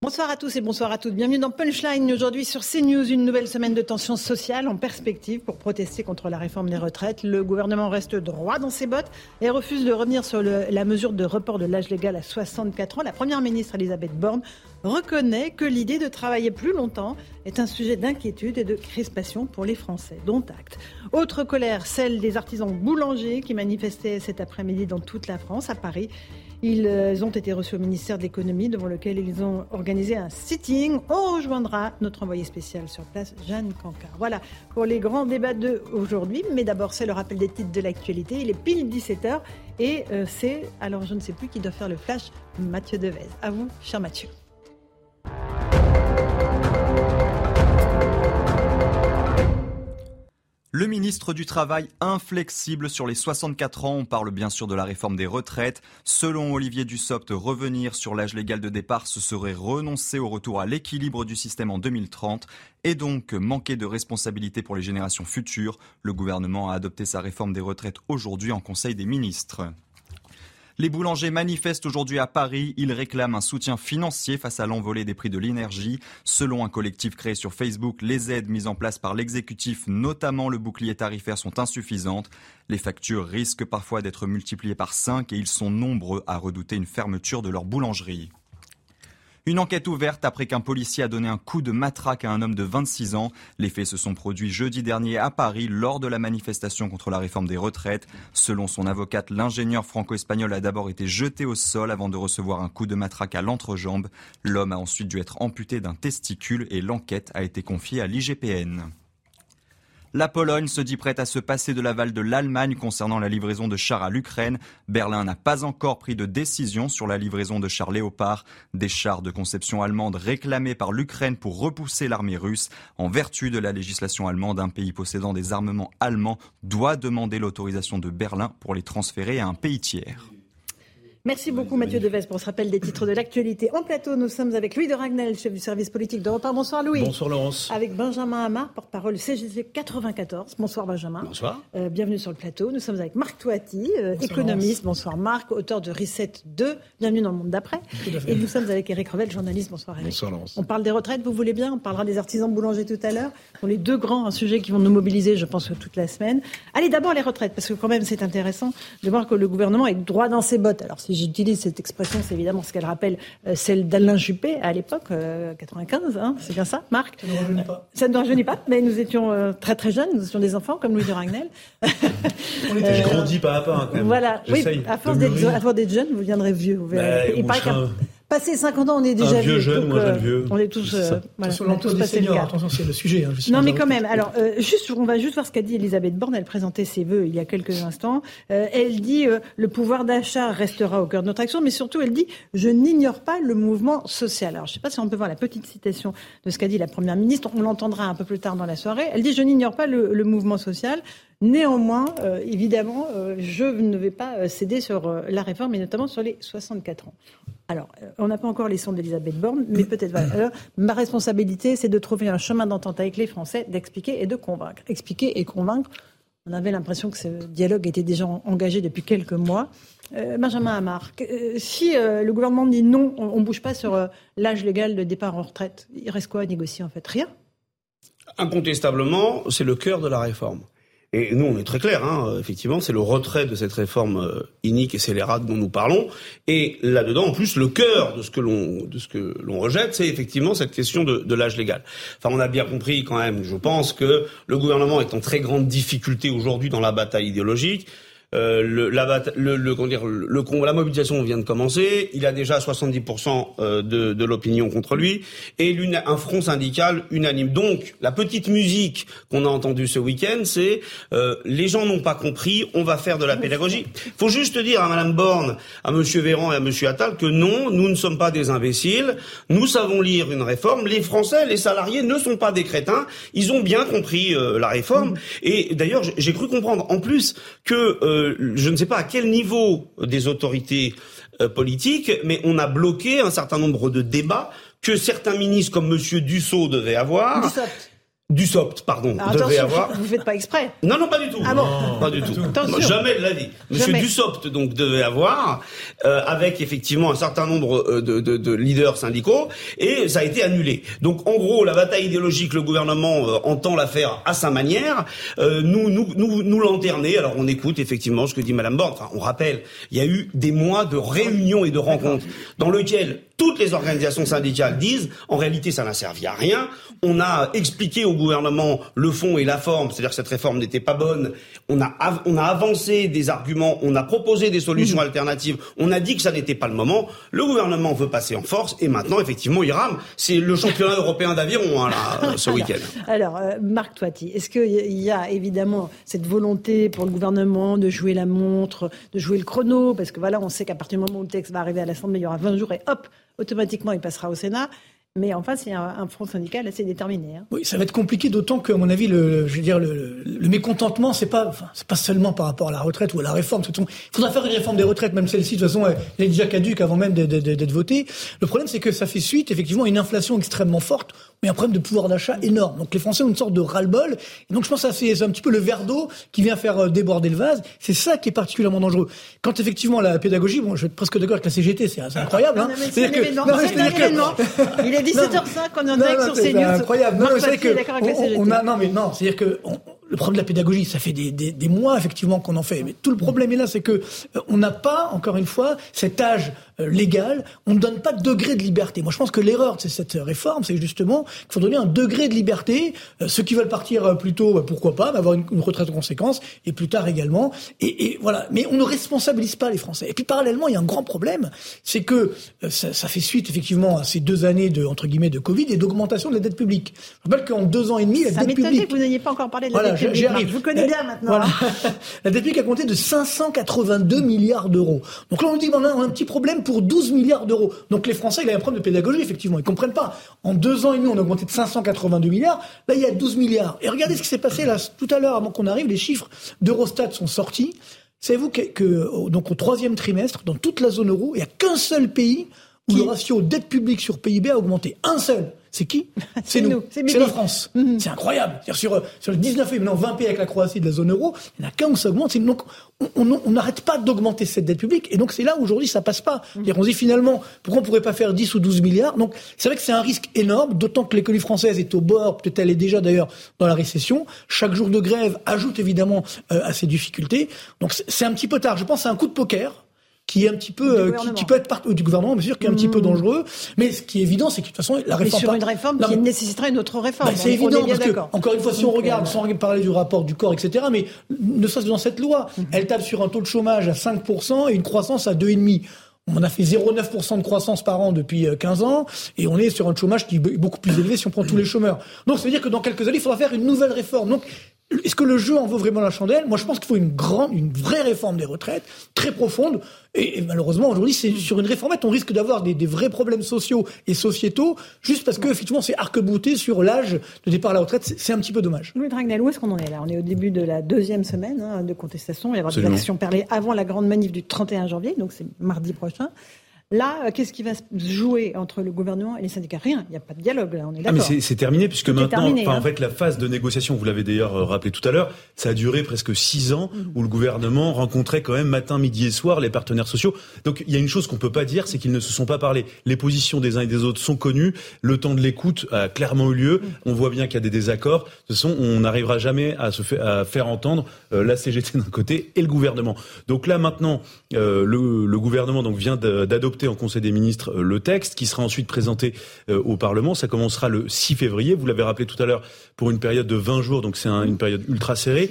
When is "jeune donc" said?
179.58-179.98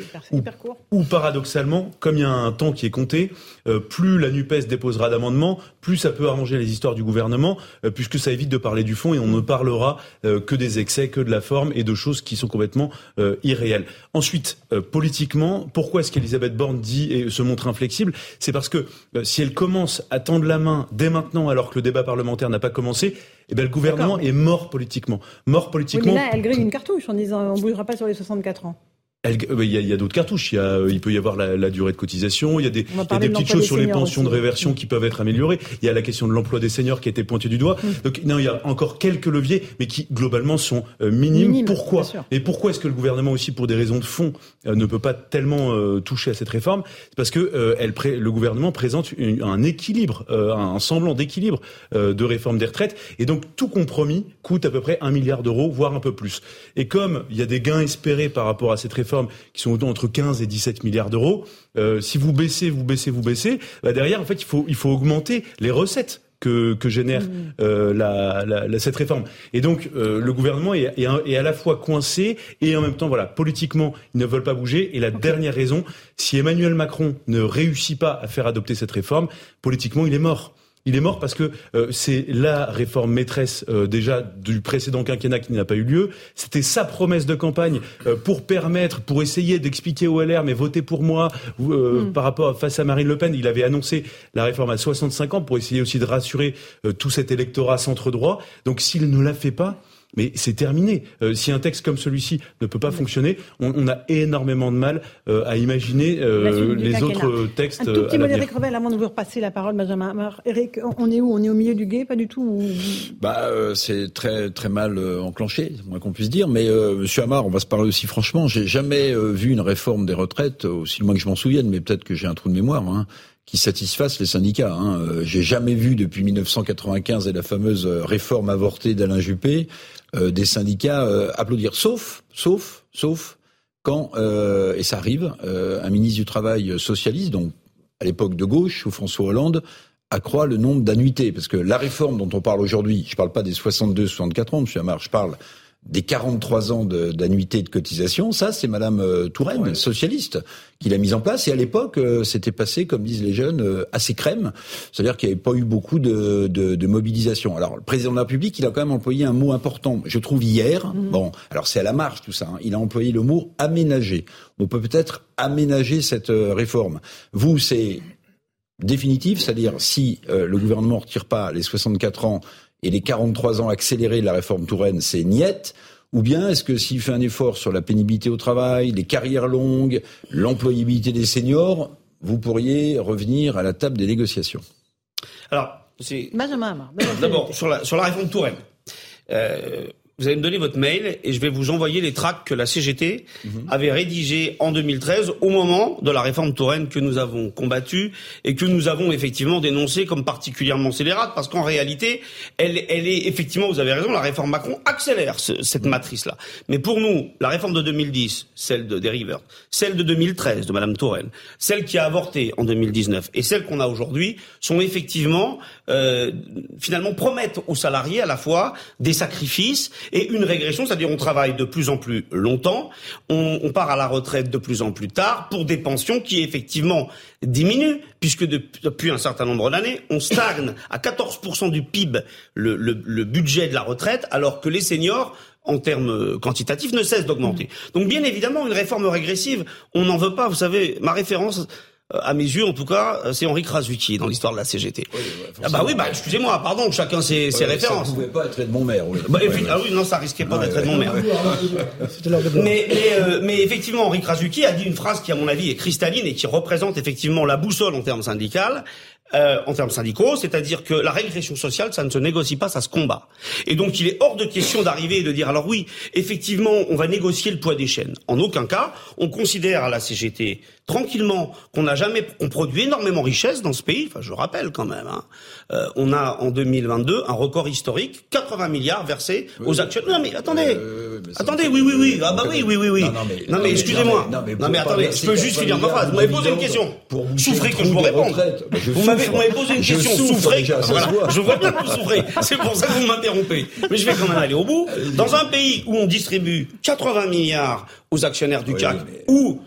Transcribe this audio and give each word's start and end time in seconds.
Ou, 0.91 1.03
paradoxalement, 1.03 1.91
comme 1.99 2.17
il 2.17 2.21
y 2.21 2.25
a 2.25 2.29
un 2.29 2.51
temps 2.51 2.73
qui 2.73 2.85
est 2.85 2.91
compté, 2.91 3.31
plus 3.89 4.19
la 4.19 4.29
Nupes 4.29 4.67
déposera 4.67 5.09
d'amendements, 5.09 5.57
plus 5.79 5.95
ça 5.95 6.11
peut 6.11 6.27
arranger 6.27 6.57
les 6.57 6.69
histoires 6.71 6.93
du 6.93 7.05
gouvernement, 7.05 7.57
puisque 7.95 8.19
ça 8.19 8.33
évite 8.33 8.49
de 8.49 8.57
parler 8.57 8.83
du 8.83 8.95
fond 8.95 9.13
et 9.13 9.19
on 9.19 9.27
ne 9.27 9.39
parlera 9.39 9.97
que 10.23 10.55
des 10.55 10.79
excès, 10.79 11.07
que 11.07 11.21
de 11.21 11.31
la 11.31 11.39
forme 11.39 11.71
et 11.73 11.85
de 11.85 11.95
choses 11.95 12.21
qui 12.21 12.35
sont 12.35 12.49
complètement 12.49 12.91
irréelles. 13.43 13.85
Ensuite, 14.13 14.57
politiquement, 14.91 15.69
pourquoi 15.73 16.01
est-ce 16.01 16.11
qu'Elisabeth 16.11 16.57
Borne 16.57 16.81
dit 16.81 17.13
et 17.13 17.29
se 17.29 17.41
montre 17.43 17.67
inflexible? 17.69 18.11
C'est 18.39 18.51
parce 18.51 18.67
que 18.67 18.87
si 19.23 19.41
elle 19.41 19.53
commence 19.53 20.03
à 20.09 20.19
tendre 20.19 20.43
la 20.43 20.59
main 20.59 20.87
dès 20.91 21.09
maintenant, 21.09 21.47
alors 21.47 21.69
que 21.69 21.75
le 21.75 21.81
débat 21.81 22.03
parlementaire 22.03 22.49
n'a 22.49 22.59
pas 22.59 22.69
commencé, 22.69 23.15
eh 23.49 23.55
bien, 23.55 23.63
le 23.63 23.69
gouvernement 23.69 24.19
est 24.19 24.31
mort 24.31 24.69
politiquement. 24.69 25.19
Mort 25.45 25.71
politiquement. 25.71 26.13
mais 26.13 26.19
là, 26.19 26.29
elle 26.33 26.41
grille 26.41 26.61
une 26.61 26.71
cartouche 26.71 27.07
en 27.09 27.13
disant 27.13 27.41
on 27.41 27.55
ne 27.55 27.61
bougera 27.61 27.85
pas 27.85 27.95
sur 27.95 28.07
les 28.07 28.13
64 28.13 28.65
ans. 28.65 28.75
Euh, 29.31 29.65
il 29.65 29.71
y 29.71 29.93
a, 29.93 29.97
d'autres 29.97 30.13
cartouches. 30.13 30.51
Il, 30.51 30.55
y 30.55 30.59
a, 30.59 30.63
euh, 30.63 30.89
il 30.91 30.99
peut 30.99 31.11
y 31.11 31.17
avoir 31.17 31.35
la, 31.35 31.69
durée 31.69 31.91
de 31.91 31.97
cotisation. 31.97 32.59
Il 32.59 32.63
y 32.63 32.67
a 32.67 32.69
des, 32.69 32.83
des 32.83 33.29
petites 33.29 33.49
choses 33.49 33.65
sur 33.65 33.77
les 33.77 33.87
pensions 33.87 34.23
de 34.23 34.29
réversion 34.29 34.73
qui 34.73 34.85
peuvent 34.85 35.03
être 35.03 35.21
améliorées. 35.21 35.59
Il 35.81 35.85
y 35.85 35.89
a 35.89 35.93
la 35.93 36.01
question 36.01 36.27
de 36.27 36.33
l'emploi 36.33 36.59
des 36.59 36.69
seniors 36.69 37.01
qui 37.01 37.09
a 37.09 37.11
été 37.11 37.23
pointée 37.23 37.49
du 37.49 37.57
doigt. 37.57 37.77
Mm. 37.81 37.87
Donc 38.03 38.21
non, 38.23 38.39
il 38.39 38.45
y 38.45 38.47
a 38.47 38.61
encore 38.65 38.99
quelques 38.99 39.27
leviers, 39.27 39.63
mais 39.79 39.87
qui 39.87 40.07
globalement 40.11 40.57
sont 40.57 40.83
euh, 41.01 41.11
minimes. 41.11 41.65
pourquoi 41.65 42.03
Et 42.31 42.39
pourquoi 42.39 42.71
est-ce 42.71 42.79
que 42.79 42.87
le 42.87 42.93
gouvernement 42.93 43.31
aussi, 43.31 43.51
pour 43.51 43.67
des 43.67 43.75
raisons 43.75 43.99
de 43.99 44.03
fond, 44.03 44.33
ne 44.65 44.85
peut 44.85 44.99
pas 44.99 45.13
tellement 45.13 45.99
toucher 46.01 46.31
à 46.31 46.33
cette 46.33 46.49
réforme? 46.49 46.83
C'est 47.09 47.15
parce 47.15 47.31
que 47.31 47.75
elle, 47.79 47.93
le 48.19 48.31
gouvernement 48.31 48.71
présente 48.71 49.13
un 49.41 49.63
équilibre, 49.63 50.25
un 50.29 50.79
semblant 50.79 51.13
d'équilibre 51.13 51.59
de 51.93 52.23
réforme 52.23 52.57
des 52.57 52.65
retraites, 52.65 52.95
et 53.19 53.25
donc 53.25 53.43
tout 53.55 53.67
compromis 53.67 54.25
coûte 54.41 54.65
à 54.65 54.71
peu 54.71 54.81
près 54.81 54.97
un 55.01 55.11
milliard 55.11 55.43
d'euros, 55.43 55.69
voire 55.69 55.93
un 55.93 55.99
peu 55.99 56.13
plus. 56.13 56.41
Et 56.75 56.87
comme 56.87 57.23
il 57.29 57.37
y 57.37 57.41
a 57.41 57.45
des 57.45 57.61
gains 57.61 57.81
espérés 57.81 58.29
par 58.29 58.45
rapport 58.45 58.71
à 58.71 58.77
cette 58.77 58.93
réforme 58.93 59.16
qui 59.53 59.61
sont 59.61 59.83
entre 59.83 60.07
15 60.07 60.41
et 60.41 60.47
17 60.47 60.83
milliards 60.83 61.09
d'euros. 61.09 61.45
Euh, 61.77 62.01
si 62.01 62.17
vous 62.17 62.33
baissez, 62.33 62.69
vous 62.69 62.83
baissez, 62.83 63.11
vous 63.11 63.21
baissez, 63.21 63.59
bah 63.83 63.93
derrière, 63.93 64.21
en 64.21 64.25
fait, 64.25 64.41
il 64.41 64.45
faut, 64.45 64.65
il 64.67 64.75
faut 64.75 64.89
augmenter 64.89 65.43
les 65.59 65.71
recettes 65.71 66.21
que, 66.39 66.73
que 66.73 66.89
génère 66.89 67.23
mmh. 67.23 67.53
euh, 67.61 67.93
la, 67.93 68.45
la, 68.45 68.79
cette 68.79 68.95
réforme. 68.95 69.23
Et 69.53 69.61
donc 69.61 69.89
euh, 69.95 70.21
le 70.21 70.33
gouvernement 70.33 70.73
est, 70.73 70.93
est, 70.97 71.35
à 71.35 71.41
la 71.41 71.53
fois 71.53 71.77
coincé 71.77 72.37
et 72.61 72.75
en 72.75 72.81
même 72.81 72.95
temps, 72.95 73.07
voilà, 73.07 73.25
politiquement, 73.25 73.93
ils 74.13 74.19
ne 74.19 74.25
veulent 74.25 74.43
pas 74.43 74.53
bouger. 74.53 74.95
Et 74.95 74.99
la 74.99 75.11
dernière 75.11 75.53
raison, 75.53 75.83
si 76.15 76.37
Emmanuel 76.37 76.75
Macron 76.75 77.15
ne 77.27 77.41
réussit 77.41 77.97
pas 77.97 78.19
à 78.21 78.27
faire 78.27 78.47
adopter 78.47 78.75
cette 78.75 78.91
réforme, 78.91 79.27
politiquement, 79.61 80.05
il 80.05 80.13
est 80.13 80.19
mort. 80.19 80.53
Il 80.85 80.95
est 80.95 81.01
mort 81.01 81.19
parce 81.19 81.33
que 81.33 81.51
euh, 81.75 81.91
c'est 81.91 82.25
la 82.29 82.65
réforme 82.65 83.11
maîtresse 83.11 83.65
euh, 83.67 83.87
déjà 83.87 84.21
du 84.21 84.61
précédent 84.61 85.03
quinquennat 85.03 85.39
qui 85.39 85.51
n'a 85.51 85.65
pas 85.65 85.75
eu 85.75 85.83
lieu. 85.83 86.11
C'était 86.33 86.61
sa 86.61 86.85
promesse 86.85 87.25
de 87.25 87.35
campagne 87.35 87.81
euh, 88.05 88.15
pour 88.15 88.45
permettre, 88.45 89.01
pour 89.01 89.21
essayer 89.21 89.59
d'expliquer 89.59 90.07
au 90.07 90.21
LR, 90.21 90.45
mais 90.45 90.53
votez 90.53 90.81
pour 90.81 91.03
moi 91.03 91.27
mm. 91.59 92.13
par 92.13 92.23
rapport 92.23 92.57
face 92.57 92.79
à 92.79 92.85
Marine 92.85 93.07
Le 93.07 93.17
Pen. 93.17 93.35
Il 93.35 93.47
avait 93.47 93.63
annoncé 93.63 94.05
la 94.33 94.45
réforme 94.45 94.69
à 94.69 94.77
65 94.77 95.33
ans 95.33 95.41
pour 95.41 95.57
essayer 95.57 95.81
aussi 95.81 95.99
de 95.99 96.05
rassurer 96.05 96.53
tout 96.97 97.09
cet 97.09 97.31
électorat 97.31 97.77
centre 97.77 98.09
droit. 98.09 98.41
Donc 98.63 98.79
s'il 98.79 99.09
ne 99.09 99.21
la 99.21 99.33
fait 99.33 99.51
pas, 99.51 99.81
mais 100.15 100.31
c'est 100.35 100.53
terminé. 100.53 101.03
Euh, 101.21 101.33
si 101.33 101.51
un 101.51 101.59
texte 101.59 101.83
comme 101.83 101.97
celui-ci 101.97 102.39
ne 102.61 102.67
peut 102.67 102.79
pas 102.79 102.91
fonctionner, 102.91 103.37
on, 103.59 103.87
a 103.87 103.99
énormément 104.07 104.71
de 104.71 104.77
mal 104.77 105.01
euh, 105.27 105.43
à 105.45 105.57
imaginer 105.57 106.19
euh, 106.19 106.75
les 106.75 107.03
autres 107.03 107.47
textes. 107.55 107.81
Un 107.81 107.93
tout 107.93 108.03
petit 108.03 108.17
mot 108.17 108.27
d'Éric 108.27 108.51
Revel 108.51 108.73
avant 108.73 108.89
de 108.89 108.95
vous 108.95 109.05
repasser 109.05 109.41
la 109.41 109.51
parole, 109.51 109.75
Benjamin 109.75 110.09
Hammer. 110.09 110.29
Eric, 110.45 110.79
on 110.97 111.11
est 111.11 111.21
où? 111.21 111.33
On 111.33 111.43
est 111.43 111.49
au 111.49 111.53
milieu 111.53 111.75
du 111.75 111.85
guet 111.85 112.05
Pas 112.05 112.15
du 112.15 112.27
tout 112.27 112.61
Bah, 113.21 113.49
c'est 113.75 114.13
très 114.13 114.49
très 114.49 114.69
mal 114.69 114.97
enclenché, 115.19 115.73
moins 115.85 115.99
qu'on 115.99 116.13
puisse 116.13 116.29
dire. 116.29 116.47
Mais 116.47 116.67
Monsieur 116.69 117.23
Hamar, 117.23 117.45
on 117.45 117.49
va 117.49 117.59
se 117.59 117.65
parler 117.65 117.87
aussi 117.87 118.07
franchement. 118.07 118.47
J'ai 118.47 118.65
jamais 118.65 119.13
vu 119.13 119.51
une 119.51 119.61
réforme 119.61 120.05
des 120.05 120.13
retraites, 120.13 120.65
aussi 120.65 121.01
loin 121.01 121.13
que 121.13 121.19
je 121.19 121.27
m'en 121.27 121.35
souvienne, 121.35 121.69
mais 121.69 121.81
peut-être 121.81 122.03
que 122.03 122.15
j'ai 122.15 122.27
un 122.27 122.33
trou 122.33 122.49
de 122.49 122.55
mémoire. 122.55 122.87
Hein, 122.87 123.05
qui 123.45 123.55
satisfassent 123.55 124.19
les 124.19 124.25
syndicats. 124.25 124.73
Hein. 124.73 124.99
J'ai 125.21 125.41
jamais 125.41 125.73
vu 125.73 125.95
depuis 125.95 126.21
1995 126.21 127.29
et 127.29 127.31
la 127.31 127.43
fameuse 127.43 127.85
réforme 127.85 128.49
avortée 128.49 128.93
d'Alain 128.93 129.21
Juppé 129.21 129.69
euh, 130.15 130.31
des 130.31 130.45
syndicats 130.45 131.03
euh, 131.03 131.31
applaudir. 131.35 131.75
Sauf, 131.75 132.23
sauf, 132.33 132.85
sauf 132.93 133.37
quand, 133.83 134.11
euh, 134.15 134.75
et 134.75 134.83
ça 134.83 134.97
arrive, 134.97 135.33
un 135.43 135.89
ministre 135.89 136.17
du 136.17 136.25
Travail 136.25 136.77
socialiste, 136.77 137.31
donc 137.31 137.51
à 138.01 138.05
l'époque 138.05 138.35
de 138.35 138.45
gauche, 138.45 138.85
ou 138.85 138.91
François 138.91 139.27
Hollande, 139.27 139.63
accroît 140.09 140.45
le 140.45 140.57
nombre 140.57 140.81
d'annuités. 140.81 141.31
Parce 141.31 141.47
que 141.47 141.57
la 141.57 141.77
réforme 141.77 142.17
dont 142.17 142.29
on 142.33 142.41
parle 142.41 142.59
aujourd'hui, 142.61 143.05
je 143.05 143.13
ne 143.13 143.15
parle 143.15 143.31
pas 143.31 143.43
des 143.43 143.53
62-64 143.53 144.55
ans, 144.55 144.59
M. 144.59 144.67
Amar, 144.75 144.99
je 144.99 145.09
parle 145.09 145.37
des 145.85 146.01
43 146.01 146.71
ans 146.71 146.85
d'annuité 146.85 147.61
de, 147.61 147.69
cotisation, 147.69 148.31
ça 148.31 148.51
c'est 148.51 148.67
Madame 148.67 148.99
euh, 148.99 149.29
Touraine, 149.29 149.73
socialiste, 149.73 150.39
qui 150.79 150.89
l'a 150.89 150.97
mise 150.97 151.13
en 151.13 151.21
place. 151.21 151.47
Et 151.47 151.51
à 151.51 151.55
l'époque, 151.55 151.97
euh, 151.97 152.23
c'était 152.23 152.51
passé, 152.51 152.85
comme 152.85 153.03
disent 153.03 153.23
les 153.23 153.33
jeunes, 153.33 153.61
euh, 153.61 153.85
assez 153.91 154.13
crème. 154.13 154.51
C'est-à-dire 154.91 155.15
qu'il 155.15 155.29
n'y 155.29 155.33
avait 155.33 155.41
pas 155.41 155.53
eu 155.53 155.63
beaucoup 155.63 155.99
de, 155.99 156.47
de, 156.47 156.75
de, 156.75 156.87
mobilisation. 156.87 157.55
Alors 157.55 157.75
le 157.75 157.81
président 157.81 158.11
de 158.11 158.15
la 158.15 158.23
République, 158.23 158.59
il 158.59 158.65
a 158.65 158.71
quand 158.71 158.81
même 158.81 158.91
employé 158.91 159.25
un 159.25 159.33
mot 159.33 159.53
important, 159.53 160.01
je 160.05 160.19
trouve 160.19 160.43
hier. 160.43 160.87
Mmh. 160.87 161.09
Bon, 161.09 161.31
alors 161.51 161.67
c'est 161.67 161.79
à 161.79 161.83
la 161.83 161.93
marge 161.93 162.21
tout 162.21 162.33
ça. 162.33 162.49
Hein, 162.53 162.59
il 162.61 162.73
a 162.73 162.79
employé 162.79 163.11
le 163.11 163.21
mot 163.21 163.53
aménager. 163.57 164.25
On 164.59 164.67
peut 164.67 164.81
peut-être 164.81 165.23
aménager 165.37 166.01
cette 166.01 166.29
réforme. 166.31 166.99
Vous, 167.31 167.59
c'est 167.59 168.01
définitif, 168.83 169.39
c'est-à-dire 169.39 169.73
si 169.77 170.19
le 170.27 170.55
gouvernement 170.57 170.95
ne 170.95 171.01
retire 171.01 171.25
pas 171.25 171.51
les 171.51 171.63
64 171.63 172.25
ans 172.25 172.41
et 172.83 172.89
les 172.89 173.01
43 173.01 173.61
ans 173.61 173.69
accélérés 173.69 174.21
de 174.21 174.25
la 174.25 174.33
réforme 174.33 174.65
Touraine, 174.65 175.01
c'est 175.01 175.23
niette? 175.23 175.73
Ou 176.13 176.21
bien 176.21 176.49
est-ce 176.49 176.63
que 176.63 176.77
s'il 176.77 177.01
fait 177.01 177.11
un 177.11 177.19
effort 177.19 177.57
sur 177.57 177.71
la 177.71 177.81
pénibilité 177.81 178.29
au 178.29 178.37
travail, 178.37 178.91
les 178.91 179.03
carrières 179.03 179.47
longues, 179.47 180.01
l'employabilité 180.29 181.11
des 181.11 181.25
seniors, 181.25 181.91
vous 182.21 182.39
pourriez 182.39 182.97
revenir 182.97 183.57
à 183.57 183.63
la 183.63 183.73
table 183.73 183.97
des 183.97 184.07
négociations? 184.07 184.61
Alors, 185.51 185.69
c'est... 185.99 186.29
D'abord, 187.21 187.53
sur 187.53 187.67
la, 187.67 187.83
sur 187.83 187.97
la 187.97 188.03
réforme 188.03 188.29
Touraine. 188.29 188.55
Euh, 189.31 189.87
vous 190.19 190.25
allez 190.25 190.37
me 190.37 190.41
donner 190.41 190.57
votre 190.57 190.79
mail 190.79 191.19
et 191.23 191.31
je 191.31 191.39
vais 191.39 191.49
vous 191.49 191.69
envoyer 191.69 192.01
les 192.01 192.11
tracts 192.11 192.47
que 192.47 192.55
la 192.55 192.65
CGT 192.65 193.25
mhm. 193.45 193.67
avait 193.69 193.91
rédigés 193.91 194.55
en 194.57 194.71
2013 194.71 195.33
au 195.41 195.49
moment 195.51 195.99
de 196.01 196.09
la 196.09 196.23
réforme 196.23 196.55
Touraine 196.55 196.87
que 196.87 196.97
nous 196.97 197.19
avons 197.19 197.51
combattue 197.51 198.13
et 198.43 198.55
que 198.55 198.65
nous 198.65 198.87
avons 198.87 199.11
effectivement 199.11 199.59
dénoncée 199.59 200.07
comme 200.07 200.25
particulièrement 200.25 200.91
scélérate 200.91 201.33
parce 201.35 201.47
qu'en 201.47 201.61
réalité, 201.61 202.21
elle, 202.57 202.83
elle 202.89 203.07
est 203.07 203.27
effectivement, 203.27 203.67
vous 203.67 203.79
avez 203.79 203.93
raison, 203.93 204.11
la 204.11 204.21
réforme 204.21 204.49
Macron 204.49 204.79
accélère 204.85 205.39
cette 205.39 205.83
mhm. 205.83 205.91
matrice-là. 205.91 206.35
Mais 206.67 206.79
pour 206.79 206.99
nous, 206.99 207.29
la 207.39 207.49
réforme 207.49 207.73
de 207.73 207.83
2010, 207.83 208.47
celle 208.55 208.87
de 208.87 208.97
Deriver, 208.97 209.37
celle 209.69 209.95
de 209.95 210.01
2013 210.01 210.65
de 210.65 210.73
Madame 210.73 210.97
Touraine, 210.97 211.29
celle 211.59 211.85
qui 211.85 211.99
a 211.99 212.05
avorté 212.05 212.55
en 212.57 212.63
2019 212.63 213.29
et 213.35 213.43
celle 213.43 213.65
qu'on 213.65 213.79
a 213.79 213.85
aujourd'hui 213.85 214.37
sont 214.61 214.81
effectivement 214.81 215.59
euh, 215.89 216.31
finalement 216.79 217.13
promettent 217.13 217.59
aux 217.67 217.75
salariés 217.75 218.23
à 218.23 218.25
la 218.25 218.35
fois 218.35 218.73
des 218.99 219.13
sacrifices 219.13 219.91
et 220.11 220.27
une 220.29 220.43
régression, 220.43 220.85
c'est-à-dire 220.85 221.09
on 221.09 221.17
travaille 221.17 221.55
de 221.55 221.63
plus 221.63 221.89
en 221.89 221.97
plus 221.97 222.25
longtemps, 222.31 222.89
on, 223.29 223.59
on, 223.63 223.71
part 223.71 223.89
à 223.89 223.95
la 223.95 224.07
retraite 224.07 224.49
de 224.49 224.57
plus 224.57 224.81
en 224.81 224.91
plus 224.91 225.07
tard 225.07 225.47
pour 225.49 225.65
des 225.65 225.77
pensions 225.77 226.19
qui 226.19 226.41
effectivement 226.41 227.09
diminuent, 227.43 227.99
puisque 228.19 228.45
depuis 228.45 229.11
un 229.11 229.17
certain 229.17 229.45
nombre 229.45 229.69
d'années, 229.69 230.01
on 230.09 230.19
stagne 230.19 230.73
à 230.89 230.97
14% 230.97 231.71
du 231.71 231.83
PIB 231.83 232.19
le, 232.53 232.75
le, 232.75 233.01
le 233.05 233.23
budget 233.23 233.67
de 233.67 233.73
la 233.73 233.81
retraite, 233.81 234.25
alors 234.31 234.61
que 234.61 234.69
les 234.69 234.81
seniors 234.81 235.35
en 235.67 235.79
termes 235.79 236.39
quantitatifs 236.39 236.93
ne 236.93 237.03
cessent 237.03 237.25
d'augmenter. 237.25 237.69
Donc 237.93 238.07
bien 238.07 238.23
évidemment, 238.23 238.65
une 238.65 238.73
réforme 238.73 239.05
régressive, 239.05 239.65
on 239.93 240.05
n'en 240.05 240.17
veut 240.17 240.33
pas. 240.33 240.47
Vous 240.47 240.55
savez, 240.55 240.97
ma 241.01 241.11
référence, 241.11 241.59
euh, 241.59 241.65
à 242.13 242.33
mes 242.33 242.43
yeux 242.43 242.65
en 242.65 242.71
tout 242.71 242.85
cas, 242.85 243.19
euh, 243.25 243.33
c'est 243.33 243.45
Henri 243.45 243.63
Krasuki 243.63 244.17
dans 244.17 244.27
l'histoire 244.27 244.53
de 244.53 244.57
la 244.57 244.63
CGT. 244.63 245.03
ah 245.61 245.67
bah 245.69 245.83
oui, 245.85 245.93
bah 245.93 246.05
excusez-moi, 246.07 246.61
pardon, 246.63 246.89
chacun 246.89 247.21
ses, 247.21 247.51
ses 247.51 247.65
références. 247.65 248.07
Ça 248.07 248.13
pouvait 248.13 248.27
pas 248.27 248.45
être 248.45 248.59
Edmond 248.59 248.85
Maire. 248.85 249.07
Oui. 249.07 249.19
Bah, 249.27 249.39
ah 249.69 249.77
oui, 249.83 249.91
non, 249.91 250.05
ça 250.05 250.17
risquait 250.17 250.45
pas 250.45 250.57
d'être 250.57 250.77
Edmond 250.77 250.97
Maire. 250.97 251.13
mais, 252.55 252.87
mais, 252.87 253.13
euh, 253.19 253.41
mais, 253.43 253.61
effectivement, 253.61 254.05
Henri 254.05 254.21
Krasuki 254.21 254.65
a 254.65 254.71
dit 254.71 254.85
une 254.85 254.95
phrase 254.95 255.21
qui, 255.21 255.33
à 255.33 255.35
mon 255.35 255.49
avis, 255.49 255.69
est 255.69 255.75
cristalline 255.75 256.25
et 256.25 256.33
qui 256.33 256.47
représente 256.47 256.97
effectivement 256.97 257.45
la 257.45 257.57
boussole 257.57 257.93
en 257.93 258.01
termes 258.01 258.23
syndicaux. 258.23 258.59
Euh, 259.33 259.57
en 259.65 259.73
termes 259.73 259.89
syndicaux, 259.89 260.37
c'est-à-dire 260.37 260.85
que 260.85 260.93
la 260.93 261.11
régression 261.11 261.57
sociale, 261.57 261.93
ça 261.93 262.05
ne 262.05 262.09
se 262.09 262.17
négocie 262.17 262.55
pas, 262.55 262.69
ça 262.69 262.79
se 262.79 262.87
combat. 262.87 263.27
Et 263.65 263.75
donc, 263.75 263.99
il 263.99 264.07
est 264.07 264.15
hors 264.21 264.37
de 264.37 264.45
question 264.45 264.83
d'arriver 264.83 265.17
et 265.17 265.23
de 265.23 265.33
dire, 265.33 265.49
alors 265.49 265.67
oui, 265.67 265.85
effectivement, 266.13 266.71
on 266.89 266.95
va 266.95 267.09
négocier 267.09 267.51
le 267.51 267.59
poids 267.59 267.75
des 267.75 267.87
chaînes. 267.87 268.13
En 268.27 268.39
aucun 268.39 268.65
cas, 268.65 268.93
on 269.17 269.27
considère 269.27 269.83
à 269.83 269.89
la 269.89 269.99
CGT 269.99 270.61
tranquillement 270.87 271.51
qu'on 271.75 271.83
n'a 271.83 271.95
jamais, 271.95 272.25
on 272.39 272.49
produit 272.49 272.83
énormément 272.83 273.21
de 273.21 273.25
richesse 273.25 273.61
dans 273.61 273.73
ce 273.73 273.83
pays. 273.83 274.07
Enfin, 274.09 274.21
je 274.21 274.31
rappelle 274.31 274.71
quand 274.71 274.85
même. 274.85 275.05
Hein. 275.07 275.23
Euh, 275.73 275.87
on 275.97 276.13
a 276.13 276.37
en 276.39 276.49
2022 276.49 277.23
un 277.27 277.33
record 277.33 277.67
historique, 277.67 278.25
80 278.31 278.69
milliards 278.69 279.05
versés 279.05 279.47
aux 279.65 279.81
actionnaires. 279.81 280.17
Non 280.17 280.23
mais 280.23 280.33
attendez, 280.33 280.77
attendez, 281.35 281.67
oui, 281.67 281.81
oui, 281.81 281.93
oui, 281.97 282.19
ah 282.23 282.31
bah 282.31 282.43
oui, 282.49 282.63
oui, 282.65 282.77
oui, 282.77 282.89
oui. 282.89 283.03
Non 283.49 283.59
mais, 283.61 283.71
excusez-moi. 283.71 284.27
Non 284.31 284.69
mais, 284.69 284.77
attendez, 284.77 285.09
je 285.11 285.25
peux 285.25 285.35
juste 285.35 285.59
finir 285.59 285.77
ma 285.77 285.89
phrase. 285.89 286.09
Vous 286.09 286.15
m'avez 286.15 286.29
posé 286.29 286.49
une 286.49 286.57
question. 286.57 286.95
Souffrez 287.37 287.71
que 287.71 287.83
je 287.83 287.89
vous 287.89 287.99
réponde. 287.99 288.33
Vous 288.87 289.03
m'avez 289.03 289.27
posé 289.49 289.75
une 289.75 289.83
question. 289.83 290.27
Souffrez. 290.27 290.63
Je 290.63 291.41
vois 291.41 291.57
bien 291.57 291.71
que 291.73 291.83
vous 291.83 291.91
souffrez. 291.91 292.23
C'est 292.41 292.57
pour 292.57 292.75
ça 292.75 292.87
que 292.87 292.93
vous 292.93 293.07
m'interrompez. 293.07 293.65
Mais 293.91 293.97
je 293.97 294.05
vais 294.05 294.13
quand 294.13 294.29
même 294.29 294.37
aller 294.37 294.53
au 294.53 294.63
bout. 294.63 294.87
Dans 295.15 295.35
un 295.35 295.45
pays 295.45 295.83
où 295.85 295.97
on 295.97 296.05
distribue 296.05 296.69
80 296.81 297.27
milliards 297.27 297.87
aux 298.09 298.23
actionnaires 298.23 298.63
du 298.63 298.73
CAC, 298.73 298.97
où 299.27 299.59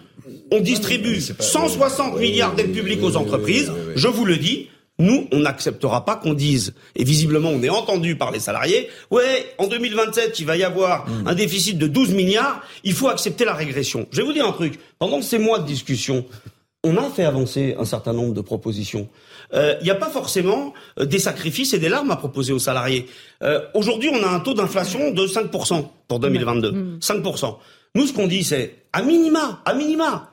on 0.50 0.60
distribue 0.60 1.20
160 1.20 2.18
milliards 2.18 2.54
d'aides 2.54 2.72
publiques 2.72 3.02
aux 3.02 3.16
entreprises, 3.16 3.72
je 3.94 4.08
vous 4.08 4.25
le 4.25 4.37
dis, 4.37 4.68
nous, 4.99 5.28
on 5.32 5.40
n'acceptera 5.40 6.04
pas 6.04 6.16
qu'on 6.16 6.34
dise, 6.34 6.75
et 6.94 7.04
visiblement 7.04 7.50
on 7.50 7.62
est 7.62 7.70
entendu 7.70 8.16
par 8.16 8.30
les 8.30 8.40
salariés, 8.40 8.88
ouais, 9.10 9.54
en 9.58 9.66
2027, 9.66 10.38
il 10.40 10.46
va 10.46 10.56
y 10.56 10.64
avoir 10.64 11.08
hmm. 11.08 11.26
un 11.26 11.34
déficit 11.34 11.78
de 11.78 11.87
12 11.87 12.12
milliards, 12.14 12.62
il 12.84 12.92
faut 12.92 13.08
accepter 13.08 13.44
la 13.44 13.54
régression. 13.54 14.06
Je 14.10 14.18
vais 14.18 14.25
vous 14.25 14.32
dire 14.32 14.46
un 14.46 14.52
truc, 14.52 14.78
pendant 14.99 15.22
ces 15.22 15.38
mois 15.38 15.58
de 15.58 15.66
discussion, 15.66 16.26
on 16.82 16.96
a 16.96 17.10
fait 17.10 17.25
avancer 17.25 17.75
un 17.78 17.84
certain 17.84 18.12
nombre 18.12 18.32
de 18.32 18.40
propositions. 18.40 19.08
Euh, 19.52 19.75
il 19.80 19.84
n'y 19.84 19.90
a 19.90 19.96
pas 19.96 20.08
forcément 20.08 20.72
euh, 20.99 21.04
des 21.04 21.18
sacrifices 21.18 21.75
et 21.75 21.78
des 21.78 21.88
larmes 21.88 22.10
à 22.10 22.16
proposer 22.16 22.52
aux 22.52 22.58
salariés. 22.58 23.06
Euh, 23.42 23.60
aujourd'hui, 23.75 24.10
on 24.12 24.22
a 24.22 24.28
un 24.28 24.40
taux 24.40 24.54
d'inflation 24.54 25.10
de 25.10 25.26
5% 25.26 25.84
pour 26.08 26.20
2022. 26.20 26.99
5%. 27.00 27.56
Nous, 27.94 28.06
ce 28.06 28.12
qu'on 28.12 28.26
dit, 28.26 28.44
c'est, 28.44 28.85
à 28.92 29.02
minima, 29.02 29.62
à 29.64 29.75
minima, 29.75 30.30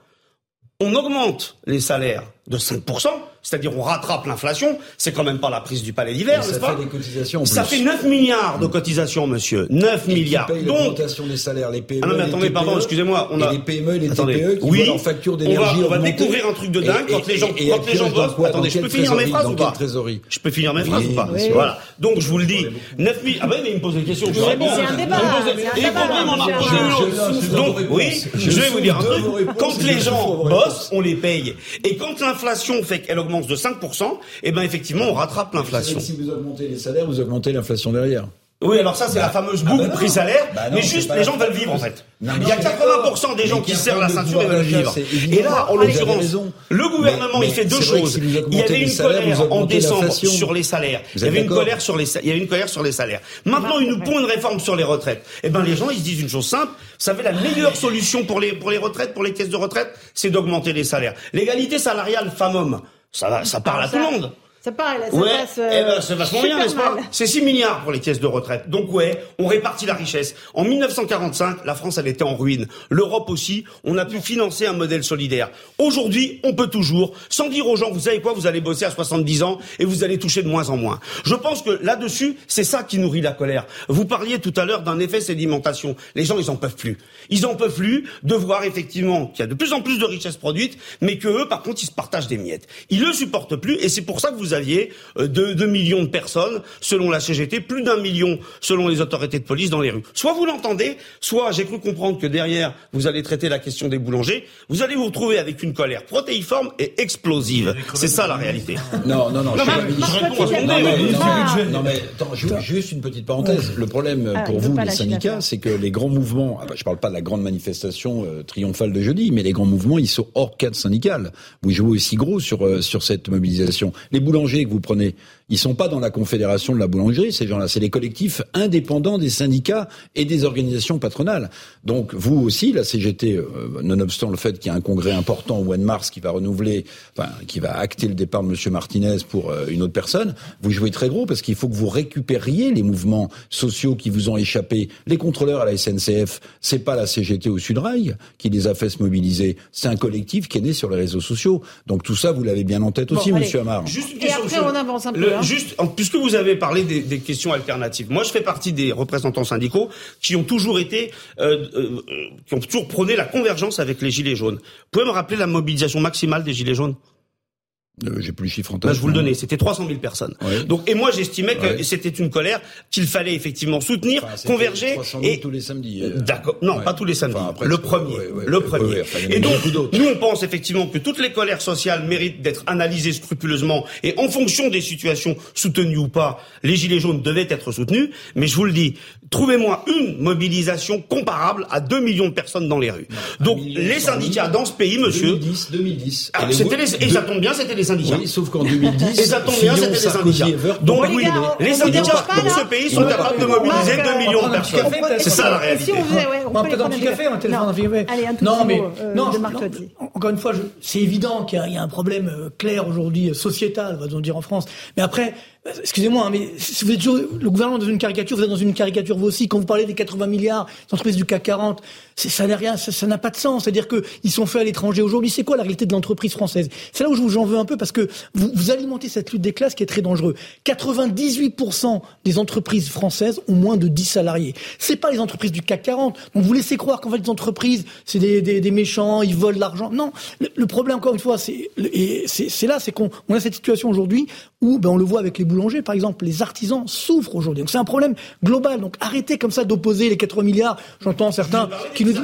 on 0.80 0.94
augmente 0.94 1.58
les 1.66 1.80
salaires 1.80 2.24
de 2.48 2.58
5%, 2.58 3.10
c'est-à-dire 3.48 3.72
on 3.78 3.82
rattrape 3.82 4.26
l'inflation, 4.26 4.78
c'est 4.98 5.14
quand 5.14 5.24
même 5.24 5.40
pas 5.40 5.50
la 5.50 5.62
prise 5.62 5.82
du 5.82 5.94
palais 5.94 6.14
d'hiver, 6.14 6.46
n'est-ce 6.46 6.60
pas 6.60 6.76
fait 6.76 6.84
des 6.84 6.90
cotisations 6.90 7.44
en 7.44 7.46
Ça 7.46 7.64
fait 7.64 7.80
9 7.80 8.04
milliards 8.04 8.60
de 8.60 8.68
cotisations, 8.68 9.26
monsieur. 9.26 9.68
9 9.70 10.08
milliards. 10.08 10.48
Qui 10.48 10.64
Donc 10.64 10.78
l'augmentation 10.80 11.26
des 11.26 11.38
salaires, 11.38 11.72
les 11.72 11.82
PME. 11.82 12.02
Ah 12.04 12.08
non 12.08 12.18
mais 12.18 12.24
attendez, 12.24 12.50
pardon, 12.50 12.76
excusez-moi, 12.76 13.30
on 13.32 13.40
a 13.40 13.54
les 13.54 13.60
PME 13.60 13.96
et 13.96 14.00
les 14.00 14.10
TPE 14.10 14.60
qui 14.60 14.64
oui, 14.64 14.80
voient 14.80 14.88
leur 14.88 15.00
facture 15.00 15.38
d'énergie 15.38 15.78
on 15.78 15.88
va, 15.88 15.88
on 15.88 15.90
va 15.92 15.98
découvrir 16.00 16.46
un 16.46 16.52
truc 16.52 16.72
de 16.72 16.82
dingue 16.82 17.06
quand 17.10 17.26
les 17.26 17.38
gens 17.38 17.48
quand 17.48 17.88
les 17.88 17.96
gens 17.96 18.10
bossent. 18.10 18.46
Attendez, 18.46 18.70
je 18.70 18.80
peux 18.80 18.90
finir 18.90 19.16
mes 19.16 19.28
phrases 19.28 19.46
ou 19.48 19.56
pas? 19.56 19.74
Je 20.28 20.40
peux 20.40 20.52
finir 20.52 20.74
mes 20.74 20.84
phrases 20.84 21.06
ou 21.06 21.14
pas? 21.14 21.30
Voilà. 21.54 21.80
Donc 22.00 22.20
je 22.20 22.28
vous 22.28 22.40
le 22.40 22.46
dis, 22.46 22.66
9 22.98 23.24
milliards. 23.24 23.46
Ah 23.46 23.48
ben 23.48 23.60
mais 23.64 23.70
il 23.70 23.76
me 23.76 23.82
pose 23.82 23.96
des 23.96 24.04
questions, 24.04 24.28
je 24.34 24.42
réponds. 24.42 24.68
C'est 24.76 24.86
un 24.86 24.98
débat. 24.98 25.22
Donc 27.56 27.78
oui, 27.92 28.24
je 28.36 28.60
vais 28.60 28.70
vous 28.72 28.82
dire 28.82 28.98
un 28.98 29.04
truc, 29.04 29.24
quand 29.58 29.82
les 29.84 30.02
gens 30.02 30.44
bossent, 30.44 30.90
on 30.92 31.00
les 31.00 31.16
paye. 31.16 31.56
Et 31.86 31.96
quand 31.96 32.20
l'inflation 32.20 32.84
fait 32.84 33.00
qu'elle 33.00 33.20
augmente 33.20 33.37
de 33.46 33.56
5 33.56 33.76
et 33.84 34.08
eh 34.44 34.52
ben 34.52 34.64
effectivement, 34.64 35.06
on 35.06 35.14
rattrape 35.14 35.54
l'inflation. 35.54 36.00
Si 36.00 36.14
vous 36.14 36.30
augmentez 36.30 36.68
les 36.68 36.80
salaires, 36.80 37.06
vous 37.06 37.20
augmentez 37.20 37.52
l'inflation 37.52 37.92
derrière. 37.92 38.28
Oui, 38.60 38.80
alors 38.80 38.96
ça, 38.96 39.08
c'est 39.08 39.20
la 39.20 39.28
bah, 39.28 39.34
fameuse 39.34 39.64
ah 39.68 39.70
boucle 39.70 39.88
bah 39.88 39.94
prix 39.94 40.10
salaire, 40.10 40.48
bah 40.56 40.64
mais 40.74 40.82
juste 40.82 41.14
les 41.14 41.24
gens 41.24 41.38
veulent 41.38 41.54
vivre 41.54 41.74
en 41.74 41.78
fait. 41.78 42.04
il 42.22 42.48
y 42.48 42.52
a 42.52 42.58
80% 42.58 43.36
des 43.36 43.46
gens 43.46 43.62
qui 43.62 43.76
serrent 43.76 44.00
la 44.00 44.10
ceinture 44.10 44.42
et 44.42 44.48
veulent 44.48 44.64
vivre. 44.64 44.96
Et 45.32 45.44
là, 45.44 45.70
en 45.70 45.76
l'occurrence, 45.76 46.36
le 46.70 46.90
gouvernement, 46.90 47.44
il 47.44 47.52
fait 47.52 47.66
deux 47.66 47.80
choses. 47.80 48.18
Il 48.18 48.58
y 48.58 48.62
avait 48.62 48.82
une 48.82 48.96
colère 48.96 49.54
en 49.54 49.66
décembre 49.66 50.12
sur 50.12 50.54
les 50.54 50.64
salaires. 50.64 51.02
Il 51.16 51.22
y 51.22 51.28
avait 51.28 51.42
une 51.42 51.50
colère 51.50 51.82
sur 51.82 51.96
les, 51.96 52.12
il 52.18 52.28
y 52.28 52.32
avait 52.32 52.40
une 52.40 52.48
colère 52.48 52.68
sur 52.68 52.82
les 52.82 52.92
salaires. 52.92 53.22
Maintenant, 53.46 53.78
il 53.78 53.90
nous 53.90 54.00
pond 54.00 54.20
une 54.20 54.26
réforme 54.26 54.60
sur 54.60 54.76
les 54.76 54.84
retraites. 54.84 55.24
Eh 55.44 55.50
ben, 55.52 55.62
les 55.62 55.76
gens, 55.76 55.92
ils 55.92 56.00
se 56.00 56.04
disent 56.04 56.22
une 56.22 56.30
chose 56.30 56.48
simple. 56.48 56.72
Vous 56.72 56.96
savez, 56.98 57.22
la 57.22 57.34
meilleure 57.34 57.76
solution 57.76 58.26
pour 58.26 58.40
les, 58.40 58.54
pour 58.54 58.72
les 58.72 58.80
retraites, 58.80 59.14
pour 59.14 59.24
les 59.24 59.34
caisses 59.34 59.50
de 59.50 59.56
retraite, 59.56 59.90
c'est 60.16 60.32
d'augmenter 60.32 60.74
les 60.74 60.84
salaires. 60.84 61.14
L'égalité 61.32 61.78
salariale 61.78 62.32
femmes-hommes, 62.36 62.82
ça, 63.12 63.44
ça 63.46 63.60
parle 63.62 63.84
à 63.84 63.90
tout 63.90 63.98
le 63.98 64.04
monde. 64.04 64.34
Ça 64.68 64.74
parle, 64.74 65.00
ça 65.10 65.16
ouais, 65.16 65.30
passe, 65.30 65.60
euh, 65.60 65.70
eh 65.72 65.84
ben, 65.84 66.02
c'est 66.02 66.16
vachement 66.16 66.42
bien, 66.42 66.58
n'est-ce 66.58 66.76
pas 66.76 66.98
C'est 67.10 67.26
6 67.26 67.42
milliards 67.42 67.84
pour 67.84 67.94
les 67.94 68.02
caisses 68.02 68.20
de 68.20 68.28
retraite. 68.28 68.70
Donc 68.70 68.92
ouais, 68.92 69.24
on 69.40 69.48
répartit 69.48 69.86
la 69.86 69.94
richesse. 69.94 70.36
En 70.54 70.66
1945, 70.66 71.64
la 71.64 71.74
France, 71.74 71.98
elle 71.98 72.08
était 72.10 72.26
en 72.26 72.36
ruine. 72.36 72.68
L'Europe 72.90 73.30
aussi, 73.30 73.64
on 73.86 73.98
a 73.98 74.04
pu 74.04 74.20
financer 74.20 74.66
un 74.66 74.74
modèle 74.74 75.06
solidaire. 75.06 75.52
Aujourd'hui, 75.78 76.42
on 76.44 76.54
peut 76.54 76.68
toujours, 76.68 77.14
sans 77.30 77.48
dire 77.48 77.66
aux 77.66 77.78
gens, 77.78 77.92
vous 77.92 78.02
savez 78.02 78.20
quoi, 78.20 78.34
vous 78.34 78.46
allez 78.46 78.60
bosser 78.60 78.84
à 78.84 78.92
70 78.92 79.44
ans 79.44 79.58
et 79.80 79.86
vous 79.86 80.04
allez 80.04 80.20
toucher 80.20 80.44
de 80.44 80.50
moins 80.50 80.68
en 80.68 80.76
moins. 80.76 81.00
Je 81.24 81.36
pense 81.36 81.62
que 81.62 81.80
là-dessus, 81.82 82.36
c'est 82.50 82.66
ça 82.66 82.84
qui 82.84 83.00
nourrit 83.00 83.22
la 83.22 83.32
colère. 83.32 83.68
Vous 83.88 84.04
parliez 84.04 84.40
tout 84.40 84.54
à 84.58 84.66
l'heure 84.66 84.82
d'un 84.82 85.00
effet 85.00 85.22
sédimentation. 85.22 85.96
Les 86.14 86.26
gens, 86.26 86.38
ils 86.40 86.52
en 86.52 86.58
peuvent 86.58 86.76
plus. 86.76 86.98
Ils 87.30 87.46
en 87.46 87.56
peuvent 87.56 87.74
plus 87.74 88.04
de 88.24 88.36
voir 88.36 88.66
effectivement 88.66 89.28
qu'il 89.28 89.40
y 89.40 89.44
a 89.44 89.48
de 89.48 89.54
plus 89.54 89.72
en 89.72 89.82
plus 89.82 89.98
de 89.98 90.04
richesses 90.04 90.36
produites, 90.36 90.78
mais 91.00 91.18
que 91.18 91.30
eux, 91.30 91.48
par 91.48 91.62
contre, 91.62 91.82
ils 91.84 91.88
se 91.88 91.92
partagent 91.94 92.28
des 92.28 92.38
miettes. 92.38 92.68
Ils 92.90 93.00
le 93.00 93.14
supportent 93.14 93.56
plus 93.56 93.78
et 93.80 93.88
c'est 93.88 94.02
pour 94.02 94.20
ça 94.20 94.32
que 94.32 94.36
vous 94.36 94.57
aviez 94.58 94.92
2, 95.18 95.62
euh, 95.62 95.68
millions 95.68 96.04
de 96.04 96.08
personnes, 96.08 96.62
selon 96.82 97.10
la 97.10 97.20
CGT, 97.20 97.62
plus 97.62 97.84
d'un 97.84 97.98
million 97.98 98.40
selon 98.60 98.88
les 98.88 99.00
autorités 99.00 99.40
de 99.40 99.46
police 99.46 99.70
dans 99.70 99.82
les 99.82 99.92
rues. 99.92 100.04
Soit 100.14 100.34
vous 100.34 100.46
l'entendez, 100.46 100.98
soit 101.22 101.52
j'ai 101.52 101.66
cru 101.66 101.80
comprendre 101.80 102.20
que 102.20 102.28
derrière, 102.28 102.74
vous 102.92 103.08
allez 103.08 103.24
traiter 103.24 103.48
la 103.48 103.60
question 103.60 103.88
des 103.88 104.00
boulangers, 104.00 104.46
vous 104.70 104.84
allez 104.84 104.96
vous 104.96 105.06
retrouver 105.06 105.38
avec 105.38 105.64
une 105.64 105.74
colère 105.74 106.06
protéiforme 106.06 106.72
et 106.80 107.02
explosive. 107.02 107.76
C'est 107.94 108.08
ça 108.08 108.28
la 108.28 108.36
réalité. 108.36 108.76
Non, 109.06 109.32
non, 109.32 109.44
non. 109.44 109.56
non, 109.56 109.64
je 109.64 110.68
non, 111.72 111.84
mais 111.84 112.02
attends, 112.16 112.34
juste 112.60 112.92
une 112.92 113.02
petite 113.02 113.26
parenthèse. 113.26 113.74
Le 113.78 113.86
problème 113.86 114.34
ah, 114.36 114.42
pour 114.42 114.60
vous, 114.60 114.76
les 114.78 114.90
syndicats, 114.90 115.42
c'est 115.42 115.58
que 115.58 115.70
les 115.70 115.92
grands 115.92 116.10
mouvements, 116.10 116.60
ah 116.62 116.66
bah, 116.68 116.76
je 116.76 116.84
parle 116.84 116.98
pas 116.98 117.10
de 117.10 117.14
la 117.14 117.22
grande 117.22 117.42
manifestation 117.42 118.26
euh, 118.26 118.44
triomphale 118.44 118.92
de 118.92 119.02
jeudi, 119.02 119.32
mais 119.32 119.44
les 119.44 119.52
grands 119.52 119.66
mouvements, 119.66 119.98
ils 119.98 120.08
sont 120.08 120.28
hors 120.36 120.58
cadre 120.58 120.76
syndical. 120.76 121.32
Vous 121.62 121.72
jouez 121.72 121.92
aussi 121.92 122.16
gros 122.16 122.40
sur, 122.40 122.66
euh, 122.66 122.82
sur 122.82 123.04
cette 123.04 123.30
mobilisation. 123.30 123.94
Les 124.12 124.20
boulangers 124.20 124.47
que 124.48 124.70
vous 124.70 124.80
prenez, 124.80 125.16
ils 125.50 125.58
sont 125.58 125.76
pas 125.76 125.88
dans 125.88 126.00
la 126.00 126.10
confédération 126.10 126.74
de 126.74 126.80
la 126.80 126.88
boulangerie, 126.88 127.32
ces 127.32 127.48
gens-là. 127.48 127.70
C'est 127.70 127.80
les 127.80 127.90
collectifs 127.90 128.42
indépendants 128.54 129.18
des 129.18 129.30
syndicats 129.30 129.88
et 130.16 130.26
des 130.26 130.44
organisations 130.44 131.00
patronales. 131.00 131.50
Donc, 131.86 132.14
vous 132.14 132.38
aussi, 132.38 132.74
la 132.74 132.84
CGT, 132.84 133.38
euh, 133.38 133.46
nonobstant 133.82 134.30
le 134.30 134.36
fait 134.36 134.60
qu'il 134.60 134.70
y 134.70 134.76
a 134.76 134.78
un 134.78 134.82
congrès 134.82 135.12
important 135.12 135.60
au 135.60 135.64
mois 135.64 135.78
de 135.78 135.84
mars 135.84 136.10
qui 136.10 136.20
va 136.20 136.32
renouveler, 136.32 136.86
enfin, 137.18 137.30
qui 137.48 137.62
va 137.62 137.78
acter 137.78 138.10
le 138.10 138.14
départ 138.14 138.44
de 138.44 138.50
M. 138.50 138.56
Martinez 138.74 139.18
pour 139.30 139.50
euh, 139.52 139.68
une 139.70 139.84
autre 139.84 139.94
personne, 139.94 140.36
vous 140.62 140.72
jouez 140.72 140.92
très 140.92 141.08
gros 141.08 141.26
parce 141.26 141.42
qu'il 141.42 141.56
faut 141.56 141.70
que 141.70 141.76
vous 141.76 141.88
récupériez 141.88 142.74
les 142.74 142.84
mouvements 142.84 143.30
sociaux 143.50 143.96
qui 143.96 144.10
vous 144.10 144.30
ont 144.30 144.36
échappé. 144.36 144.90
Les 145.06 145.18
contrôleurs 145.18 145.62
à 145.62 145.66
la 145.66 145.78
SNCF, 145.78 146.42
c'est 146.60 146.80
pas 146.80 146.96
la 146.96 147.08
CGT 147.08 147.50
au 147.50 147.58
Sudrail 147.58 148.18
qui 148.38 148.50
les 148.50 148.68
a 148.68 148.76
fait 148.76 148.90
se 148.90 149.02
mobiliser. 149.02 149.56
C'est 149.72 149.88
un 149.88 149.96
collectif 149.96 150.50
qui 150.50 150.58
est 150.58 150.62
né 150.62 150.74
sur 150.74 150.90
les 150.90 150.98
réseaux 150.98 151.22
sociaux. 151.22 151.64
Donc 151.86 152.04
tout 152.04 152.16
ça, 152.18 152.34
vous 152.34 152.44
l'avez 152.44 152.66
bien 152.66 152.82
en 152.82 152.92
tête 152.92 153.14
aussi, 153.14 153.30
M. 153.30 153.42
Amar. 153.62 153.88
Juste 153.88 154.12
une 154.12 154.20
question, 154.20 154.44
Et 154.44 154.56
après, 154.56 154.60
on 154.60 154.76
avance 154.76 155.06
un 155.06 155.14
peu. 155.14 155.37
Hein. 155.38 155.42
Juste, 155.42 155.76
puisque 155.96 156.16
vous 156.16 156.36
avez 156.36 156.56
parlé 156.56 156.84
des, 156.84 157.20
questions 157.20 157.54
alternatives, 157.54 158.12
moi 158.12 158.24
je 158.24 158.32
fais 158.32 158.42
partie 158.42 158.74
des 158.74 158.92
représentants 158.92 159.44
syndicaux 159.44 159.90
qui 160.22 160.36
ont 160.36 160.44
toujours 160.44 160.80
été, 160.80 161.12
euh, 161.40 161.66
euh, 161.76 162.02
qui 162.46 162.54
ont 162.54 162.60
toujours 162.60 162.88
prôné 162.88 163.16
la 163.16 163.26
convergence 163.26 163.80
avec 163.80 164.02
les 164.02 164.12
Gilets 164.12 164.36
jaunes. 164.36 164.56
Vous 164.56 164.90
pouvez 164.92 165.06
me 165.06 165.12
rappeler 165.12 165.38
la 165.38 165.48
mobilisation 165.48 166.00
maximale 166.00 166.44
des 166.44 166.54
Gilets 166.54 166.76
jaunes? 166.76 166.96
Euh, 168.06 168.16
J'ai 168.20 168.32
plus 168.32 168.46
le 168.46 168.52
chiffre 168.52 168.74
en 168.74 168.80
tête. 168.80 168.94
je 168.94 169.00
vous 169.00 169.08
le 169.08 169.14
donnais, 169.14 169.34
c'était 169.34 169.58
300 169.58 169.88
000 169.88 170.00
personnes. 170.00 170.36
Donc 170.68 170.90
et 170.90 170.96
moi 170.96 171.12
j'estimais 171.12 171.56
que 171.56 171.82
c'était 171.84 172.10
une 172.10 172.30
colère 172.30 172.62
qu'il 172.92 173.08
fallait 173.08 173.34
effectivement 173.34 173.82
soutenir, 173.82 174.26
converger 174.46 174.94
300 174.94 175.22
000 175.22 175.34
et 175.34 175.40
tous 175.40 175.50
les 175.50 175.62
samedis. 175.62 176.04
Euh. 176.04 176.18
D'accord, 176.18 176.58
non, 176.62 176.82
pas 176.82 176.94
tous 176.94 177.06
les 177.06 177.14
samedis. 177.14 177.40
le 177.64 177.78
premier, 177.78 178.18
le 178.46 178.60
premier. 178.62 179.04
et 179.30 179.40
donc 179.40 179.58
nous 179.94 180.06
on 180.08 180.18
pense 180.18 180.44
effectivement 180.44 180.88
que 180.88 180.98
toutes 180.98 181.20
les 181.20 181.32
colères 181.32 181.62
sociales 181.62 182.08
méritent 182.08 182.42
d'être 182.42 182.64
analysées 182.68 183.14
scrupuleusement 183.14 183.86
et 184.04 184.14
en 184.18 184.30
fonction 184.30 184.70
des 184.70 184.82
situations 184.82 185.36
soutenues 185.54 185.98
ou 185.98 186.08
pas, 186.08 186.40
les 186.64 186.76
gilets 186.76 187.00
jaunes 187.00 187.22
devaient 187.22 187.48
être 187.50 187.72
soutenus. 187.72 188.10
Mais 188.36 188.48
je 188.48 188.56
vous 188.56 188.66
le 188.66 188.74
dis, 188.74 188.96
trouvez-moi 189.30 189.84
une 189.88 190.22
mobilisation 190.22 191.02
comparable 191.02 191.68
à 191.70 191.80
2 191.80 192.00
millions 192.02 192.28
de 192.28 192.34
personnes 192.34 192.68
dans 192.70 192.80
les 192.80 192.92
rues. 192.92 193.08
donc 193.40 193.60
les 193.62 194.00
syndicats 194.00 194.48
dans 194.48 194.66
ce 194.66 194.74
pays, 194.74 194.98
monsieur. 194.98 195.38
2010, 195.38 195.72
2010. 195.72 196.32
Ah, 196.34 196.48
c'était 196.52 196.78
les, 196.78 196.96
et 196.96 197.10
ça 197.10 197.22
tombe 197.22 197.40
bien, 197.40 197.54
c'était 197.54 197.76
les 197.76 197.84
syndicats. 197.84 198.18
Oui, 198.20 198.28
sauf 198.28 198.50
qu'en 198.50 198.64
2010, 198.64 199.20
et 199.20 199.26
ça 199.26 199.40
tombe 199.42 199.60
bien, 199.60 199.76
c'était 199.76 199.90
les 199.92 199.98
syndicats. 199.98 200.78
Donc 200.82 201.06
oui, 201.10 201.26
les 201.60 201.74
syndicats 201.74 202.26
dans 202.44 202.50
ce 202.50 202.66
pays 202.66 202.90
sont 202.90 203.06
capables 203.06 203.40
de 203.40 203.46
mobiliser 203.46 203.98
2 203.98 204.18
millions 204.18 204.48
de 204.48 204.52
personnes. 204.52 204.86
C'est 205.20 205.30
ça 205.30 205.50
la 205.50 205.58
réalité. 205.58 205.94
On 206.54 206.64
peut 206.64 206.78
dans 206.78 206.86
un 206.86 206.90
petit 206.90 207.02
café, 207.02 207.26
un 207.26 207.38
téléphone 207.38 207.74
Non, 208.42 208.66
mais 208.66 208.82
non, 209.16 209.32
encore 210.14 210.30
une 210.32 210.38
fois, 210.38 210.54
c'est 210.82 211.00
évident 211.00 211.46
qu'il 211.46 211.60
y 211.72 211.78
a 211.78 211.82
un 211.82 211.88
problème 211.88 212.28
euh, 212.28 212.50
clair 212.58 212.88
aujourd'hui 212.88 213.30
euh, 213.30 213.34
sociétal, 213.34 213.98
va-t-on 214.00 214.20
dire 214.20 214.36
en 214.36 214.42
France. 214.42 214.66
Mais 214.96 215.04
après, 215.04 215.34
Excusez-moi, 215.82 216.26
hein, 216.26 216.30
mais 216.32 216.52
si 216.58 216.86
vous 216.86 216.92
êtes 216.92 217.00
toujours, 217.00 217.18
le 217.18 217.50
gouvernement 217.50 217.78
dans 217.78 217.88
une 217.88 217.98
caricature, 217.98 218.38
vous 218.38 218.44
êtes 218.44 218.50
dans 218.50 218.56
une 218.56 218.74
caricature 218.74 219.18
vous 219.18 219.26
aussi. 219.26 219.48
Quand 219.48 219.60
vous 219.60 219.66
parlez 219.66 219.86
des 219.86 219.96
80 219.96 220.28
milliards 220.28 220.68
d'entreprises 220.90 221.16
du 221.16 221.26
CAC 221.26 221.44
40, 221.44 221.82
ça 222.16 222.48
n'a 222.48 222.56
rien, 222.56 222.78
ça 222.78 223.08
n'a 223.08 223.18
pas 223.18 223.30
de 223.30 223.36
sens. 223.36 223.64
C'est-à-dire 223.64 223.88
qu'ils 223.88 224.32
sont 224.32 224.46
faits 224.46 224.62
à 224.62 224.64
l'étranger 224.64 225.02
aujourd'hui. 225.02 225.30
C'est 225.30 225.44
quoi 225.44 225.58
la 225.58 225.64
réalité 225.64 225.86
de 225.86 225.92
l'entreprise 225.92 226.32
française? 226.32 226.70
C'est 226.94 227.04
là 227.04 227.10
où 227.10 227.30
j'en 227.30 227.44
veux 227.44 227.58
un 227.58 227.66
peu 227.66 227.76
parce 227.76 227.92
que 227.92 228.08
vous, 228.34 228.72
alimentez 228.72 229.10
cette 229.10 229.32
lutte 229.32 229.42
des 229.42 229.54
classes 229.54 229.76
qui 229.76 229.84
est 229.84 229.88
très 229.88 230.02
dangereux. 230.02 230.36
98% 230.66 232.02
des 232.24 232.40
entreprises 232.40 232.90
françaises 232.90 233.42
ont 233.48 233.56
moins 233.56 233.78
de 233.78 233.88
10 233.88 234.06
salariés. 234.06 234.54
C'est 234.80 234.96
pas 234.96 235.12
les 235.12 235.20
entreprises 235.20 235.52
du 235.52 235.62
CAC 235.62 235.84
40. 235.84 236.18
Donc 236.34 236.44
vous 236.44 236.54
laissez 236.54 236.78
croire 236.78 237.02
qu'en 237.02 237.12
fait 237.12 237.20
les 237.20 237.30
entreprises, 237.30 237.86
c'est 238.06 238.20
des, 238.20 238.42
des, 238.42 238.72
méchants, 238.72 239.22
ils 239.22 239.36
volent 239.36 239.60
l'argent. 239.60 239.90
Non, 239.92 240.12
le, 240.40 240.66
problème 240.66 240.98
encore 240.98 241.14
une 241.14 241.20
fois, 241.20 241.38
c'est 241.38 241.70
là, 242.68 242.80
c'est 242.80 242.92
qu'on 242.92 243.10
on 243.28 243.36
a 243.36 243.40
cette 243.40 243.56
situation 243.56 243.90
aujourd'hui 243.90 244.28
où 244.62 244.80
ben, 244.80 244.90
on 244.90 244.98
le 244.98 245.06
voit 245.06 245.20
avec 245.20 245.38
les 245.38 245.46
boulangers, 245.58 245.82
par 245.82 245.96
exemple, 245.96 246.26
les 246.26 246.42
artisans 246.42 246.84
souffrent 246.86 247.36
aujourd'hui. 247.36 247.64
Donc 247.64 247.70
c'est 247.70 247.78
un 247.78 247.84
problème 247.84 248.14
global. 248.44 248.80
Donc 248.80 248.96
arrêtez 249.00 249.38
comme 249.38 249.52
ça 249.52 249.64
d'opposer 249.64 250.10
les 250.10 250.18
80 250.18 250.44
milliards. 250.44 250.78
J'entends 251.02 251.32
certains 251.32 251.70
qui 251.94 252.06
nous 252.06 252.14
disent. 252.14 252.22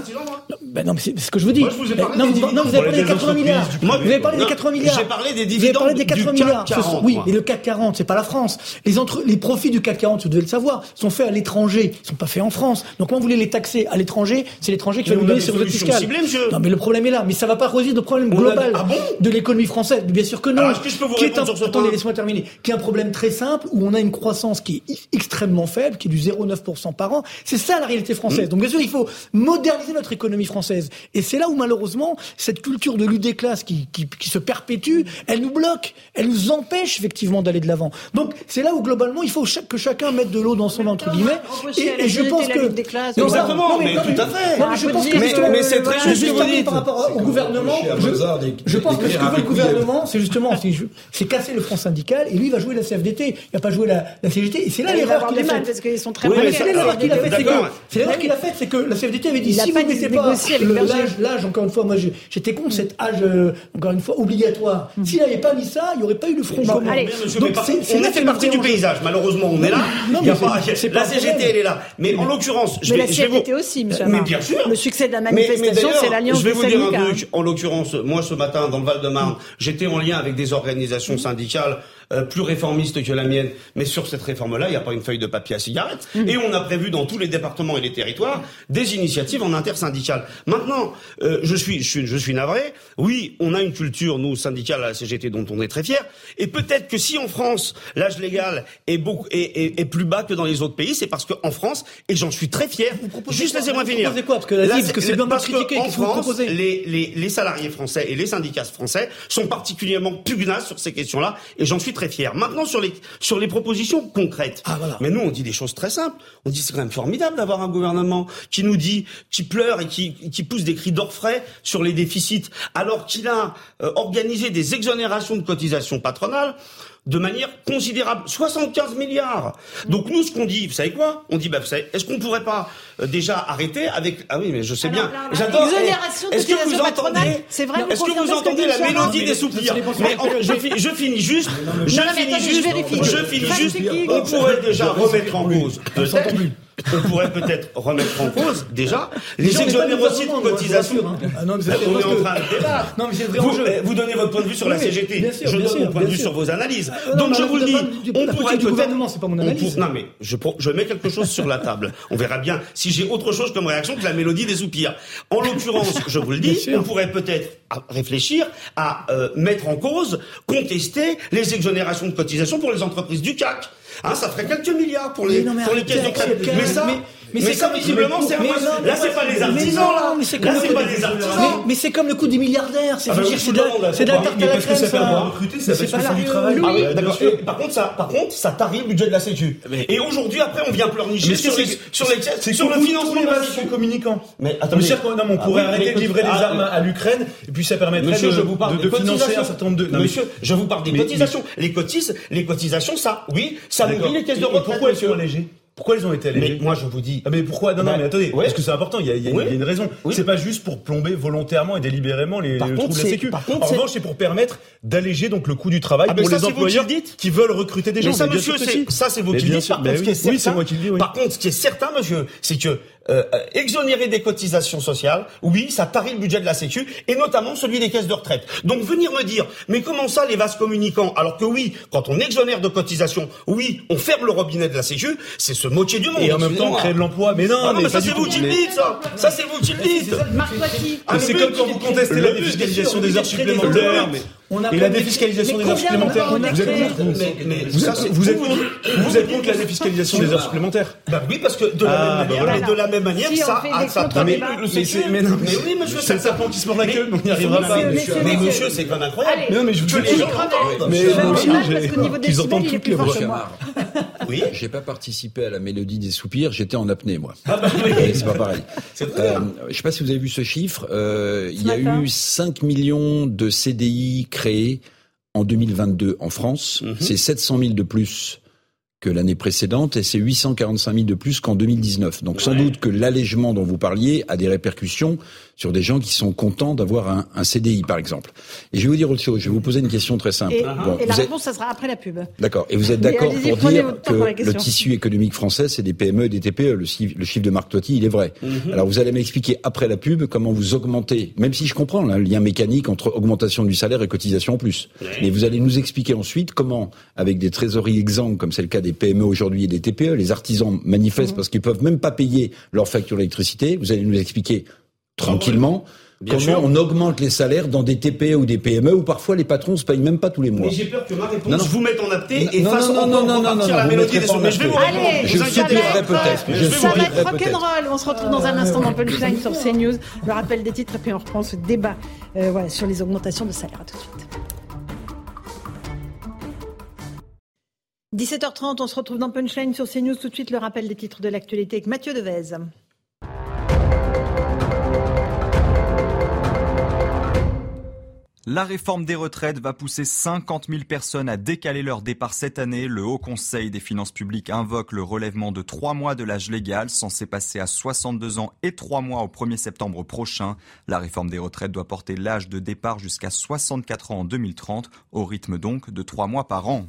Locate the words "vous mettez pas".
59.72-60.34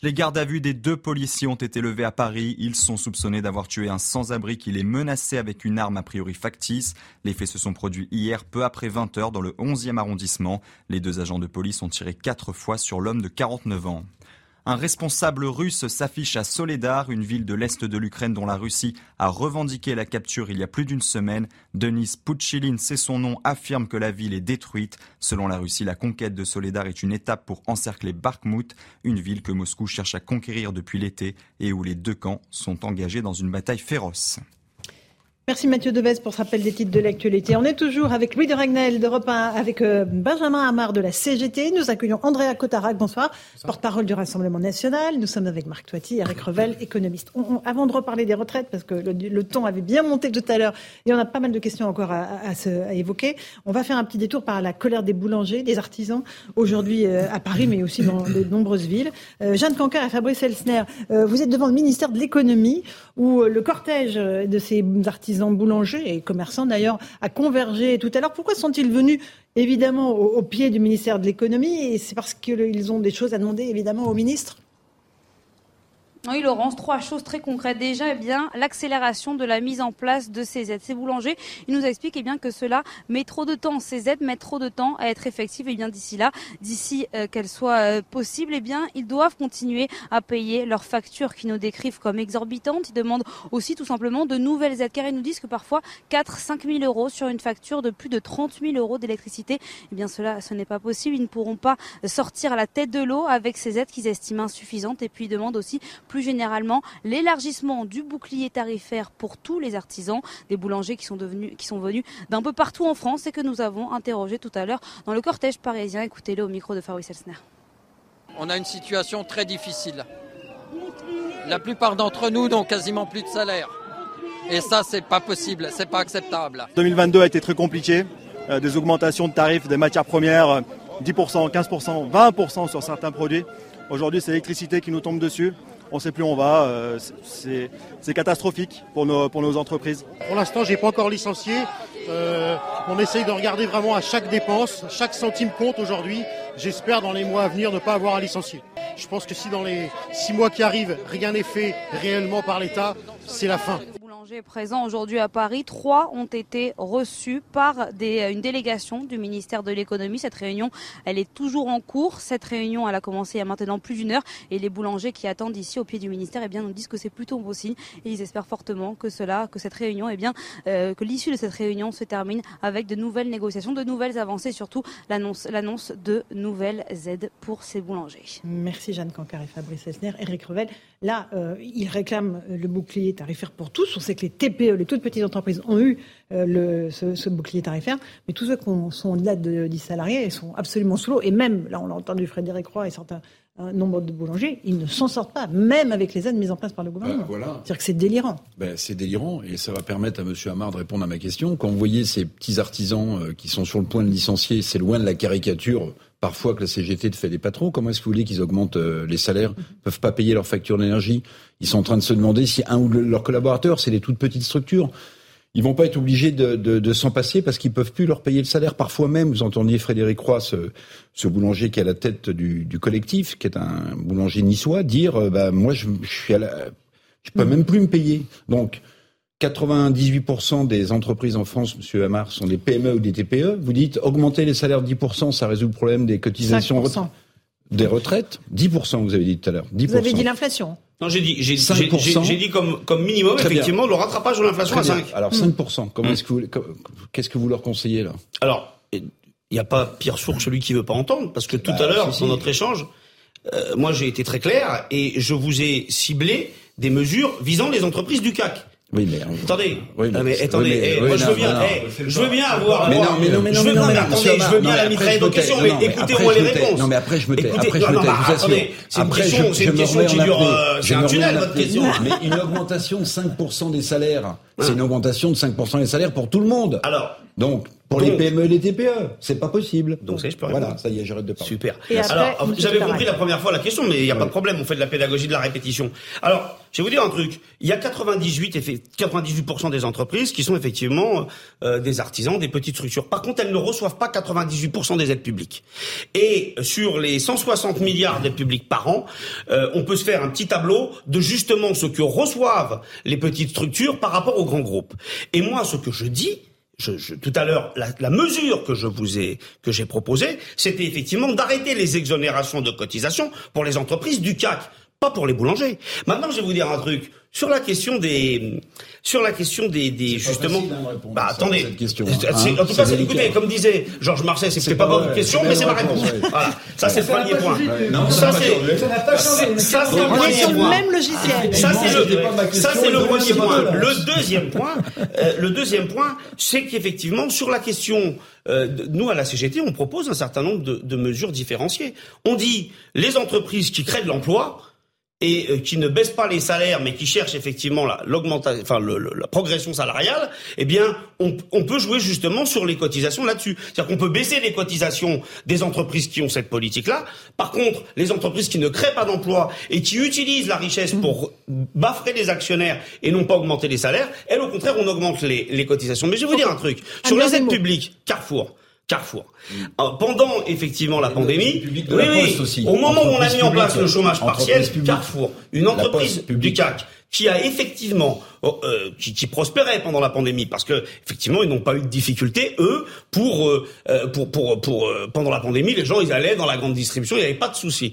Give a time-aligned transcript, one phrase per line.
[0.00, 2.54] Les gardes à vue des deux policiers ont été levés à Paris.
[2.58, 6.34] Ils sont soupçonnés d'avoir tué un sans-abri qui les menaçait avec une arme a priori
[6.34, 6.94] factice.
[7.24, 10.62] Les faits se sont produits hier, peu après 20 heures, dans le 11e arrondissement.
[10.88, 14.04] Les deux agents de police ont tiré quatre fois sur l'homme de 49 ans.
[14.70, 18.92] Un responsable russe s'affiche à Soledar, une ville de l'est de l'Ukraine dont la Russie
[19.18, 21.48] a revendiqué la capture il y a plus d'une semaine.
[21.72, 24.98] Denis Puchilin, c'est son nom, affirme que la ville est détruite.
[25.20, 29.40] Selon la Russie, la conquête de Soledar est une étape pour encercler Bakhmut, une ville
[29.40, 33.32] que Moscou cherche à conquérir depuis l'été et où les deux camps sont engagés dans
[33.32, 34.38] une bataille féroce.
[35.48, 37.56] Merci Mathieu Devez pour ce rappel des titres de l'actualité.
[37.56, 41.10] On est toujours avec Louis de Ragnel d'Europe 1, avec euh, Benjamin Hamar de la
[41.10, 41.70] CGT.
[41.74, 43.30] Nous accueillons Andrea Cotarac, bonsoir,
[43.64, 45.14] porte-parole du Rassemblement national.
[45.18, 47.30] Nous sommes avec Marc Toiti, Eric Revel, économiste.
[47.34, 50.30] On- on- avant de reparler des retraites, parce que le, le ton avait bien monté
[50.30, 50.74] tout à l'heure,
[51.06, 53.34] et on a pas mal de questions encore à, à- à se- à évoquer,
[53.64, 56.22] on va faire un petit détour par la colère des boulangers, des artisans,
[56.56, 59.12] aujourd'hui euh, à Paris, mais aussi dans de nombreuses villes.
[59.42, 62.82] Euh, Jeanne Cancar et Fabrice Elsner, euh, vous êtes devant le ministère de l'économie,
[63.16, 68.32] où le cortège de ces artisans boulangers et commerçants d'ailleurs a convergé tout à l'heure.
[68.32, 69.20] Pourquoi sont-ils venus
[69.56, 71.98] évidemment au, pied du ministère de l'économie?
[71.98, 74.58] C'est parce qu'ils ont des choses à demander évidemment au ministre?
[76.26, 77.78] Oui, Laurence, trois choses très concrètes.
[77.78, 80.82] Déjà, eh bien, l'accélération de la mise en place de ces aides.
[80.82, 81.36] Ces boulangers,
[81.68, 83.78] ils nous expliquent eh bien, que cela met trop de temps.
[83.78, 85.68] Ces aides mettent trop de temps à être effectives.
[85.68, 89.88] Et bien, d'ici là, d'ici euh, qu'elles soient euh, possibles, eh bien, ils doivent continuer
[90.10, 92.88] à payer leurs factures qui nous décrivent comme exorbitantes.
[92.88, 96.38] Ils demandent aussi tout simplement de nouvelles aides, car ils nous disent que parfois 4
[96.38, 99.60] 5 000 euros sur une facture de plus de 30 000 euros d'électricité,
[99.92, 101.14] eh bien, cela, ce n'est pas possible.
[101.14, 104.42] Ils ne pourront pas sortir à la tête de l'eau avec ces aides qu'ils estiment
[104.42, 105.00] insuffisantes.
[105.02, 110.20] Et puis, ils demandent aussi plus généralement l'élargissement du bouclier tarifaire pour tous les artisans,
[110.48, 113.40] des boulangers qui sont devenus, qui sont venus d'un peu partout en France et que
[113.40, 116.02] nous avons interrogé tout à l'heure dans le cortège parisien.
[116.02, 117.36] Écoutez-le au micro de Fabrice Elsner.
[118.38, 120.04] On a une situation très difficile.
[121.46, 123.68] La plupart d'entre nous n'ont quasiment plus de salaire.
[124.50, 126.66] Et ça, c'est pas possible, c'est pas acceptable.
[126.76, 128.04] 2022 a été très compliqué.
[128.48, 130.60] Euh, des augmentations de tarifs des matières premières, euh,
[131.02, 133.44] 10%, 15%, 20% sur certains produits.
[133.90, 135.52] Aujourd'hui, c'est l'électricité qui nous tombe dessus.
[135.92, 136.62] On ne sait plus où on va.
[136.64, 137.70] euh, c'est-
[138.14, 140.04] catastrophique pour nos, pour nos entreprises.
[140.26, 141.54] Pour l'instant, j'ai pas encore licencié.
[142.08, 142.56] Euh,
[142.88, 144.84] on essaye de regarder vraiment à chaque dépense.
[144.90, 146.22] Chaque centime compte aujourd'hui.
[146.56, 148.62] J'espère dans les mois à venir ne pas avoir à licencier.
[148.96, 152.58] Je pense que si dans les six mois qui arrivent, rien n'est fait réellement par
[152.58, 152.94] l'État,
[153.26, 153.78] c'est la fin.
[154.44, 155.64] Présents aujourd'hui à Paris.
[155.64, 160.18] Trois ont été reçus par des, une délégation du ministère de l'économie.
[160.18, 160.70] Cette réunion,
[161.04, 162.20] elle est toujours en cours.
[162.20, 164.22] Cette réunion, elle a commencé il y a maintenant plus d'une heure.
[164.50, 166.98] Et les boulangers qui attendent ici au pied du ministère, eh bien, nous disent que
[166.98, 167.74] c'est plutôt bon signe.
[168.04, 170.34] Et ils espèrent fortement que cela, que cette réunion, eh bien,
[170.66, 174.52] euh, que l'issue de cette réunion se termine avec de nouvelles négociations, de nouvelles avancées,
[174.52, 178.40] surtout l'annonce, de nouvelles aides pour ces boulangers.
[178.44, 180.12] Merci Jeanne Cancar et Fabrice Elsner.
[180.18, 180.68] Eric Revel,
[181.00, 183.96] là, euh, il réclame le bouclier tarifaire pour tous.
[183.96, 185.98] On sait que les TPE, les toutes petites entreprises, ont eu
[186.32, 190.32] euh, le, ce, bouclier tarifaire, mais tous ceux qui sont au-delà de 10 salariés, ils
[190.32, 191.20] sont absolument sous l'eau.
[191.22, 193.20] Et même, là, on l'a entendu Frédéric Roy et certains
[193.58, 196.56] un nombre de boulangers, ils ne s'en sortent pas, même avec les aides mises en
[196.56, 197.26] place par le gouvernement.
[197.28, 198.36] Ben, C'est-à-dire que c'est délirant.
[198.56, 200.32] Ben, c'est délirant, et ça va permettre à M.
[200.46, 201.56] Hamard de répondre à ma question.
[201.56, 204.78] Quand vous voyez ces petits artisans euh, qui sont sur le point de licencier, c'est
[204.78, 207.70] loin de la caricature parfois que la CGT fait des patrons.
[207.70, 209.54] Comment est-ce que vous voulez qu'ils augmentent euh, les salaires?
[209.58, 211.22] Ils peuvent pas payer leur facture d'énergie.
[211.60, 214.18] Ils sont en train de se demander si un ou leurs collaborateurs, c'est des toutes
[214.18, 214.90] petites structures.
[215.54, 218.22] Ils vont pas être obligés de, de, de s'en passer parce qu'ils peuvent plus leur
[218.22, 218.74] payer le salaire.
[218.74, 220.70] Parfois même, vous entendiez Frédéric Roy, ce,
[221.14, 224.82] ce boulanger qui est à la tête du, du, collectif, qui est un boulanger niçois,
[224.82, 226.66] dire euh, bah moi je, je suis à la,
[227.22, 228.26] je peux même plus me payer.
[228.48, 228.82] Donc
[229.40, 233.58] 98% des entreprises en France, Monsieur Hamar, sont des PME ou des TPE.
[233.60, 236.82] Vous dites augmenter les salaires de 10%, ça résout le problème des cotisations
[237.70, 238.40] des retraites.
[238.54, 239.66] 10%, vous avez dit tout à l'heure.
[239.72, 240.76] Vous avez dit l'inflation.
[241.00, 244.82] Non, j'ai dit, j'ai, j'ai, dit comme, comme minimum, effectivement, le rattrapage de l'inflation à
[244.82, 245.04] 5.
[245.14, 245.90] Alors, 5%.
[245.94, 246.42] Comment est-ce que vous,
[247.12, 248.12] qu'est-ce que vous leur conseillez, là?
[248.40, 249.04] Alors, il
[249.52, 251.84] n'y a pas pire sourd que celui qui veut pas entendre, parce que tout bah,
[251.84, 252.84] à l'heure, dans notre échange,
[253.52, 257.84] euh, moi, j'ai été très clair et je vous ai ciblé des mesures visant les
[257.84, 258.66] entreprises du CAC.
[258.90, 259.82] Oui, mais attendez.
[259.98, 260.96] Oui, mais, attendez.
[260.96, 261.60] Eh, moi, je veux bien.
[261.62, 262.88] Eh, je veux bien avoir.
[262.88, 263.86] Mais non, mais non, mais non, je veux bien.
[263.86, 266.78] Mais attendez, je veux bien la mitrailler d'autres questions, mais écoutez-moi les réponses.
[266.78, 267.50] Non, mais après, je me tais.
[267.50, 268.08] Après, je me tais.
[268.08, 270.40] Attendez, c'est une question, c'est une question qui dure.
[270.40, 271.82] Euh, c'est un tunnel, votre question.
[272.02, 276.30] Mais une augmentation de 5% des salaires, c'est une augmentation de 5% des salaires pour
[276.30, 276.80] tout le monde.
[276.82, 277.18] Alors.
[277.38, 279.96] Donc, pour les PME et les TPE, c'est pas possible.
[280.02, 281.48] Donc, ça, je peux Voilà, ça y est, j'arrête de parler.
[281.48, 281.78] Super.
[282.10, 284.58] Alors, j'avais compris la première fois la question, mais il n'y a pas de problème,
[284.60, 285.90] on fait de la pédagogie de la répétition.
[286.20, 287.40] Alors, je vais vous dire un truc.
[287.60, 288.56] Il y a 98,
[288.98, 291.28] 98% des entreprises qui sont effectivement
[291.62, 293.08] euh, des artisans, des petites structures.
[293.08, 295.62] Par contre, elles ne reçoivent pas 98% des aides publiques.
[296.14, 299.06] Et sur les 160 milliards d'aides publiques par an,
[299.50, 303.50] euh, on peut se faire un petit tableau de justement ce que reçoivent les petites
[303.50, 304.94] structures par rapport aux grands groupes.
[305.32, 306.40] Et moi, ce que je dis,
[306.78, 310.84] je, tout à l'heure, la, la, mesure que je vous ai que j'ai proposée, c'était
[310.84, 314.60] effectivement d'arrêter les exonérations de cotisations pour les entreprises du CAC,
[315.00, 315.78] pas pour les boulangers.
[316.06, 317.12] Maintenant, je vais vous dire un truc.
[317.30, 318.58] Sur la question des
[319.02, 320.62] sur la question des, des justement
[321.12, 321.60] bah attendez.
[321.60, 322.56] cette question, hein.
[322.58, 325.74] en tout cas écoutez comme disait Georges Marseille c'est pas votre question mais c'est ma
[325.74, 326.02] réponse.
[326.30, 326.50] voilà.
[326.78, 327.58] Ça c'est le premier point.
[328.10, 330.70] ça c'est ça c'est le premier point.
[330.70, 331.54] même logiciel.
[331.54, 333.72] Ça c'est le ça c'est le premier point.
[333.72, 338.16] le deuxième point euh, le deuxième point c'est qu'effectivement sur la question
[338.48, 341.92] euh, nous à la CGT on propose un certain nombre de, de mesures différenciées.
[342.24, 344.62] On dit les entreprises qui créent de l'emploi
[345.20, 348.78] et euh, qui ne baissent pas les salaires, mais qui cherchent effectivement la, l'augmentation, enfin
[348.80, 353.56] la progression salariale, eh bien, on, on, peut jouer justement sur les cotisations là-dessus.
[353.58, 357.04] C'est-à-dire qu'on peut baisser les cotisations des entreprises qui ont cette politique-là.
[357.36, 361.32] Par contre, les entreprises qui ne créent pas d'emplois et qui utilisent la richesse pour
[361.74, 365.48] baffrer les actionnaires et non pas augmenter les salaires, elles, au contraire, on augmente les,
[365.50, 366.06] les cotisations.
[366.06, 366.78] Mais je vais vous dire un truc.
[367.04, 368.54] Sur les aides publiques, Carrefour,
[368.88, 369.26] Carrefour.
[369.52, 373.76] Euh, pendant effectivement la pandémie, oui, oui, au moment où on a mis en place
[373.76, 379.26] le chômage partiel, Carrefour, une entreprise du CAC qui a effectivement oh, euh, qui, qui,
[379.26, 383.48] prospérait pendant la pandémie parce que effectivement ils n'ont pas eu de difficultés eux pour
[383.48, 383.66] euh,
[384.12, 387.20] pour pour, pour pendant la pandémie les gens ils allaient dans la grande distribution il
[387.20, 387.92] n'y avait pas de souci.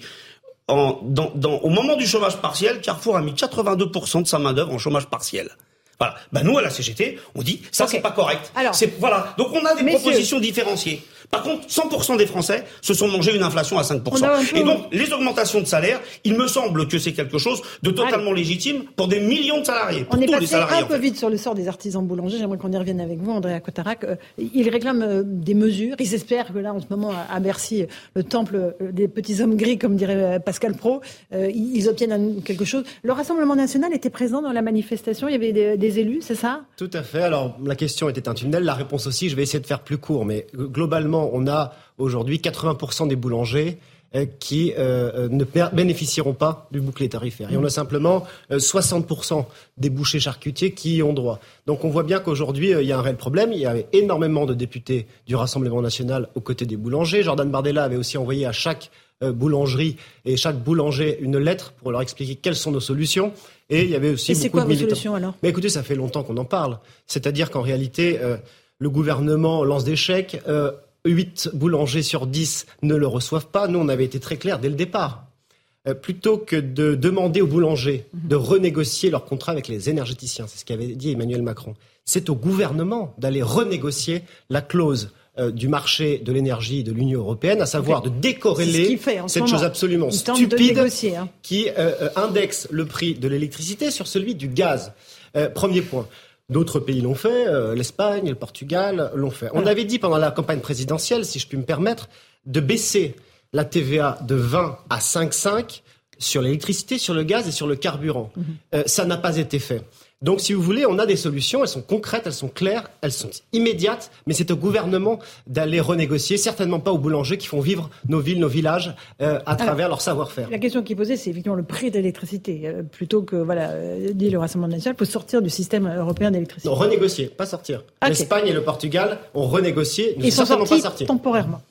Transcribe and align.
En, 0.68 1.00
dans, 1.04 1.32
dans, 1.36 1.58
au 1.60 1.70
moment 1.70 1.96
du 1.96 2.08
chômage 2.08 2.38
partiel, 2.38 2.82
Carrefour 2.82 3.18
a 3.18 3.22
mis 3.22 3.34
82% 3.34 4.24
de 4.24 4.28
sa 4.28 4.40
main 4.40 4.52
d'œuvre 4.52 4.74
en 4.74 4.80
chômage 4.80 5.06
partiel. 5.06 5.50
Voilà. 6.00 6.16
Ben 6.32 6.44
nous 6.44 6.58
à 6.58 6.62
la 6.62 6.70
CGT, 6.70 7.20
on 7.36 7.42
dit 7.42 7.62
ça 7.72 7.88
c'est 7.88 8.02
pas 8.02 8.12
correct. 8.12 8.52
Alors, 8.56 8.76
voilà. 9.00 9.34
Donc 9.38 9.50
on 9.54 9.66
a 9.66 9.76
des 9.76 9.86
propositions 9.92 10.40
différenciées. 10.40 11.04
Par 11.32 11.44
contre, 11.44 11.68
100% 11.68 12.18
des 12.18 12.26
Français 12.26 12.64
se 12.82 12.94
sont 12.94 13.08
mangés 13.08 13.36
une 13.36 13.44
inflation 13.44 13.78
à 13.78 13.84
5%. 13.84 14.56
Et 14.56 14.64
donc, 14.64 14.86
les 14.92 15.12
augmentations 15.14 15.62
de 15.62 15.66
salaire, 15.66 16.00
il 16.24 16.38
me 16.38 16.48
semble 16.48 16.88
que 16.88 16.98
c'est 16.98 17.14
quelque 17.14 17.38
chose 17.38 17.62
de 17.84 17.92
totalement 17.92 18.32
légitime 18.32 18.84
pour 18.96 19.08
des 19.08 19.20
millions 19.20 19.60
de 19.60 19.66
salariés. 19.66 20.06
On 20.10 20.20
est 20.20 20.28
passé 20.28 20.56
un 20.56 20.84
peu 20.84 20.98
vite 20.98 21.18
sur 21.18 21.30
le 21.30 21.38
sort 21.38 21.56
des 21.56 21.68
artisans 21.68 22.06
boulangers. 22.06 22.38
J'aimerais 22.38 22.58
qu'on 22.58 22.72
y 22.72 22.78
revienne 22.78 23.02
avec 23.02 23.20
vous, 23.20 23.32
Andréa 23.32 23.60
Cotarac. 23.60 24.04
Euh, 24.04 24.16
ils 24.38 24.70
réclament 24.70 25.04
euh, 25.04 25.24
des 25.26 25.54
mesures. 25.54 25.96
Ils 26.00 26.14
espèrent 26.14 26.54
que 26.54 26.60
là, 26.60 26.74
en 26.74 26.80
ce 26.80 26.86
moment, 26.90 27.12
à 27.30 27.40
Bercy, 27.40 27.86
le 28.16 28.24
temple 28.24 28.56
euh, 28.56 28.92
des 28.92 29.08
petits 29.08 29.42
hommes 29.42 29.56
gris, 29.56 29.78
comme 29.78 29.96
dirait 29.96 30.40
Pascal 30.40 30.76
Pro, 30.76 31.02
ils 31.32 31.88
obtiennent 31.90 32.42
quelque 32.44 32.66
chose. 32.66 32.84
Le 33.04 33.12
Rassemblement 33.12 33.56
national 33.56 33.94
était 33.94 34.10
présent 34.10 34.42
dans 34.42 34.52
la 34.52 34.62
manifestation. 34.62 35.28
Il 35.28 35.32
y 35.32 35.36
avait 35.36 35.52
des, 35.52 35.78
des 35.78 36.00
élus, 36.00 36.20
c'est 36.22 36.36
ça? 36.36 36.62
Tout 36.78 36.90
à 36.94 37.04
fait. 37.04 37.22
Alors, 37.22 37.58
la 37.64 37.76
question 37.76 38.10
était 38.10 38.28
un 38.28 38.34
tunnel. 38.34 38.64
La 38.64 38.74
réponse 38.74 39.08
aussi, 39.08 39.30
je 39.30 39.36
vais 39.36 39.44
essayer 39.44 39.60
de 39.60 39.68
faire 39.68 39.82
plus 39.82 39.98
court. 39.98 40.26
Mais 40.26 40.48
globalement, 40.56 41.15
on 41.34 41.48
a 41.48 41.74
aujourd'hui 41.98 42.38
80% 42.38 43.08
des 43.08 43.16
boulangers 43.16 43.80
euh, 44.16 44.26
qui 44.40 44.72
euh, 44.78 45.12
euh, 45.16 45.30
ne 45.30 45.44
bénéficieront 45.74 46.34
pas 46.34 46.70
du 46.72 46.80
bouclier 46.80 47.10
tarifaire. 47.10 47.52
Et 47.52 47.58
on 47.58 47.66
a 47.66 47.70
simplement 47.70 48.24
60% 48.50 49.46
des 49.78 49.90
bouchers 49.90 50.22
charcutiers 50.22 50.72
qui 50.72 50.98
y 50.98 51.04
ont 51.04 51.12
droit. 51.12 51.40
Donc 51.66 51.84
on 51.84 51.90
voit 51.90 52.04
bien 52.04 52.20
qu'aujourd'hui, 52.20 52.70
il 52.70 52.86
y 52.86 52.94
a 52.94 52.98
un 52.98 53.02
réel 53.02 53.18
problème. 53.18 53.52
Il 53.52 53.60
y 53.60 53.66
avait 53.66 53.88
énormément 53.92 54.46
de 54.46 54.54
députés 54.54 55.08
du 55.28 55.36
Rassemblement 55.36 55.82
national 55.82 56.30
aux 56.36 56.40
côtés 56.40 56.66
des 56.66 56.78
boulangers. 56.78 57.24
Jordan 57.24 57.50
Bardella 57.50 57.84
avait 57.84 57.98
aussi 57.98 58.18
envoyé 58.18 58.46
à 58.46 58.54
chaque 58.54 58.90
boulangerie 59.22 59.98
et 60.24 60.38
chaque 60.38 60.64
boulanger 60.64 61.18
une 61.20 61.38
lettre 61.38 61.74
pour 61.74 61.92
leur 61.92 62.02
expliquer 62.02 62.36
quelles 62.36 62.56
sont 62.56 62.72
nos 62.72 62.80
solutions. 62.80 63.34
Et 63.70 63.84
il 63.84 63.90
y 63.90 63.96
avait 63.96 64.12
aussi. 64.12 64.32
Et 64.32 64.36
c'est 64.36 64.50
quoi 64.50 64.64
vos 64.64 64.76
solutions 64.76 65.16
alors? 65.16 65.34
Mais 65.44 65.50
écoutez, 65.50 65.68
ça 65.68 65.84
fait 65.84 65.96
longtemps 65.96 66.24
qu'on 66.24 66.38
en 66.38 66.46
parle. 66.46 66.78
C'est-à-dire 67.06 67.52
qu'en 67.52 67.62
réalité, 67.62 68.18
le 68.80 68.90
gouvernement 68.90 69.66
lance 69.66 69.84
des 69.84 69.98
chèques. 69.98 70.40
8 71.06 71.52
boulangers 71.54 72.04
sur 72.04 72.28
10 72.28 72.66
ne 72.82 72.96
le 72.96 73.08
reçoivent 73.08 73.48
pas. 73.48 73.68
Nous, 73.68 73.80
on 73.80 73.88
avait 73.90 74.06
été 74.06 74.20
très 74.20 74.38
clair 74.38 74.60
dès 74.60 74.70
le 74.70 74.76
départ. 74.76 75.26
Euh, 75.88 75.94
plutôt 75.94 76.38
que 76.38 76.56
de 76.56 76.96
demander 76.96 77.42
aux 77.42 77.48
boulangers 77.48 78.06
mhm. 78.14 78.28
de 78.30 78.36
renégocier 78.36 79.12
leur 79.12 79.26
contrat 79.26 79.52
avec 79.52 79.68
les 79.68 79.90
énergéticiens, 79.90 80.46
c'est 80.48 80.60
ce 80.60 80.66
qu'avait 80.66 80.88
dit 80.88 81.12
Emmanuel 81.12 81.44
Macron, 81.44 81.76
c'est 82.06 82.30
au 82.30 82.36
gouvernement 82.36 83.14
d'aller 83.20 83.44
renégocier 83.44 84.24
la 84.50 84.62
clause 84.62 85.12
euh, 85.38 85.52
du 85.52 85.68
marché 85.68 86.18
de 86.18 86.32
l'énergie 86.32 86.84
de 86.84 86.92
l'Union 86.92 87.20
européenne, 87.20 87.62
à 87.62 87.68
savoir 87.68 88.02
de 88.02 88.10
décorréler 88.10 89.00
cette 89.28 89.48
chose 89.48 89.64
absolument 89.64 90.10
stupide 90.10 90.80
hein. 90.80 91.30
qui 91.44 91.70
euh, 91.78 92.10
indexe 92.16 92.68
le 92.72 92.86
prix 92.86 93.14
de 93.14 93.28
l'électricité 93.28 93.92
sur 93.92 94.08
celui 94.08 94.34
du 94.34 94.48
gaz. 94.48 94.92
premier 95.54 95.82
point. 95.82 96.08
D'autres 96.50 96.80
pays 96.80 97.02
l'ont 97.02 97.16
fait, 97.16 97.46
l'Espagne, 97.74 98.30
le 98.30 98.36
Portugal 98.36 99.12
l'ont 99.16 99.32
fait. 99.32 99.50
On 99.54 99.66
avait 99.66 99.84
dit 99.84 99.98
pendant 99.98 100.18
la 100.18 100.30
campagne 100.30 100.60
présidentielle, 100.60 101.26
si 101.26 101.40
je 101.40 101.48
puis 101.48 101.58
me 101.58 101.64
permettre, 101.64 102.08
de 102.46 102.60
baisser 102.60 103.16
la 103.52 103.66
TVA 103.66 104.20
de 104.22 104.36
20 104.36 104.78
à 104.90 105.00
5,5 105.00 105.82
sur 106.18 106.42
l'électricité, 106.42 106.98
sur 106.98 107.14
le 107.14 107.24
gaz 107.24 107.48
et 107.48 107.52
sur 107.52 107.68
le 107.68 107.76
carburant. 107.76 108.32
Mhm. 108.36 108.46
Euh, 108.76 108.84
ça 108.86 109.06
n'a 109.06 109.18
pas 109.18 109.38
été 109.38 109.60
fait. 109.60 109.84
Donc, 110.26 110.42
si 110.42 110.54
vous 110.54 110.62
voulez, 110.64 110.88
on 110.88 110.98
a 110.98 111.06
des 111.06 111.18
solutions, 111.18 111.62
elles 111.62 111.70
sont 111.70 111.84
concrètes, 111.84 112.24
elles 112.26 112.34
sont 112.34 112.48
claires, 112.48 112.90
elles 113.02 113.12
sont 113.12 113.30
immédiates, 113.54 114.10
mais 114.26 114.34
c'est 114.34 114.50
au 114.50 114.56
gouvernement 114.56 115.20
d'aller 115.46 115.80
renégocier, 115.80 116.38
certainement 116.38 116.80
pas 116.80 116.92
aux 116.92 116.98
boulangers 116.98 117.38
qui 117.38 117.46
font 117.46 117.60
vivre 117.60 117.92
nos 118.10 118.20
villes, 118.20 118.40
nos 118.40 118.48
villages 118.48 118.96
euh, 119.22 119.40
à 119.46 119.56
travers 119.56 119.88
leur 119.88 120.02
savoir-faire. 120.02 120.50
La 120.50 120.58
question 120.58 120.82
qui 120.82 120.94
est 120.94 120.96
posée, 120.96 121.16
c'est 121.16 121.30
effectivement 121.30 121.56
le 121.56 121.62
prix 121.62 121.92
de 121.92 121.98
l'électricité. 121.98 122.64
Euh, 122.66 122.82
plutôt 122.82 123.22
que, 123.22 123.36
voilà, 123.36 123.70
dit 124.14 124.32
le 124.32 124.40
Rassemblement 124.40 124.74
national, 124.74 124.96
il 124.96 125.06
faut 125.06 125.12
sortir 125.12 125.44
du 125.44 125.52
système 125.52 125.88
européen 125.96 126.32
d'électricité. 126.32 126.70
Non, 126.70 126.74
renégocier, 126.74 127.28
pas 127.28 127.46
sortir. 127.46 127.84
L'Espagne 128.08 128.48
et 128.48 128.54
le 128.54 128.64
Portugal 128.64 129.20
ont 129.36 129.48
renégocié, 129.48 130.16
ne 130.18 130.24
sont 130.24 130.44
certainement 130.44 130.66
pas 130.66 130.80
sortir. 130.80 131.06
temporairement. 131.06 131.62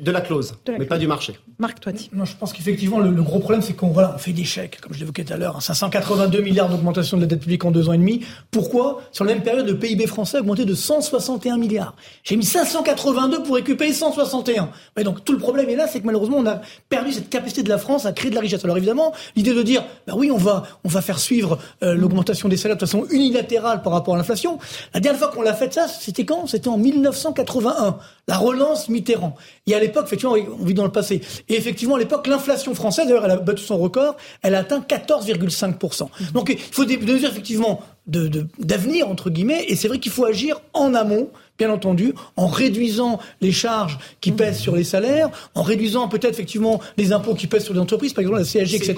De 0.00 0.10
la 0.10 0.20
clause, 0.20 0.54
mais 0.76 0.86
pas 0.86 0.98
du 0.98 1.06
marché. 1.06 1.38
Marc 1.60 1.78
Toiti. 1.78 2.10
Non, 2.12 2.24
je 2.24 2.34
pense 2.34 2.52
qu'effectivement, 2.52 2.98
le, 2.98 3.22
gros 3.22 3.38
problème, 3.38 3.62
c'est 3.62 3.74
qu'on 3.74 3.90
voilà, 3.90 4.12
on 4.16 4.18
fait 4.18 4.32
des 4.32 4.42
chèques, 4.42 4.80
comme 4.80 4.92
je 4.92 4.98
l'évoquais 4.98 5.22
tout 5.22 5.32
à 5.32 5.36
l'heure, 5.36 5.62
582 5.62 6.36
hein, 6.36 6.42
milliards 6.42 6.68
d'augmentation 6.68 7.16
de 7.16 7.22
la 7.22 7.28
dette 7.28 7.38
publique 7.38 7.64
en 7.64 7.70
deux 7.70 7.88
ans 7.88 7.92
et 7.92 7.98
demi. 7.98 8.24
Pourquoi? 8.50 9.02
Sur 9.12 9.24
la 9.24 9.34
même 9.34 9.44
période, 9.44 9.68
le 9.68 9.78
PIB 9.78 10.08
français 10.08 10.38
a 10.38 10.40
augmenté 10.40 10.64
de 10.64 10.74
161 10.74 11.58
milliards. 11.58 11.94
J'ai 12.24 12.34
mis 12.34 12.44
582 12.44 13.44
pour 13.44 13.54
récupérer 13.54 13.92
161. 13.92 14.70
Mais 14.96 15.04
donc, 15.04 15.24
tout 15.24 15.32
le 15.32 15.38
problème 15.38 15.70
est 15.70 15.76
là, 15.76 15.86
c'est 15.86 16.00
que 16.00 16.06
malheureusement, 16.06 16.38
on 16.38 16.46
a 16.46 16.60
perdu 16.88 17.12
cette 17.12 17.30
capacité 17.30 17.62
de 17.62 17.68
la 17.68 17.78
France 17.78 18.04
à 18.04 18.12
créer 18.12 18.30
de 18.30 18.34
la 18.34 18.40
richesse. 18.40 18.64
Alors 18.64 18.76
évidemment, 18.76 19.12
l'idée 19.36 19.54
de 19.54 19.62
dire, 19.62 19.84
bah 20.08 20.14
oui, 20.16 20.32
on 20.32 20.38
va, 20.38 20.64
on 20.82 20.88
va 20.88 21.02
faire 21.02 21.20
suivre 21.20 21.60
euh, 21.84 21.94
l'augmentation 21.94 22.48
des 22.48 22.56
salaires 22.56 22.76
de 22.76 22.80
façon 22.80 23.06
unilatérale 23.10 23.82
par 23.82 23.92
rapport 23.92 24.14
à 24.14 24.16
l'inflation. 24.16 24.58
La 24.92 24.98
dernière 24.98 25.20
fois 25.20 25.30
qu'on 25.30 25.42
l'a 25.42 25.54
fait 25.54 25.72
ça, 25.72 25.86
c'était 25.86 26.24
quand? 26.24 26.48
C'était 26.48 26.68
en 26.68 26.78
1981. 26.78 27.98
La 28.26 28.38
relance 28.38 28.88
Mitterrand. 28.88 29.36
Et 29.66 29.74
à 29.74 29.83
l'époque, 29.86 30.06
effectivement, 30.06 30.34
on 30.34 30.64
vit 30.64 30.74
dans 30.74 30.84
le 30.84 30.92
passé. 30.92 31.20
Et 31.48 31.56
effectivement, 31.56 31.96
à 31.96 31.98
l'époque, 31.98 32.26
l'inflation 32.26 32.74
française, 32.74 33.06
d'ailleurs, 33.06 33.24
elle 33.24 33.30
a 33.30 33.36
battu 33.36 33.62
son 33.62 33.78
record, 33.78 34.16
elle 34.42 34.54
a 34.54 34.60
atteint 34.60 34.80
14,5%. 34.80 36.08
Donc, 36.32 36.50
il 36.50 36.58
faut 36.58 36.84
des 36.84 36.96
mesures, 36.96 37.30
effectivement, 37.30 37.82
d'avenir, 38.06 39.08
entre 39.08 39.30
guillemets, 39.30 39.64
et 39.68 39.76
c'est 39.76 39.88
vrai 39.88 39.98
qu'il 39.98 40.12
faut 40.12 40.24
agir 40.24 40.60
en 40.74 40.94
amont 40.94 41.30
bien 41.58 41.70
entendu, 41.70 42.14
en 42.36 42.46
réduisant 42.46 43.20
les 43.40 43.52
charges 43.52 43.98
qui 44.20 44.32
mmh. 44.32 44.36
pèsent 44.36 44.58
sur 44.58 44.74
les 44.74 44.84
salaires, 44.84 45.30
en 45.54 45.62
réduisant 45.62 46.08
peut-être 46.08 46.32
effectivement 46.32 46.80
les 46.96 47.12
impôts 47.12 47.34
qui 47.34 47.46
pèsent 47.46 47.64
sur 47.64 47.74
les 47.74 47.80
entreprises, 47.80 48.12
par 48.12 48.22
exemple 48.22 48.38
la 48.38 48.44
CSG, 48.44 48.76
etc. 48.76 48.94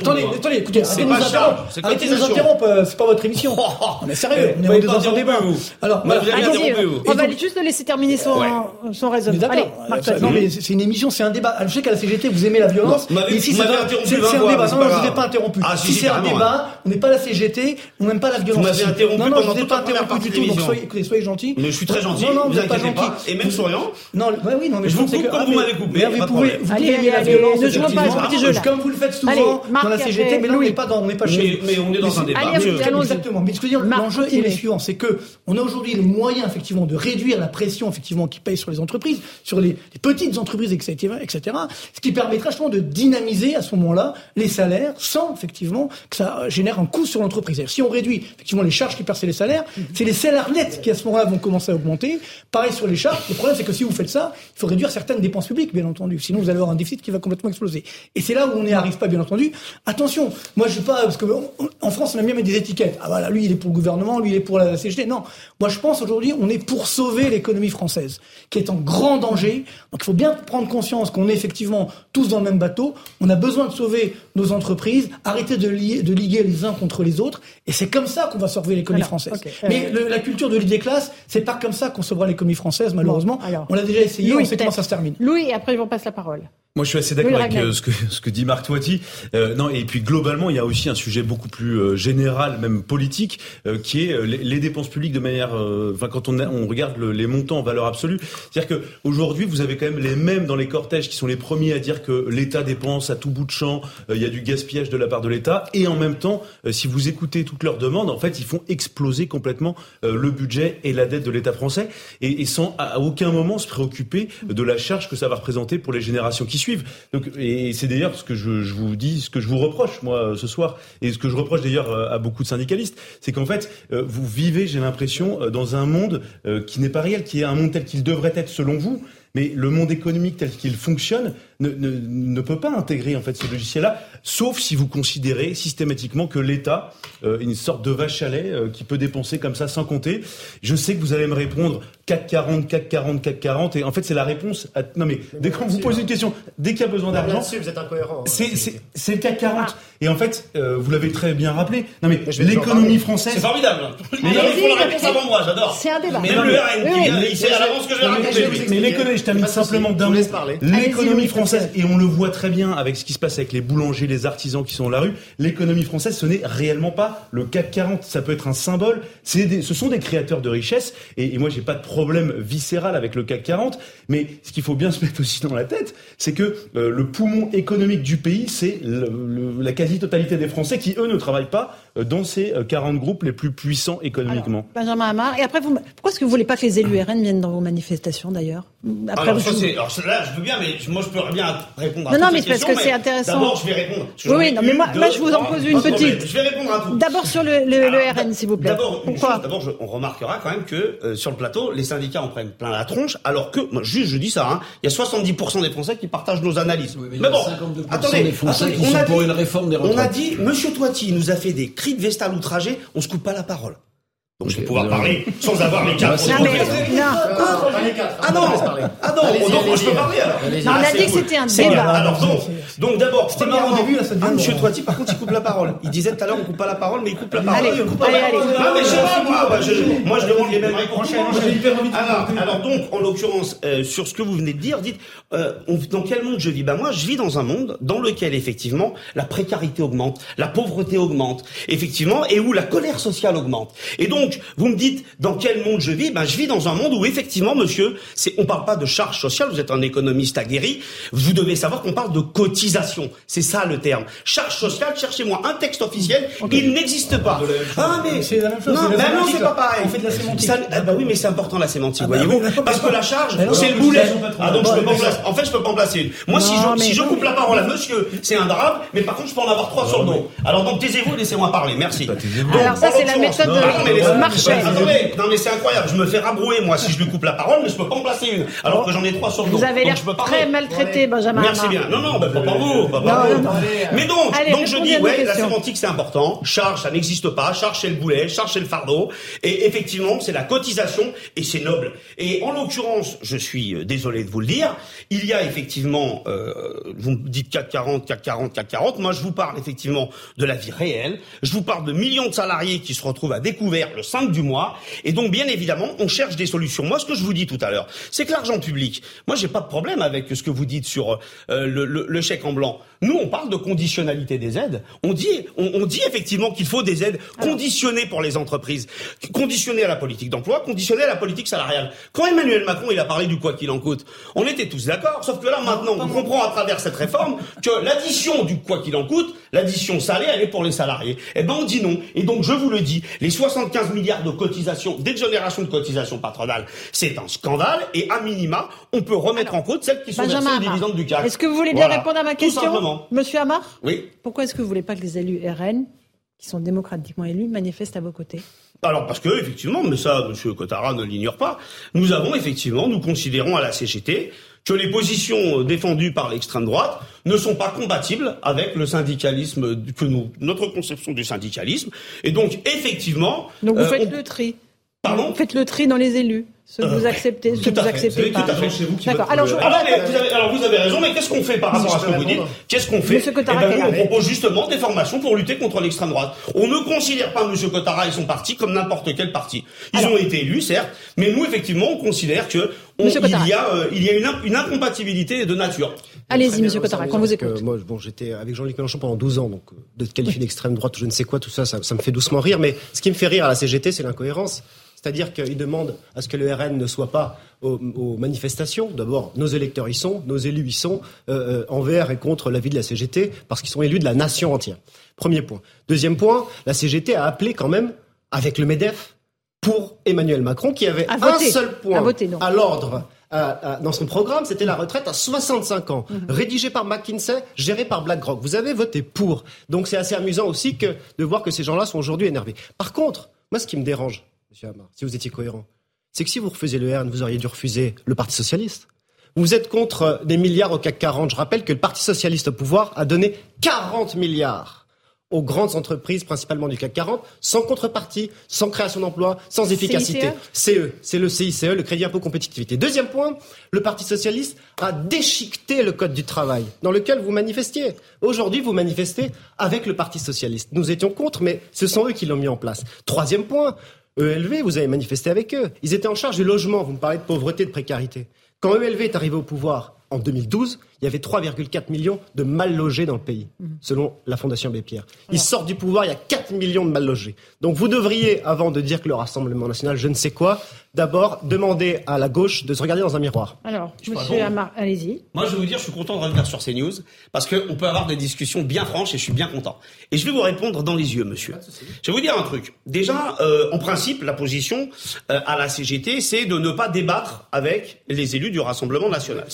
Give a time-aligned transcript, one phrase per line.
[0.00, 1.64] Attendez, attendez, écoutez, arrêtez de nous interrompre.
[1.82, 3.56] Arrêtez de nous interrompre, c'est pas votre émission.
[4.02, 5.38] On est sérieux, on est dans un débat.
[5.82, 8.40] Alors, on va juste le laisser terminer son,
[8.92, 9.48] son raisonnement.
[9.50, 11.56] Allez, euh, Non, mais c'est une émission, c'est un débat.
[11.66, 13.06] Je sais qu'à la CGT, vous aimez la violence.
[13.30, 14.66] Ici, c'est un débat.
[14.68, 15.60] Non, je vous ai pas interrompu.
[15.62, 18.64] Ah, si c'est un débat, on n'est pas la CGT, on n'aime pas la violence.
[18.64, 20.60] Vous m'avez interrompu non, non, je vous ai pas interrompu du tout, donc
[21.04, 21.54] soyez gentils.
[21.58, 22.24] Mais je suis très gentil.
[22.26, 23.30] Non, non, vous, pas gentil.
[23.30, 23.92] Et même souriant.
[24.14, 26.06] Non, oui, non, mais je vous coupe comme vous m'avez coupé.
[26.06, 27.60] Vous pouvez, vous pouvez la violence.
[27.60, 30.38] Ne jouons pas à ce petit jeu Comme vous le faites souvent dans la CGT,
[30.38, 31.60] mais là, on n'est pas dans, on n'est pas chez.
[31.64, 32.40] Mais on est dans un débat.
[32.98, 33.40] Exactement.
[33.40, 35.94] Mais ce que je veux dire, l'enjeu est le suivant, c'est que on a aujourd'hui
[35.94, 39.76] le moyen effectivement de réduire la pression effectivement qui paye sur les entreprises, sur les
[40.02, 41.56] petites entreprises, etc., etc.
[41.94, 46.48] Ce qui permettra justement de dynamiser à ce moment-là les salaires sans effectivement que ça
[46.48, 47.62] génère un coût sur l'entreprise.
[47.66, 50.90] Si on réduit effectivement les charges qui percent les salaires, c'est les salaires nets qui
[50.90, 51.87] à ce moment-là vont commencer à augmenter.
[52.50, 53.20] Pareil sur les charges.
[53.28, 55.86] Le problème, c'est que si vous faites ça, il faut réduire certaines dépenses publiques, bien
[55.86, 56.18] entendu.
[56.18, 57.84] Sinon, vous allez avoir un déficit qui va complètement exploser.
[58.14, 59.52] Et c'est là où on n'y arrive pas, bien entendu.
[59.86, 61.26] Attention, moi, je suis pas parce que
[61.80, 62.98] en France, on aime bien mettre des étiquettes.
[63.00, 65.06] Ah voilà, lui, il est pour le gouvernement, lui, il est pour la CGT.
[65.06, 65.22] Non,
[65.60, 68.20] moi, je pense aujourd'hui, on est pour sauver l'économie française,
[68.50, 69.64] qui est en grand danger.
[69.92, 72.94] Donc, il faut bien prendre conscience qu'on est effectivement tous dans le même bateau.
[73.20, 77.02] On a besoin de sauver nos entreprises, arrêter de, lier, de liguer les uns contre
[77.02, 77.40] les autres.
[77.66, 79.40] Et c'est comme ça qu'on va sauver l'économie française.
[79.68, 83.38] Mais la culture de l'idée classe, c'est pas comme ça qu'on sauvera l'économie française, malheureusement.
[83.68, 85.14] on l'a déjà essayé, on sait comment ça se termine.
[85.20, 86.42] Louis, et après, je vous passe la parole.
[86.78, 89.02] Moi, je suis assez d'accord avec euh, ce, que, ce que dit Marc Toiti.
[89.34, 92.60] Euh, non, et puis globalement, il y a aussi un sujet beaucoup plus euh, général,
[92.60, 95.50] même politique, euh, qui est les, les, dépenses publiques de manière.
[95.54, 98.20] Enfin, quand on, on regarde le, les montants en valeur absolue,
[98.52, 101.34] c'est-à-dire que aujourd'hui, vous avez quand même les mêmes dans les cortèges qui sont les
[101.34, 103.82] premiers à dire que l'État dépense à tout bout de champ.
[104.08, 106.86] il y a du gaspillage de la part de l'État, et en même temps, si
[106.86, 109.74] vous écoutez toutes leurs demandes, en fait, ils font exploser complètement
[110.04, 111.67] le budget et la dette de l'État français,
[112.20, 115.92] et, sans à aucun moment se préoccuper de la charge que ça va représenter pour
[115.92, 116.84] les générations qui suivent.
[117.12, 120.02] Donc, et c'est d'ailleurs ce que je, je, vous dis, ce que je vous reproche
[120.02, 123.32] moi ce soir, et ce que je reproche d'ailleurs euh, à beaucoup de syndicalistes, c'est
[123.32, 126.22] qu'en fait euh, vous vivez, j'ai l'impression, euh, dans un monde
[126.66, 129.04] qui n'est pas réel, qui est un monde tel qu'il devrait être selon vous,
[129.34, 133.36] mais le monde économique tel qu'il fonctionne ne, ne, ne, peut pas intégrer en fait
[133.36, 136.92] ce logiciel-là, sauf si vous considérez systématiquement que l'État
[137.24, 139.84] euh, est une sorte de vache à lait euh, qui peut dépenser comme ça sans
[139.84, 140.22] compter.
[140.62, 144.22] Je sais que vous allez me répondre 440, 440, 440, et en fait c'est la
[144.22, 144.68] réponse.
[144.76, 144.82] À...
[144.94, 147.68] Non mais, dès qu'on vous pose une question, dès qu'il y a besoin d'argent, vous
[147.68, 148.24] êtes incohérent.
[148.24, 148.30] Hein.
[148.94, 149.76] C'est le 440.
[150.00, 151.86] Et en fait, euh, vous l'avez très bien rappelé.
[152.04, 153.32] Non mais l'économie française.
[153.34, 153.96] C'est formidable.
[154.22, 155.76] Mais il faut la réponse avant moi, j'adore.
[155.76, 156.20] C'est un débat.
[156.20, 158.66] Mais le RN, il sait à l'avance que je vais raconter.
[158.70, 160.20] Mais l'économie je termine simplement d'un mot.
[160.62, 163.60] L'économie française, et on le voit très bien avec ce qui se passe avec les
[163.60, 167.44] boulangers, les artisans qui sont dans la rue, l'économie française, ce n'est réellement pas le
[167.44, 168.02] CAC 40.
[168.02, 169.02] Ça peut être un symbole.
[169.34, 170.94] Des, ce sont des créateurs de richesse.
[171.16, 173.78] Et, et moi, j'ai pas de problème viscéral avec le CAC 40.
[174.08, 177.06] Mais ce qu'il faut bien se mettre aussi dans la tête, c'est que euh, le
[177.06, 182.04] poumon économique du pays, c'est la quasi-totalité des Français qui, eux, ne travaillent pas euh,
[182.04, 184.66] dans ces 40 euh, groupes les plus puissants économiquement.
[184.74, 185.38] Benjamin Hamar.
[185.38, 187.50] Et après, vous, pourquoi est-ce que vous voulez pas que les élus RN viennent dans
[187.50, 188.64] vos manifestations d'ailleurs?
[189.08, 192.42] Alors, là, je veux bien, mais moi, je peux bien répondre à Non, non, mais
[192.42, 193.32] parce que c'est intéressant.
[193.34, 194.06] D'abord, je vais répondre.
[194.24, 196.26] Oui, oui, non, mais moi, je vous en pose une petite.
[196.26, 196.96] Je vais répondre à tout.
[196.96, 198.70] D'abord sur le, le, RN, s'il vous plaît.
[198.70, 199.04] D'abord,
[199.42, 202.70] d'abord, on remarquera quand même que euh, sur le plateau, les syndicats en prennent plein
[202.70, 205.70] la tronche, alors que, moi, juste, je dis ça, hein, il y a 70% des
[205.70, 206.96] Français qui partagent nos analyses.
[206.96, 207.38] mais, bon,
[207.90, 209.96] attendez, des Français qui sont pour une réforme des retraites.
[209.96, 213.08] On a dit, Monsieur Toiti nous a fait des cris de Vestal outragés, on se
[213.08, 213.76] coupe pas la parole.
[214.40, 216.24] Donc je vais pouvoir parler sans avoir les quatre.
[216.28, 216.58] Non, mais,
[216.94, 217.02] non.
[218.22, 218.42] Ah non,
[219.02, 220.38] ah non, donc je peux parler alors.
[220.64, 221.82] Non, on a dit que c'était un débat.
[221.82, 222.42] Alors donc,
[222.78, 223.72] donc d'abord, c'était marrant.
[223.72, 225.74] Au début, là, ça devient Monsieur Toiti, par contre, il coupe la parole.
[225.82, 227.66] Il disait tout à l'heure, on coupe pas la parole, mais il coupe la parole.
[227.66, 228.38] Allez, allez, allez.
[228.38, 229.48] Non, mais je sais pas, moi,
[230.04, 231.08] moi, je demande les mêmes réponses.
[231.92, 235.00] Alors, alors donc, en l'occurrence, sur ce que vous venez de dire, dites,
[235.32, 236.62] dans quel monde je vis?
[236.62, 240.96] Ben moi, je vis dans un monde dans lequel effectivement la précarité augmente, la pauvreté
[240.96, 243.74] augmente, effectivement, et où la colère sociale augmente.
[243.98, 246.10] Et donc donc, vous me dites dans quel monde je vis?
[246.10, 249.20] Ben, je vis dans un monde où effectivement, monsieur, c'est, on parle pas de charge
[249.20, 249.48] sociale.
[249.50, 250.80] Vous êtes un économiste aguerri.
[251.12, 253.10] Vous devez savoir qu'on parle de cotisation.
[253.26, 254.04] C'est ça le terme.
[254.24, 254.94] Charge sociale.
[254.96, 256.28] Cherchez-moi un texte officiel.
[256.52, 257.40] Il n'existe pas.
[257.76, 258.74] Ah mais c'est la même chose.
[258.74, 259.82] Non, mais non, c'est pas pareil.
[259.84, 260.50] On fait de la sémantique.
[260.70, 262.62] ah bah oui, mais c'est important la sémantique, ah bah voyez-vous.
[262.62, 264.04] Parce que la charge, c'est le boulet.
[264.40, 265.18] Ah donc je peux pas en placer.
[265.24, 266.10] En fait, je peux pas en placer une.
[266.26, 268.80] Moi, si je si je coupe la parole à monsieur, c'est un drame.
[268.94, 270.30] Mais par contre, je peux en avoir trois sur le dos.
[270.44, 271.74] Alors donc taisez-vous, laissez-moi parler.
[271.76, 272.08] Merci.
[272.60, 273.48] Alors ça, c'est la méthode
[274.18, 275.88] non mais c'est incroyable.
[275.90, 277.96] Je me fais rabrouer moi si je lui coupe la parole, mais je peux pas
[277.96, 278.46] en placer une.
[278.64, 281.42] Alors que j'en ai trois sur le Vous avez l'air très maltraité, Benjamin.
[281.42, 281.88] Merci bien.
[281.88, 283.48] Non non, bah, pas par vous, pas par vous.
[283.92, 286.40] Mais donc, donc je dis ouais, la sémantique c'est important.
[286.44, 287.52] Charge, ça n'existe pas.
[287.52, 289.10] Charge c'est le boulet, charge c'est le fardeau.
[289.42, 291.92] Et effectivement, c'est la cotisation et c'est noble.
[292.16, 294.76] Et en l'occurrence, je suis euh, désolé de vous le dire,
[295.10, 298.98] il y a effectivement, euh, vous me dites 440, 440, 440.
[298.98, 301.20] Moi, je vous parle effectivement de la vie réelle.
[301.42, 304.42] Je vous parle de millions de salariés qui se retrouvent à découvert le 5 du
[304.42, 304.76] mois.
[305.04, 306.84] Et donc, bien évidemment, on cherche des solutions.
[306.84, 309.48] Moi, ce que je vous dis tout à l'heure, c'est que l'argent public, moi, j'ai
[309.48, 311.18] pas de problème avec ce que vous dites sur
[311.50, 312.80] euh, le, le, chèque en blanc.
[313.00, 314.82] Nous, on parle de conditionnalité des aides.
[315.04, 318.88] On dit, on, dit effectivement qu'il faut des aides conditionnées pour les entreprises,
[319.32, 321.92] conditionnées à la politique d'emploi, conditionnées à la politique salariale.
[322.12, 325.22] Quand Emmanuel Macron, il a parlé du quoi qu'il en coûte, on était tous d'accord.
[325.22, 328.96] Sauf que là, maintenant, on comprend à travers cette réforme que l'addition du quoi qu'il
[328.96, 331.16] en coûte, l'addition salée, elle est pour les salariés.
[331.36, 332.00] Eh ben, on dit non.
[332.16, 336.66] Et donc, je vous le dis, les 75 milliards de cotisations, d'exonération de cotisations patronales,
[336.92, 337.86] c'est un scandale.
[337.94, 341.06] Et à minima, on peut remettre en cause celles qui sont versées aux dividendes du
[341.06, 341.26] CAC.
[341.26, 344.08] Est-ce que vous voulez bien répondre à ma question, Monsieur Amar Oui.
[344.22, 345.84] Pourquoi est-ce que vous voulez pas que les élus RN,
[346.38, 348.40] qui sont démocratiquement élus, manifestent à vos côtés?
[348.82, 351.58] Alors parce que effectivement, mais ça, Monsieur Cotara ne l'ignore pas,
[351.94, 354.30] nous avons effectivement, nous considérons à la CGT
[354.64, 360.04] que les positions défendues par l'extrême droite ne sont pas compatibles avec le syndicalisme que
[360.04, 361.90] nous, notre conception du syndicalisme.
[362.22, 363.48] Et donc, effectivement.
[363.62, 364.56] Donc vous euh, faites le tri.
[365.02, 365.30] Pardon?
[365.30, 366.46] Vous faites le tri dans les élus.
[366.70, 368.42] Ce que vous euh, acceptez, ce que vous acceptez pas.
[368.42, 369.30] D'accord.
[369.30, 371.98] Alors, alors, vous avez, alors, vous avez raison, mais qu'est-ce qu'on fait par rapport à
[371.98, 375.34] ce que vous dites Qu'est-ce qu'on fait eh ben, On propose justement des formations pour
[375.34, 376.36] lutter contre l'extrême droite.
[376.54, 377.70] On ne considère pas M.
[377.70, 379.64] Cotara et son parti comme n'importe quel parti.
[379.94, 383.86] Ils ont été élus, certes, mais nous, effectivement, on considère que il y a, euh,
[383.92, 385.94] il y a une, une, incompatibilité de nature.
[386.28, 387.62] Allez-y, Monsieur Cotara, quand vous écoutez.
[387.62, 390.96] Moi, bon, j'étais avec Jean-Luc Mélenchon pendant 12 ans, donc euh, de qualifier d'extrême droite
[390.98, 392.58] ou je ne sais quoi, tout ça, ça, ça me fait doucement rire.
[392.58, 394.62] Mais ce qui me fait rire à la CGT, c'est l'incohérence.
[395.00, 398.90] C'est-à-dire qu'ils demandent à ce que le RN ne soit pas aux, manifestations.
[398.90, 402.68] D'abord, nos électeurs y sont, nos élus y sont, euh, euh, envers et contre l'avis
[402.68, 404.76] de la CGT, parce qu'ils sont élus de la nation entière.
[405.14, 405.60] Premier point.
[405.88, 407.92] Deuxième point, la CGT a appelé quand même,
[408.32, 409.14] avec le MEDEF,
[409.60, 412.02] pour Emmanuel Macron, qui avait un seul point
[412.40, 416.26] à, l'ordre dans son programme, c'était la retraite à 65 ans, mhm.
[416.28, 418.40] rédigé par McKinsey, géré par BlackRock.
[418.42, 419.44] Vous avez voté pour.
[419.68, 422.54] Donc c'est assez amusant aussi que de voir que ces gens-là sont aujourd'hui énervés.
[422.78, 425.66] Par contre, moi, ce qui me dérange, Monsieur Hamar, si vous étiez cohérent,
[426.10, 428.88] c'est que si vous refusez le RN, vous auriez dû refuser le Parti Socialiste.
[429.36, 431.30] Vous êtes contre des milliards au CAC 40.
[431.30, 434.86] Je rappelle que le Parti Socialiste au pouvoir a donné 40 milliards
[435.30, 440.30] aux grandes entreprises, principalement du CAC 40, sans contrepartie, sans création d'emplois, sans efficacité.
[440.54, 442.78] CE, c'est le CICE, le Crédit Impôt Compétitivité.
[442.78, 443.36] Deuxième point,
[443.70, 447.92] le Parti Socialiste a déchiqueté le Code du travail, dans lequel vous manifestiez.
[448.22, 450.70] Aujourd'hui, vous manifestez avec le Parti Socialiste.
[450.72, 452.84] Nous étions contre, mais ce sont eux qui l'ont mis en place.
[453.04, 453.76] Troisième point,
[454.18, 455.70] ELV, vous avez manifesté avec eux.
[455.82, 456.82] Ils étaient en charge du logement.
[456.82, 458.26] Vous me parlez de pauvreté, de précarité.
[458.60, 462.74] Quand ELV est arrivé au pouvoir en 2012, il y avait 3,4 millions de mal
[462.74, 463.78] logés dans le pays, mhm.
[463.80, 465.06] selon la Fondation Bépierre.
[465.30, 467.36] Ils sortent du pouvoir, il y a 4 millions de mal logés.
[467.60, 470.60] Donc vous devriez, avant de dire que le Rassemblement national, je ne sais quoi,
[470.94, 473.58] d'abord demander à la gauche de se regarder dans un miroir.
[473.62, 475.22] Alors, monsieur Amar, allez-y.
[475.34, 476.92] Moi, je vais vous dire, je suis content de revenir sur ces news,
[477.30, 479.78] parce qu'on peut avoir des discussions bien franches et je suis bien content.
[480.10, 481.54] Et je vais vous répondre dans les yeux, monsieur.
[482.02, 482.74] Je vais vous dire un truc.
[482.86, 484.88] Déjà, euh, en principe, la position
[485.30, 489.46] euh, à la CGT, c'est de ne pas débattre avec les élus du Rassemblement national.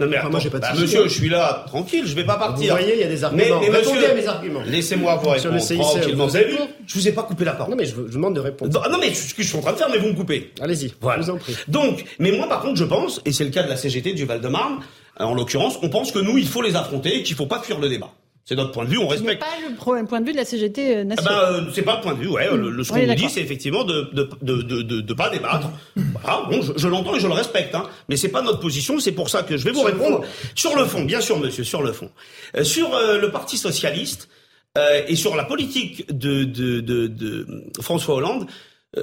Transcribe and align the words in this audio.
Non, 0.00 0.06
mais 0.06 0.18
moi, 0.30 0.40
j'ai 0.40 0.50
pas 0.50 0.58
de 0.58 0.62
bah, 0.62 0.74
Monsieur, 0.96 1.08
je 1.08 1.14
suis 1.14 1.28
là, 1.28 1.64
tranquille, 1.66 2.04
je 2.06 2.14
vais 2.14 2.24
pas 2.24 2.36
partir. 2.36 2.74
Vous 2.74 2.80
voyez, 2.80 2.94
il 2.96 3.00
y 3.00 3.04
a 3.04 3.08
des 3.08 3.24
arguments. 3.24 3.60
Mais, 3.60 3.70
monsieur, 3.70 4.10
à 4.10 4.14
mes 4.14 4.26
arguments. 4.26 4.60
Laissez-moi 4.66 5.16
vous 5.16 5.30
répondre 5.30 5.58
tranquillement. 5.58 6.26
Vous 6.26 6.36
avez 6.36 6.50
vu 6.50 6.58
Je 6.86 6.94
vous 6.94 7.08
ai 7.08 7.12
pas 7.12 7.22
coupé 7.22 7.44
la 7.44 7.52
parole. 7.52 7.70
Non, 7.70 7.76
mais 7.76 7.86
je 7.86 7.94
vous 7.94 8.08
demande 8.08 8.34
de 8.34 8.40
répondre. 8.40 8.88
Non, 8.90 8.98
mais 9.00 9.14
ce 9.14 9.34
que 9.34 9.42
je 9.42 9.48
suis 9.48 9.58
en 9.58 9.62
train 9.62 9.72
de 9.72 9.78
faire, 9.78 9.88
mais 9.90 9.98
vous 9.98 10.08
me 10.08 10.14
coupez. 10.14 10.52
Allez-y. 10.60 10.92
Voilà. 11.00 11.22
vous 11.22 11.30
en 11.30 11.36
prie. 11.36 11.54
Donc, 11.68 12.04
mais 12.18 12.32
moi, 12.32 12.48
par 12.48 12.60
contre, 12.62 12.76
je 12.76 12.84
pense, 12.84 13.20
et 13.24 13.32
c'est 13.32 13.44
le 13.44 13.50
cas 13.50 13.62
de 13.62 13.68
la 13.68 13.76
CGT 13.76 14.12
du 14.12 14.24
Val-de-Marne, 14.24 14.80
en 15.18 15.34
l'occurrence, 15.34 15.78
on 15.82 15.88
pense 15.88 16.12
que 16.12 16.18
nous, 16.18 16.38
il 16.38 16.48
faut 16.48 16.62
les 16.62 16.76
affronter 16.76 17.18
et 17.18 17.22
qu'il 17.22 17.36
faut 17.36 17.46
pas 17.46 17.60
fuir 17.60 17.78
le 17.78 17.88
débat. 17.88 18.12
C'est 18.50 18.56
notre 18.56 18.72
point 18.72 18.84
de 18.84 18.90
vue, 18.90 18.98
on 18.98 19.06
respecte. 19.06 19.44
C'est 19.44 19.84
pas 19.84 19.94
le 20.00 20.06
point 20.06 20.20
de 20.20 20.26
vue 20.26 20.32
de 20.32 20.36
la 20.36 20.44
CGT 20.44 20.96
euh, 20.96 21.04
nationale. 21.04 21.34
Ah 21.40 21.52
ben, 21.52 21.66
euh, 21.68 21.70
c'est 21.72 21.82
pas 21.82 21.94
le 21.94 22.00
point 22.00 22.14
de 22.14 22.18
vue, 22.18 22.26
ouais. 22.26 22.48
Le, 22.52 22.82
ce 22.82 22.90
qu'on 22.90 22.98
nous 22.98 23.14
dit, 23.14 23.30
c'est 23.30 23.42
effectivement 23.42 23.84
de 23.84 24.10
de, 24.12 24.28
de, 24.42 24.82
de, 24.82 25.00
de, 25.02 25.14
pas 25.14 25.30
débattre. 25.30 25.70
Voilà, 25.94 26.48
bon, 26.50 26.60
je, 26.76 26.88
l'entends 26.88 27.14
et 27.14 27.20
je 27.20 27.28
le 27.28 27.32
respecte, 27.32 27.76
hein. 27.76 27.84
Mais 28.08 28.16
c'est 28.16 28.30
pas 28.30 28.42
notre 28.42 28.58
position, 28.58 28.98
c'est 28.98 29.12
pour 29.12 29.30
ça 29.30 29.44
que 29.44 29.56
je 29.56 29.62
vais 29.62 29.70
vous 29.70 29.84
répondre. 29.84 30.22
Sur 30.56 30.74
le 30.76 30.84
fond, 30.84 31.04
bien 31.04 31.20
sûr, 31.20 31.38
monsieur, 31.38 31.62
sur 31.62 31.80
le 31.80 31.92
fond. 31.92 32.10
Euh, 32.56 32.64
sur 32.64 32.90
le 32.90 33.30
Parti 33.30 33.56
Socialiste 33.56 34.28
et 35.06 35.14
sur 35.14 35.36
la 35.36 35.44
politique 35.44 36.08
de, 36.12 36.42
de, 36.42 36.80
de, 36.80 37.06
de 37.06 37.46
François 37.80 38.16
Hollande, 38.16 38.46
euh, 38.46 38.46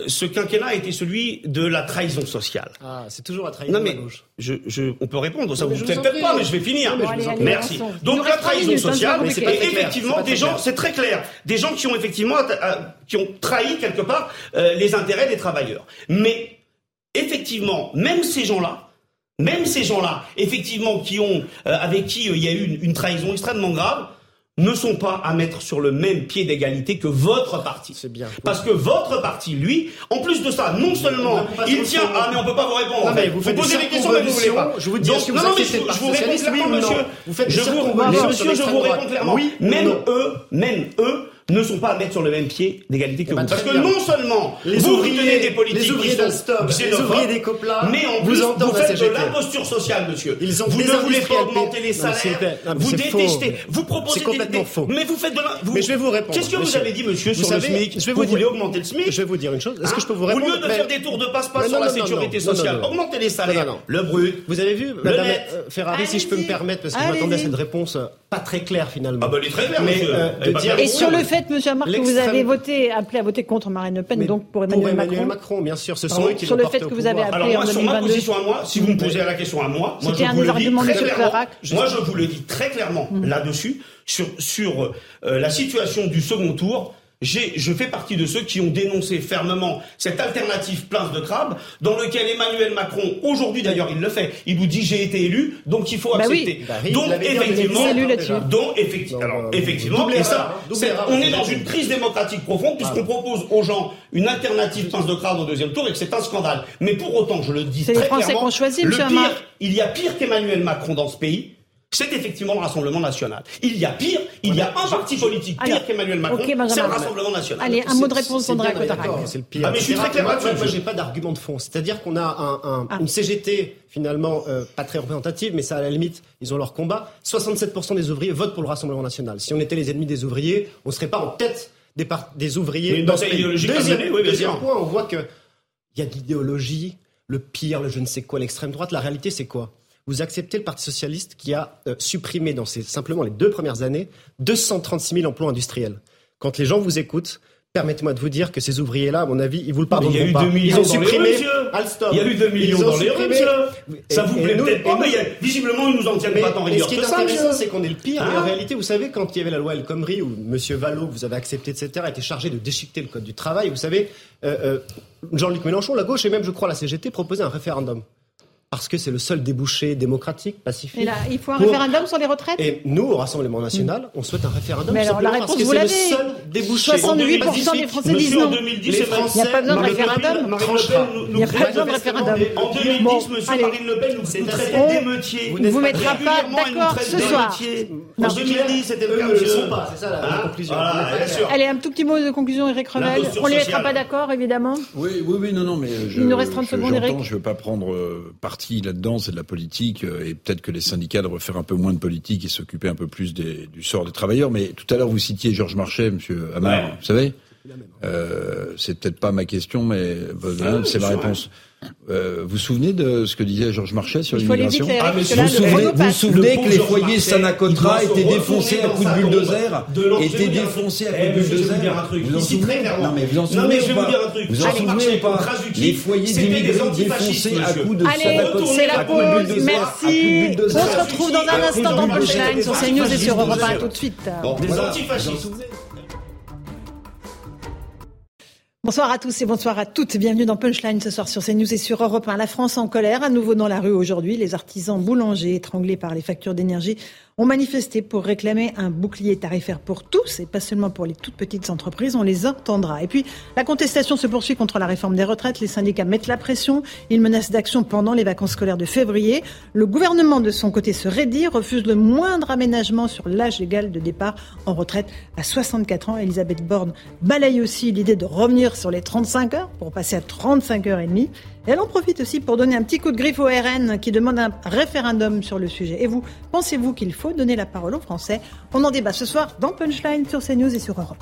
ce 0.08 0.26
quinquennat 0.26 0.68
a 0.68 0.74
été 0.74 0.92
celui 0.92 1.42
de 1.46 1.66
la 1.66 1.84
trahison 1.84 2.26
sociale. 2.26 2.72
Ah, 2.84 3.06
c'est 3.08 3.24
toujours 3.24 3.46
la 3.46 3.52
trahison 3.52 3.74
non, 3.78 3.84
mais 3.84 3.98
Je, 4.38 4.56
je, 4.66 4.94
on 5.00 5.08
peut 5.08 5.18
répondre, 5.18 5.56
ça 5.56 5.66
vous 5.66 5.76
peut-être 5.78 6.20
pas, 6.20 6.36
mais 6.36 6.44
je 6.44 6.52
vais 6.52 6.60
finir. 6.60 6.98
Merci. 7.40 7.80
Donc 8.04 8.28
la 8.28 8.38
trahison 8.38 8.78
sociale, 8.78 9.22
mais 9.24 9.30
c'est 9.30 9.44
effectivement 9.44 10.22
des 10.22 10.36
gens, 10.36 10.58
c'est 10.58 10.74
très 10.76 10.92
clair, 10.92 11.24
des 11.46 11.58
gens 11.58 11.74
qui 11.74 11.88
ont 11.88 11.96
effectivement 11.96 12.36
euh, 12.38 12.76
qui 13.08 13.16
ont 13.16 13.28
trahi 13.40 13.78
quelque 13.78 14.02
part 14.02 14.30
euh, 14.56 14.74
les 14.76 14.94
intérêts 14.94 15.30
des 15.30 15.38
travailleurs. 15.38 15.86
Mais 16.10 16.60
effectivement, 17.14 17.92
même 17.94 18.24
ces 18.24 18.44
gens-là, 18.44 18.90
même 19.40 19.66
ces 19.66 19.84
gens-là, 19.86 20.26
effectivement, 20.36 21.00
qui 21.00 21.20
ont 21.20 21.46
avec 21.64 22.08
qui 22.08 22.26
il 22.26 22.44
y 22.44 22.48
a 22.50 22.52
eu 22.52 22.66
une, 22.66 22.84
une 22.84 22.94
trahison 22.94 23.32
extrêmement 23.32 23.70
grave, 23.70 24.08
ne 24.58 24.74
sont 24.74 24.96
pas 24.96 25.22
à 25.24 25.34
mettre 25.34 25.62
sur 25.62 25.80
le 25.80 25.92
même 25.92 26.26
pied 26.26 26.44
d'égalité 26.44 26.98
que 26.98 27.08
votre 27.08 27.64
parti. 27.64 27.94
C'est 27.96 28.12
bien. 28.12 28.28
Parce 28.44 28.62
que 28.62 28.72
votre 28.72 29.22
parti, 29.22 29.52
lui, 29.52 29.92
en 30.10 30.20
plus 30.20 30.42
de 30.42 30.50
ça, 30.50 30.76
non 30.80 30.96
seulement 30.96 31.46
il 31.68 31.84
tient, 31.84 32.02
ah 32.16 32.30
mais 32.32 32.38
on 32.38 32.44
peut 32.44 32.56
pas 32.56 32.66
vous 32.66 32.74
répondre. 32.74 33.06
Non, 33.06 33.14
mais 33.14 33.30
vous, 33.30 33.40
vous 33.40 33.54
posez 33.54 33.78
des 33.78 33.88
questions 33.88 34.12
mais 34.12 34.22
vous 34.22 34.32
voulez 34.32 34.50
pas. 34.50 34.74
Je 34.80 34.90
vous 34.90 34.98
dis, 34.98 35.10
Donc, 35.10 35.28
non, 35.30 35.44
non, 35.44 35.56
mais 35.56 35.64
je, 35.64 35.78
vous 35.78 36.10
réponds 36.10 36.38
clairement, 36.38 36.70
monsieur. 36.70 37.06
Vous 37.28 37.34
faites 37.34 37.52
je 37.52 37.62
vous, 37.62 37.94
monsieur, 37.94 38.56
je 38.56 38.64
vous 38.64 38.80
réponds 38.80 39.08
clairement. 39.08 39.34
Oui, 39.34 39.54
même 39.60 39.94
eux, 40.08 40.34
même 40.52 40.90
eux, 41.00 41.27
ne 41.50 41.64
sont 41.64 41.78
pas 41.78 41.90
à 41.90 41.98
mettre 41.98 42.12
sur 42.12 42.22
le 42.22 42.30
même 42.30 42.48
pied 42.48 42.84
d'égalité 42.90 43.24
que 43.24 43.32
eh 43.32 43.36
ben, 43.36 43.44
vous. 43.44 43.48
Parce 43.48 43.64
que 43.64 43.78
non 43.78 44.00
seulement 44.00 44.60
les 44.66 44.80
vous 44.80 44.90
ouvriers, 44.96 45.40
des 45.40 45.52
politiques 45.52 45.84
les 45.84 45.92
ouvriers 45.92 46.32
stop, 46.32 46.70
les 46.78 46.94
ouvriers 46.94 47.28
des 47.28 47.42
coplas, 47.42 47.88
mais 47.90 48.06
en 48.06 48.26
plus 48.26 48.42
vous, 48.42 48.74
faites 48.74 49.00
de 49.00 49.06
l'imposture 49.06 49.66
sociale, 49.66 50.08
monsieur. 50.10 50.38
Ils 50.42 50.62
ont 50.62 50.68
vous 50.68 50.82
ne 50.82 50.92
voulez 50.92 51.22
pas 51.22 51.42
augmenter 51.44 51.80
les 51.80 51.94
salaires, 51.94 52.40
vous 52.76 52.92
détestez, 52.92 53.56
vous 53.70 53.84
proposez 53.86 54.22
complètement 54.22 54.66
faux. 54.66 54.88
Mais 54.90 55.06
vous 55.06 55.16
faites 55.16 55.34
de 55.34 55.40
la... 55.40 55.58
Mais 55.74 55.82
je 55.82 55.88
vais 55.88 55.96
vous 55.96 56.10
répondre. 56.10 56.34
Qu'est-ce 56.34 56.50
que 56.50 56.58
vous 56.58 56.76
avez 56.76 56.92
dit, 56.92 57.04
monsieur, 57.04 57.34
sur 57.34 57.50
le 57.50 57.62
SMIC 57.62 58.10
Vous 58.10 58.24
voulez 58.24 58.46
augmenter 58.46 58.80
le 58.80 58.86
SMIC 58.86 59.12
Je 59.12 59.22
vais 59.22 59.28
vous 59.28 59.38
dire 59.38 59.54
une 59.54 59.62
chose. 59.62 59.80
Est-ce 59.82 59.94
que 59.94 60.02
je 60.02 60.08
peux 60.08 60.14
vous 60.14 60.26
répondre 60.26 60.46
Au 60.46 60.50
lieu 60.50 60.58
de 60.58 60.68
faire 60.68 60.88
des 60.88 61.02
tours 61.02 61.18
de 61.18 61.28
passe-passe 61.28 61.70
sur 61.70 61.80
la 61.80 61.90
sécurité 61.90 62.40
sociale, 62.42 62.82
augmentez 62.84 63.20
les 63.20 63.30
salaires, 63.30 63.78
le 63.88 64.04
brut. 64.04 64.44
Vous 64.48 64.60
avez 64.60 64.74
vu, 64.74 64.94
Madame 65.02 65.28
Ferrari, 65.70 66.08
si 66.08 66.20
je 66.20 66.28
peux 66.28 66.38
me 66.38 66.48
permettre, 66.48 66.82
parce 66.82 66.94
que 66.94 67.02
je 67.02 67.08
m'attendais 67.08 67.36
à 67.36 67.40
cette 67.40 67.56
réponse 67.56 67.98
pas 68.30 68.40
très 68.40 68.62
claire 68.62 68.90
finalement. 68.90 69.22
Ah 69.24 69.30
bah 69.30 69.38
elle 69.42 69.48
est 69.48 69.52
très 69.52 69.68
claire, 69.68 69.82
monsieur. 69.82 70.80
Et 70.80 70.88
sur 70.88 71.10
le 71.10 71.20
fait, 71.20 71.37
monsieur 71.50 71.72
Amar, 71.72 71.88
que 71.88 72.00
vous 72.00 72.18
avez 72.18 72.44
voté, 72.44 72.92
appelé 72.92 73.20
à 73.20 73.24
voter 73.24 73.44
contre 73.44 73.70
Marine 73.70 73.96
Le 73.96 74.04
Pen, 74.04 74.26
donc 74.26 74.46
pour 74.52 74.64
Emmanuel, 74.64 74.96
pour 74.96 75.04
Emmanuel 75.04 75.26
Macron. 75.26 75.62
bien 75.62 75.76
sûr. 75.76 75.98
Ce 75.98 76.08
sont 76.08 76.28
eux 76.28 76.34
qui 76.34 76.46
Sur 76.46 76.58
le 76.58 76.66
fait 76.68 76.80
que 76.80 76.94
vous 76.94 77.08
avez 77.08 77.22
appelé 77.22 77.54
Alors, 77.54 77.64
moi, 77.64 77.66
sur 77.66 77.84
ma 77.84 78.00
position 78.00 78.36
à 78.36 78.42
moi, 78.42 78.62
si 78.66 78.80
vous 78.80 78.88
me 78.88 78.98
posez 78.98 79.20
la 79.20 79.34
question 79.34 79.62
à 79.62 79.68
moi, 79.68 79.98
moi 80.02 80.14
je 80.14 80.24
vous 80.26 80.42
le 80.44 80.54
dis 80.54 80.74
très 80.74 80.94
clairement. 80.94 81.44
Moi, 81.72 81.86
je 81.88 81.98
vous 81.98 82.14
le 82.14 82.28
dis 82.28 82.42
très 82.44 82.70
clairement 82.70 83.08
mm. 83.12 83.26
là-dessus, 83.26 83.82
sur, 84.06 84.28
sur 84.40 84.94
euh, 85.26 85.40
la 85.40 85.50
situation 85.50 86.08
du 86.08 86.22
second 86.22 86.54
tour 86.54 86.94
je 87.22 87.74
fais 87.74 87.88
partie 87.88 88.16
de 88.16 88.26
ceux 88.26 88.42
qui 88.42 88.62
ont 88.62 88.68
dénoncé 88.68 89.20
fermement 89.20 89.82
cette 89.98 90.20
alternative 90.20 90.86
place 90.86 91.12
de 91.12 91.20
crabe, 91.20 91.58
dans 91.82 91.98
lequel 91.98 92.28
Emmanuel 92.28 92.74
Macron, 92.74 93.16
aujourd'hui 93.24 93.64
d'ailleurs 93.64 93.90
il 93.92 94.00
le 94.00 94.10
fait, 94.10 94.34
il 94.46 94.58
vous 94.58 94.68
dit 94.68 94.84
j'ai 94.84 95.04
été 95.04 95.26
élu, 95.26 95.58
donc 95.66 95.92
il 95.92 96.00
faut 96.00 96.12
bah 96.12 96.24
accepter. 96.24 96.62
Bah 96.68 96.76
donc, 96.92 97.12
effectivement, 97.22 98.40
donc 98.50 98.78
effectivement, 98.78 99.22
alors, 99.22 99.50
effectivement, 99.52 100.10
et 100.10 100.24
ça, 100.24 100.56
on 101.08 101.20
est 101.20 101.32
dans 101.32 101.44
une 101.44 101.64
crise 101.64 101.90
démocratique 101.90 102.44
profonde 102.46 102.78
puisqu'on 102.78 103.04
propose 103.04 103.46
aux 103.50 103.64
gens 103.64 103.94
une 104.12 104.28
alternative 104.28 104.90
place 104.90 105.06
de 105.06 105.16
crabe 105.16 105.40
au 105.40 105.46
deuxième 105.46 105.74
tour 105.74 105.88
et 105.88 105.92
que 105.92 105.98
c'est 105.98 106.14
un 106.14 106.22
scandale. 106.22 106.64
Mais 106.80 106.96
pour 106.96 107.16
autant, 107.16 107.42
je 107.42 107.52
le 107.52 107.64
dis 107.64 107.84
très 107.84 107.94
clairement, 107.94 108.48
le 108.48 109.08
pire, 109.08 109.44
il 109.60 109.74
y 109.74 109.82
a 109.82 109.88
pire 109.88 110.18
qu'Emmanuel 110.18 110.64
Macron 110.64 110.94
dans 110.94 111.08
ce 111.08 111.18
pays 111.18 111.57
c'est 111.92 112.12
effectivement 112.12 112.54
le 112.54 112.60
Rassemblement 112.60 113.00
national. 113.00 113.44
Il 113.64 113.78
y 113.78 113.86
a 113.86 113.92
pire, 113.92 114.20
il 114.44 114.56
y 114.56 114.62
a 114.62 114.70
un 114.70 114.90
parti 114.90 115.16
politique 115.16 115.58
pire 115.64 115.86
qu'Emmanuel 115.86 116.20
Macron, 116.20 116.38
c'est 116.68 116.82
le 116.82 116.88
Rassemblement 116.88 117.32
national. 117.32 117.66
Allez, 117.66 117.84
un 117.88 117.94
mot 117.94 118.08
de 118.08 118.14
réponse, 118.14 118.50
André 118.50 118.74
C'est 119.26 119.38
le 119.38 119.44
pire. 119.44 119.62
Ah, 119.66 119.72
mais 119.72 119.80
je 119.80 119.84
suis 119.84 119.94
très 119.96 120.10
clair 120.10 120.26
Moi, 120.26 120.66
j'ai 120.66 120.82
pas 120.82 120.94
d'argument 120.94 121.32
de 121.32 121.38
fond. 121.38 121.60
C'est-à-dire 121.60 122.04
qu'on 122.04 122.18
a 122.18 122.60
un, 122.64 122.88
ah. 122.90 122.98
une 123.00 123.08
CGT 123.08 123.78
finalement 123.88 124.44
euh, 124.48 124.66
pas 124.76 124.84
très 124.84 125.00
représentative, 125.00 125.56
mais 125.56 125.62
ça 125.62 125.78
à 125.78 125.82
la 125.82 125.90
limite, 125.90 126.24
ils 126.42 126.54
ont 126.54 126.58
leur 126.58 126.74
combat. 126.74 127.12
67% 127.24 127.96
des 127.96 128.12
ouvriers 128.12 128.34
votent 128.34 128.54
pour 128.54 128.64
le 128.64 128.70
Rassemblement 128.70 129.02
national. 129.02 129.40
Si 129.40 129.54
on 129.54 129.60
était 129.60 129.76
les 129.76 129.90
ennemis 129.90 130.06
des 130.06 130.26
ouvriers, 130.26 130.70
on 130.84 130.92
serait 130.92 131.08
pas 131.08 131.20
en 131.20 131.30
tête 131.30 131.72
des, 131.96 132.08
des 132.36 132.58
ouvriers. 132.58 133.04
dans 133.04 133.16
cette 133.16 133.34
idéologie 133.34 133.68
deuxième, 133.68 134.14
oui, 134.14 134.24
deuxième 134.24 134.58
point, 134.60 134.76
on 134.78 134.84
voit 134.84 135.04
que 135.04 135.26
il 135.96 136.00
y 136.00 136.04
a 136.04 136.06
de 136.06 136.14
l'idéologie, 136.14 136.98
le 137.28 137.40
pire, 137.40 137.82
le 137.82 137.90
je 137.90 138.00
ne 138.00 138.06
sais 138.06 138.22
quoi, 138.22 138.40
l'extrême 138.40 138.72
droite. 138.72 138.92
La 138.92 139.00
réalité, 139.00 139.32
c'est 139.32 139.48
quoi? 139.48 139.72
Vous 140.08 140.22
acceptez 140.22 140.58
le 140.58 140.64
Parti 140.64 140.84
socialiste 140.84 141.36
qui 141.38 141.54
a 141.54 141.82
euh, 141.88 141.96
supprimé 142.00 142.54
dans 142.54 142.66
ces, 142.66 142.82
simplement 142.82 143.24
les 143.24 143.30
deux 143.30 143.50
premières 143.50 143.82
années 143.84 144.10
236 144.40 145.16
000 145.16 145.28
emplois 145.30 145.50
industriels. 145.50 146.00
Quand 146.40 146.58
les 146.58 146.66
gens 146.66 146.80
vous 146.80 146.98
écoutent, 146.98 147.42
Permettez-moi 147.74 148.14
de 148.14 148.20
vous 148.20 148.30
dire 148.30 148.52
que 148.52 148.60
ces 148.60 148.80
ouvriers-là, 148.80 149.22
à 149.22 149.26
mon 149.28 149.38
avis, 149.38 149.64
ils 149.68 149.72
vous 149.72 149.82
le 149.82 149.88
pardonneront 149.88 150.34
pas. 150.34 150.46
Il 150.46 150.46
y 150.46 150.46
a 150.46 150.46
eu 150.46 150.50
2 150.50 150.52
millions 150.52 150.78
ils 150.78 150.80
ont 150.80 150.84
supprimé 150.84 151.36
Alstom. 151.74 152.10
Il 152.12 152.18
y 152.18 152.22
a 152.22 152.26
eu 152.26 152.34
2 152.34 152.50
millions 152.50 152.80
dans 152.80 152.98
les 152.98 153.12
rues, 153.12 153.28
monsieur. 153.28 153.46
Ça 154.10 154.24
vous 154.24 154.42
plaît 154.42 154.58
peut-être 154.58 154.84
pas, 154.84 154.98
mais 155.00 155.38
visiblement, 155.42 155.88
ils 155.90 155.98
nous 155.98 156.08
en 156.08 156.18
tiennent 156.18 156.42
pas 156.42 156.52
tant 156.54 156.64
rigueur 156.64 156.90
Ce 156.90 156.96
qui 156.96 157.00
est 157.00 157.06
intéressant, 157.06 157.52
c'est 157.52 157.68
qu'on 157.68 157.84
est 157.84 157.90
le 157.90 157.96
pire. 157.96 158.26
Mais 158.26 158.36
en 158.36 158.40
hein 158.40 158.46
réalité, 158.46 158.74
vous 158.74 158.82
savez, 158.82 159.12
quand 159.12 159.36
il 159.36 159.40
y 159.40 159.42
avait 159.42 159.52
la 159.52 159.60
loi 159.60 159.76
El 159.76 159.84
Khomri, 159.84 160.24
où 160.24 160.28
Monsieur 160.28 160.76
Vallot, 160.76 161.06
que 161.06 161.12
vous 161.12 161.26
avez 161.26 161.36
accepté, 161.36 161.70
etc., 161.70 162.06
était 162.08 162.22
chargé 162.22 162.50
de 162.50 162.58
déchiqueter 162.58 163.02
le 163.02 163.10
code 163.10 163.24
du 163.24 163.36
travail, 163.36 163.70
vous 163.70 163.76
savez, 163.76 164.10
euh, 164.44 164.58
euh, 164.64 164.80
Jean-Luc 165.34 165.64
Mélenchon, 165.64 165.94
la 165.94 166.04
gauche 166.04 166.26
et 166.26 166.32
même, 166.32 166.44
je 166.44 166.52
crois, 166.52 166.68
la 166.68 166.76
CGT 166.76 167.12
proposait 167.12 167.44
un 167.44 167.50
référendum 167.50 168.02
parce 168.70 168.90
que 168.90 168.98
c'est 168.98 169.12
le 169.12 169.18
seul 169.18 169.44
débouché 169.44 169.96
démocratique, 169.96 170.62
pacifique. 170.62 171.00
Et 171.02 171.06
là, 171.06 171.14
il 171.32 171.40
faut 171.40 171.54
un 171.54 171.58
référendum 171.58 172.06
sur 172.06 172.18
les 172.18 172.26
retraites 172.26 172.60
Et 172.60 172.82
nous, 172.84 173.04
au 173.04 173.16
Rassemblement 173.16 173.62
national, 173.62 174.02
mm. 174.02 174.20
on 174.20 174.24
souhaite 174.24 174.44
un 174.44 174.50
référendum. 174.50 174.94
Mais 174.94 175.08
alors, 175.08 175.22
la 175.22 175.30
réponse, 175.30 175.48
parce 175.48 175.60
que 175.60 175.64
vous 175.64 175.72
l'avez. 175.72 175.88
C'est 175.88 176.10
le 176.10 176.18
seul 176.18 176.36
débouché. 176.52 176.92
68% 176.92 177.78
des 177.80 177.88
Français 177.88 178.14
disent 178.14 178.34
non. 178.36 178.52
Il 178.52 178.92
n'y 178.92 179.42
a 179.42 179.46
pas 179.46 179.62
besoin 179.62 179.76
de 179.78 179.82
référendum. 179.88 180.58
Il 181.30 181.36
n'y 181.38 181.44
a 181.44 181.48
pas 181.48 181.66
besoin 181.68 181.86
de 181.86 181.92
référendum. 181.92 182.40
En 182.58 182.74
2010, 182.74 183.30
monsieur 183.30 183.62
Marine 183.62 183.88
Le 183.88 184.00
Pen 184.02 184.18
nous 184.18 184.46
traitait 184.48 185.00
d'émeutiers. 185.00 185.50
Vous 185.52 185.60
ne 185.60 185.70
vous 185.70 185.80
mettra 185.80 186.16
pas 186.16 186.44
d'accord 186.54 187.00
ce 187.02 187.20
soir. 187.20 187.58
En 188.22 188.34
2010, 188.34 188.84
c'était 188.84 189.08
le 189.08 189.18
cas, 189.18 189.28
monsieur. 189.30 189.48
C'est 189.48 189.98
ça 189.98 190.10
la 190.10 190.26
hein 190.26 190.40
conclusion. 190.44 190.76
Allez, 191.50 191.66
un 191.66 191.78
tout 191.78 191.92
petit 191.92 192.04
mot 192.04 192.20
de 192.20 192.32
conclusion, 192.32 192.68
Eric 192.68 192.90
Revel. 192.90 193.24
On 193.40 193.46
ne 193.46 193.50
les 193.50 193.56
mettra 193.60 193.80
pas 193.80 193.94
d'accord, 193.94 194.30
évidemment. 194.34 194.76
Oui, 194.94 195.24
oui, 195.26 195.38
oui, 195.40 195.54
non, 195.54 195.64
non, 195.64 195.78
mais. 195.78 195.90
Il 196.18 196.28
nous 196.28 196.36
reste 196.36 196.52
30 196.52 196.66
secondes, 196.66 196.96
Eric. 196.96 197.24
Je 197.24 197.30
ne 197.30 197.36
veux 197.36 197.42
pas 197.42 197.54
prendre 197.54 197.96
parti 198.58 198.82
là-dedans, 198.82 199.20
c'est 199.20 199.32
de 199.32 199.36
la 199.36 199.44
politique, 199.44 200.04
euh, 200.04 200.26
et 200.26 200.34
peut-être 200.34 200.62
que 200.62 200.72
les 200.72 200.82
syndicats 200.82 201.22
devraient 201.22 201.40
faire 201.40 201.58
un 201.58 201.64
peu 201.64 201.76
moins 201.76 201.94
de 201.94 202.00
politique 202.00 202.44
et 202.44 202.48
s'occuper 202.48 202.90
un 202.90 202.96
peu 202.96 203.06
plus 203.06 203.36
du 203.36 203.84
sort 203.84 204.04
des 204.04 204.12
travailleurs. 204.12 204.50
Mais 204.50 204.70
tout 204.70 204.92
à 204.92 204.98
l'heure, 204.98 205.10
vous 205.10 205.20
citiez 205.20 205.54
Georges 205.54 205.76
Marchais, 205.76 206.10
Monsieur 206.10 206.50
Amar, 206.56 206.98
vous 207.00 207.06
savez 207.06 207.34
Euh, 208.04 208.74
c'est 208.78 208.98
peut-être 208.98 209.20
pas 209.20 209.32
ma 209.32 209.46
question, 209.46 209.84
mais 209.84 210.18
ah 210.64 210.82
c'est 210.86 211.00
ma 211.00 211.10
réponse. 211.10 211.50
Euh, 212.10 212.38
vous 212.44 212.50
vous 212.52 212.58
souvenez 212.58 212.94
de 212.94 213.26
ce 213.26 213.36
que 213.36 213.44
disait 213.44 213.72
Georges 213.72 213.94
Marchais 213.94 214.24
sur 214.24 214.38
l'immigration 214.38 214.88
ah, 215.02 215.12
Vous 215.12 215.20
vous 216.04 216.12
souvenez, 216.12 216.58
que 216.58 216.70
les 216.70 216.80
foyers 216.80 217.20
Sanacotra 217.20 218.04
étaient 218.04 218.24
défoncés 218.24 218.80
à 218.82 218.90
coups 218.90 219.08
de 219.08 219.14
bulldozer. 219.14 219.86
Étaient 220.22 220.48
défoncés 220.48 221.08
à 221.08 221.12
coups 221.12 221.36
de 221.36 221.42
bulldozer. 221.42 221.76
Vous 222.24 222.38
en 222.38 222.40
souvenez 222.40 222.84
Non 223.02 223.12
mais 223.14 223.26
vous 223.26 223.40
en 223.40 223.46
souvenez 223.46 223.80
pas 223.94 224.34
Vous 224.50 224.66
en 224.66 224.76
souvenez 224.76 225.18
pas 225.18 225.46
Les 225.76 225.94
foyers 225.94 226.34
d'immigrés 226.34 226.90
défoncés 226.96 227.58
à 227.64 227.74
coups 227.74 227.98
de 227.98 228.06
Sanacotra 228.06 228.74
c'est 228.74 228.88
la 228.88 229.04
pause. 229.04 229.64
Merci. 229.64 230.56
On 230.58 230.70
se 230.70 231.00
retrouve 231.00 231.32
dans 231.32 231.40
un 231.40 231.62
instant 231.70 231.96
dans 231.96 232.08
Punchline 232.08 232.64
sur 232.64 232.74
CNews 232.74 233.14
et 233.14 233.18
sur 233.18 233.40
Europe 233.40 233.60
1 233.62 233.78
tout 233.78 233.88
de 233.88 233.94
suite. 233.94 234.30
Des 234.62 234.80
antifascistes. 234.80 235.52
Bonsoir 238.88 239.12
à 239.12 239.18
tous 239.18 239.42
et 239.42 239.46
bonsoir 239.46 239.78
à 239.80 239.86
toutes. 239.86 240.16
Bienvenue 240.16 240.46
dans 240.46 240.56
Punchline 240.56 241.02
ce 241.02 241.12
soir 241.12 241.28
sur 241.28 241.44
CNews 241.44 241.74
et 241.74 241.78
sur 241.78 242.02
Europe 242.02 242.26
1. 242.26 242.38
La 242.38 242.48
France 242.48 242.78
en 242.78 242.88
colère, 242.88 243.22
à 243.22 243.28
nouveau 243.28 243.54
dans 243.54 243.68
la 243.68 243.82
rue 243.82 243.92
aujourd'hui. 243.92 244.38
Les 244.38 244.56
artisans 244.56 244.98
boulangers 244.98 245.56
étranglés 245.56 245.98
par 245.98 246.16
les 246.16 246.22
factures 246.22 246.54
d'énergie 246.54 246.98
ont 247.40 247.46
manifesté 247.46 248.02
pour 248.02 248.24
réclamer 248.24 248.74
un 248.78 248.90
bouclier 248.90 249.36
tarifaire 249.36 249.80
pour 249.80 250.02
tous 250.02 250.40
et 250.40 250.48
pas 250.48 250.60
seulement 250.60 250.90
pour 250.90 251.06
les 251.06 251.14
toutes 251.14 251.36
petites 251.36 251.70
entreprises. 251.70 252.16
On 252.16 252.24
les 252.24 252.48
entendra. 252.48 253.04
Et 253.04 253.08
puis, 253.08 253.28
la 253.56 253.64
contestation 253.64 254.18
se 254.18 254.26
poursuit 254.26 254.56
contre 254.56 254.80
la 254.80 254.88
réforme 254.88 255.16
des 255.16 255.24
retraites. 255.24 255.60
Les 255.60 255.68
syndicats 255.68 256.04
mettent 256.04 256.26
la 256.26 256.38
pression. 256.38 256.82
Ils 257.12 257.22
menacent 257.22 257.52
d'action 257.52 257.84
pendant 257.84 258.16
les 258.16 258.24
vacances 258.24 258.54
scolaires 258.54 258.76
de 258.76 258.86
février. 258.86 259.44
Le 259.74 259.86
gouvernement, 259.86 260.40
de 260.40 260.50
son 260.50 260.72
côté, 260.72 260.94
se 260.94 261.08
raidit, 261.08 261.46
refuse 261.46 261.86
le 261.86 261.94
moindre 261.94 262.50
aménagement 262.50 263.08
sur 263.08 263.30
l'âge 263.30 263.60
légal 263.60 263.92
de 263.92 264.00
départ 264.00 264.34
en 264.66 264.74
retraite 264.74 265.06
à 265.38 265.44
64 265.44 266.10
ans. 266.10 266.18
Elisabeth 266.18 266.66
Borne 266.66 266.94
balaye 267.22 267.62
aussi 267.62 267.92
l'idée 267.92 268.16
de 268.16 268.26
revenir 268.26 268.76
sur 268.76 268.90
les 268.90 269.02
35 269.02 269.54
heures 269.54 269.70
pour 269.78 269.92
passer 269.92 270.16
à 270.16 270.22
35 270.22 270.88
heures 270.88 271.00
et 271.00 271.08
demie. 271.08 271.30
Elle 271.68 271.82
en 271.82 271.86
profite 271.86 272.22
aussi 272.22 272.40
pour 272.40 272.56
donner 272.56 272.78
un 272.78 272.84
petit 272.84 272.98
coup 272.98 273.12
de 273.12 273.18
griffe 273.18 273.40
au 273.40 273.46
RN 273.46 274.00
qui 274.00 274.14
demande 274.14 274.40
un 274.40 274.52
référendum 274.64 275.44
sur 275.44 275.60
le 275.60 275.68
sujet. 275.68 276.02
Et 276.02 276.08
vous, 276.08 276.24
pensez-vous 276.50 276.94
qu'il 276.94 277.14
faut 277.14 277.34
donner 277.34 277.58
la 277.58 277.66
parole 277.66 277.94
aux 277.94 278.00
Français? 278.00 278.40
On 278.74 278.82
en 278.86 278.90
débat 278.90 279.12
ce 279.12 279.26
soir 279.26 279.58
dans 279.60 279.74
Punchline 279.74 280.26
sur 280.30 280.42
CNews 280.42 280.74
et 280.74 280.80
sur 280.80 280.98
Europe. 280.98 281.22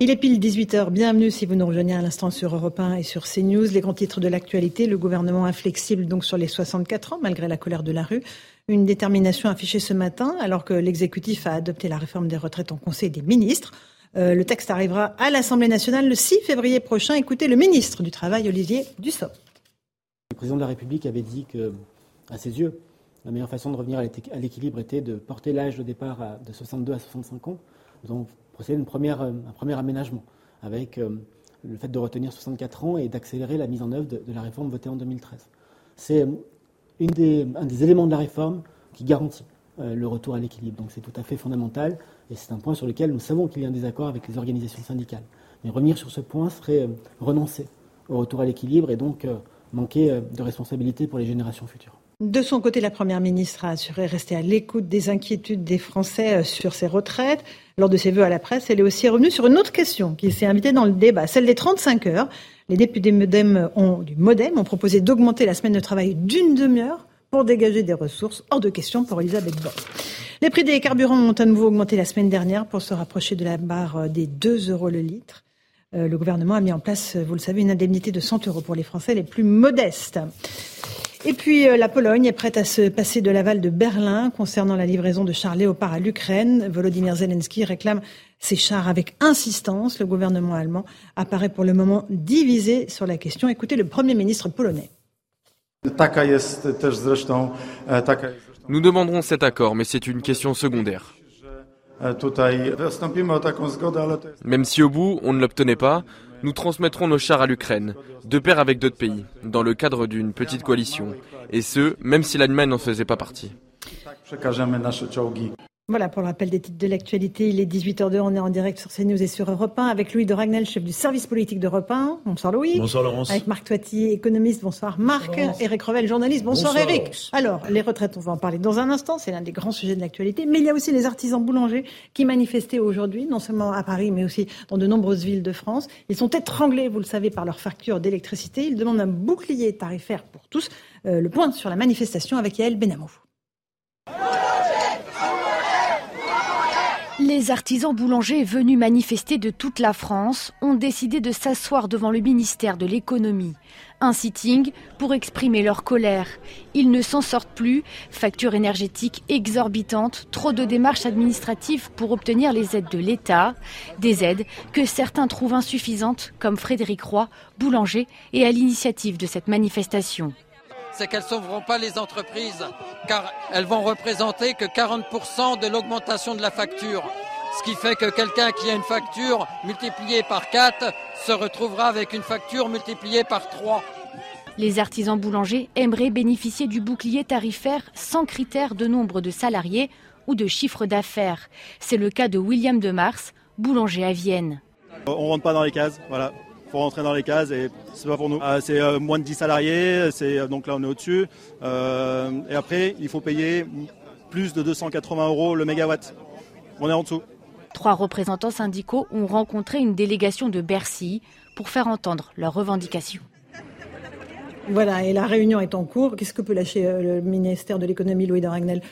Il 0.00 0.10
est 0.10 0.16
pile 0.16 0.38
18h. 0.38 0.90
Bienvenue 0.90 1.28
si 1.28 1.44
vous 1.44 1.56
nous 1.56 1.66
rejoignez 1.66 1.94
à 1.94 2.00
l'instant 2.00 2.30
sur 2.30 2.54
Europe 2.54 2.78
1 2.78 2.98
et 2.98 3.02
sur 3.02 3.24
CNews. 3.24 3.64
Les 3.64 3.80
grands 3.80 3.94
titres 3.94 4.20
de 4.20 4.28
l'actualité. 4.28 4.86
Le 4.86 4.96
gouvernement 4.96 5.44
inflexible 5.44 6.06
donc 6.06 6.24
sur 6.24 6.36
les 6.36 6.46
64 6.46 7.14
ans 7.14 7.18
malgré 7.20 7.48
la 7.48 7.56
colère 7.56 7.82
de 7.82 7.90
la 7.90 8.04
rue. 8.04 8.22
Une 8.68 8.86
détermination 8.86 9.48
affichée 9.48 9.80
ce 9.80 9.92
matin 9.94 10.36
alors 10.38 10.64
que 10.64 10.72
l'exécutif 10.72 11.48
a 11.48 11.54
adopté 11.54 11.88
la 11.88 11.98
réforme 11.98 12.28
des 12.28 12.36
retraites 12.36 12.70
en 12.70 12.76
Conseil 12.76 13.10
des 13.10 13.22
ministres. 13.22 13.72
Euh, 14.16 14.36
le 14.36 14.44
texte 14.44 14.70
arrivera 14.70 15.16
à 15.18 15.30
l'Assemblée 15.30 15.66
nationale 15.66 16.08
le 16.08 16.14
6 16.14 16.42
février 16.42 16.78
prochain. 16.78 17.14
Écoutez 17.14 17.48
le 17.48 17.56
ministre 17.56 18.04
du 18.04 18.12
Travail, 18.12 18.48
Olivier 18.48 18.84
Dussopt. 19.00 19.34
Le 20.30 20.36
président 20.36 20.54
de 20.54 20.60
la 20.60 20.68
République 20.68 21.06
avait 21.06 21.22
dit 21.22 21.44
que, 21.52 21.72
à 22.30 22.38
ses 22.38 22.60
yeux, 22.60 22.78
la 23.24 23.32
meilleure 23.32 23.50
façon 23.50 23.72
de 23.72 23.76
revenir 23.76 23.98
à 23.98 24.36
l'équilibre 24.38 24.78
était 24.78 25.00
de 25.00 25.16
porter 25.16 25.52
l'âge 25.52 25.76
de 25.76 25.82
départ 25.82 26.38
de 26.46 26.52
62 26.52 26.92
à 26.92 27.00
65 27.00 27.48
ans. 27.48 27.58
Donc, 28.06 28.28
procéder 28.52 28.76
à 28.76 28.78
une 28.78 28.86
première, 28.86 29.22
euh, 29.22 29.30
un 29.30 29.52
premier 29.52 29.74
aménagement 29.74 30.24
avec 30.62 30.98
euh, 30.98 31.16
le 31.64 31.76
fait 31.76 31.88
de 31.88 31.98
retenir 31.98 32.32
64 32.32 32.84
ans 32.84 32.96
et 32.98 33.08
d'accélérer 33.08 33.56
la 33.56 33.66
mise 33.66 33.82
en 33.82 33.92
œuvre 33.92 34.06
de, 34.06 34.20
la 34.32 34.42
réforme 34.42 34.68
votée 34.68 34.88
en 34.88 34.96
2013. 34.96 35.48
C'est 35.96 36.22
euh, 36.22 37.44
un 37.54 37.64
des 37.66 37.84
éléments 37.84 38.06
de 38.06 38.10
la 38.10 38.18
réforme 38.18 38.62
qui 38.92 39.04
garantit 39.04 39.44
le 39.80 40.08
retour 40.08 40.34
à 40.34 40.40
l'équilibre. 40.40 40.76
Donc 40.76 40.90
c'est 40.90 41.00
tout 41.00 41.12
à 41.14 41.22
fait 41.22 41.36
fondamental 41.36 41.98
et 42.32 42.34
c'est 42.34 42.50
un 42.50 42.58
point 42.58 42.74
sur 42.74 42.88
lequel 42.88 43.12
nous 43.12 43.20
savons 43.20 43.46
qu'il 43.46 43.62
y 43.62 43.64
a 43.64 43.68
un 43.68 43.72
désaccord 43.72 44.08
avec 44.08 44.26
les 44.26 44.36
organisations 44.36 44.82
syndicales. 44.82 45.22
Mais 45.62 45.70
revenir 45.70 45.96
sur 45.96 46.10
ce 46.10 46.20
point 46.20 46.50
serait 46.50 46.88
renoncer 47.20 47.68
au 48.08 48.18
retour 48.18 48.40
à 48.40 48.44
l'équilibre 48.44 48.90
et 48.90 48.96
donc 48.96 49.24
manquer 49.72 50.20
de 50.20 50.42
responsabilité 50.42 51.06
pour 51.06 51.20
les 51.20 51.26
générations 51.26 51.68
futures. 51.68 51.97
De 52.20 52.42
son 52.42 52.60
côté, 52.60 52.80
la 52.80 52.90
Première 52.90 53.20
ministre 53.20 53.64
a 53.64 53.70
assuré 53.70 54.06
rester 54.06 54.34
à 54.34 54.42
l'écoute 54.42 54.88
des 54.88 55.08
inquiétudes 55.08 55.62
des 55.62 55.78
Français 55.78 56.42
sur 56.42 56.74
ces 56.74 56.88
retraites. 56.88 57.44
Lors 57.76 57.88
de 57.88 57.96
ses 57.96 58.10
vœux 58.10 58.24
à 58.24 58.28
la 58.28 58.40
presse, 58.40 58.70
elle 58.70 58.80
est 58.80 58.82
aussi 58.82 59.08
revenue 59.08 59.30
sur 59.30 59.46
une 59.46 59.56
autre 59.56 59.70
question 59.70 60.16
qui 60.16 60.32
s'est 60.32 60.44
invitée 60.44 60.72
dans 60.72 60.84
le 60.84 60.90
débat, 60.90 61.28
celle 61.28 61.46
des 61.46 61.54
35 61.54 62.08
heures. 62.08 62.28
Les 62.68 62.76
députés 62.76 63.12
Modem 63.12 63.70
ont, 63.76 63.98
du 63.98 64.16
Modem 64.16 64.58
ont 64.58 64.64
proposé 64.64 65.00
d'augmenter 65.00 65.46
la 65.46 65.54
semaine 65.54 65.74
de 65.74 65.78
travail 65.78 66.16
d'une 66.16 66.56
demi-heure 66.56 67.06
pour 67.30 67.44
dégager 67.44 67.84
des 67.84 67.92
ressources. 67.92 68.42
Hors 68.50 68.58
de 68.58 68.68
question 68.68 69.04
pour 69.04 69.20
Elisabeth 69.20 69.62
Borne. 69.62 69.76
Les 70.42 70.50
prix 70.50 70.64
des 70.64 70.80
carburants 70.80 71.20
ont 71.20 71.34
à 71.34 71.44
nouveau 71.44 71.68
augmenté 71.68 71.94
la 71.94 72.04
semaine 72.04 72.30
dernière 72.30 72.66
pour 72.66 72.82
se 72.82 72.94
rapprocher 72.94 73.36
de 73.36 73.44
la 73.44 73.58
barre 73.58 74.10
des 74.10 74.26
2 74.26 74.72
euros 74.72 74.90
le 74.90 75.02
litre. 75.02 75.44
Euh, 75.94 76.08
le 76.08 76.18
gouvernement 76.18 76.54
a 76.54 76.60
mis 76.60 76.72
en 76.72 76.80
place, 76.80 77.14
vous 77.14 77.34
le 77.34 77.40
savez, 77.40 77.60
une 77.60 77.70
indemnité 77.70 78.10
de 78.10 78.18
100 78.18 78.48
euros 78.48 78.60
pour 78.60 78.74
les 78.74 78.82
Français 78.82 79.14
les 79.14 79.22
plus 79.22 79.44
modestes. 79.44 80.18
Et 81.24 81.32
puis 81.32 81.68
euh, 81.68 81.76
la 81.76 81.88
Pologne 81.88 82.26
est 82.26 82.32
prête 82.32 82.56
à 82.56 82.64
se 82.64 82.88
passer 82.88 83.20
de 83.22 83.30
l'aval 83.30 83.60
de 83.60 83.70
Berlin 83.70 84.30
concernant 84.30 84.76
la 84.76 84.86
livraison 84.86 85.24
de 85.24 85.32
chars 85.32 85.56
Léopard 85.56 85.92
à 85.92 85.98
l'Ukraine. 85.98 86.68
Volodymyr 86.70 87.16
Zelensky 87.16 87.64
réclame 87.64 88.00
ces 88.38 88.54
chars 88.54 88.88
avec 88.88 89.16
insistance. 89.20 89.98
Le 89.98 90.06
gouvernement 90.06 90.54
allemand 90.54 90.84
apparaît 91.16 91.48
pour 91.48 91.64
le 91.64 91.74
moment 91.74 92.06
divisé 92.08 92.88
sur 92.88 93.06
la 93.06 93.16
question. 93.16 93.48
Écoutez 93.48 93.74
le 93.74 93.84
Premier 93.84 94.14
ministre 94.14 94.48
polonais. 94.48 94.90
E, 95.84 95.90
Nous 98.68 98.80
demanderons 98.80 99.22
cet 99.22 99.42
accord, 99.42 99.74
mais 99.74 99.84
c'est 99.84 100.06
une 100.06 100.22
question 100.22 100.54
secondaire. 100.54 101.14
E, 102.00 102.14
Même 104.44 104.64
si 104.64 104.82
au 104.82 104.88
bout, 104.88 105.18
on 105.22 105.32
ne 105.32 105.40
l'obtenait 105.40 105.76
pas, 105.76 106.04
nous 106.42 106.52
transmettrons 106.52 107.08
nos 107.08 107.18
chars 107.18 107.42
à 107.42 107.46
l'Ukraine, 107.46 107.94
de 108.24 108.38
pair 108.38 108.58
avec 108.58 108.78
d'autres 108.78 108.96
pays, 108.96 109.24
dans 109.42 109.62
le 109.62 109.74
cadre 109.74 110.06
d'une 110.06 110.32
petite 110.32 110.62
coalition, 110.62 111.14
et 111.50 111.62
ce, 111.62 111.96
même 112.00 112.22
si 112.22 112.38
l'Allemagne 112.38 112.70
n'en 112.70 112.78
faisait 112.78 113.04
pas 113.04 113.16
partie. 113.16 113.52
Voilà 115.90 116.10
pour 116.10 116.20
le 116.20 116.28
rappel 116.28 116.50
des 116.50 116.60
titres 116.60 116.76
de 116.76 116.86
l'actualité. 116.86 117.48
Il 117.48 117.58
est 117.60 117.64
18h02, 117.64 118.20
on 118.20 118.34
est 118.34 118.38
en 118.38 118.50
direct 118.50 118.78
sur 118.78 118.92
CNews 118.92 119.22
et 119.22 119.26
sur 119.26 119.50
Europe 119.50 119.78
1 119.78 119.86
avec 119.86 120.12
Louis 120.12 120.26
de 120.26 120.34
Ragnel, 120.34 120.66
chef 120.66 120.84
du 120.84 120.92
service 120.92 121.26
politique 121.26 121.60
d'Europe 121.60 121.90
1. 121.90 122.20
Bonsoir 122.26 122.52
Louis. 122.52 122.78
Bonsoir 122.78 123.02
Laurence. 123.02 123.30
Avec 123.30 123.46
Marc 123.46 123.64
Toiti, 123.64 124.04
économiste. 124.08 124.60
Bonsoir 124.60 124.98
Marc. 124.98 125.40
Eric 125.60 125.82
Revel, 125.82 126.06
journaliste. 126.06 126.44
Bonsoir, 126.44 126.76
Eric. 126.76 127.30
Alors, 127.32 127.62
les 127.70 127.80
retraites, 127.80 128.18
on 128.18 128.20
va 128.20 128.32
en 128.32 128.36
parler 128.36 128.58
dans 128.58 128.78
un 128.78 128.90
instant. 128.90 129.16
C'est 129.16 129.30
l'un 129.30 129.40
des 129.40 129.52
grands 129.52 129.72
sujets 129.72 129.96
de 129.96 130.02
l'actualité. 130.02 130.44
Mais 130.44 130.58
il 130.58 130.66
y 130.66 130.68
a 130.68 130.74
aussi 130.74 130.92
les 130.92 131.06
artisans 131.06 131.42
boulangers 131.42 131.84
qui 132.12 132.26
manifestaient 132.26 132.80
aujourd'hui, 132.80 133.24
non 133.24 133.38
seulement 133.38 133.72
à 133.72 133.82
Paris, 133.82 134.10
mais 134.10 134.24
aussi 134.24 134.46
dans 134.68 134.76
de 134.76 134.86
nombreuses 134.86 135.24
villes 135.24 135.42
de 135.42 135.52
France. 135.52 135.88
Ils 136.10 136.16
sont 136.16 136.28
étranglés, 136.28 136.88
vous 136.88 136.98
le 136.98 137.06
savez, 137.06 137.30
par 137.30 137.46
leur 137.46 137.60
facture 137.60 137.98
d'électricité. 137.98 138.66
Ils 138.66 138.76
demandent 138.76 139.00
un 139.00 139.06
bouclier 139.06 139.74
tarifaire 139.74 140.24
pour 140.24 140.48
tous. 140.48 140.68
Euh, 141.06 141.22
le 141.22 141.30
point 141.30 141.50
sur 141.50 141.70
la 141.70 141.76
manifestation 141.76 142.36
avec 142.36 142.58
Yael 142.58 142.76
Benamou. 142.76 143.10
Les 147.38 147.52
artisans 147.52 147.94
boulangers 147.94 148.42
venus 148.42 148.76
manifester 148.76 149.38
de 149.38 149.50
toute 149.50 149.78
la 149.78 149.92
France 149.92 150.50
ont 150.60 150.74
décidé 150.74 151.20
de 151.20 151.30
s'asseoir 151.30 151.86
devant 151.86 152.10
le 152.10 152.18
ministère 152.18 152.76
de 152.76 152.84
l'économie. 152.84 153.54
Un 154.00 154.12
sitting 154.12 154.72
pour 154.98 155.14
exprimer 155.14 155.62
leur 155.62 155.84
colère. 155.84 156.26
Ils 156.74 156.90
ne 156.90 157.00
s'en 157.00 157.20
sortent 157.20 157.54
plus, 157.54 157.84
factures 158.10 158.56
énergétiques 158.56 159.22
exorbitantes, 159.28 160.26
trop 160.32 160.52
de 160.52 160.64
démarches 160.64 161.06
administratives 161.06 161.92
pour 161.92 162.10
obtenir 162.10 162.52
les 162.52 162.74
aides 162.74 162.90
de 162.90 162.98
l'État, 162.98 163.54
des 164.00 164.24
aides 164.24 164.44
que 164.72 164.84
certains 164.84 165.28
trouvent 165.28 165.54
insuffisantes, 165.54 166.32
comme 166.40 166.56
Frédéric 166.56 167.02
Roy, 167.02 167.28
boulanger, 167.56 168.08
et 168.32 168.46
à 168.46 168.50
l'initiative 168.50 169.16
de 169.16 169.26
cette 169.26 169.46
manifestation 169.46 170.32
c'est 170.98 171.06
qu'elles 171.06 171.22
ne 171.22 171.28
sauveront 171.28 171.60
pas 171.60 171.78
les 171.78 171.96
entreprises, 171.96 172.64
car 173.06 173.32
elles 173.52 173.64
vont 173.64 173.82
représenter 173.82 174.54
que 174.54 174.64
40% 174.64 175.60
de 175.60 175.68
l'augmentation 175.68 176.34
de 176.34 176.42
la 176.42 176.50
facture. 176.50 177.04
Ce 177.56 177.62
qui 177.62 177.76
fait 177.76 177.94
que 177.94 178.10
quelqu'un 178.10 178.50
qui 178.50 178.68
a 178.68 178.74
une 178.74 178.82
facture 178.82 179.46
multipliée 179.64 180.24
par 180.28 180.50
4 180.50 180.92
se 181.24 181.30
retrouvera 181.30 181.86
avec 181.86 182.12
une 182.12 182.22
facture 182.22 182.68
multipliée 182.68 183.22
par 183.22 183.48
3. 183.48 183.82
Les 184.58 184.80
artisans 184.80 185.18
boulangers 185.18 185.68
aimeraient 185.76 186.10
bénéficier 186.10 186.66
du 186.66 186.80
bouclier 186.80 187.22
tarifaire 187.22 187.82
sans 187.94 188.24
critère 188.24 188.74
de 188.74 188.88
nombre 188.88 189.20
de 189.20 189.30
salariés 189.30 189.90
ou 190.26 190.34
de 190.34 190.48
chiffre 190.48 190.84
d'affaires. 190.84 191.48
C'est 191.78 191.96
le 191.96 192.10
cas 192.10 192.26
de 192.26 192.38
William 192.38 192.80
de 192.80 192.90
Mars, 192.90 193.34
boulanger 193.56 194.04
à 194.04 194.12
Vienne. 194.12 194.60
On 195.06 195.28
rentre 195.28 195.44
pas 195.44 195.52
dans 195.52 195.62
les 195.62 195.70
cases, 195.70 196.00
voilà 196.08 196.32
faut 196.70 196.78
rentrer 196.78 197.02
dans 197.02 197.14
les 197.14 197.22
cases 197.22 197.50
et 197.50 197.70
c'est 197.94 198.08
pas 198.08 198.16
pour 198.16 198.28
nous. 198.28 198.40
Euh, 198.42 198.60
c'est 198.60 198.80
euh, 198.80 198.98
moins 198.98 199.18
de 199.18 199.24
10 199.24 199.34
salariés, 199.34 200.10
c'est 200.10 200.38
euh, 200.38 200.46
donc 200.46 200.66
là 200.66 200.76
on 200.76 200.82
est 200.82 200.86
au-dessus. 200.86 201.26
et 201.62 202.54
après, 202.54 202.94
il 202.98 203.08
faut 203.08 203.20
payer 203.20 203.64
plus 204.30 204.52
de 204.52 204.62
280 204.62 205.28
euros 205.28 205.54
le 205.54 205.64
mégawatt. 205.64 206.14
On 206.80 206.88
est 206.88 206.92
en 206.92 207.02
dessous. 207.02 207.22
Trois 207.74 207.94
représentants 207.94 208.50
syndicaux 208.50 209.06
ont 209.12 209.26
rencontré 209.26 209.78
une 209.78 209.94
délégation 209.94 210.48
de 210.48 210.60
Bercy 210.60 211.22
pour 211.56 211.68
faire 211.68 211.88
entendre 211.88 212.32
leurs 212.36 212.54
revendications. 212.54 213.22
Voilà, 214.70 215.02
et 215.02 215.12
la 215.14 215.26
réunion 215.26 215.60
est 215.60 215.74
en 215.74 215.84
cours. 215.84 216.14
Qu'est-ce 216.14 216.34
que 216.34 216.42
peut 216.42 216.52
lâcher 216.52 216.82
le 216.82 217.22
ministère 217.22 217.78
de 217.78 217.86
l'économie, 217.86 218.26
Louis 218.26 218.42
de 218.42 218.48
Ragnel 218.48 218.82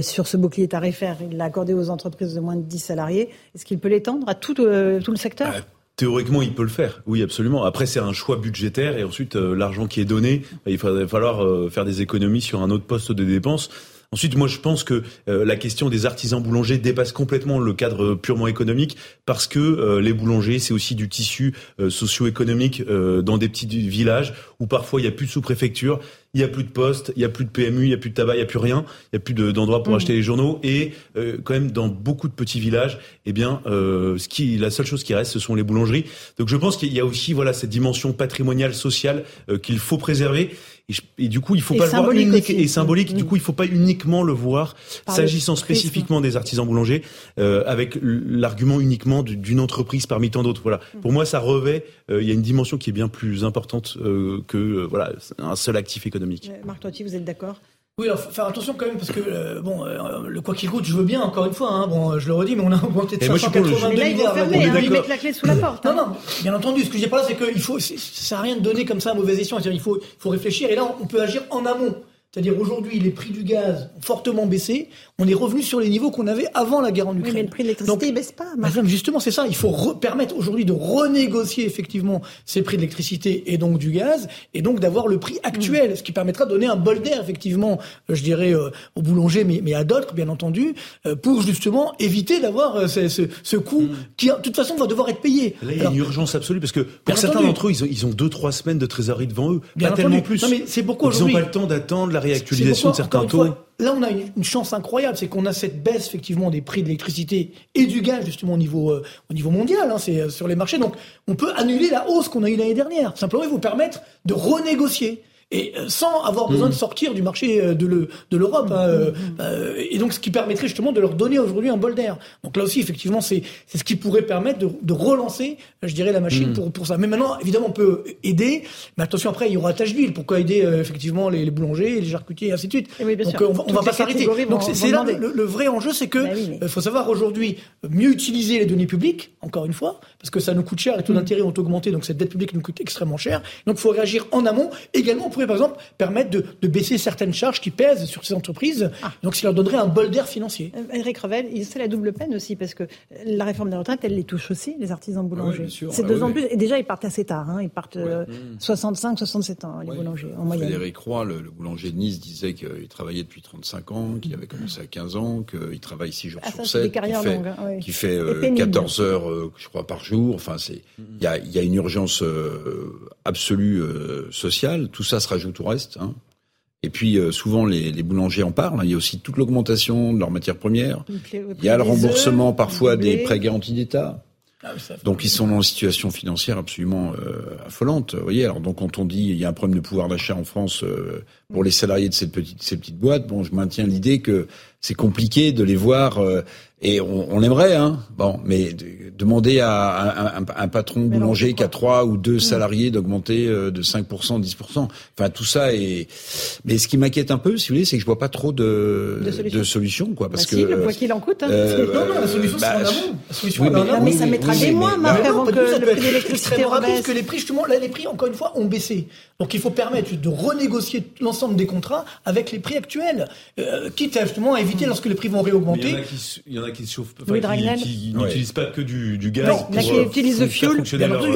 sur 0.00 0.26
ce 0.26 0.36
bouclier 0.38 0.68
tarifaire? 0.68 1.18
Il 1.20 1.36
l'a 1.36 1.44
accordé 1.44 1.74
aux 1.74 1.90
entreprises 1.90 2.34
de 2.34 2.40
moins 2.40 2.56
de 2.56 2.62
10 2.62 2.78
salariés. 2.78 3.28
Est-ce 3.54 3.66
qu'il 3.66 3.78
peut 3.78 3.88
l'étendre 3.88 4.26
à 4.28 4.34
tout, 4.34 4.54
tout 4.54 4.62
le 4.64 5.16
secteur? 5.16 5.52
Théoriquement, 5.98 6.42
il 6.42 6.54
peut 6.54 6.62
le 6.62 6.68
faire. 6.68 7.02
Oui, 7.06 7.22
absolument. 7.22 7.64
Après, 7.64 7.84
c'est 7.84 7.98
un 7.98 8.12
choix 8.12 8.36
budgétaire 8.36 8.96
et 8.96 9.04
ensuite, 9.04 9.34
l'argent 9.34 9.86
qui 9.86 10.00
est 10.00 10.04
donné, 10.04 10.44
il 10.64 10.78
va 10.78 11.06
falloir 11.08 11.70
faire 11.72 11.84
des 11.84 12.02
économies 12.02 12.40
sur 12.40 12.62
un 12.62 12.70
autre 12.70 12.84
poste 12.84 13.10
de 13.10 13.24
dépenses. 13.24 13.68
Ensuite, 14.10 14.36
moi, 14.36 14.48
je 14.48 14.58
pense 14.58 14.84
que 14.84 15.02
euh, 15.28 15.44
la 15.44 15.56
question 15.56 15.90
des 15.90 16.06
artisans 16.06 16.42
boulangers 16.42 16.78
dépasse 16.78 17.12
complètement 17.12 17.58
le 17.58 17.74
cadre 17.74 18.14
purement 18.14 18.46
économique 18.46 18.96
parce 19.26 19.46
que 19.46 19.58
euh, 19.58 20.00
les 20.00 20.14
boulangers, 20.14 20.58
c'est 20.58 20.72
aussi 20.72 20.94
du 20.94 21.10
tissu 21.10 21.54
euh, 21.78 21.90
socio-économique 21.90 22.82
dans 22.88 23.36
des 23.36 23.50
petits 23.50 23.66
villages 23.66 24.32
où 24.60 24.66
parfois 24.66 25.00
il 25.00 25.02
n'y 25.02 25.08
a 25.08 25.12
plus 25.12 25.26
de 25.26 25.30
sous-préfecture, 25.30 26.00
il 26.32 26.38
n'y 26.38 26.44
a 26.44 26.48
plus 26.48 26.64
de 26.64 26.70
postes, 26.70 27.12
il 27.16 27.18
n'y 27.18 27.24
a 27.26 27.28
plus 27.28 27.44
de 27.44 27.50
PMU, 27.50 27.84
il 27.84 27.88
n'y 27.88 27.94
a 27.94 27.98
plus 27.98 28.08
de 28.08 28.14
tabac, 28.14 28.34
il 28.34 28.38
n'y 28.38 28.42
a 28.42 28.46
plus 28.46 28.58
rien, 28.58 28.86
il 29.12 29.16
n'y 29.16 29.16
a 29.18 29.20
plus 29.20 29.34
d'endroits 29.34 29.82
pour 29.82 29.92
mmh. 29.92 29.96
acheter 29.96 30.12
les 30.14 30.22
journaux 30.22 30.58
et 30.62 30.92
quand 31.14 31.54
même 31.54 31.70
dans 31.70 31.88
beaucoup 31.88 32.28
de 32.28 32.32
petits 32.32 32.60
villages, 32.60 32.98
eh 33.26 33.32
bien, 33.32 33.60
ce 33.64 34.28
qui, 34.28 34.56
la 34.58 34.70
seule 34.70 34.86
chose 34.86 35.04
qui 35.04 35.14
reste, 35.14 35.32
ce 35.32 35.38
sont 35.38 35.54
les 35.54 35.62
boulangeries. 35.62 36.04
Donc, 36.38 36.48
je 36.48 36.56
pense 36.56 36.76
qu'il 36.76 36.92
y 36.92 37.00
a 37.00 37.04
aussi 37.04 37.32
voilà 37.32 37.52
cette 37.52 37.70
dimension 37.70 38.12
patrimoniale, 38.12 38.74
sociale 38.74 39.24
qu'il 39.62 39.78
faut 39.78 39.98
préserver 39.98 40.50
et, 41.18 41.28
du 41.28 41.40
coup, 41.40 41.54
il 41.54 41.60
faut 41.60 41.74
pas 41.74 41.84
le 41.84 41.90
voir 41.90 42.10
unique 42.12 42.48
et 42.48 42.66
symbolique. 42.66 43.14
Du 43.14 43.24
coup, 43.24 43.36
il 43.36 43.42
faut 43.42 43.52
pas 43.52 43.66
uniquement 43.66 44.22
le 44.22 44.32
voir 44.32 44.74
s'agissant 45.06 45.54
spécifiquement 45.54 46.22
des 46.22 46.36
artisans 46.36 46.66
boulangers 46.66 47.02
euh, 47.38 47.62
avec 47.66 47.98
l'argument 48.02 48.80
uniquement 48.80 49.22
d'une 49.22 49.60
entreprise 49.60 50.06
parmi 50.06 50.30
tant 50.30 50.42
d'autres. 50.42 50.62
Voilà. 50.62 50.80
Mm. 50.94 51.00
Pour 51.00 51.12
moi, 51.12 51.26
ça 51.26 51.40
revêt. 51.40 51.84
Euh, 52.10 52.22
il 52.22 52.28
y 52.28 52.30
a 52.30 52.34
une 52.34 52.42
dimension 52.42 52.78
qui 52.78 52.88
est 52.88 52.94
bien 52.94 53.08
plus 53.08 53.44
importante 53.44 53.98
euh, 54.00 54.42
que 54.46 54.86
voilà 54.88 55.12
un 55.36 55.56
seul 55.56 55.76
actif 55.76 56.06
économique. 56.06 56.50
Marc 56.64 56.80
Toiti, 56.80 57.04
vous 57.04 57.14
êtes 57.14 57.24
d'accord? 57.24 57.60
Oui, 57.98 58.06
alors 58.06 58.20
faire 58.20 58.46
attention 58.46 58.74
quand 58.74 58.86
même 58.86 58.96
parce 58.96 59.10
que 59.10 59.18
euh, 59.18 59.60
bon, 59.60 59.84
euh, 59.84 60.28
le 60.28 60.40
quoi 60.40 60.54
qu'il 60.54 60.70
coûte, 60.70 60.84
je 60.84 60.94
veux 60.94 61.02
bien 61.02 61.20
encore 61.20 61.46
une 61.46 61.52
fois. 61.52 61.72
Hein, 61.72 61.88
bon, 61.88 62.16
je 62.18 62.28
le 62.28 62.34
redis, 62.34 62.54
mais 62.54 62.62
on 62.64 62.70
a 62.70 62.76
augmenté 62.76 63.16
de 63.16 63.24
582 63.24 63.88
milliards. 63.88 64.06
Ils 64.06 64.16
vont 64.16 64.34
fermer, 64.34 64.64
hein, 64.64 64.80
ils 64.80 64.90
mettent 64.90 65.08
la 65.08 65.18
clé 65.18 65.32
sous 65.32 65.46
la 65.46 65.56
porte. 65.56 65.84
Non, 65.84 65.90
hein. 65.90 65.94
non, 65.96 66.16
bien 66.42 66.54
entendu. 66.54 66.84
Ce 66.84 66.90
que 66.90 66.98
j'ai 66.98 67.08
pas 67.08 67.16
là, 67.18 67.24
c'est 67.26 67.34
qu'il 67.34 67.60
faut, 67.60 67.80
ça 67.80 67.94
sert 67.96 68.38
à 68.38 68.42
rien 68.42 68.54
de 68.54 68.60
donner 68.60 68.84
comme 68.84 69.00
ça 69.00 69.10
à 69.10 69.14
mauvaise 69.14 69.40
escient. 69.40 69.58
Il 69.58 69.80
faut, 69.80 69.98
il 69.98 70.20
faut 70.20 70.30
réfléchir. 70.30 70.70
Et 70.70 70.76
là, 70.76 70.88
on 71.00 71.06
peut 71.06 71.20
agir 71.20 71.42
en 71.50 71.66
amont. 71.66 71.96
C'est-à-dire 72.34 72.60
aujourd'hui, 72.60 73.00
les 73.00 73.08
prix 73.08 73.30
du 73.30 73.42
gaz 73.42 73.88
ont 73.96 74.02
fortement 74.02 74.44
baissé. 74.44 74.90
On 75.18 75.26
est 75.26 75.32
revenu 75.32 75.62
sur 75.62 75.80
les 75.80 75.88
niveaux 75.88 76.10
qu'on 76.10 76.26
avait 76.26 76.46
avant 76.52 76.82
la 76.82 76.92
guerre 76.92 77.08
en 77.08 77.16
Ukraine. 77.16 77.24
Oui, 77.24 77.34
mais 77.36 77.42
le 77.44 77.48
prix 77.48 77.62
de 77.62 77.68
l'électricité 77.68 78.10
ne 78.10 78.14
baisse 78.14 78.32
pas. 78.32 78.52
justement, 78.84 79.18
c'est 79.18 79.30
ça. 79.30 79.46
Il 79.48 79.56
faut 79.56 79.94
permettre 79.94 80.36
aujourd'hui 80.36 80.66
de 80.66 80.74
renégocier 80.74 81.64
effectivement 81.64 82.20
ces 82.44 82.60
prix 82.60 82.76
de 82.76 82.82
l'électricité 82.82 83.54
et 83.54 83.56
donc 83.56 83.78
du 83.78 83.92
gaz, 83.92 84.28
et 84.52 84.60
donc 84.60 84.78
d'avoir 84.78 85.08
le 85.08 85.18
prix 85.18 85.38
actuel, 85.42 85.96
ce 85.96 86.02
qui 86.02 86.12
permettra 86.12 86.44
de 86.44 86.50
donner 86.50 86.66
un 86.66 86.76
bol 86.76 87.00
d'air 87.00 87.18
effectivement, 87.22 87.78
euh, 88.10 88.14
je 88.14 88.22
dirais, 88.22 88.54
euh, 88.54 88.68
aux 88.94 89.00
boulangers, 89.00 89.44
mais, 89.44 89.62
mais 89.64 89.72
à 89.72 89.84
d'autres, 89.84 90.12
bien 90.12 90.28
entendu, 90.28 90.74
euh, 91.06 91.16
pour 91.16 91.40
justement 91.40 91.94
éviter 91.98 92.40
d'avoir 92.40 92.90
ce, 92.90 93.08
ce, 93.08 93.56
coût 93.56 93.84
mm. 93.84 93.96
qui, 94.18 94.26
de 94.26 94.34
toute 94.42 94.56
façon, 94.56 94.76
va 94.76 94.86
devoir 94.86 95.08
être 95.08 95.22
payé. 95.22 95.56
Là, 95.62 95.72
il 95.72 95.82
y 95.82 95.86
a 95.86 95.88
une 95.88 95.96
urgence 95.96 96.34
absolue 96.34 96.60
parce 96.60 96.72
que 96.72 96.80
pour 96.80 97.16
certains 97.16 97.40
d'entre 97.40 97.68
eux, 97.68 97.70
ils 97.70 97.84
ont, 97.84 97.88
ils 97.90 98.04
ont 98.04 98.10
deux, 98.10 98.28
trois 98.28 98.52
semaines 98.52 98.78
de 98.78 98.86
trésorerie 98.86 99.28
devant 99.28 99.54
eux, 99.54 99.62
bien 99.76 99.88
pas 99.88 99.96
tellement 99.96 100.20
plus. 100.20 100.42
Non, 100.42 100.48
mais 100.50 100.64
c'est 100.66 100.82
pourquoi 100.82 101.10
ils 101.14 101.24
n'ont 101.24 101.32
pas 101.32 101.40
le 101.40 101.50
temps 101.50 101.66
d'attendre 101.66 102.12
la 102.18 102.24
réactualisation 102.24 102.90
de 102.90 102.96
certains 102.96 103.24
taux. 103.24 103.44
là, 103.78 103.94
on 103.96 104.02
a 104.02 104.10
une, 104.10 104.44
chance 104.44 104.72
incroyable, 104.72 105.16
c'est 105.16 105.28
qu'on 105.28 105.46
a 105.46 105.52
cette 105.52 105.82
baisse 105.82 106.08
effectivement 106.08 106.50
des 106.50 106.60
prix 106.60 106.82
de 106.82 106.86
l'électricité 106.86 107.52
et 107.74 107.86
du 107.86 108.02
gaz 108.02 108.24
justement 108.24 108.54
au 108.54 108.58
niveau 108.58 108.90
euh, 108.90 109.02
au 109.30 109.34
niveau 109.34 109.50
mondial, 109.50 109.90
hein, 109.90 109.98
c'est 109.98 110.20
euh, 110.20 110.28
sur 110.28 110.48
les 110.48 110.56
marchés. 110.56 110.78
Donc, 110.78 110.94
on 111.26 111.34
peut 111.34 111.52
annuler 111.56 111.90
la 111.90 112.08
hausse 112.08 112.28
qu'on 112.28 112.42
a 112.42 112.50
eue 112.50 112.56
l'année 112.56 112.74
dernière. 112.74 113.16
Simplement, 113.16 113.44
il 113.44 113.50
vous 113.50 113.58
permettre 113.58 114.00
de 114.24 114.34
renégocier 114.34 115.22
et 115.50 115.72
euh, 115.78 115.88
sans 115.88 116.22
avoir 116.24 116.48
besoin 116.48 116.68
de 116.68 116.74
mmh. 116.74 116.76
sortir 116.76 117.14
du 117.14 117.22
marché 117.22 117.62
euh, 117.62 117.74
de 117.74 118.36
l'Europe. 118.36 118.70
Hein, 118.70 118.80
euh, 118.80 119.10
mmh. 119.12 119.80
et 119.90 119.98
donc, 119.98 120.12
ce 120.12 120.20
qui 120.20 120.30
permettrait 120.30 120.66
justement 120.66 120.92
de 120.92 121.00
leur 121.00 121.14
donner 121.14 121.38
aujourd'hui 121.38 121.70
un 121.70 121.78
bol 121.78 121.94
d'air. 121.94 122.18
Donc 122.44 122.56
là 122.56 122.64
aussi, 122.64 122.80
effectivement, 122.80 123.20
c'est 123.20 123.42
ce 123.74 123.82
qui 123.82 123.96
pourrait 123.96 124.22
permettre 124.22 124.58
de, 124.58 124.68
de, 124.82 124.92
relancer, 124.92 125.56
je 125.82 125.94
dirais, 125.94 126.12
la 126.12 126.20
machine 126.20 126.50
mmh. 126.50 126.54
pour, 126.54 126.72
pour 126.72 126.86
ça. 126.86 126.98
Mais 126.98 127.06
maintenant, 127.06 127.38
évidemment, 127.40 127.68
on 127.68 127.72
peut 127.72 128.04
aider. 128.22 128.64
Mais 128.96 129.04
attention, 129.04 129.30
après, 129.30 129.48
il 129.48 129.54
y 129.54 129.56
aura 129.56 129.72
Tâcheville. 129.72 130.12
Pourquoi 130.12 130.40
aider 130.40 130.58
effectivement 130.58 131.30
les, 131.30 131.44
les, 131.44 131.50
boulangers, 131.50 132.00
les 132.00 132.08
charcutiers, 132.08 132.48
et 132.48 132.52
ainsi 132.52 132.68
de 132.68 132.72
suite. 132.72 132.90
donc, 133.00 133.40
on, 133.40 133.64
on 133.68 133.72
va 133.72 133.82
pas 133.82 133.92
s'arrêter. 133.92 134.26
Donc, 134.26 134.62
c'est 134.62 134.90
là 134.90 135.04
le, 135.04 135.44
vrai 135.44 135.68
enjeu, 135.68 135.92
c'est 135.92 136.08
que 136.08 136.18
il 136.36 136.58
bah 136.58 136.68
faut 136.68 136.80
savoir 136.80 137.08
aujourd'hui 137.08 137.56
mieux 137.88 138.10
utiliser 138.10 138.58
les 138.58 138.66
données 138.66 138.86
publiques, 138.86 139.32
encore 139.40 139.64
une 139.64 139.72
fois, 139.72 140.00
parce 140.18 140.30
que 140.30 140.40
ça 140.40 140.52
nous 140.52 140.62
coûte 140.62 140.80
cher. 140.80 140.96
Les 140.96 141.02
taux 141.02 141.14
d'intérêt 141.14 141.40
ont 141.40 141.54
augmenté, 141.56 141.90
donc 141.90 142.04
cette 142.04 142.18
dette 142.18 142.30
publique 142.30 142.52
nous 142.52 142.60
coûte 142.60 142.80
extrêmement 142.80 143.16
cher. 143.16 143.42
Donc, 143.66 143.76
il 143.78 143.80
faut 143.80 143.90
réagir 143.90 144.26
en 144.32 144.44
amont. 144.44 144.70
Également, 144.92 145.30
par 145.46 145.56
exemple, 145.56 145.80
permettre 145.96 146.30
de, 146.30 146.68
baisser 146.68 146.98
certaines 146.98 147.32
charges 147.32 147.60
qui 147.60 147.70
pèsent 147.70 148.04
sur 148.04 148.24
ces 148.24 148.34
entreprises. 148.34 148.90
Ah. 149.02 149.12
Donc, 149.22 149.34
ce 149.34 149.40
qui 149.40 149.46
leur 149.46 149.54
donnerait 149.54 149.76
un 149.76 149.86
bol 149.86 150.10
d'air 150.10 150.28
financier. 150.28 150.72
Eric 150.92 151.18
euh, 151.18 151.20
Revel, 151.22 151.64
c'est 151.64 151.78
la 151.78 151.88
double 151.88 152.12
peine 152.12 152.34
aussi, 152.34 152.56
parce 152.56 152.74
que 152.74 152.84
la 153.24 153.44
réforme 153.44 153.70
des 153.70 153.76
retraites, 153.76 154.00
elle 154.02 154.14
les 154.14 154.24
touche 154.24 154.50
aussi, 154.50 154.76
les 154.78 154.92
artisans 154.92 155.26
boulangers. 155.26 155.68
c'est 155.90 156.06
deux 156.06 156.22
ans 156.22 156.32
plus. 156.32 156.46
Et 156.50 156.56
déjà, 156.56 156.78
ils 156.78 156.84
partent 156.84 157.04
assez 157.04 157.24
tard. 157.24 157.48
Hein. 157.50 157.62
Ils 157.62 157.70
partent 157.70 157.98
65, 158.58 159.12
euh, 159.12 159.16
67 159.16 159.64
ans, 159.64 159.80
les 159.80 159.94
boulangers, 159.94 160.32
en 160.36 160.44
moyenne. 160.44 160.68
Frédéric 160.68 160.96
Roy, 160.98 161.24
le, 161.24 161.40
boulanger 161.40 161.90
de 161.90 161.96
Nice, 161.96 162.20
disait 162.20 162.54
qu'il 162.54 162.88
travaillait 162.88 163.22
depuis 163.22 163.42
35 163.42 163.92
ans, 163.92 164.14
qu'il 164.20 164.34
avait 164.34 164.46
commencé 164.46 164.80
à 164.80 164.86
15 164.86 165.16
ans, 165.16 165.42
qu'il 165.42 165.80
travaille 165.80 166.12
6 166.12 166.28
jours 166.30 166.42
ah, 166.44 166.52
sur 166.52 166.66
7, 166.66 166.92
qu'il 167.80 167.92
fait, 167.94 168.54
14 168.56 169.00
hein, 169.00 169.02
heures, 169.02 169.50
je 169.56 169.68
crois, 169.68 169.86
par 169.86 170.04
jour. 170.04 170.34
Enfin, 170.34 170.56
il 170.68 171.22
y 171.22 171.26
a, 171.26 171.38
y 171.38 171.58
a, 171.58 171.62
une 171.62 171.74
urgence 171.74 172.22
absolue 173.24 173.82
sociale. 174.30 174.88
Tout 174.90 175.04
ça 175.04 175.20
se 175.28 175.34
rajoute 175.34 175.60
au 175.60 175.64
reste. 175.64 175.98
Hein. 176.00 176.14
Et 176.82 176.90
puis 176.90 177.18
euh, 177.18 177.32
souvent 177.32 177.66
les, 177.66 178.02
boulangers 178.02 178.42
en 178.42 178.52
parlent. 178.52 178.80
Il 178.84 178.90
y 178.90 178.94
a 178.94 178.96
aussi 178.96 179.20
toute 179.20 179.36
l'augmentation 179.36 180.12
de 180.12 180.18
leurs 180.18 180.30
matières 180.30 180.56
premières. 180.56 181.04
Il 181.34 181.64
y 181.64 181.68
a 181.68 181.76
le 181.76 181.82
remboursement 181.82 182.52
parfois 182.52 182.96
des 182.96 183.18
prêts 183.18 183.40
garantis 183.40 183.72
d'État. 183.72 184.24
Ah 184.64 184.72
donc 185.04 185.24
ils 185.24 185.28
sont 185.28 185.46
dans 185.46 185.58
une 185.58 185.62
situation 185.62 186.10
financière 186.10 186.58
absolument 186.58 187.12
euh, 187.12 187.56
affolante. 187.64 188.16
Vous 188.16 188.24
voyez, 188.24 188.44
alors 188.44 188.58
donc 188.60 188.78
quand 188.78 188.98
on 188.98 189.04
dit 189.04 189.28
il 189.30 189.36
y 189.36 189.44
a 189.44 189.48
un 189.48 189.52
problème 189.52 189.78
de 189.78 189.86
pouvoir 189.86 190.08
d'achat 190.08 190.34
en 190.34 190.42
France 190.42 190.82
euh, 190.82 191.24
pour 191.52 191.62
les 191.62 191.70
salariés 191.70 192.08
de 192.08 192.14
cette 192.14 192.32
petite, 192.32 192.60
ces 192.60 192.76
petites 192.76 192.98
boîtes, 192.98 193.28
bon, 193.28 193.44
je 193.44 193.54
maintiens 193.54 193.86
l'idée 193.86 194.20
que 194.20 194.48
c'est 194.80 194.94
compliqué 194.94 195.52
de 195.52 195.62
les 195.62 195.76
voir 195.76 196.20
et 196.80 197.00
on, 197.00 197.28
on 197.30 197.42
aimerait, 197.42 197.74
hein. 197.74 197.98
Bon, 198.16 198.38
mais 198.44 198.70
demander 199.18 199.58
à 199.58 200.36
un, 200.36 200.44
un, 200.56 200.68
patron 200.68 201.00
boulanger 201.00 201.54
qui 201.54 201.64
a 201.64 201.68
trois 201.68 202.04
ou 202.04 202.16
deux 202.16 202.36
mm. 202.36 202.40
salariés 202.40 202.90
d'augmenter 202.92 203.48
euh, 203.48 203.72
de 203.72 203.82
5%, 203.82 204.04
10%. 204.40 204.88
Enfin, 205.18 205.30
tout 205.30 205.44
ça 205.44 205.74
est. 205.74 206.06
Mais 206.64 206.78
ce 206.78 206.86
qui 206.86 206.96
m'inquiète 206.96 207.32
un 207.32 207.38
peu, 207.38 207.56
si 207.56 207.68
vous 207.68 207.74
voulez, 207.74 207.84
c'est 207.84 207.96
que 207.96 208.00
je 208.00 208.06
vois 208.06 208.18
pas 208.18 208.28
trop 208.28 208.52
de, 208.52 209.20
de, 209.52 209.62
solutions, 209.64 210.14
quoi. 210.14 210.28
Parce 210.28 210.44
bah 210.44 210.50
que. 210.50 210.56
Si, 210.56 210.64
le 210.64 210.76
quoi 210.76 210.92
qu'il 210.92 211.12
en 211.12 211.18
coûte. 211.18 211.42
Hein. 211.42 211.48
Euh, 211.50 211.92
non, 211.92 212.14
non, 212.14 212.20
la 212.20 212.28
solution, 212.28 212.58
bah, 212.60 212.76
c'est 213.30 213.60
en 213.60 213.66
amont. 213.66 213.84
mais, 214.04 214.12
mais, 214.12 214.12
ça 214.12 214.26
mettra 214.26 214.54
des 214.54 214.70
mois, 214.70 214.96
Marc, 214.96 215.24
avant 215.24 215.46
que 215.46 215.50
le 215.50 215.80
prix 215.80 215.96
de 215.96 216.00
l'électricité 216.00 216.62
rebaisse. 216.62 217.02
que 217.02 217.12
les 217.12 217.24
prix, 217.24 217.38
justement, 217.38 217.64
là, 217.66 217.78
les 217.80 217.88
prix, 217.88 218.06
encore 218.06 218.28
une 218.28 218.34
fois, 218.34 218.52
ont 218.54 218.66
baissé. 218.66 219.08
Donc, 219.40 219.54
il 219.54 219.60
faut 219.60 219.70
permettre 219.70 220.20
de 220.20 220.28
renégocier 220.28 221.04
l'ensemble 221.20 221.54
des 221.54 221.66
contrats 221.66 222.04
avec 222.24 222.50
les 222.50 222.58
prix 222.58 222.76
actuels, 222.76 223.28
euh, 223.60 223.88
quitte 223.88 224.16
à 224.16 224.24
justement 224.24 224.54
à 224.54 224.60
éviter 224.60 224.84
lorsque 224.84 225.06
les 225.06 225.14
prix 225.14 225.28
vont 225.28 225.42
réaugmenter. 225.42 225.94
Il 226.48 226.54
y 226.54 226.58
en 226.58 226.64
a 226.64 226.72
qui, 226.72 226.88
chauffent, 226.88 227.14
qui, 227.14 228.12
n'utilisent 228.12 228.50
pas 228.50 228.66
que 228.66 228.80
du, 228.80 229.16
du 229.16 229.30
gaz. 229.30 229.46
Non, 229.46 229.80
qui 229.80 229.96
utilisent 229.96 230.40
le 230.40 230.48
fioul. 230.48 230.82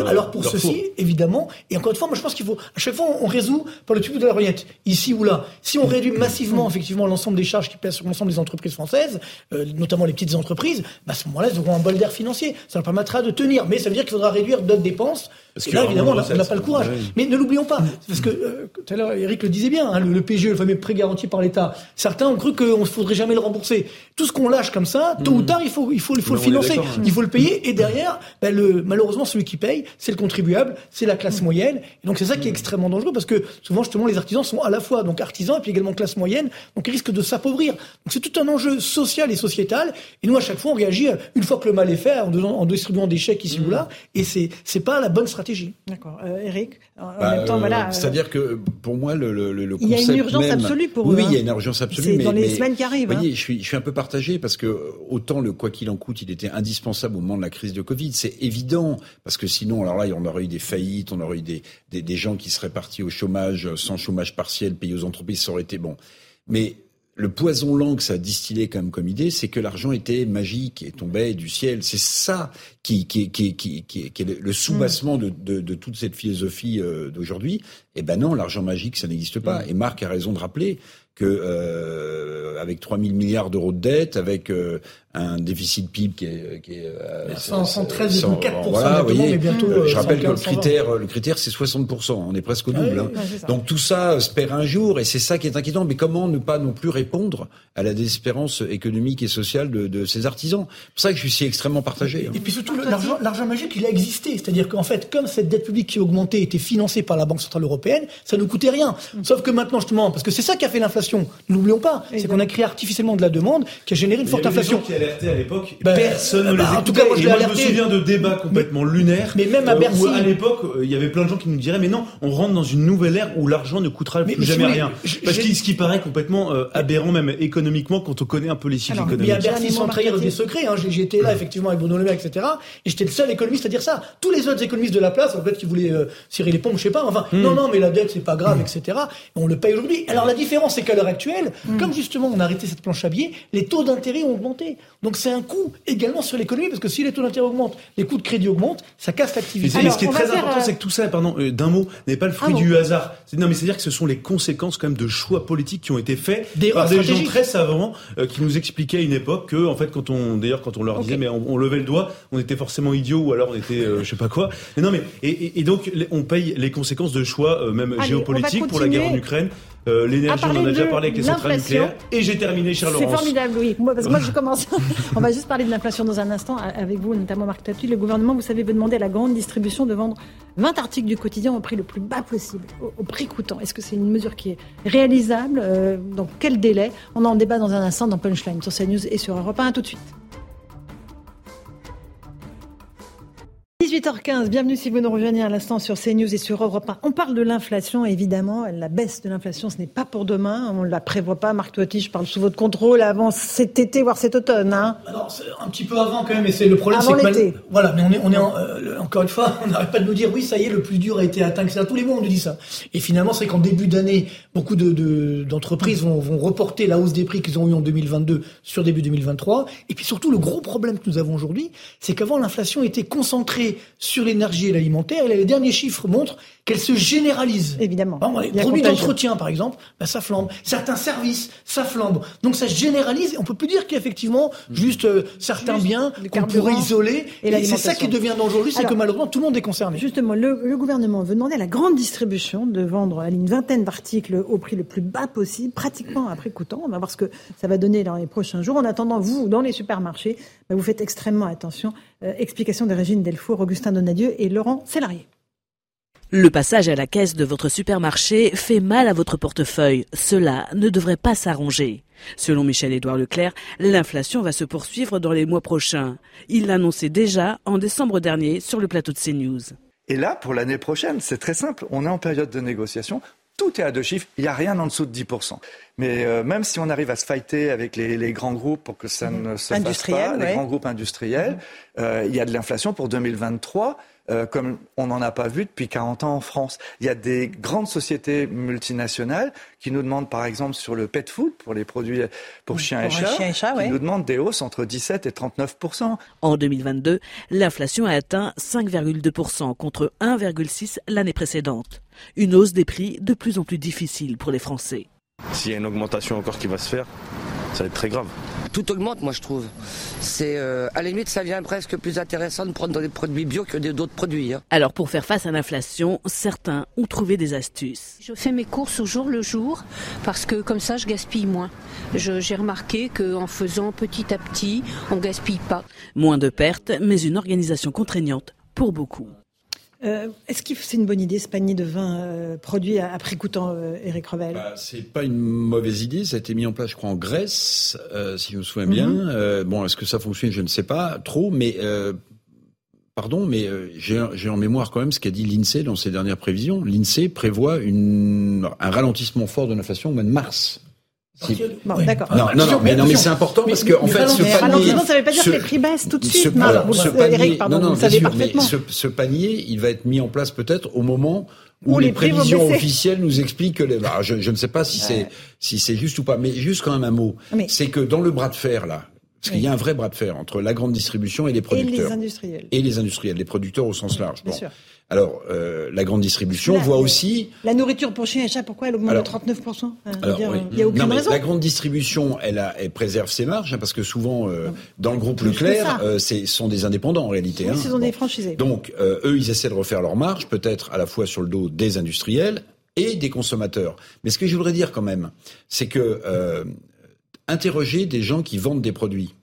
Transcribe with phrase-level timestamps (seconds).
[0.08, 2.94] alors pour ceci, évidemment, et encore une fois, moi je pense qu'il faut, à chaque
[2.94, 5.46] fois, on résout par le tube de la rognette, ici ou là.
[5.62, 9.20] Si on réduit massivement, effectivement, l'ensemble des charges qui pèsent sur l'ensemble des entreprises françaises,
[9.52, 12.56] euh, notamment les petites entreprises, bah, à ce moment-là, elles auront un bol d'air financier.
[12.66, 13.66] Ça leur permettra de tenir.
[13.66, 15.30] Mais ça veut dire qu'il faudra réduire d'autres dépenses.
[15.54, 16.86] Parce que là, évidemment, on n'a pas le courage.
[17.16, 17.82] Mais ne l'oublions pas.
[18.08, 20.78] Parce que, euh, tout à l'heure, Eric le disait bien, hein, le, PGE, le fameux
[20.78, 23.86] prêt garanti par l'État, certains ont cru qu'on ne faudrait jamais le rembourser.
[24.16, 25.46] Tout ce qu'on lâche comme ça, tôt ou hmm.
[25.46, 26.80] tard, il faut, il faut, il faut le financer.
[27.04, 27.68] Il faut le payer.
[27.68, 31.80] Et derrière, ben, le, malheureusement, celui qui paye, c'est le contribuable, c'est la classe moyenne.
[32.02, 34.60] Et donc c'est ça qui est extrêmement dangereux parce que souvent justement les artisans sont
[34.60, 37.74] à la fois donc artisans et puis également classe moyenne, donc ils risquent de s'appauvrir.
[37.74, 39.92] Donc c'est tout un enjeu social et sociétal.
[40.22, 42.32] Et nous à chaque fois on réagit une fois que le mal est fait en,
[42.32, 43.88] en distribuant des chèques ici ou là.
[44.14, 45.41] Et c'est pas la bonne stratégie.
[45.86, 46.80] D'accord, euh, Eric.
[46.98, 47.92] En bah, même temps, voilà, voilà.
[47.92, 51.16] C'est-à-dire que pour moi, le, le, le il y a une urgence absolue pour eux.
[51.16, 51.42] Oui, il y a hein.
[51.42, 52.06] une urgence absolue.
[52.06, 53.08] C'est mais, dans les mais, semaines qui arrivent.
[53.08, 53.34] Vous voyez, hein.
[53.34, 56.22] je suis, je suis un peu partagé parce que autant le quoi qu'il en coûte,
[56.22, 58.12] il était indispensable au moment de la crise de Covid.
[58.12, 61.42] C'est évident parce que sinon, alors là, on aurait eu des faillites, on aurait eu
[61.42, 65.42] des, des, des gens qui seraient partis au chômage sans chômage partiel, payés aux entreprises,
[65.42, 65.96] ça aurait été bon.
[66.48, 66.76] Mais
[67.14, 70.24] le poison lent que ça a distillé quand même comme idée, c'est que l'argent était
[70.24, 71.82] magique et tombait du ciel.
[71.82, 72.50] C'est ça
[72.82, 77.10] qui, qui, qui, qui, qui, est le soubassement de, de, de, toute cette philosophie euh,
[77.10, 77.60] d'aujourd'hui.
[77.96, 79.66] Eh ben non, l'argent magique, ça n'existe pas.
[79.66, 80.78] Et Marc a raison de rappeler
[81.14, 84.80] que euh, avec 3 000 milliards d'euros de dette, avec euh,
[85.14, 89.66] un déficit PIB qui est, qui est euh, 113,4% voilà, voyez, mais bientôt.
[89.66, 92.12] euh, je euh, rappelle que le 115, critère, le critère, c'est 60%.
[92.12, 92.96] On est presque au double.
[92.98, 93.10] Ah hein.
[93.14, 93.46] oui, c'est ça.
[93.46, 95.84] Donc tout ça se perd un jour, et c'est ça qui est inquiétant.
[95.84, 100.06] Mais comment ne pas non plus répondre à la désespérance économique et sociale de, de
[100.06, 100.66] ces artisans?
[100.70, 102.28] C'est pour ça que je suis si extrêmement partagé.
[102.28, 102.32] hein.
[102.34, 104.30] Et puis surtout, l'argent, l'argent magique, il a existé.
[104.38, 107.64] C'est-à-dire qu'en fait, comme cette dette publique qui augmentait était financée par la Banque Centrale
[107.64, 108.96] Européenne, ça ne coûtait rien.
[109.22, 112.28] Sauf que maintenant, justement, parce que c'est ça qui a fait l'inflation, n'oublions pas, c'est
[112.28, 114.80] qu'on a créé artificiellement de la demande qui a généré une forte inflation.
[115.04, 117.86] À l'époque, Ben, personne ne bah, les en tout cas, moi, je moi, me souviens
[117.88, 119.32] de débats complètement lunaires.
[119.36, 121.36] mais même à euh, Bercy- Où, à l'époque, euh, il y avait plein de gens
[121.36, 124.20] qui nous diraient, mais non, on rentre dans une nouvelle ère où l'argent ne coûtera
[124.24, 124.92] Mais- plus mais jamais rien.
[125.04, 128.56] je- Parce que ce qui paraît complètement euh, aberrant, même économiquement, quand on connaît un
[128.56, 129.42] peu les chiffres Alors, mais à économiques.
[129.60, 132.46] Bercy, sans trahir des secrets, hein, j'étais là effectivement avec Bruno Le Maire, etc.
[132.84, 134.02] Et j'étais le seul économiste à dire ça.
[134.20, 136.76] Tous les autres économistes de la place, en fait, qui voulaient euh, cirer les pompes,
[136.76, 138.98] je sais pas, enfin, non, non, mais la dette, c'est pas grave, etc.
[139.36, 140.04] Et on le paye aujourd'hui.
[140.08, 143.08] Alors la différence, c'est qu'à l'heure actuelle, comme justement on a arrêté cette planche à
[143.08, 144.76] billets, les taux d'intérêt ont augmenté.
[145.02, 148.04] Donc c'est un coût également sur l'économie, parce que si les taux d'intérêt augmentent, les
[148.04, 149.78] coûts de crédit augmentent, ça casse Et l'activité.
[149.78, 151.88] Alors, ce qui est très important, euh, c'est que tout ça, pardon, euh, d'un mot,
[152.06, 152.58] n'est pas le fruit Ah bon.
[152.60, 153.14] du hasard.
[153.26, 155.90] C'est- Non, mais c'est-à-dire que ce sont les conséquences quand même de choix politiques qui
[155.92, 159.12] ont été faits D'erreurs par des gens très savants euh, qui nous expliquaient à une
[159.12, 161.78] époque que, en fait, quand on, d'ailleurs, quand on leur disait, mais on, on levait
[161.78, 164.50] le doigt, on était forcément idiot ou alors on était, euh, je sais pas quoi.
[164.76, 167.92] Mais non, mais et, et- et donc on paye les conséquences de choix, euh, même
[167.98, 169.48] Allez, géopolitiques, pour la guerre en Ukraine.
[169.88, 171.94] Euh, L'énergie, on en a déjà parlé avec les centrales nucléaires.
[172.12, 173.74] Et j'ai terminé, cher C'est formidable, oui.
[173.80, 174.68] Moi, parce que moi, je commence.
[175.16, 177.88] On va juste parler de l'inflation dans un instant avec vous, notamment Marc Tatu.
[177.88, 180.16] Le gouvernement, vous savez, veut demander à la grande distribution de vendre
[180.56, 183.58] 20 articles du quotidien au prix le plus bas possible, au, au prix coûtant.
[183.58, 186.92] Est-ce que c'est une mesure qui est réalisable Euh, Dans quel délai?
[187.16, 189.66] On en débat dans un instant dans Punchline sur CNews et sur Europe 1.
[189.66, 189.98] À tout de suite.
[193.86, 196.98] 18h15, bienvenue si vous nous rejoignez à l'instant sur CNews et sur Europe 1.
[197.02, 198.64] On parle de l'inflation, évidemment.
[198.72, 200.72] La baisse de l'inflation, ce n'est pas pour demain.
[200.72, 201.52] On ne la prévoit pas.
[201.52, 204.72] Marc Toiti, je parle sous votre contrôle avant cet été, voire cet automne.
[204.72, 204.98] Hein.
[205.08, 207.54] Alors, c'est un petit peu avant quand même, et c'est le problème, Avant l'été.
[207.72, 210.04] voilà, mais on est, on est en- euh, encore une fois, on n'arrête pas de
[210.04, 211.62] nous dire oui, ça y est, le plus dur a été atteint.
[211.64, 211.80] etc.
[211.88, 212.58] Tous les mois, on nous dit ça.
[212.94, 217.12] Et finalement, c'est qu'en début d'année, beaucoup de, de- d'entreprises vont, vont reporter la hausse
[217.14, 219.66] des prix qu'ils ont eu en 2022 sur début 2023.
[219.88, 223.71] Et puis surtout, le gros problème que nous avons aujourd'hui, c'est qu'avant, l'inflation était concentrée
[223.98, 225.26] sur l'énergie et l'alimentaire.
[225.26, 227.76] Les derniers chiffres montrent qu'elle se généralise.
[227.80, 228.16] Évidemment.
[228.16, 230.48] Exemple, les produits d'entretien, par exemple, bah, ça flambe.
[230.62, 232.24] Certains services, ça flambe.
[232.42, 233.34] Donc ça se généralise.
[233.34, 237.26] Et on peut plus dire qu'effectivement, juste euh, certains Juste biens qu'on pourrait isoler.
[237.42, 239.98] et Et, c'est ça qui devient dangereux c'est que malheureusement, tout le monde est concerné.
[239.98, 244.36] Justement, le, le gouvernement veut demander à la grande distribution de vendre une vingtaine d'articles
[244.36, 246.82] au prix le plus bas possible, pratiquement à prix coûtant.
[246.84, 248.76] On va voir ce que ça va donner dans les prochains jours.
[248.76, 250.36] En attendant, vous, dans les supermarchés,
[250.68, 251.92] bah, vous faites extrêmement attention.
[252.22, 255.26] Euh, explication de Régine Delfour, Augustin Donadieu et Laurent Sélarié.
[256.34, 260.06] Le passage à la caisse de votre supermarché fait mal à votre portefeuille.
[260.14, 262.04] Cela ne devrait pas s'arranger.
[262.38, 266.16] Selon Michel-Édouard Leclerc, l'inflation va se poursuivre dans les mois prochains.
[266.48, 269.76] Il l'annonçait déjà en décembre dernier sur le plateau de CNews.
[270.08, 271.84] Et là, pour l'année prochaine, c'est très simple.
[271.90, 273.20] On est en période de négociation.
[273.58, 274.26] Tout est à deux chiffres.
[274.38, 275.58] Il n'y a rien en dessous de 10%.
[275.98, 278.96] Mais euh, même si on arrive à se fighter avec les, les grands groupes pour
[278.96, 280.46] que ça ne se fasse pas, ouais.
[280.46, 281.58] les grands groupes industriels,
[281.98, 283.98] euh, il y a de l'inflation pour 2023.
[284.30, 286.78] Euh, comme on n'en a pas vu depuis 40 ans en France.
[287.00, 291.28] Il y a des grandes sociétés multinationales qui nous demandent, par exemple, sur le pet
[291.28, 292.22] food, pour les produits
[292.64, 293.88] pour chiens et chats, chien et chat, qui ouais.
[293.88, 295.76] nous demandent des hausses entre 17 et 39
[296.42, 297.20] En 2022,
[297.50, 302.02] l'inflation a atteint 5,2% contre 1,6% l'année précédente.
[302.36, 305.08] Une hausse des prix de plus en plus difficile pour les Français.
[305.52, 307.06] S'il y a une augmentation encore qui va se faire,
[307.74, 308.26] ça va être très grave.
[308.72, 309.66] Tout augmente, moi, je trouve.
[310.20, 313.64] C'est euh, à la limite, ça devient presque plus intéressant de prendre des produits bio
[313.64, 314.54] que des- d'autres produits.
[314.54, 314.62] hein.
[314.70, 318.16] Alors pour faire face à l'inflation, certains ont trouvé des astuces.
[318.20, 319.84] Je fais mes courses au jour le jour
[320.24, 321.70] parce que comme ça je gaspille moins.
[322.14, 325.84] Je- J'ai remarqué qu'en faisant petit à petit, on gaspille pas.
[326.14, 329.28] Moins de pertes, mais une organisation contraignante pour beaucoup.
[330.04, 333.72] Euh, Est-ce que c'est une bonne idée ce panier de vin euh, produit prix coûtant,
[333.74, 334.54] euh, Eric Revel?
[334.54, 336.24] Bah, c'est pas une mauvaise idée.
[336.24, 338.88] Ça a été mis en place, je crois, en Grèce, euh, si je me souviens
[338.88, 339.08] bien.
[339.08, 339.30] Mhm.
[339.32, 340.50] Euh, bon, est-ce que ça fonctionne?
[340.50, 342.12] Je ne sais pas trop, mais euh,
[343.14, 346.36] pardon, mais euh, j'ai en mémoire quand même ce qu'a dit l'INSEE dans ses dernières
[346.38, 346.82] prévisions.
[346.84, 350.80] L'INSEE prévoit une, un ralentissement fort de l'inflation au mois de mars.
[351.84, 352.28] Bon, d'accord.
[352.34, 355.14] Non, non, non, mais, non, mais c'est important parce que en fait, ce panier, ça
[355.14, 356.52] ne veut pas dire que les prix baissent tout de suite.
[356.60, 358.62] Alors, ce panier, pardon, non, non, vous savez parfaitement.
[358.62, 361.46] Ce, panier, il va être mis en place peut-être au moment
[361.84, 363.98] où, où les, les prévisions officielles nous expliquent que les.
[363.98, 365.28] Bah, je, je, ne sais pas si c'est
[365.58, 367.36] si c'est juste ou pas, mais juste quand même un mot.
[367.68, 369.06] C'est que dans le bras de fer là,
[369.42, 371.62] parce qu'il y a un vrai bras de fer entre la grande distribution et les
[371.62, 371.94] producteurs.
[371.94, 372.66] Et les industriels.
[372.70, 374.44] Et les industriels, les producteurs au sens large.
[374.44, 374.70] Bien sûr.
[375.10, 377.50] Alors, euh, la grande distribution voit aussi...
[377.64, 379.90] La nourriture pour chien et chat, pourquoi elle augmente de 39%
[380.22, 381.30] alors, dire, Il y a aucune non, raison.
[381.30, 385.12] La grande distribution, elle, a, elle préserve ses marges, hein, parce que souvent, euh, dans
[385.12, 387.64] le groupe Leclerc, euh, ce sont des indépendants en réalité.
[387.64, 387.76] Oui, hein.
[387.76, 388.06] ce sont bon.
[388.06, 388.56] des franchisés.
[388.56, 391.48] Donc, euh, eux, ils essaient de refaire leurs marges, peut-être à la fois sur le
[391.48, 392.62] dos des industriels
[392.96, 393.96] et des consommateurs.
[394.24, 395.30] Mais ce que je voudrais dire quand même,
[395.68, 396.64] c'est que euh,
[397.48, 399.34] interroger des gens qui vendent des produits,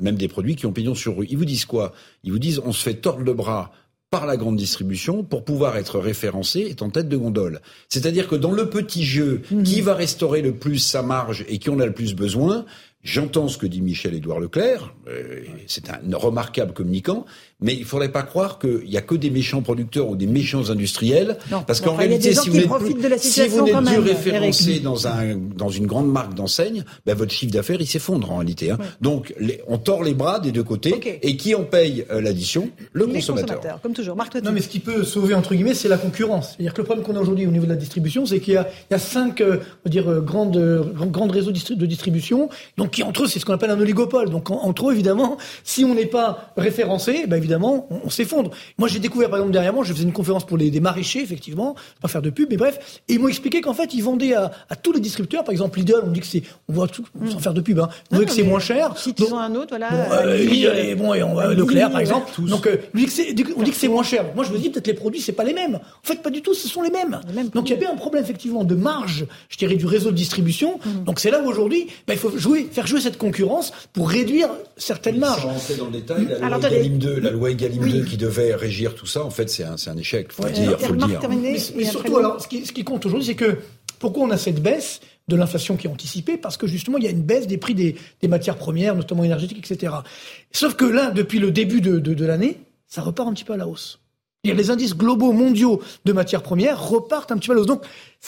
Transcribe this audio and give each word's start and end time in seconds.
même 0.00 0.16
des 0.16 0.28
produits 0.28 0.56
qui 0.56 0.66
ont 0.66 0.72
pignon 0.72 0.94
sur 0.94 1.16
rue. 1.16 1.26
Ils 1.30 1.38
vous 1.38 1.44
disent 1.44 1.64
quoi? 1.64 1.92
Ils 2.22 2.32
vous 2.32 2.38
disent 2.38 2.60
on 2.64 2.72
se 2.72 2.82
fait 2.82 2.94
tordre 2.94 3.22
le 3.22 3.34
bras 3.34 3.72
par 4.14 4.26
la 4.26 4.36
grande 4.36 4.54
distribution 4.54 5.24
pour 5.24 5.44
pouvoir 5.44 5.76
être 5.76 5.98
référencé 5.98 6.60
est 6.60 6.82
en 6.82 6.90
tête 6.90 7.08
de 7.08 7.16
gondole. 7.16 7.60
C'est-à-dire 7.88 8.28
que 8.28 8.36
dans 8.36 8.52
le 8.52 8.70
petit 8.70 9.04
jeu, 9.04 9.42
mmh. 9.50 9.62
qui 9.64 9.80
va 9.80 9.94
restaurer 9.94 10.40
le 10.40 10.54
plus 10.54 10.78
sa 10.78 11.02
marge 11.02 11.44
et 11.48 11.58
qui 11.58 11.68
en 11.68 11.80
a 11.80 11.86
le 11.86 11.90
plus 11.92 12.14
besoin, 12.14 12.64
J'entends 13.04 13.48
ce 13.48 13.58
que 13.58 13.66
dit 13.66 13.82
Michel-Édouard 13.82 14.40
Leclerc, 14.40 14.94
euh, 15.08 15.42
c'est 15.66 15.90
un 15.90 16.00
remarquable 16.16 16.72
communicant, 16.72 17.26
mais 17.60 17.74
il 17.74 17.84
faudrait 17.84 18.10
pas 18.10 18.22
croire 18.22 18.58
qu'il 18.58 18.88
y 18.88 18.96
a 18.96 19.02
que 19.02 19.14
des 19.14 19.28
méchants 19.28 19.60
producteurs 19.60 20.08
ou 20.08 20.16
des 20.16 20.26
méchants 20.26 20.70
industriels, 20.70 21.36
non, 21.50 21.62
parce 21.66 21.82
qu'en 21.82 21.96
réalité, 21.96 22.34
si 22.34 22.48
vous 22.48 22.56
n'êtes 22.56 23.18
si 23.18 23.46
vous 23.46 23.62
n'êtes 23.62 23.76
plus 23.76 23.98
référencé 23.98 24.80
dans 24.80 25.06
un 25.06 25.36
dans 25.36 25.68
une 25.68 25.86
grande 25.86 26.10
marque 26.10 26.32
d'enseigne, 26.32 26.82
ben 27.04 27.14
votre 27.14 27.30
chiffre 27.30 27.52
d'affaires 27.52 27.76
il 27.78 27.86
s'effondre 27.86 28.32
en 28.32 28.36
réalité. 28.38 28.70
Hein. 28.70 28.78
Ouais. 28.80 28.86
Donc 29.02 29.34
les, 29.38 29.60
on 29.68 29.76
tord 29.76 30.02
les 30.02 30.14
bras 30.14 30.40
des 30.40 30.50
deux 30.50 30.62
côtés, 30.62 30.94
okay. 30.94 31.18
et 31.20 31.36
qui 31.36 31.54
en 31.54 31.64
paye 31.64 32.06
euh, 32.10 32.22
l'addition? 32.22 32.70
Le 32.94 33.04
les 33.04 33.12
consommateur. 33.12 33.80
Comme 33.82 33.92
toujours, 33.92 34.16
Marc 34.16 34.34
Non, 34.36 34.52
mais 34.52 34.62
ce 34.62 34.68
qui 34.68 34.80
peut 34.80 35.04
sauver 35.04 35.34
entre 35.34 35.54
guillemets, 35.54 35.74
c'est 35.74 35.88
la 35.88 35.98
concurrence. 35.98 36.52
C'est-à-dire 36.52 36.72
que 36.72 36.80
le 36.80 36.86
problème 36.86 37.04
qu'on 37.04 37.16
a 37.16 37.20
aujourd'hui 37.20 37.46
au 37.46 37.50
niveau 37.50 37.66
de 37.66 37.70
la 37.70 37.76
distribution, 37.76 38.24
c'est 38.24 38.40
qu'il 38.40 38.54
y 38.54 38.56
a 38.56 38.66
il 38.90 38.94
y 38.94 38.96
a 38.96 38.98
cinq, 38.98 39.42
euh, 39.42 39.58
on 39.84 39.88
va 39.88 39.90
dire 39.90 40.10
euh, 40.10 40.20
grandes 40.20 40.56
grandes 41.10 41.32
réseaux 41.32 41.52
de 41.52 41.86
distribution, 41.86 42.48
donc 42.78 42.93
qui 42.94 43.02
entre 43.02 43.24
eux 43.24 43.26
c'est 43.26 43.38
ce 43.38 43.44
qu'on 43.44 43.54
appelle 43.54 43.70
un 43.70 43.80
oligopole. 43.80 44.30
Donc 44.30 44.50
en, 44.50 44.62
entre 44.62 44.90
eux, 44.90 44.92
évidemment, 44.92 45.36
si 45.62 45.84
on 45.84 45.94
n'est 45.94 46.06
pas 46.06 46.52
référencé, 46.56 47.26
ben 47.26 47.36
évidemment, 47.36 47.86
on, 47.90 48.00
on 48.06 48.10
s'effondre. 48.10 48.50
Moi, 48.78 48.88
j'ai 48.88 48.98
découvert, 48.98 49.28
par 49.28 49.38
exemple, 49.38 49.52
derrière 49.52 49.72
moi, 49.72 49.84
je 49.84 49.92
faisais 49.92 50.04
une 50.04 50.12
conférence 50.12 50.46
pour 50.46 50.56
les 50.56 50.70
des 50.70 50.80
maraîchers, 50.80 51.20
effectivement, 51.22 51.74
pas 52.00 52.08
faire 52.08 52.22
de 52.22 52.30
pub, 52.30 52.48
mais 52.50 52.56
bref, 52.56 53.00
et 53.08 53.14
ils 53.14 53.20
m'ont 53.20 53.28
expliqué 53.28 53.60
qu'en 53.60 53.74
fait, 53.74 53.94
ils 53.94 54.02
vendaient 54.02 54.34
à, 54.34 54.50
à, 54.68 54.76
tous 54.76 54.92
les 54.92 55.00
distributeurs, 55.00 55.44
par 55.44 55.52
exemple 55.52 55.78
Lidl, 55.78 56.02
on 56.04 56.10
dit 56.10 56.20
que 56.20 56.26
c'est, 56.26 56.42
on 56.68 56.72
voit 56.72 56.88
tout, 56.88 57.04
sans 57.30 57.38
faire 57.38 57.54
de 57.54 57.60
pub, 57.60 57.78
hein, 57.78 57.88
on 58.10 58.18
dit 58.18 58.26
que 58.26 58.32
c'est 58.32 58.42
moins 58.42 58.60
cher. 58.60 58.94
Si 58.96 59.14
ont 59.32 59.38
un 59.38 59.54
autre, 59.54 59.76
voilà. 59.76 59.90
Bon, 59.90 60.12
euh, 60.12 60.26
euh, 60.26 60.90
et, 60.90 60.94
bon, 60.94 61.14
et 61.14 61.22
on, 61.22 61.38
euh, 61.40 61.54
Leclerc, 61.54 61.90
par 61.90 62.00
exemple. 62.00 62.30
Tous. 62.34 62.48
Donc, 62.48 62.68
on 62.68 63.62
dit 63.62 63.70
que 63.70 63.76
c'est 63.76 63.88
moins 63.88 64.02
cher. 64.02 64.26
Moi, 64.34 64.44
je 64.44 64.52
me 64.52 64.58
dis 64.58 64.70
peut-être 64.70 64.86
les 64.86 64.94
produits, 64.94 65.20
c'est 65.20 65.32
pas 65.32 65.44
les 65.44 65.54
mêmes. 65.54 65.76
En 65.76 66.06
fait, 66.06 66.22
pas 66.22 66.30
du 66.30 66.42
tout, 66.42 66.54
ce 66.54 66.68
sont 66.68 66.82
les 66.82 66.90
mêmes. 66.90 67.20
Les 67.28 67.34
mêmes 67.34 67.48
Donc, 67.48 67.68
il 67.68 67.72
y 67.72 67.76
a 67.76 67.78
bien 67.78 67.92
un 67.92 67.96
problème, 67.96 68.22
effectivement, 68.22 68.64
de 68.64 68.74
marge, 68.74 69.26
je 69.48 69.56
dirais, 69.56 69.76
du 69.76 69.86
réseau 69.86 70.10
de 70.10 70.16
distribution. 70.16 70.78
Mmh. 70.84 71.04
Donc, 71.04 71.20
c'est 71.20 71.30
là 71.30 71.40
où 71.40 71.46
aujourd'hui, 71.46 71.88
ben, 72.06 72.14
il 72.14 72.18
faut 72.18 72.36
jouer, 72.36 72.68
faire 72.70 72.83
jouer 72.86 73.00
cette 73.00 73.18
concurrence 73.18 73.72
pour 73.92 74.08
réduire 74.10 74.48
certaines 74.76 75.18
marges. 75.18 75.42
Sans 75.42 75.48
rentrer 75.48 75.76
dans 75.76 75.86
le 75.86 75.92
détail, 75.92 76.26
la 76.40 76.48
loi 76.48 76.58
Egalim 76.58 76.98
2, 76.98 77.20
la 77.20 77.30
loi 77.30 77.50
Egalim 77.50 77.88
2 77.88 78.04
qui 78.04 78.16
devait 78.16 78.54
régir 78.54 78.94
tout 78.94 79.06
ça, 79.06 79.24
en 79.24 79.30
fait, 79.30 79.48
c'est 79.50 79.64
un, 79.64 79.76
un, 79.86 79.96
échec. 79.96 80.32
Faut 80.32 80.42
ouais, 80.42 80.50
le 80.50 80.54
dire, 80.54 80.80
faut 80.80 80.92
le 80.92 81.06
dire. 81.06 81.20
Mais, 81.28 81.56
mais 81.76 81.84
surtout, 81.84 82.16
alors, 82.16 82.40
ce 82.40 82.48
qui, 82.48 82.66
ce 82.66 82.72
qui 82.72 82.84
compte 82.84 83.06
aujourd'hui, 83.06 83.26
c'est 83.26 83.34
que 83.34 83.58
pourquoi 83.98 84.24
on 84.24 84.30
a 84.30 84.36
cette 84.36 84.60
baisse 84.60 85.00
de 85.28 85.36
l'inflation 85.36 85.76
qui 85.76 85.86
est 85.86 85.90
anticipée? 85.90 86.36
Parce 86.36 86.56
que 86.56 86.66
justement, 86.66 86.98
il 86.98 87.04
y 87.04 87.06
a 87.06 87.10
une 87.10 87.22
baisse 87.22 87.46
des 87.46 87.58
prix 87.58 87.74
des, 87.74 87.96
des 88.20 88.28
matières 88.28 88.56
premières, 88.56 88.94
notamment 88.94 89.24
énergétiques, 89.24 89.58
etc. 89.58 89.94
Sauf 90.52 90.74
que 90.74 90.84
là, 90.84 91.10
depuis 91.10 91.38
le 91.38 91.50
début 91.50 91.80
de, 91.80 91.98
de, 91.98 92.14
de 92.14 92.24
l'année, 92.24 92.60
ça 92.86 93.02
repart 93.02 93.28
un 93.28 93.32
petit 93.32 93.44
peu 93.44 93.54
à 93.54 93.56
la 93.56 93.66
hausse. 93.66 94.00
Les 94.44 94.70
indices 94.70 94.96
globaux 94.96 95.32
mondiaux 95.32 95.80
de 96.04 96.12
matières 96.12 96.42
premières 96.42 96.82
repartent 96.88 97.32
un 97.32 97.38
petit 97.38 97.48
peu 97.48 97.56
à 97.56 97.60
hausse. 97.60 97.66
Donc, 97.66 97.82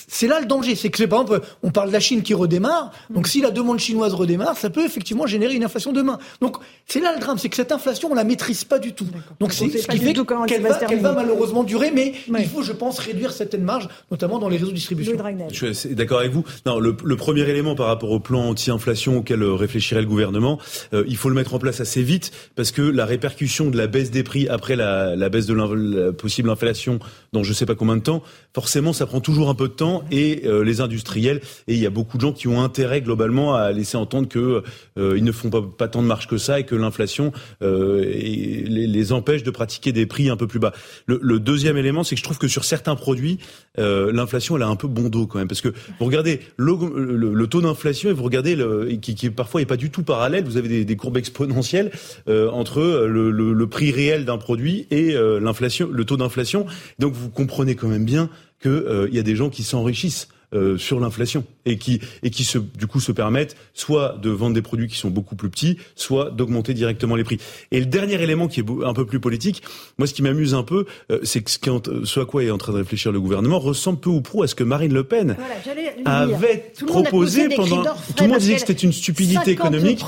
c'est 0.09 0.29
là 0.29 0.41
le 0.41 0.47
danger. 0.47 0.75
C'est 0.75 0.91
que, 0.91 1.05
par 1.05 1.23
exemple, 1.23 1.47
on 1.63 1.71
parle 1.71 1.89
de 1.89 1.93
la 1.93 2.01
Chine 2.01 2.23
qui 2.23 2.35
redémarre. 2.35 2.93
Donc, 3.11 3.29
si 3.29 3.41
la 3.41 3.51
demande 3.51 3.79
chinoise 3.79 4.15
redémarre, 4.15 4.57
ça 4.57 4.71
peut 4.71 4.85
effectivement 4.85 5.27
générer 5.27 5.55
une 5.55 5.65
inflation 5.65 5.93
demain. 5.93 6.19
Donc, 6.41 6.57
c'est 6.87 7.01
là 7.01 7.13
le 7.15 7.21
drame. 7.21 7.39
C'est 7.39 7.49
que 7.49 7.57
cette 7.57 7.73
inflation, 7.73 8.11
on 8.11 8.15
la 8.15 8.25
maîtrise 8.25 8.65
pas 8.65 8.79
du 8.79 8.93
tout. 8.93 9.07
Donc, 9.41 9.53
c'est 9.53 9.69
ce 9.69 9.87
qui 9.87 9.99
fait 9.99 10.13
qu'elle 10.47 10.63
va, 10.63 10.75
qu 10.75 10.97
va, 10.97 11.13
malheureusement 11.13 11.65
durer. 11.65 11.91
Mais 11.95 12.15
il 12.29 12.49
faut, 12.49 12.63
je 12.63 12.73
pense, 12.73 12.99
réduire 12.99 13.33
certaines 13.33 13.65
marges, 13.65 13.89
notamment 14.11 14.39
dans 14.39 14.49
les 14.49 14.57
réseaux 14.57 14.71
de 14.71 14.77
distribution. 14.77 15.17
Je 15.53 15.73
suis 15.73 15.95
d'accord 15.95 16.21
avec 16.21 16.33
vous. 16.33 16.45
Non, 16.67 16.79
le, 16.79 16.97
le, 17.05 17.17
premier 17.17 17.49
élément 17.49 17.75
par 17.75 17.87
rapport 17.87 18.11
au 18.11 18.21
plan 18.21 18.49
anti-inflation 18.49 19.19
auquel 19.19 19.43
réfléchirait 19.43 20.03
le 20.03 20.07
gouvernement, 20.07 20.59
euh, 20.93 21.05
il 21.09 21.17
faut 21.17 21.29
le 21.29 21.35
mettre 21.35 21.55
en 21.55 21.59
place 21.59 21.81
assez 21.81 22.03
vite 22.03 22.31
parce 22.55 22.71
que 22.71 22.83
la 22.83 23.05
répercussion 23.05 23.71
de 23.71 23.77
la 23.77 23.87
baisse 23.87 24.11
des 24.11 24.23
prix 24.23 24.49
après 24.49 24.77
la, 24.77 25.17
la 25.17 25.29
baisse 25.29 25.47
de 25.47 25.55
la 26.07 26.13
possible 26.13 26.51
inflation 26.51 26.99
dans 27.33 27.43
je 27.43 27.53
sais 27.53 27.67
pas 27.67 27.75
combien 27.75 27.97
de 27.97 28.03
temps, 28.03 28.23
forcément, 28.55 28.93
ça 28.93 29.07
prend 29.07 29.21
toujours 29.21 29.49
un 29.49 29.55
peu 29.55 29.69
de 29.69 29.73
temps 29.73 30.05
et 30.11 30.43
euh, 30.47 30.65
les 30.65 30.81
industriels. 30.81 31.41
Et 31.69 31.75
il 31.75 31.81
y 31.81 31.87
a 31.87 31.91
beaucoup 31.91 32.17
de 32.17 32.23
gens 32.23 32.33
qui 32.33 32.49
ont 32.49 32.63
intérêt 32.63 33.01
globalement 33.01 33.55
à 33.55 33.73
laisser 33.73 33.97
entendre 33.97 34.29
que 34.29 34.63
euh, 34.99 35.15
ils 35.17 35.25
ne 35.25 35.33
font 35.33 35.51
pas, 35.51 35.89
tant 35.89 36.03
de 36.03 36.07
marge 36.07 36.27
que 36.27 36.39
ça 36.39 36.61
et 36.61 36.65
que 36.65 36.75
l'inflation 36.75 37.33
euh, 37.63 38.05
les, 38.05 39.13
empêche 39.13 39.43
de 39.45 39.51
pratiquer 39.51 39.93
des 39.93 40.07
prix 40.07 40.29
un 40.31 40.37
peu 40.37 40.47
plus 40.47 40.59
bas. 40.59 40.73
Le, 41.07 41.21
le 41.23 41.39
deuxième 41.39 41.77
élément, 41.77 42.03
c'est 42.03 42.17
que 42.17 42.19
je 42.19 42.25
trouve 42.25 42.39
que 42.39 42.49
sur 42.49 42.65
certains 42.65 42.97
produits, 42.97 43.39
euh, 43.79 44.11
l'inflation 44.13 44.57
elle 44.57 44.63
a 44.63 44.69
un 44.69 44.77
peu 44.77 44.89
bon 44.89 45.09
dos 45.09 45.27
quand 45.27 45.39
même 45.39 45.49
parce 45.49 45.61
que 45.61 45.69
vous 45.69 46.07
regardez 46.07 46.41
le, 46.57 46.75
le, 46.97 47.35
le 47.35 47.47
taux 47.47 47.61
d'inflation 47.61 48.11
et 48.11 48.13
vous 48.13 48.25
regardez 48.25 48.57
le, 48.57 48.87
qui, 49.01 49.15
qui 49.15 49.31
parfois 49.31 49.61
est 49.63 49.67
pas 49.67 49.77
du 49.77 49.91
tout 49.91 50.03
parallèle. 50.03 50.45
Vous 50.45 50.57
avez 50.57 50.69
des, 50.69 50.85
des 50.85 50.97
courbes 50.97 51.17
exponentielles 51.17 51.93
euh, 52.29 52.51
entre 52.51 53.07
le, 53.07 53.67
prix 53.67 53.91
réel 53.91 54.25
d'un 54.25 54.39
produit 54.39 54.87
et 54.91 55.15
euh, 55.15 55.41
l'inflation, 55.41 55.89
le 55.97 56.05
taux 56.05 56.17
d'inflation. 56.17 56.67
Donc 56.99 57.15
vous 57.15 57.31
comprenez 57.31 57.75
quand 57.75 57.89
même 57.89 58.05
bien 58.05 58.31
qu'il 58.61 58.71
euh, 58.71 59.09
y 59.11 59.19
a 59.19 59.23
des 59.23 59.37
gens 59.37 59.51
qui 59.51 59.63
s'enrichissent 59.63 60.29
euh, 60.57 60.79
sur 60.79 61.01
l'inflation 61.01 61.45
et 61.65 61.79
qui 61.79 62.01
et 62.23 62.31
qui 62.31 62.45
se 62.45 62.59
du 62.59 62.87
coup 62.87 63.01
se 63.01 63.13
permettent 63.13 63.57
soit 63.75 64.17
de 64.21 64.31
vendre 64.31 64.55
des 64.55 64.63
produits 64.63 64.89
qui 64.89 64.97
sont 64.97 65.11
beaucoup 65.11 65.37
plus 65.37 65.51
petits, 65.51 65.79
soit 65.95 66.31
d'augmenter 66.31 66.75
directement 66.75 67.17
les 67.17 67.25
prix. 67.25 67.39
Et 67.71 67.81
le 67.81 67.87
dernier 67.87 68.21
élément 68.23 68.49
qui 68.49 68.61
est 68.61 68.65
un 68.85 68.95
peu 68.95 69.07
plus 69.07 69.21
politique, 69.21 69.63
moi 69.99 70.07
ce 70.07 70.15
qui 70.15 70.23
m'amuse 70.23 70.55
un 70.55 70.63
peu, 70.63 70.87
euh, 71.11 71.19
c'est 71.23 71.43
que 71.43 71.51
ce, 71.51 71.59
qui, 71.59 71.71
ce 72.05 72.21
à 72.21 72.25
quoi 72.25 72.45
est 72.45 72.51
en 72.51 72.59
train 72.59 72.73
de 72.73 72.79
réfléchir 72.79 73.13
le 73.13 73.21
gouvernement 73.21 73.59
ressemble 73.59 73.99
peu 73.99 74.11
ou 74.11 74.21
prou 74.21 74.43
à 74.43 74.49
ce 74.49 74.55
que 74.55 74.65
Marine 74.65 74.93
Le 74.93 75.05
Pen 75.05 75.37
voilà, 75.39 76.21
avait 76.21 76.73
proposé 76.87 77.49
pendant. 77.55 77.83
Tout 78.17 78.25
le 78.25 78.29
monde 78.29 78.39
disait 78.39 78.55
que 78.55 78.61
c'était 78.61 78.73
une 78.73 78.93
stupidité 78.93 79.53
économique. 79.53 80.05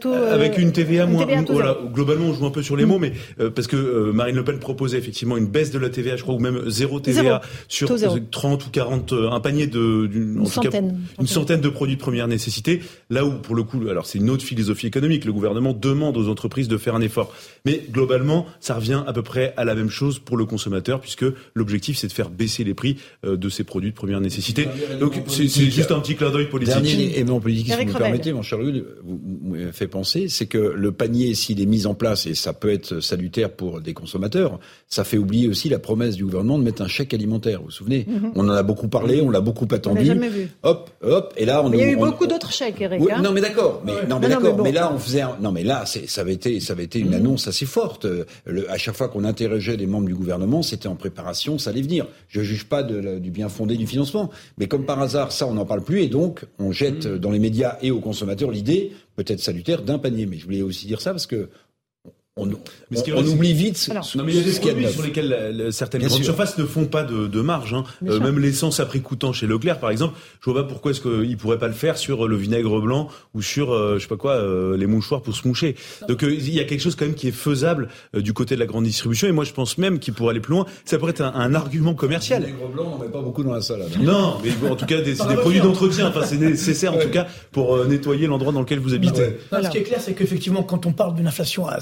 Taux, 0.00 0.12
avec 0.12 0.58
une 0.58 0.72
TVA 0.72 1.06
moins. 1.06 1.26
Voilà, 1.48 1.76
globalement, 1.92 2.26
on 2.26 2.34
joue 2.34 2.46
un 2.46 2.50
peu 2.50 2.62
sur 2.62 2.76
les 2.76 2.84
mots, 2.84 2.98
mais 2.98 3.12
euh, 3.40 3.50
parce 3.50 3.66
que 3.66 3.76
euh, 3.76 4.12
Marine 4.12 4.36
Le 4.36 4.44
Pen 4.44 4.58
proposait 4.58 4.98
effectivement 4.98 5.36
une 5.36 5.46
baisse 5.46 5.70
de 5.70 5.78
la 5.78 5.90
TVA, 5.90 6.16
je 6.16 6.22
crois, 6.22 6.34
ou 6.34 6.38
même 6.38 6.68
zéro 6.68 7.00
TVA 7.00 7.42
zéro. 7.68 7.96
sur 7.98 8.30
30 8.30 8.66
ou 8.66 8.70
40, 8.70 9.12
un 9.12 9.40
panier 9.40 9.57
de 9.66 10.06
d'une 10.06 10.46
centaine. 10.46 10.90
Cas, 10.92 11.22
une 11.22 11.26
centaine 11.26 11.60
de 11.60 11.68
produits 11.68 11.96
de 11.96 12.00
première 12.00 12.28
nécessité. 12.28 12.80
Là 13.10 13.24
où, 13.24 13.32
pour 13.32 13.54
le 13.54 13.62
coup, 13.62 13.80
alors 13.88 14.06
c'est 14.06 14.18
une 14.18 14.30
autre 14.30 14.44
philosophie 14.44 14.86
économique. 14.86 15.24
Le 15.24 15.32
gouvernement 15.32 15.72
demande 15.72 16.16
aux 16.16 16.28
entreprises 16.28 16.68
de 16.68 16.76
faire 16.76 16.94
un 16.94 17.00
effort, 17.00 17.34
mais 17.64 17.82
globalement, 17.90 18.46
ça 18.60 18.74
revient 18.74 19.02
à 19.06 19.12
peu 19.12 19.22
près 19.22 19.54
à 19.56 19.64
la 19.64 19.74
même 19.74 19.90
chose 19.90 20.18
pour 20.18 20.36
le 20.36 20.44
consommateur, 20.44 21.00
puisque 21.00 21.26
l'objectif 21.54 21.98
c'est 21.98 22.08
de 22.08 22.12
faire 22.12 22.30
baisser 22.30 22.64
les 22.64 22.74
prix 22.74 22.96
de 23.24 23.48
ces 23.48 23.64
produits 23.64 23.90
de 23.90 23.96
première 23.96 24.20
nécessité. 24.20 24.68
Donc 25.00 25.14
c'est 25.26 25.48
juste 25.48 25.90
un 25.90 26.00
petit 26.00 26.14
clin 26.14 26.30
d'œil 26.30 26.48
politique. 26.48 26.74
Dernier 26.74 27.16
élément 27.16 27.40
politique, 27.40 27.72
si 27.72 27.84
vous 27.84 27.92
me 27.92 27.98
permettez, 27.98 28.32
mon 28.32 28.42
cher 28.42 28.58
Louis, 28.58 28.84
vous, 29.02 29.20
vous 29.42 29.56
fait 29.72 29.88
penser, 29.88 30.28
c'est 30.28 30.46
que 30.46 30.58
le 30.58 30.92
panier, 30.92 31.34
s'il 31.34 31.60
est 31.60 31.66
mis 31.66 31.86
en 31.86 31.94
place, 31.94 32.26
et 32.26 32.34
ça 32.34 32.52
peut 32.52 32.70
être 32.70 33.00
salutaire 33.00 33.50
pour 33.50 33.80
des 33.80 33.94
consommateurs, 33.94 34.58
ça 34.88 35.04
fait 35.04 35.18
oublier 35.18 35.48
aussi 35.48 35.68
la 35.68 35.78
promesse 35.78 36.16
du 36.16 36.24
gouvernement 36.24 36.58
de 36.58 36.64
mettre 36.64 36.82
un 36.82 36.88
chèque 36.88 37.14
alimentaire. 37.14 37.60
Vous 37.60 37.66
vous 37.66 37.70
souvenez? 37.70 38.06
Mm 38.06 38.16
-hmm. 38.16 38.32
On 38.34 38.44
en 38.48 38.56
a 38.62 38.62
beaucoup 38.62 38.88
parlé, 38.88 39.20
on 39.20 39.30
l'a 39.30 39.37
beaucoup 39.40 39.66
attendu. 39.70 40.04
jamais 40.04 40.28
vu. 40.28 40.48
Hop, 40.62 40.90
hop, 41.02 41.34
et 41.36 41.44
là 41.44 41.62
on. 41.62 41.68
Mais 41.68 41.78
il 41.78 41.80
y 41.80 41.84
a 41.84 41.90
eu 41.90 41.96
on, 41.96 42.06
beaucoup 42.06 42.26
d'autres 42.26 42.52
chèques, 42.52 42.80
Eric. 42.80 43.00
Oui, 43.00 43.10
hein 43.12 43.22
non, 43.22 43.32
mais 43.32 43.40
d'accord, 43.40 43.82
mais 43.84 43.92
non, 44.08 44.18
mais 44.18 44.28
d'accord, 44.28 44.42
mais, 44.42 44.52
bon. 44.52 44.62
mais, 44.64 44.72
là 44.72 44.92
on 44.92 44.98
faisait, 44.98 45.20
un, 45.20 45.36
non, 45.40 45.52
mais 45.52 45.62
là 45.62 45.84
ça 45.86 46.20
avait 46.20 46.34
été, 46.34 46.60
ça 46.60 46.72
avait 46.72 46.84
été 46.84 46.98
une 46.98 47.12
-hmm. 47.12 47.16
annonce 47.16 47.48
assez 47.48 47.66
forte. 47.66 48.06
Le, 48.44 48.70
à 48.70 48.78
chaque 48.78 48.96
fois 48.96 49.08
qu'on 49.08 49.24
interrogeait 49.24 49.76
les 49.76 49.86
membres 49.86 50.06
du 50.08 50.14
gouvernement, 50.14 50.62
c'était 50.62 50.88
en 50.88 50.96
préparation, 50.96 51.58
ça 51.58 51.70
allait 51.70 51.82
venir. 51.82 52.06
Je 52.28 52.42
juge 52.42 52.64
pas 52.64 52.82
de, 52.82 53.18
du 53.18 53.30
bien 53.30 53.48
fondé 53.48 53.76
du 53.76 53.86
financement, 53.86 54.30
mais 54.58 54.66
comme 54.66 54.84
par 54.84 55.00
hasard, 55.00 55.32
ça 55.32 55.46
on 55.46 55.54
n'en 55.54 55.66
parle 55.66 55.82
plus, 55.82 56.02
et 56.02 56.08
donc 56.08 56.44
on 56.58 56.72
jette 56.72 57.06
mmh. 57.06 57.18
dans 57.18 57.30
les 57.30 57.38
médias 57.38 57.78
et 57.82 57.90
aux 57.90 58.00
consommateurs 58.00 58.50
l'idée, 58.50 58.92
peut-être 59.16 59.40
salutaire, 59.40 59.82
d'un 59.82 59.98
panier. 59.98 60.26
Mais 60.26 60.38
je 60.38 60.44
voulais 60.44 60.62
aussi 60.62 60.86
dire 60.86 61.00
ça 61.00 61.10
parce 61.10 61.26
que 61.26 61.48
on, 62.38 62.48
on, 63.14 63.26
oublie 63.26 63.52
vite. 63.52 63.90
non, 64.14 64.24
mais 64.24 64.32
il 64.32 64.38
y 64.38 64.40
a 64.40 64.42
des 64.42 64.58
produits 64.58 64.88
sur 64.88 65.02
lesquels 65.02 65.68
certaines 65.72 66.02
grandes 66.02 66.22
surfaces 66.22 66.58
ne 66.58 66.64
font 66.64 66.86
pas 66.86 67.02
de, 67.02 67.26
de 67.26 67.40
marge. 67.40 67.74
Hein. 67.74 67.84
Euh, 68.06 68.20
même 68.20 68.38
l'essence 68.38 68.80
à 68.80 68.86
prix 68.86 69.00
coûtant 69.00 69.32
chez 69.32 69.46
Leclerc, 69.46 69.78
par 69.78 69.90
exemple, 69.90 70.14
je 70.40 70.50
vois 70.50 70.62
pas 70.62 70.68
pourquoi 70.68 70.92
est-ce 70.92 71.00
qu'ils 71.00 71.36
pourraient 71.36 71.58
pas 71.58 71.68
le 71.68 71.74
faire 71.74 71.98
sur 71.98 72.28
le 72.28 72.36
vinaigre 72.36 72.80
blanc 72.80 73.08
ou 73.34 73.42
sur, 73.42 73.72
euh, 73.72 73.96
je 73.96 74.02
sais 74.02 74.08
pas 74.08 74.16
quoi, 74.16 74.32
euh, 74.32 74.76
les 74.76 74.86
mouchoirs 74.86 75.22
pour 75.22 75.34
se 75.34 75.46
moucher. 75.46 75.76
Donc 76.08 76.22
il 76.22 76.52
y 76.52 76.60
a 76.60 76.64
quelque 76.64 76.80
chose 76.80 76.94
quand 76.94 77.04
même 77.04 77.14
qui 77.14 77.28
est 77.28 77.32
faisable 77.32 77.88
du 78.14 78.32
côté 78.32 78.54
de 78.54 78.60
la 78.60 78.66
grande 78.66 78.84
distribution. 78.84 79.28
Et 79.28 79.32
moi, 79.32 79.44
je 79.44 79.52
pense 79.52 79.78
même 79.78 79.98
qu'il 79.98 80.14
pourrait 80.14 80.30
aller 80.30 80.40
plus 80.40 80.52
loin. 80.52 80.66
Ça 80.84 80.98
pourrait 80.98 81.10
être 81.12 81.22
un, 81.22 81.54
argument 81.54 81.94
commercial. 81.94 82.42
Le 82.42 82.48
vinaigre 82.48 82.68
blanc, 82.68 82.98
on 82.98 83.02
met 83.02 83.10
pas 83.10 83.22
beaucoup 83.22 83.42
dans 83.42 83.54
la 83.54 83.60
salade. 83.60 83.88
Hein. 83.96 84.00
Non, 84.02 84.38
mais 84.44 84.50
bon, 84.50 84.72
en 84.72 84.76
tout 84.76 84.86
cas, 84.86 84.96
c'est 85.04 85.28
des 85.28 85.36
produits 85.36 85.60
d'entretien. 85.60 86.08
Enfin, 86.08 86.22
c'est 86.24 86.36
nécessaire 86.36 86.94
en 86.94 86.98
tout 86.98 87.10
cas 87.10 87.26
pour 87.52 87.84
nettoyer 87.86 88.26
l'endroit 88.26 88.52
dans 88.52 88.60
lequel 88.60 88.78
vous 88.78 88.94
habitez. 88.94 89.38
ce 89.50 89.68
qui 89.70 89.78
est 89.78 89.82
clair, 89.82 90.00
c'est 90.00 90.14
qu'effectivement, 90.14 90.62
quand 90.62 90.86
on 90.86 90.92
parle 90.92 91.14
d'une 91.14 91.26
inflation 91.26 91.66
à 91.66 91.80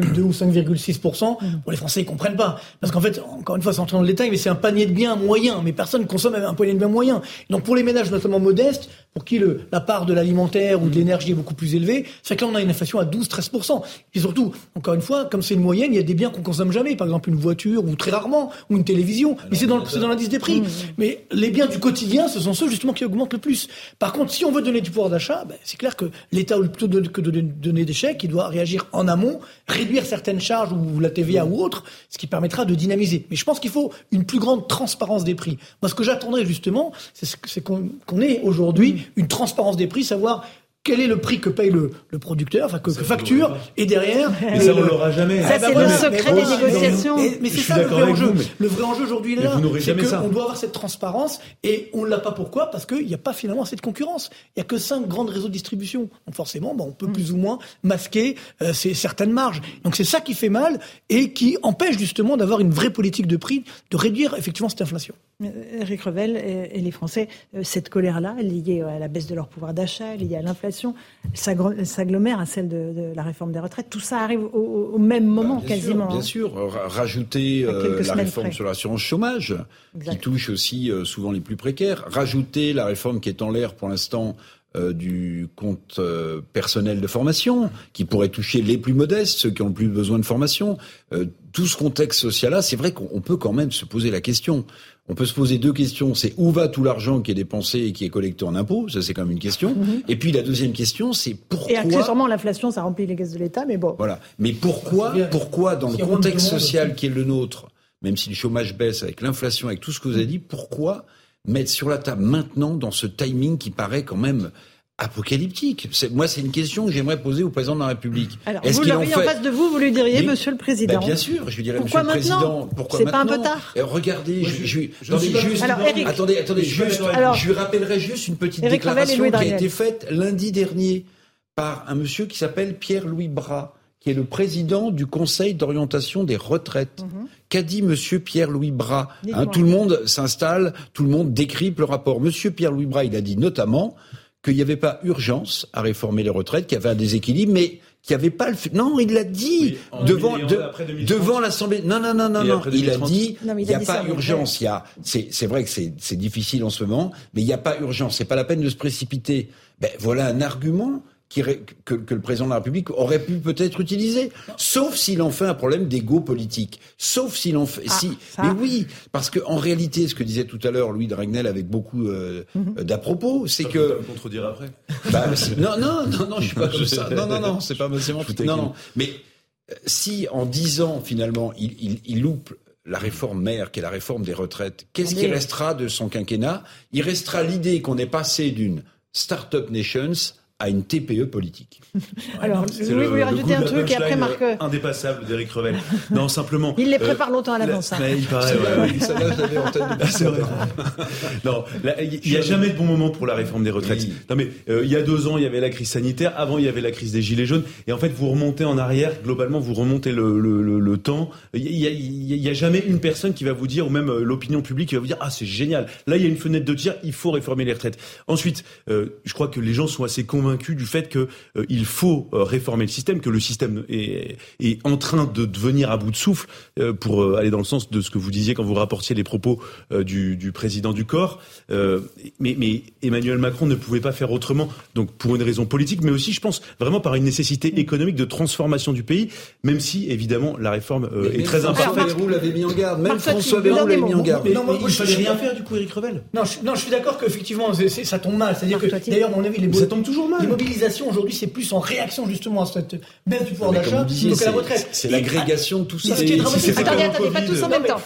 5,2 0.00 0.20
ou 0.20 0.30
5,6%, 0.30 1.36
pour 1.62 1.70
les 1.70 1.76
Français, 1.76 2.02
ils 2.02 2.06
comprennent 2.06 2.36
pas. 2.36 2.60
Parce 2.80 2.92
qu'en 2.92 3.00
fait, 3.00 3.20
encore 3.20 3.56
une 3.56 3.62
fois, 3.62 3.72
sans 3.72 3.82
entrer 3.82 3.96
dans 3.96 4.02
le 4.02 4.08
détail, 4.08 4.30
mais 4.30 4.36
c'est 4.36 4.48
un 4.48 4.54
panier 4.54 4.86
de 4.86 4.92
biens 4.92 5.16
moyen. 5.16 5.60
Mais 5.64 5.72
personne 5.72 6.06
consomme 6.06 6.34
un 6.34 6.54
panier 6.54 6.74
de 6.74 6.78
biens 6.78 6.88
moyen. 6.88 7.22
Donc 7.50 7.62
pour 7.62 7.76
les 7.76 7.82
ménages 7.82 8.10
notamment 8.10 8.40
modestes, 8.40 8.88
pour 9.16 9.24
qui 9.24 9.38
le, 9.38 9.62
la 9.72 9.80
part 9.80 10.04
de 10.04 10.12
l'alimentaire 10.12 10.82
ou 10.82 10.90
de 10.90 10.94
l'énergie 10.94 11.30
est 11.30 11.34
beaucoup 11.34 11.54
plus 11.54 11.74
élevée, 11.74 12.04
c'est 12.22 12.36
que 12.36 12.44
là 12.44 12.50
on 12.52 12.54
a 12.54 12.60
une 12.60 12.68
inflation 12.68 12.98
à 12.98 13.06
12-13%. 13.06 13.82
Et 14.12 14.20
surtout, 14.20 14.52
encore 14.74 14.92
une 14.92 15.00
fois, 15.00 15.24
comme 15.24 15.40
c'est 15.40 15.54
une 15.54 15.62
moyenne, 15.62 15.94
il 15.94 15.96
y 15.96 15.98
a 15.98 16.02
des 16.02 16.12
biens 16.12 16.28
qu'on 16.28 16.42
consomme 16.42 16.70
jamais. 16.70 16.96
Par 16.96 17.06
exemple, 17.06 17.30
une 17.30 17.36
voiture 17.36 17.82
ou 17.82 17.96
très 17.96 18.10
rarement, 18.10 18.52
ou 18.68 18.76
une 18.76 18.84
télévision. 18.84 19.38
Mais 19.50 19.56
c'est 19.56 19.64
dans, 19.64 19.78
dans 19.78 20.08
l'indice 20.08 20.28
des 20.28 20.38
prix. 20.38 20.60
Mmh. 20.60 20.66
Mais 20.98 21.24
les 21.32 21.48
biens 21.48 21.66
du 21.66 21.78
quotidien, 21.78 22.28
ce 22.28 22.40
sont 22.40 22.52
ceux 22.52 22.68
justement 22.68 22.92
qui 22.92 23.06
augmentent 23.06 23.32
le 23.32 23.38
plus. 23.38 23.68
Par 23.98 24.12
contre, 24.12 24.34
si 24.34 24.44
on 24.44 24.52
veut 24.52 24.60
donner 24.60 24.82
du 24.82 24.90
pouvoir 24.90 25.08
d'achat, 25.08 25.46
ben, 25.46 25.56
c'est 25.64 25.78
clair 25.78 25.96
que 25.96 26.10
l'État, 26.30 26.58
plutôt 26.58 26.86
que 26.86 27.22
de 27.22 27.40
donner 27.40 27.86
des 27.86 27.94
chèques, 27.94 28.22
il 28.22 28.28
doit 28.28 28.48
réagir 28.48 28.86
en 28.92 29.08
amont, 29.08 29.40
réduire 29.66 30.04
certaines 30.04 30.40
charges 30.40 30.72
ou 30.72 31.00
la 31.00 31.08
TVA 31.08 31.46
ou 31.46 31.62
autre, 31.62 31.84
ce 32.10 32.18
qui 32.18 32.26
permettra 32.26 32.66
de 32.66 32.74
dynamiser. 32.74 33.24
Mais 33.30 33.36
je 33.36 33.46
pense 33.46 33.60
qu'il 33.60 33.70
faut 33.70 33.94
une 34.12 34.26
plus 34.26 34.40
grande 34.40 34.68
transparence 34.68 35.24
des 35.24 35.34
prix. 35.34 35.56
Moi, 35.80 35.88
ce 35.88 35.94
que 35.94 36.04
j'attendrais 36.04 36.44
justement, 36.44 36.92
c'est 37.14 37.64
qu'on 37.64 38.20
ait 38.20 38.42
aujourd'hui 38.42 39.05
une 39.14 39.28
transparence 39.28 39.76
des 39.76 39.86
prix, 39.86 40.04
savoir 40.04 40.44
quel 40.86 41.00
est 41.00 41.08
le 41.08 41.16
prix 41.16 41.40
que 41.40 41.50
paye 41.50 41.70
le, 41.70 41.90
le 42.10 42.18
producteur, 42.20 42.66
enfin 42.66 42.78
que, 42.78 42.92
que 42.92 43.02
facture, 43.02 43.56
et 43.76 43.86
derrière. 43.86 44.30
Mais 44.40 44.60
ça, 44.60 44.72
on 44.72 44.80
l'aura 44.80 45.10
jamais. 45.10 45.42
Ça, 45.42 45.58
c'est 45.58 45.74
le 45.74 45.88
secret 45.88 46.32
des 46.32 46.44
négociations. 46.44 47.16
Mais, 47.40 47.50
c'est 47.50 47.60
ça 47.60 47.78
le 47.78 47.88
vrai 47.88 48.04
enjeu. 48.04 48.32
Le 48.58 48.68
vrai 48.68 48.84
enjeu 48.84 49.02
aujourd'hui 49.02 49.34
est 49.36 49.42
là. 49.42 49.60
C'est 49.80 49.96
qu'on 49.96 50.28
doit 50.28 50.44
avoir 50.44 50.56
cette 50.56 50.72
transparence, 50.72 51.40
et 51.64 51.90
on 51.92 52.04
ne 52.04 52.08
l'a 52.08 52.18
pas 52.18 52.30
pourquoi? 52.30 52.70
Parce 52.70 52.86
qu'il 52.86 53.04
n'y 53.04 53.14
a 53.14 53.18
pas 53.18 53.32
finalement 53.32 53.62
assez 53.62 53.74
de 53.74 53.80
concurrence. 53.80 54.30
Il 54.54 54.60
n'y 54.60 54.62
a 54.62 54.64
que 54.64 54.78
cinq 54.78 55.08
grandes 55.08 55.30
réseaux 55.30 55.48
de 55.48 55.52
distribution. 55.52 56.08
Donc 56.26 56.36
forcément, 56.36 56.76
on 56.78 56.92
peut 56.92 57.08
mm. 57.08 57.12
plus 57.12 57.32
ou 57.32 57.36
moins 57.36 57.58
masquer 57.82 58.36
euh, 58.62 58.72
ces, 58.72 58.94
certaines 58.94 59.32
marges. 59.32 59.60
Donc 59.82 59.96
c'est 59.96 60.04
ça 60.04 60.20
qui 60.20 60.34
fait 60.34 60.50
mal, 60.50 60.78
et 61.08 61.32
qui 61.32 61.58
empêche 61.62 61.98
justement 61.98 62.36
d'avoir 62.36 62.60
une 62.60 62.70
vraie 62.70 62.90
politique 62.90 63.26
de 63.26 63.36
prix, 63.36 63.64
de 63.90 63.96
réduire 63.96 64.34
effectivement 64.38 64.68
cette 64.68 64.82
inflation. 64.82 65.14
Eric 65.80 66.02
Revel 66.02 66.36
et, 66.36 66.80
les 66.80 66.90
Français, 66.90 67.28
euh, 67.54 67.62
cette 67.62 67.90
colère-là, 67.90 68.36
liée 68.40 68.82
à 68.82 68.98
la 68.98 69.08
baisse 69.08 69.26
de 69.26 69.34
leur 69.34 69.48
pouvoir 69.48 69.74
d'achat, 69.74 70.14
liée 70.16 70.36
à 70.36 70.42
l'inflation, 70.42 70.75
s'agglomère 71.34 72.40
à 72.40 72.46
celle 72.46 72.68
de, 72.68 73.12
la 73.14 73.22
réforme 73.22 73.52
des 73.52 73.60
retraites. 73.60 73.88
Tout 73.90 74.00
ça 74.00 74.20
arrive 74.20 74.44
au, 74.52 74.98
même 74.98 75.26
moment 75.26 75.56
bah, 75.56 75.68
quasiment. 75.68 76.08
bien 76.08 76.22
sûr, 76.22 76.52
rajouter 76.88 77.64
euh, 77.64 78.02
la 78.02 78.14
réforme 78.14 78.52
sur 78.52 78.64
l'assurance 78.64 79.00
chômage, 79.00 79.56
qui 80.08 80.18
touche 80.18 80.50
aussi 80.50 80.90
euh, 80.90 81.04
souvent 81.04 81.32
les 81.32 81.40
plus 81.40 81.56
précaires. 81.56 82.04
Rajouter 82.08 82.72
la 82.72 82.86
réforme 82.86 83.20
qui 83.20 83.28
est 83.28 83.42
en 83.42 83.50
l'air 83.50 83.74
pour 83.74 83.88
l'instant 83.88 84.36
du 84.92 85.48
compte 85.56 85.98
personnel 86.52 87.00
de 87.00 87.06
formation, 87.06 87.70
qui 87.94 88.04
pourrait 88.04 88.28
toucher 88.28 88.60
les 88.60 88.76
plus 88.76 88.92
modestes, 88.92 89.38
ceux 89.38 89.48
qui 89.48 89.62
ont 89.62 89.68
le 89.68 89.72
plus 89.72 89.88
besoin 89.88 90.18
de 90.18 90.24
formation. 90.24 90.76
tout 91.52 91.66
ce 91.66 91.78
contexte 91.78 92.20
social-là, 92.20 92.60
c'est 92.60 92.76
vrai 92.76 92.92
qu'on 92.92 93.22
peut 93.22 93.38
quand 93.38 93.54
même 93.54 93.72
se 93.72 93.86
poser 93.86 94.10
la 94.10 94.20
question 94.20 94.66
on 95.08 95.14
peut 95.14 95.26
se 95.26 95.34
poser 95.34 95.58
deux 95.58 95.72
questions. 95.72 96.14
C'est 96.14 96.34
où 96.36 96.50
va 96.50 96.68
tout 96.68 96.82
l'argent 96.82 97.20
qui 97.20 97.30
est 97.30 97.34
dépensé 97.34 97.80
et 97.80 97.92
qui 97.92 98.04
est 98.04 98.08
collecté 98.08 98.44
en 98.44 98.54
impôts? 98.54 98.88
Ça, 98.88 99.02
c'est 99.02 99.14
quand 99.14 99.22
même 99.22 99.32
une 99.32 99.38
question. 99.38 99.74
Mhm. 99.74 100.02
Et 100.08 100.16
puis 100.16 100.32
la 100.32 100.42
deuxième 100.42 100.72
question, 100.72 101.12
c'est 101.12 101.34
pourquoi. 101.34 101.72
Et 101.72 101.76
accessoirement, 101.76 102.26
l'inflation, 102.26 102.70
ça 102.70 102.82
remplit 102.82 103.06
les 103.06 103.16
caisses 103.16 103.32
de 103.32 103.38
l'État, 103.38 103.64
mais 103.66 103.76
bon. 103.76 103.94
Voilà. 103.98 104.20
Mais 104.38 104.52
pourquoi, 104.52 105.14
pourquoi 105.30 105.76
dans 105.76 105.90
le 105.90 105.98
contexte 105.98 106.48
social 106.48 106.94
qui 106.94 107.06
est 107.06 107.10
le 107.10 107.24
nôtre, 107.24 107.68
même 108.02 108.16
si 108.16 108.28
le 108.28 108.34
chômage 108.34 108.76
baisse 108.76 109.02
avec 109.02 109.20
l'inflation, 109.20 109.68
avec 109.68 109.80
tout 109.80 109.92
ce 109.92 110.00
que 110.00 110.08
vous 110.08 110.16
avez 110.16 110.26
dit, 110.26 110.38
pourquoi 110.38 111.06
mettre 111.46 111.70
sur 111.70 111.88
la 111.88 111.98
table 111.98 112.24
maintenant 112.24 112.74
dans 112.74 112.90
ce 112.90 113.06
timing 113.06 113.58
qui 113.58 113.70
paraît 113.70 114.02
quand 114.04 114.16
même 114.16 114.50
apocalyptique. 114.98 115.88
Moi, 116.12 116.26
c'est 116.26 116.40
une 116.40 116.50
question 116.50 116.86
que 116.86 116.92
j'aimerais 116.92 117.20
poser 117.20 117.42
au 117.42 117.50
président 117.50 117.74
de 117.74 117.80
la 117.80 117.88
République. 117.88 118.38
Alors, 118.46 118.62
vous 118.64 118.82
l'auriez 118.82 119.14
en 119.14 119.20
face 119.20 119.42
de 119.42 119.50
vous, 119.50 119.68
vous 119.68 119.78
lui 119.78 119.92
diriez, 119.92 120.22
Monsieur 120.22 120.50
le 120.50 120.56
Président. 120.56 120.94
Ben, 120.94 121.06
bien 121.06 121.16
sûr, 121.16 121.50
je 121.50 121.56
lui 121.56 121.64
dirais, 121.64 121.78
pourquoi 121.78 122.02
Monsieur 122.02 122.14
le 122.14 122.20
Président, 122.20 122.68
pourquoi 122.74 123.00
maintenant 123.00 123.20
C'est 123.20 123.26
pas 123.26 123.34
un 123.34 123.36
peu 123.36 123.42
tard 123.42 123.72
eh, 123.76 123.82
Regardez, 123.82 124.44
je, 124.44 124.64
je, 124.64 124.80
je, 125.02 125.12
attendez, 125.12 125.38
juste, 125.38 125.62
alors, 125.62 125.80
Eric, 125.82 126.06
attendez, 126.06 126.38
attendez, 126.38 126.64
juste, 126.64 127.02
alors, 127.12 127.34
je 127.34 127.48
lui 127.48 127.54
rappellerai 127.54 128.00
juste 128.00 128.28
une 128.28 128.36
petite 128.36 128.64
déclaration 128.64 129.30
qui 129.30 129.36
a 129.36 129.44
été 129.44 129.68
faite 129.68 130.06
lundi 130.10 130.50
dernier 130.50 131.04
par 131.54 131.84
un 131.88 131.94
monsieur 131.94 132.26
qui 132.26 132.38
s'appelle 132.38 132.78
Pierre-Louis 132.78 133.28
Bras, 133.28 133.74
qui 134.00 134.10
est 134.10 134.14
le 134.14 134.24
président 134.24 134.90
du 134.90 135.06
Conseil 135.06 135.54
d'orientation 135.54 136.24
des 136.24 136.36
retraites. 136.36 137.02
Mhm. 137.02 137.26
Qu'a 137.48 137.62
dit 137.62 137.82
Monsieur 137.82 138.18
Pierre-Louis 138.18 138.70
Bras 138.70 139.08
hein, 139.32 139.46
Tout 139.46 139.62
le 139.62 139.68
monde 139.68 140.02
s'installe, 140.06 140.72
tout 140.94 141.02
le 141.02 141.10
monde 141.10 141.34
décrypte 141.34 141.78
le 141.78 141.84
rapport. 141.84 142.20
Monsieur 142.20 142.50
Pierre-Louis 142.50 142.86
Bras, 142.86 143.04
il 143.04 143.14
a 143.14 143.20
dit 143.20 143.36
notamment 143.36 143.94
qu'il 144.46 144.56
n'y 144.56 144.62
avait 144.62 144.76
pas 144.76 145.00
urgence 145.02 145.66
à 145.72 145.82
réformer 145.82 146.22
les 146.22 146.30
retraites, 146.30 146.66
qu'il 146.66 146.76
y 146.76 146.80
avait 146.80 146.90
un 146.90 146.94
déséquilibre, 146.94 147.52
mais 147.52 147.80
qu'il 148.02 148.16
n'y 148.16 148.22
avait 148.22 148.30
pas 148.30 148.48
le 148.48 148.56
non 148.72 149.00
il 149.00 149.12
l'a 149.12 149.24
dit 149.24 149.76
devant 150.06 150.38
devant 150.38 151.40
l'Assemblée. 151.40 151.82
Non 151.84 151.98
non 151.98 152.14
non 152.14 152.28
non 152.28 152.44
non 152.44 152.62
il 152.72 152.88
a 152.88 152.96
dit 152.98 153.36
il 153.42 153.54
n'y 153.56 153.74
a, 153.74 153.80
pas 153.80 154.04
urgence 154.04 154.60
il 154.60 154.64
y 154.64 154.66
a 154.68 154.84
c'est 155.02 155.28
c'est 155.32 155.48
vrai 155.48 155.64
que 155.64 155.70
c'est 155.70 155.92
c'est 155.98 156.16
difficile 156.16 156.62
en 156.62 156.70
ce 156.70 156.84
moment 156.84 157.10
mais 157.34 157.42
il 157.42 157.46
n'y 157.46 157.52
a 157.52 157.58
pas 157.58 157.76
urgence 157.80 158.16
c'est 158.16 158.24
pas 158.24 158.36
la 158.36 158.44
peine 158.44 158.60
de 158.60 158.70
se 158.70 158.76
précipiter. 158.76 159.48
Ben 159.80 159.90
voilà 159.98 160.26
un 160.26 160.40
argument 160.40 161.02
qui, 161.28 161.42
que, 161.84 161.94
que, 161.94 162.14
le 162.14 162.20
président 162.20 162.44
de 162.44 162.50
la 162.50 162.56
République 162.56 162.90
aurait 162.90 163.18
pu 163.18 163.38
peut-être 163.38 163.80
utiliser, 163.80 164.30
sauf 164.56 164.94
s'il 164.94 165.20
en 165.22 165.30
fait 165.30 165.46
un 165.46 165.54
problème 165.54 165.88
d'égo 165.88 166.20
politique, 166.20 166.80
sauf 166.98 167.34
s'il 167.34 167.56
en 167.56 167.66
fait. 167.66 167.82
Ah, 167.88 167.92
si, 167.92 168.16
mais 168.42 168.50
oui, 168.50 168.86
parce 169.12 169.30
que 169.30 169.40
en 169.44 169.56
réalité, 169.56 170.06
ce 170.06 170.14
que 170.14 170.22
disait 170.22 170.44
tout 170.44 170.60
à 170.62 170.70
l'heure 170.70 170.92
Louis 170.92 171.08
de 171.08 171.14
Ragnel 171.14 171.46
avec 171.46 171.66
beaucoup 171.66 172.06
euh, 172.06 172.44
mhm. 172.54 172.74
d'à 172.84 172.98
propos, 172.98 173.46
c'est 173.46 173.64
que. 173.64 173.98
me 174.00 174.02
contredire 174.02 174.46
après. 174.46 174.70
Bah, 175.12 175.26
non, 175.56 175.78
non, 175.78 176.06
non, 176.06 176.26
non, 176.26 176.40
je 176.40 176.46
suis 176.46 176.56
pas 176.56 176.68
comme 176.68 176.84
ça. 176.84 177.08
Non, 177.16 177.26
non, 177.26 177.40
non, 177.40 177.60
c'est 177.60 177.76
pas 177.76 177.88
sémantique. 177.98 178.40
Non, 178.40 178.56
non, 178.56 178.72
mais 178.96 179.10
euh, 179.70 179.74
si 179.86 180.26
en 180.30 180.44
dix 180.44 180.80
ans 180.80 181.00
finalement 181.00 181.52
il, 181.56 181.72
il, 181.80 182.00
il 182.04 182.20
loupe 182.22 182.54
la 182.84 182.98
réforme 182.98 183.42
mère, 183.42 183.70
qui 183.70 183.80
est 183.80 183.82
la 183.82 183.90
réforme 183.90 184.22
des 184.22 184.32
retraites, 184.32 184.86
qu'est-ce 184.92 185.14
qui 185.14 185.26
restera 185.26 185.74
de 185.74 185.88
son 185.88 186.08
quinquennat? 186.08 186.62
Il 186.92 187.02
restera 187.02 187.42
l'idée 187.42 187.82
qu'on 187.82 187.98
est 187.98 188.06
passé 188.06 188.50
d'une 188.50 188.82
start-up 189.12 189.70
nations 189.70 190.34
à 190.58 190.70
une 190.70 190.84
TPE 190.84 191.24
politique. 191.24 191.82
Alors, 192.40 192.64
oui, 192.66 192.86
vous 192.88 193.10
voulez 193.10 193.22
rajouter 193.22 193.54
un 193.54 193.62
truc 193.62 193.90
et 193.90 193.96
après 193.96 194.16
Marc. 194.16 194.40
Euh, 194.40 194.56
indépassable 194.60 195.26
d'Éric 195.26 195.50
Revel. 195.50 195.76
non, 196.10 196.28
simplement. 196.28 196.74
Il 196.78 196.90
les 196.90 196.98
prépare 196.98 197.28
euh, 197.28 197.32
longtemps 197.32 197.52
à 197.52 197.58
l'avance. 197.58 197.92
Hein. 197.92 197.98
Il 198.16 198.24
paraît, 198.24 198.54
ouais, 198.54 198.98
ça 198.98 199.12
là, 199.12 199.36
je 199.36 199.58
en 199.58 199.70
tête. 199.70 199.82
C'est 200.10 200.24
vrai. 200.24 200.40
non, 201.44 201.64
il 202.00 202.30
n'y 202.30 202.36
a 202.38 202.40
jamais 202.40 202.70
de 202.70 202.76
bon 202.76 202.84
moment 202.84 203.10
pour 203.10 203.26
la 203.26 203.34
réforme 203.34 203.64
des 203.64 203.70
retraites. 203.70 204.06
Non, 204.30 204.36
mais 204.36 204.48
euh, 204.70 204.82
il 204.82 204.90
y 204.90 204.96
a 204.96 205.02
deux 205.02 205.26
ans, 205.26 205.36
il 205.36 205.42
y 205.42 205.46
avait 205.46 205.60
la 205.60 205.68
crise 205.68 205.90
sanitaire. 205.90 206.32
Avant, 206.36 206.56
il 206.56 206.64
y 206.64 206.68
avait 206.68 206.80
la 206.80 206.90
crise 206.90 207.12
des 207.12 207.20
gilets 207.20 207.46
jaunes. 207.46 207.64
Et 207.86 207.92
en 207.92 207.98
fait, 207.98 208.08
vous 208.08 208.30
remontez 208.30 208.64
en 208.64 208.78
arrière. 208.78 209.12
Globalement, 209.22 209.60
vous 209.60 209.74
remontez 209.74 210.12
le, 210.12 210.40
le, 210.40 210.62
le, 210.62 210.96
temps. 210.96 211.30
Il 211.52 211.64
n'y 211.64 211.86
a, 211.86 211.90
y 211.90 212.48
a, 212.48 212.54
jamais 212.54 212.82
une 212.86 213.00
personne 213.00 213.34
qui 213.34 213.44
va 213.44 213.52
vous 213.52 213.66
dire, 213.66 213.86
ou 213.86 213.90
même 213.90 214.10
l'opinion 214.10 214.62
publique 214.62 214.88
qui 214.88 214.94
va 214.94 215.02
vous 215.02 215.06
dire, 215.06 215.18
ah, 215.20 215.28
c'est 215.28 215.44
génial. 215.44 215.86
Là, 216.06 216.16
il 216.16 216.22
y 216.22 216.26
a 216.26 216.28
une 216.28 216.38
fenêtre 216.38 216.64
de 216.64 216.72
tir. 216.72 216.94
Il 217.04 217.12
faut 217.12 217.30
réformer 217.30 217.66
les 217.66 217.74
retraites. 217.74 217.98
Ensuite, 218.26 218.64
je 218.88 219.34
crois 219.34 219.48
que 219.48 219.60
les 219.60 219.74
gens 219.74 219.86
sont 219.86 220.04
assez 220.04 220.24
convaincus 220.24 220.45
convaincu 220.46 220.74
du 220.76 220.86
fait 220.86 221.08
qu'il 221.08 221.26
euh, 221.56 221.84
faut 221.84 222.28
euh, 222.32 222.44
réformer 222.44 222.84
le 222.84 222.90
système, 222.90 223.20
que 223.20 223.30
le 223.30 223.40
système 223.40 223.84
est, 223.88 224.36
est, 224.60 224.78
en 224.84 224.96
train 224.96 225.24
de 225.24 225.44
devenir 225.44 225.90
à 225.90 225.96
bout 225.96 226.10
de 226.10 226.16
souffle, 226.16 226.46
euh, 226.78 226.92
pour 226.92 227.36
aller 227.36 227.50
dans 227.50 227.58
le 227.58 227.64
sens 227.64 227.90
de 227.90 228.00
ce 228.00 228.10
que 228.10 228.18
vous 228.18 228.30
disiez 228.30 228.54
quand 228.54 228.62
vous 228.62 228.74
rapportiez 228.74 229.14
les 229.14 229.24
propos 229.24 229.60
du, 229.90 230.36
du, 230.36 230.52
président 230.52 230.92
du 230.92 231.04
corps. 231.04 231.40
mais, 231.68 232.56
mais, 232.58 232.82
Emmanuel 233.02 233.38
Macron 233.38 233.66
ne 233.66 233.74
pouvait 233.74 234.00
pas 234.00 234.12
faire 234.12 234.30
autrement, 234.32 234.68
donc 234.94 235.10
pour 235.12 235.36
une 235.36 235.42
raison 235.42 235.66
politique, 235.66 236.02
mais 236.02 236.10
aussi, 236.10 236.32
je 236.32 236.40
pense, 236.40 236.60
vraiment 236.80 237.00
par 237.00 237.14
une 237.14 237.24
nécessité 237.24 237.78
économique 237.78 238.16
de 238.16 238.24
transformation 238.24 238.92
du 238.92 239.02
pays, 239.02 239.28
même 239.64 239.80
si, 239.80 240.10
évidemment, 240.10 240.56
la 240.58 240.70
réforme 240.70 241.08
est 241.32 241.44
très 241.44 241.64
imparfaite. 241.64 242.16
Bayrou 242.16 242.28
l'avait 242.28 242.52
mis 242.52 242.64
en 242.64 242.72
garde, 242.72 243.00
même 243.00 243.18
François 243.18 243.60
Bayrou 243.60 243.86
l'avait 243.86 244.00
mis 244.00 244.14
en 244.14 244.22
garde. 244.22 244.48
non, 244.48 244.64
il 244.80 244.92
fallait 244.92 245.14
rien 245.14 245.36
faire, 245.36 245.54
du 245.54 245.62
coup, 245.62 245.76
Eric 245.76 245.92
Revel. 245.92 246.22
Non, 246.34 246.44
je, 246.44 246.64
non, 246.64 246.74
je 246.74 246.80
suis 246.80 246.90
d'accord 246.90 247.18
qu'effectivement, 247.18 247.72
ça 247.72 248.18
tombe 248.18 248.36
mal. 248.36 248.56
C'est-à-dire 248.58 248.78
que, 248.78 249.10
d'ailleurs, 249.10 249.30
mon 249.30 249.44
avis, 249.44 249.60
les 249.60 249.72
Ça 249.72 249.86
tombe 249.86 250.02
toujours 250.02 250.28
mal. 250.28 250.35
Les 250.40 250.46
mobilisations 250.46 251.08
aujourd'hui, 251.08 251.34
c'est 251.34 251.46
plus 251.46 251.72
en 251.72 251.78
réaction 251.78 252.26
justement 252.28 252.62
à 252.62 252.66
cette 252.66 252.96
baisse 253.26 253.44
du 253.44 253.52
pouvoir 253.52 253.72
d'achat 253.72 254.04
donc 254.04 254.42
à 254.42 254.44
la 254.44 254.50
retraite. 254.50 254.88
C'est 254.92 255.10
l'agrégation 255.10 255.80
de 255.80 255.84
tout 255.84 255.98
ça. 255.98 256.14
Attendez, 256.14 257.02
attendez, 257.04 257.30
pas 257.30 257.42
tous 257.42 257.62
en 257.62 257.68
même 257.68 257.84
temps. 257.84 258.00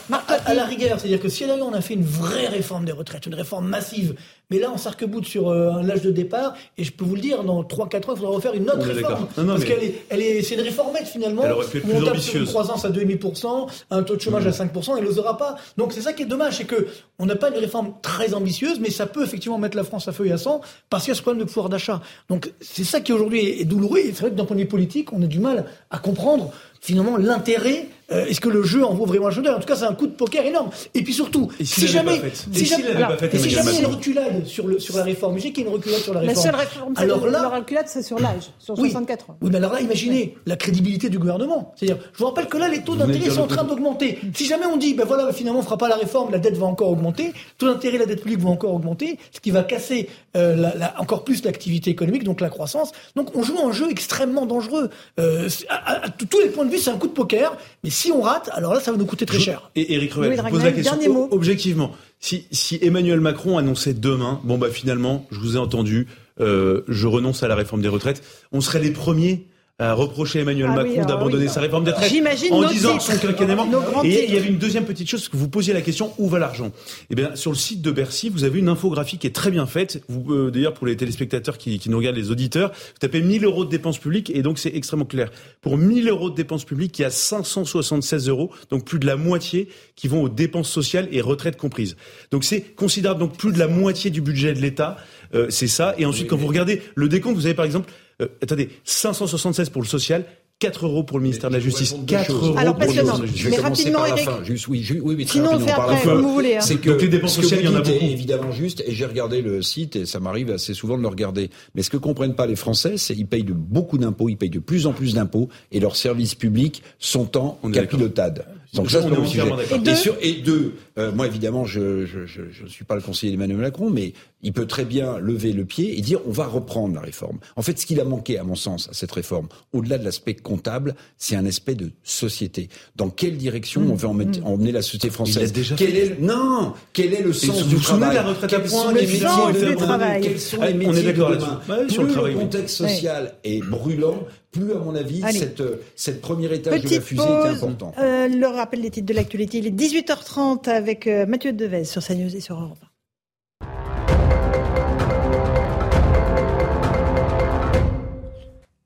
À 0.44 0.54
la 0.54 0.64
rigueur, 0.64 0.98
c'est-à-dire 1.00 1.20
que 1.20 1.28
si 1.28 1.44
on 1.44 1.72
a 1.72 1.80
fait 1.80 1.94
une 1.94 2.04
vraie 2.04 2.48
réforme 2.48 2.84
des 2.84 2.92
retraites, 2.92 3.26
une 3.26 3.34
réforme 3.34 3.68
massive, 3.68 4.14
mais 4.50 4.58
là 4.58 4.70
on 4.72 4.76
s'arc-boute 4.76 5.26
sur 5.26 5.48
euh, 5.48 5.82
l'âge 5.82 6.02
de 6.02 6.10
départ, 6.10 6.54
et 6.76 6.84
je 6.84 6.92
peux 6.92 7.04
vous 7.04 7.14
le 7.14 7.20
dire, 7.20 7.44
dans 7.44 7.62
3-4 7.62 7.82
ans, 7.82 7.98
il 8.14 8.16
faudra 8.18 8.30
refaire 8.30 8.54
une 8.54 8.68
autre 8.70 8.86
réforme. 8.86 9.26
parce 9.34 9.64
qu'elle 9.64 9.84
est, 9.84 10.04
elle 10.08 10.20
est, 10.20 10.42
c'est 10.42 10.54
une 10.54 10.62
réformette 10.62 11.06
finalement. 11.06 11.42
Elle 11.44 11.52
aurait 11.52 11.66
pu 11.66 11.78
être 11.78 11.88
plus 11.88 12.08
ambitieuse. 12.08 12.42
Une 12.42 12.46
croissance 12.46 12.84
à 12.84 12.90
2,5%, 12.90 13.68
un 13.90 14.02
taux 14.02 14.16
de 14.16 14.20
chômage 14.20 14.46
à 14.46 14.50
5%, 14.50 14.98
elle 14.98 15.04
n'osera 15.04 15.36
pas. 15.36 15.56
Donc 15.76 15.92
c'est 15.92 16.02
ça 16.02 16.12
qui 16.12 16.22
est 16.22 16.26
dommage, 16.26 16.58
c'est 16.58 16.64
que 16.64 16.86
on 17.18 17.26
n'a 17.26 17.36
pas 17.36 17.50
une 17.50 17.58
réforme 17.58 17.94
très 18.02 18.34
ambitieuse, 18.34 18.80
mais 18.80 18.90
ça 18.90 19.06
peut 19.06 19.22
effectivement 19.22 19.58
mettre 19.58 19.76
la 19.76 19.84
France 19.84 20.08
à 20.08 20.12
feu 20.12 20.26
et 20.26 20.32
à 20.32 20.38
sang 20.38 20.60
parce 20.88 21.04
qu'il 21.04 21.10
y 21.10 21.14
a 21.14 21.16
ce 21.16 21.22
problème 21.22 21.42
de 21.44 21.48
pouvoir 21.48 21.68
d'achat. 21.68 22.00
Donc 22.28 22.52
c'est 22.60 22.84
ça 22.84 23.00
qui 23.00 23.12
aujourd'hui 23.12 23.60
est 23.60 23.64
douloureux. 23.64 23.98
Et 23.98 24.12
c'est 24.12 24.20
vrai 24.20 24.30
que 24.30 24.36
d'un 24.36 24.44
point 24.44 24.56
de 24.56 24.62
vue 24.62 24.68
politique, 24.68 25.12
on 25.12 25.22
a 25.22 25.26
du 25.26 25.38
mal 25.38 25.66
à 25.90 25.98
comprendre 25.98 26.50
finalement 26.80 27.16
l'intérêt 27.16 27.88
euh, 28.12 28.26
est-ce 28.26 28.40
que 28.40 28.48
le 28.48 28.62
jeu 28.62 28.84
en 28.84 28.92
vaut 28.92 29.06
vraiment 29.06 29.28
la 29.28 29.34
chandelle? 29.34 29.54
En 29.54 29.60
tout 29.60 29.66
cas, 29.66 29.76
c'est 29.76 29.84
un 29.84 29.94
coup 29.94 30.06
de 30.06 30.12
poker 30.12 30.44
énorme. 30.44 30.70
Et 30.94 31.02
puis 31.02 31.14
surtout, 31.14 31.48
si, 31.62 31.86
jamais, 31.86 32.20
si, 32.52 32.66
jamais, 32.66 32.90
si 33.38 33.50
jamais 33.50 33.70
il 33.70 33.74
y 33.74 33.84
a 33.84 33.88
une 33.88 33.94
reculade 33.94 34.46
sur, 34.46 34.66
le, 34.66 34.78
sur 34.80 34.96
la 34.96 35.04
réforme, 35.04 35.38
je 35.38 35.42
sais 35.44 35.52
qu'il 35.52 35.62
y 35.62 35.66
a 35.66 35.68
une 35.68 35.76
reculade 35.76 36.00
sur 36.00 36.14
la 36.14 36.20
réforme. 36.20 36.36
La 36.36 36.42
seule 36.42 36.60
réforme, 36.60 36.94
alors 36.96 37.26
là, 37.26 37.42
la 37.42 37.48
reculade, 37.48 37.86
c'est 37.86 38.02
sur 38.02 38.18
l'âge, 38.18 38.50
sur 38.58 38.76
64 38.76 39.30
ans. 39.30 39.36
Oui, 39.40 39.50
mais 39.52 39.58
alors 39.58 39.72
là, 39.72 39.80
imaginez 39.80 40.36
la 40.46 40.56
crédibilité 40.56 41.08
du 41.08 41.18
gouvernement. 41.18 41.72
C'est-à-dire, 41.76 42.02
je 42.12 42.18
vous 42.18 42.26
rappelle 42.26 42.46
que 42.46 42.58
là, 42.58 42.68
les 42.68 42.82
taux 42.82 42.96
d'intérêt 42.96 43.30
sont 43.30 43.42
en 43.42 43.46
train 43.46 43.64
d'augmenter. 43.64 44.18
Si 44.34 44.46
jamais 44.46 44.66
on 44.66 44.76
dit, 44.76 44.94
ben 44.94 45.06
voilà, 45.06 45.32
finalement, 45.32 45.60
on 45.60 45.62
fera 45.62 45.78
pas 45.78 45.88
la 45.88 45.96
réforme, 45.96 46.32
la 46.32 46.38
dette 46.38 46.56
va 46.56 46.66
encore 46.66 46.90
augmenter, 46.90 47.32
taux 47.58 47.68
d'intérêt, 47.68 47.98
la 47.98 48.06
dette 48.06 48.22
publique 48.22 48.40
va 48.40 48.50
encore 48.50 48.74
augmenter, 48.74 49.18
ce 49.30 49.38
qui 49.38 49.52
va 49.52 49.62
casser 49.62 50.08
euh, 50.36 50.56
la, 50.56 51.00
encore 51.00 51.22
plus 51.22 51.44
l'activité 51.44 51.90
économique, 51.90 52.24
donc 52.24 52.40
la 52.40 52.50
croissance. 52.50 52.90
Donc, 53.14 53.36
on 53.36 53.44
joue 53.44 53.58
un 53.64 53.70
jeu 53.70 53.88
extrêmement 53.88 54.46
dangereux. 54.46 54.90
Euh, 55.20 55.48
à, 55.68 56.06
à 56.06 56.08
tous 56.08 56.40
les 56.40 56.48
points 56.48 56.64
de 56.64 56.69
vue, 56.70 56.78
c'est 56.78 56.90
un 56.90 56.96
coup 56.96 57.08
de 57.08 57.12
poker. 57.12 57.56
Mais 57.84 57.90
si 57.90 58.12
on 58.12 58.22
rate, 58.22 58.50
alors 58.52 58.74
là, 58.74 58.80
ça 58.80 58.92
va 58.92 58.98
nous 58.98 59.06
coûter 59.06 59.26
très 59.26 59.38
cher. 59.38 59.70
Et 59.76 59.94
Eric 59.94 60.12
Revel, 60.14 60.36
je 60.36 60.50
pose 60.50 60.64
la 60.64 60.72
question 60.72 61.28
objectivement. 61.32 61.92
Si, 62.18 62.46
si, 62.50 62.78
Emmanuel 62.82 63.20
Macron 63.20 63.56
annonçait 63.56 63.94
demain, 63.94 64.40
bon 64.44 64.58
bah 64.58 64.68
finalement, 64.70 65.26
je 65.30 65.38
vous 65.38 65.56
ai 65.56 65.58
entendu, 65.58 66.06
euh, 66.40 66.82
je 66.86 67.06
renonce 67.06 67.42
à 67.42 67.48
la 67.48 67.54
réforme 67.54 67.80
des 67.80 67.88
retraites, 67.88 68.22
on 68.52 68.60
serait 68.60 68.80
les 68.80 68.90
premiers 68.90 69.46
à 69.80 69.94
reprocher 69.94 70.40
Emmanuel 70.40 70.68
ah 70.70 70.76
Macron 70.76 71.04
d'abandonner 71.06 71.48
sa 71.48 71.60
réforme 71.60 71.84
des 71.84 71.92
retraites 71.92 72.12
en 72.52 72.68
disant 72.68 73.00
son 73.00 73.16
quinquennat 73.16 73.56
Et 74.04 74.26
il 74.26 74.34
y 74.34 74.36
avait 74.36 74.48
une 74.48 74.58
deuxième 74.58 74.84
petite 74.84 75.08
chose 75.08 75.28
que 75.28 75.36
vous 75.38 75.48
posiez 75.48 75.72
la 75.72 75.80
question 75.80 76.12
où 76.18 76.28
va 76.28 76.38
l'argent? 76.38 76.70
Eh 77.08 77.14
bien, 77.14 77.34
sur 77.34 77.50
le 77.50 77.56
site 77.56 77.80
de 77.80 77.90
Bercy, 77.90 78.28
vous 78.28 78.44
avez 78.44 78.58
une 78.58 78.68
infographie 78.68 79.16
qui 79.16 79.26
est 79.26 79.34
très 79.34 79.50
bien 79.50 79.66
faite. 79.66 80.02
Vous 80.08 80.34
euh, 80.34 80.50
d'ailleurs 80.50 80.74
pour 80.74 80.86
les 80.86 80.96
téléspectateurs 80.96 81.56
qui, 81.56 81.78
qui, 81.78 81.88
nous 81.88 81.96
regardent, 81.96 82.18
les 82.18 82.30
auditeurs, 82.30 82.70
vous 82.70 82.98
tapez 83.00 83.22
1000 83.22 83.44
euros 83.44 83.64
de 83.64 83.70
dépenses 83.70 83.98
publiques 83.98 84.30
et 84.34 84.42
donc 84.42 84.58
c'est 84.58 84.74
extrêmement 84.74 85.06
clair. 85.06 85.30
Pour 85.62 85.78
1000 85.78 86.08
euros 86.10 86.28
de 86.28 86.34
dépenses 86.34 86.66
publiques, 86.66 86.98
il 86.98 87.02
y 87.02 87.06
a 87.06 87.10
576 87.10 88.28
euros, 88.28 88.50
donc 88.68 88.84
plus 88.84 88.98
de 88.98 89.06
la 89.06 89.16
moitié 89.16 89.68
qui 89.96 90.08
vont 90.08 90.22
aux 90.22 90.28
dépenses 90.28 90.68
sociales 90.68 91.08
et 91.10 91.22
retraites 91.22 91.56
comprises. 91.56 91.96
Donc 92.30 92.44
c'est 92.44 92.60
considérable. 92.60 93.20
Donc 93.20 93.38
plus 93.38 93.52
de 93.52 93.58
la 93.58 93.68
moitié 93.68 94.10
du 94.10 94.20
budget 94.20 94.52
de 94.52 94.60
l'État, 94.60 94.98
euh, 95.34 95.46
c'est 95.48 95.68
ça. 95.68 95.94
Et 95.96 96.04
ensuite, 96.04 96.28
quand 96.28 96.36
vous 96.36 96.46
regardez 96.46 96.82
le 96.94 97.08
décompte, 97.08 97.36
vous 97.36 97.46
avez 97.46 97.54
par 97.54 97.64
exemple 97.64 97.90
euh, 98.20 98.28
attendez, 98.42 98.68
576 98.84 99.70
pour 99.70 99.82
le 99.82 99.86
social, 99.86 100.24
4 100.60 100.84
euros 100.84 101.02
pour 101.02 101.18
le 101.18 101.22
ministère 101.22 101.48
de 101.48 101.54
la 101.54 101.60
Justice. 101.60 101.94
4 102.06 102.32
euros 102.32 102.54
Alors, 102.58 102.76
pour 102.76 102.84
le 102.84 103.02
ministère 103.02 103.26
Je 103.34 103.44
vais 103.44 103.50
mais 103.50 103.56
commencer 103.56 103.90
par 103.90 104.08
la 104.08 104.16
fin. 104.16 104.44
Juste, 104.44 104.68
oui, 104.68 104.86
oui, 104.90 105.14
oui, 105.16 105.26
Sinon, 105.26 105.54
on 105.54 105.58
fait 105.58 105.70
après, 105.70 106.02
comme 106.02 106.20
vous 106.20 106.34
voulez. 106.34 106.56
Hein. 106.56 106.60
C'est 106.60 106.76
que, 106.76 106.90
Donc 106.90 107.00
les 107.00 107.08
dépenses 107.08 107.34
sociales, 107.34 107.60
il 107.62 107.66
y 107.66 107.68
en 107.68 107.76
a 107.76 107.80
beaucoup. 107.80 108.04
évidemment 108.04 108.52
juste, 108.52 108.84
et 108.86 108.92
j'ai 108.92 109.06
regardé 109.06 109.40
le 109.40 109.62
site, 109.62 109.96
et 109.96 110.04
ça 110.04 110.20
m'arrive 110.20 110.50
assez 110.50 110.74
souvent 110.74 110.98
de 110.98 111.02
le 111.02 111.08
regarder. 111.08 111.50
Mais 111.74 111.82
ce 111.82 111.88
que 111.88 111.96
comprennent 111.96 112.34
pas 112.34 112.46
les 112.46 112.56
Français, 112.56 112.98
c'est 112.98 113.14
qu'ils 113.14 113.26
payent 113.26 113.42
de 113.42 113.54
beaucoup 113.54 113.96
d'impôts, 113.96 114.28
ils 114.28 114.36
payent 114.36 114.50
de 114.50 114.58
plus 114.58 114.86
en 114.86 114.92
plus 114.92 115.14
d'impôts, 115.14 115.48
et 115.72 115.80
leurs 115.80 115.96
services 115.96 116.34
publics 116.34 116.82
sont 116.98 117.38
en 117.38 117.58
capilotade. 117.72 118.44
Donc 118.74 118.90
ça, 118.90 119.02
c'est 119.02 119.08
le 119.08 119.26
sujet. 119.26 119.42
Et, 119.86 119.94
sur, 119.96 120.16
et 120.20 120.34
deux, 120.34 120.74
euh, 120.98 121.12
moi 121.12 121.26
évidemment, 121.26 121.64
je 121.64 121.80
ne 121.80 122.06
je, 122.06 122.26
je, 122.26 122.42
je, 122.50 122.66
suis 122.66 122.84
pas 122.84 122.94
le 122.94 123.00
conseiller 123.00 123.32
d'Emmanuel 123.32 123.58
Macron, 123.58 123.90
mais 123.90 124.12
il 124.42 124.52
peut 124.52 124.66
très 124.66 124.84
bien 124.84 125.18
lever 125.18 125.52
le 125.52 125.64
pied 125.64 125.98
et 125.98 126.00
dire 126.00 126.20
on 126.26 126.30
va 126.30 126.46
reprendre 126.46 126.94
la 126.94 127.00
réforme. 127.00 127.38
En 127.56 127.62
fait, 127.62 127.78
ce 127.78 127.86
qu'il 127.86 128.00
a 128.00 128.04
manqué, 128.04 128.38
à 128.38 128.44
mon 128.44 128.54
sens, 128.54 128.88
à 128.88 128.92
cette 128.92 129.10
réforme, 129.12 129.48
au-delà 129.72 129.98
de 129.98 130.04
l'aspect 130.04 130.34
comptable, 130.34 130.94
c'est 131.18 131.36
un 131.36 131.46
aspect 131.46 131.74
de 131.74 131.90
société. 132.04 132.68
Dans 132.96 133.10
quelle 133.10 133.36
direction 133.36 133.82
on 133.90 133.94
veut 133.94 134.08
emmener, 134.08 134.38
mmh. 134.38 134.46
emmener 134.46 134.72
la 134.72 134.82
société 134.82 135.10
française 135.10 135.52
déjà 135.52 135.74
quel 135.76 135.96
est, 135.96 136.20
Non 136.20 136.74
Quel 136.92 137.12
est 137.14 137.22
le 137.22 137.32
sens 137.32 137.66
du 137.66 137.76
travail 137.76 138.14
la 138.14 138.22
retraite 138.22 138.52
à 138.52 138.60
point, 138.60 138.92
les 138.92 139.06
métiers 139.06 139.20
de 139.20 140.22
Quels 140.22 140.40
sont 140.40 140.62
les 140.62 140.74
métiers 140.74 140.88
On 140.88 140.94
est 140.94 141.02
d'accord 141.02 141.30
là-dessus. 141.30 142.00
Plus 142.00 142.14
le 142.14 142.34
contexte 142.34 142.76
social 142.76 143.34
est 143.44 143.60
brûlant, 143.60 144.26
plus, 144.50 144.72
à 144.72 144.78
mon 144.78 144.94
avis, 144.94 145.22
cette, 145.32 145.62
cette 145.96 146.20
première 146.20 146.52
étage 146.52 146.74
Petite 146.74 146.90
de 146.90 146.94
la 146.96 147.00
fusée 147.00 147.22
pause, 147.22 147.46
est 147.46 147.48
important. 147.50 147.94
Euh, 147.98 148.28
le 148.28 148.46
rappel 148.46 148.82
des 148.82 148.90
titres 148.90 149.06
de 149.06 149.14
l'actualité, 149.14 149.58
il 149.58 149.66
est 149.66 149.70
18h30 149.70 150.68
avec 150.68 151.06
euh, 151.06 151.26
Mathieu 151.26 151.52
Devez 151.52 151.84
sur 151.84 152.04
CNews 152.04 152.34
et 152.34 152.40
sur 152.40 152.60
Europe 152.60 152.78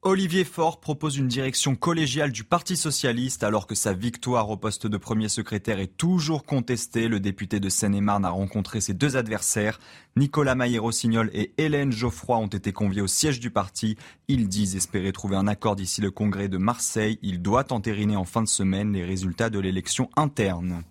Olivier 0.06 0.44
Faure 0.44 0.81
propose 0.81 1.16
une 1.16 1.28
direction 1.28 1.76
collégiale 1.76 2.31
du 2.31 2.44
Parti 2.44 2.76
socialiste 2.76 3.43
alors 3.43 3.66
que 3.66 3.74
sa 3.74 3.94
victoire 3.94 4.51
au 4.51 4.59
poste 4.59 4.86
de 4.86 4.98
premier 4.98 5.31
secrétaire 5.31 5.81
est 5.81 5.97
toujours 5.97 6.44
contestée. 6.44 7.09
Le 7.09 7.20
député 7.20 7.59
de 7.59 7.70
Seine-et-Marne 7.70 8.26
a 8.26 8.31
rencontré 8.31 8.82
ses 8.82 8.93
deux 8.93 9.16
adversaires. 9.16 9.81
Nicolas 10.16 10.56
Maillé-Rossignol 10.56 11.31
et 11.32 11.55
Hélène 11.56 11.90
Geoffroy 11.90 12.36
ont 12.36 12.48
été 12.48 12.70
conviés 12.70 13.01
au 13.01 13.06
siège 13.06 13.40
du 13.40 13.51
parti. 13.51 13.97
Ils 14.28 14.47
disent 14.47 14.76
espérer 14.76 15.10
trouver 15.10 15.36
un 15.36 15.48
accord 15.48 15.74
d'ici 15.74 16.02
le 16.02 16.10
congrès 16.10 16.48
de 16.48 16.59
Marseille. 16.59 17.18
Il 17.22 17.40
doit 17.40 17.72
entériner 17.72 18.16
en 18.16 18.24
fin 18.24 18.43
de 18.43 18.48
semaine 18.48 18.93
les 18.93 19.06
résultats 19.06 19.48
de 19.48 19.59
l'élection 19.59 20.10
interne. 20.16 20.82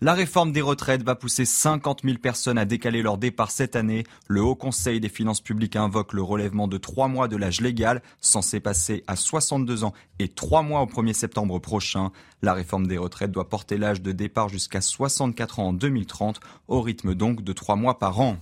La 0.00 0.14
réforme 0.14 0.52
des 0.52 0.60
retraites 0.60 1.02
va 1.02 1.16
pousser 1.16 1.44
50 1.44 2.02
000 2.04 2.18
personnes 2.18 2.56
à 2.56 2.64
décaler 2.64 3.02
leur 3.02 3.18
départ 3.18 3.50
cette 3.50 3.74
année. 3.74 4.04
Le 4.28 4.40
Haut 4.40 4.54
Conseil 4.54 5.00
des 5.00 5.08
finances 5.08 5.40
publiques 5.40 5.74
invoque 5.74 6.12
le 6.12 6.22
relèvement 6.22 6.68
de 6.68 6.78
trois 6.78 7.08
mois 7.08 7.26
de 7.26 7.36
l'âge 7.36 7.60
légal, 7.60 8.00
censé 8.20 8.60
passer 8.60 9.02
à 9.08 9.16
62 9.16 9.82
ans 9.82 9.92
et 10.20 10.28
trois 10.28 10.62
mois 10.62 10.82
au 10.82 10.86
1er 10.86 11.14
septembre 11.14 11.58
prochain. 11.58 12.12
La 12.42 12.54
réforme 12.54 12.86
des 12.86 12.96
retraites 12.96 13.32
doit 13.32 13.48
porter 13.48 13.76
l'âge 13.76 14.00
de 14.00 14.12
départ 14.12 14.48
jusqu'à 14.48 14.80
64 14.80 15.58
ans 15.58 15.68
en 15.70 15.72
2030, 15.72 16.38
au 16.68 16.80
rythme 16.80 17.16
donc 17.16 17.42
de 17.42 17.52
trois 17.52 17.74
mois 17.74 17.98
par 17.98 18.20
an. 18.20 18.36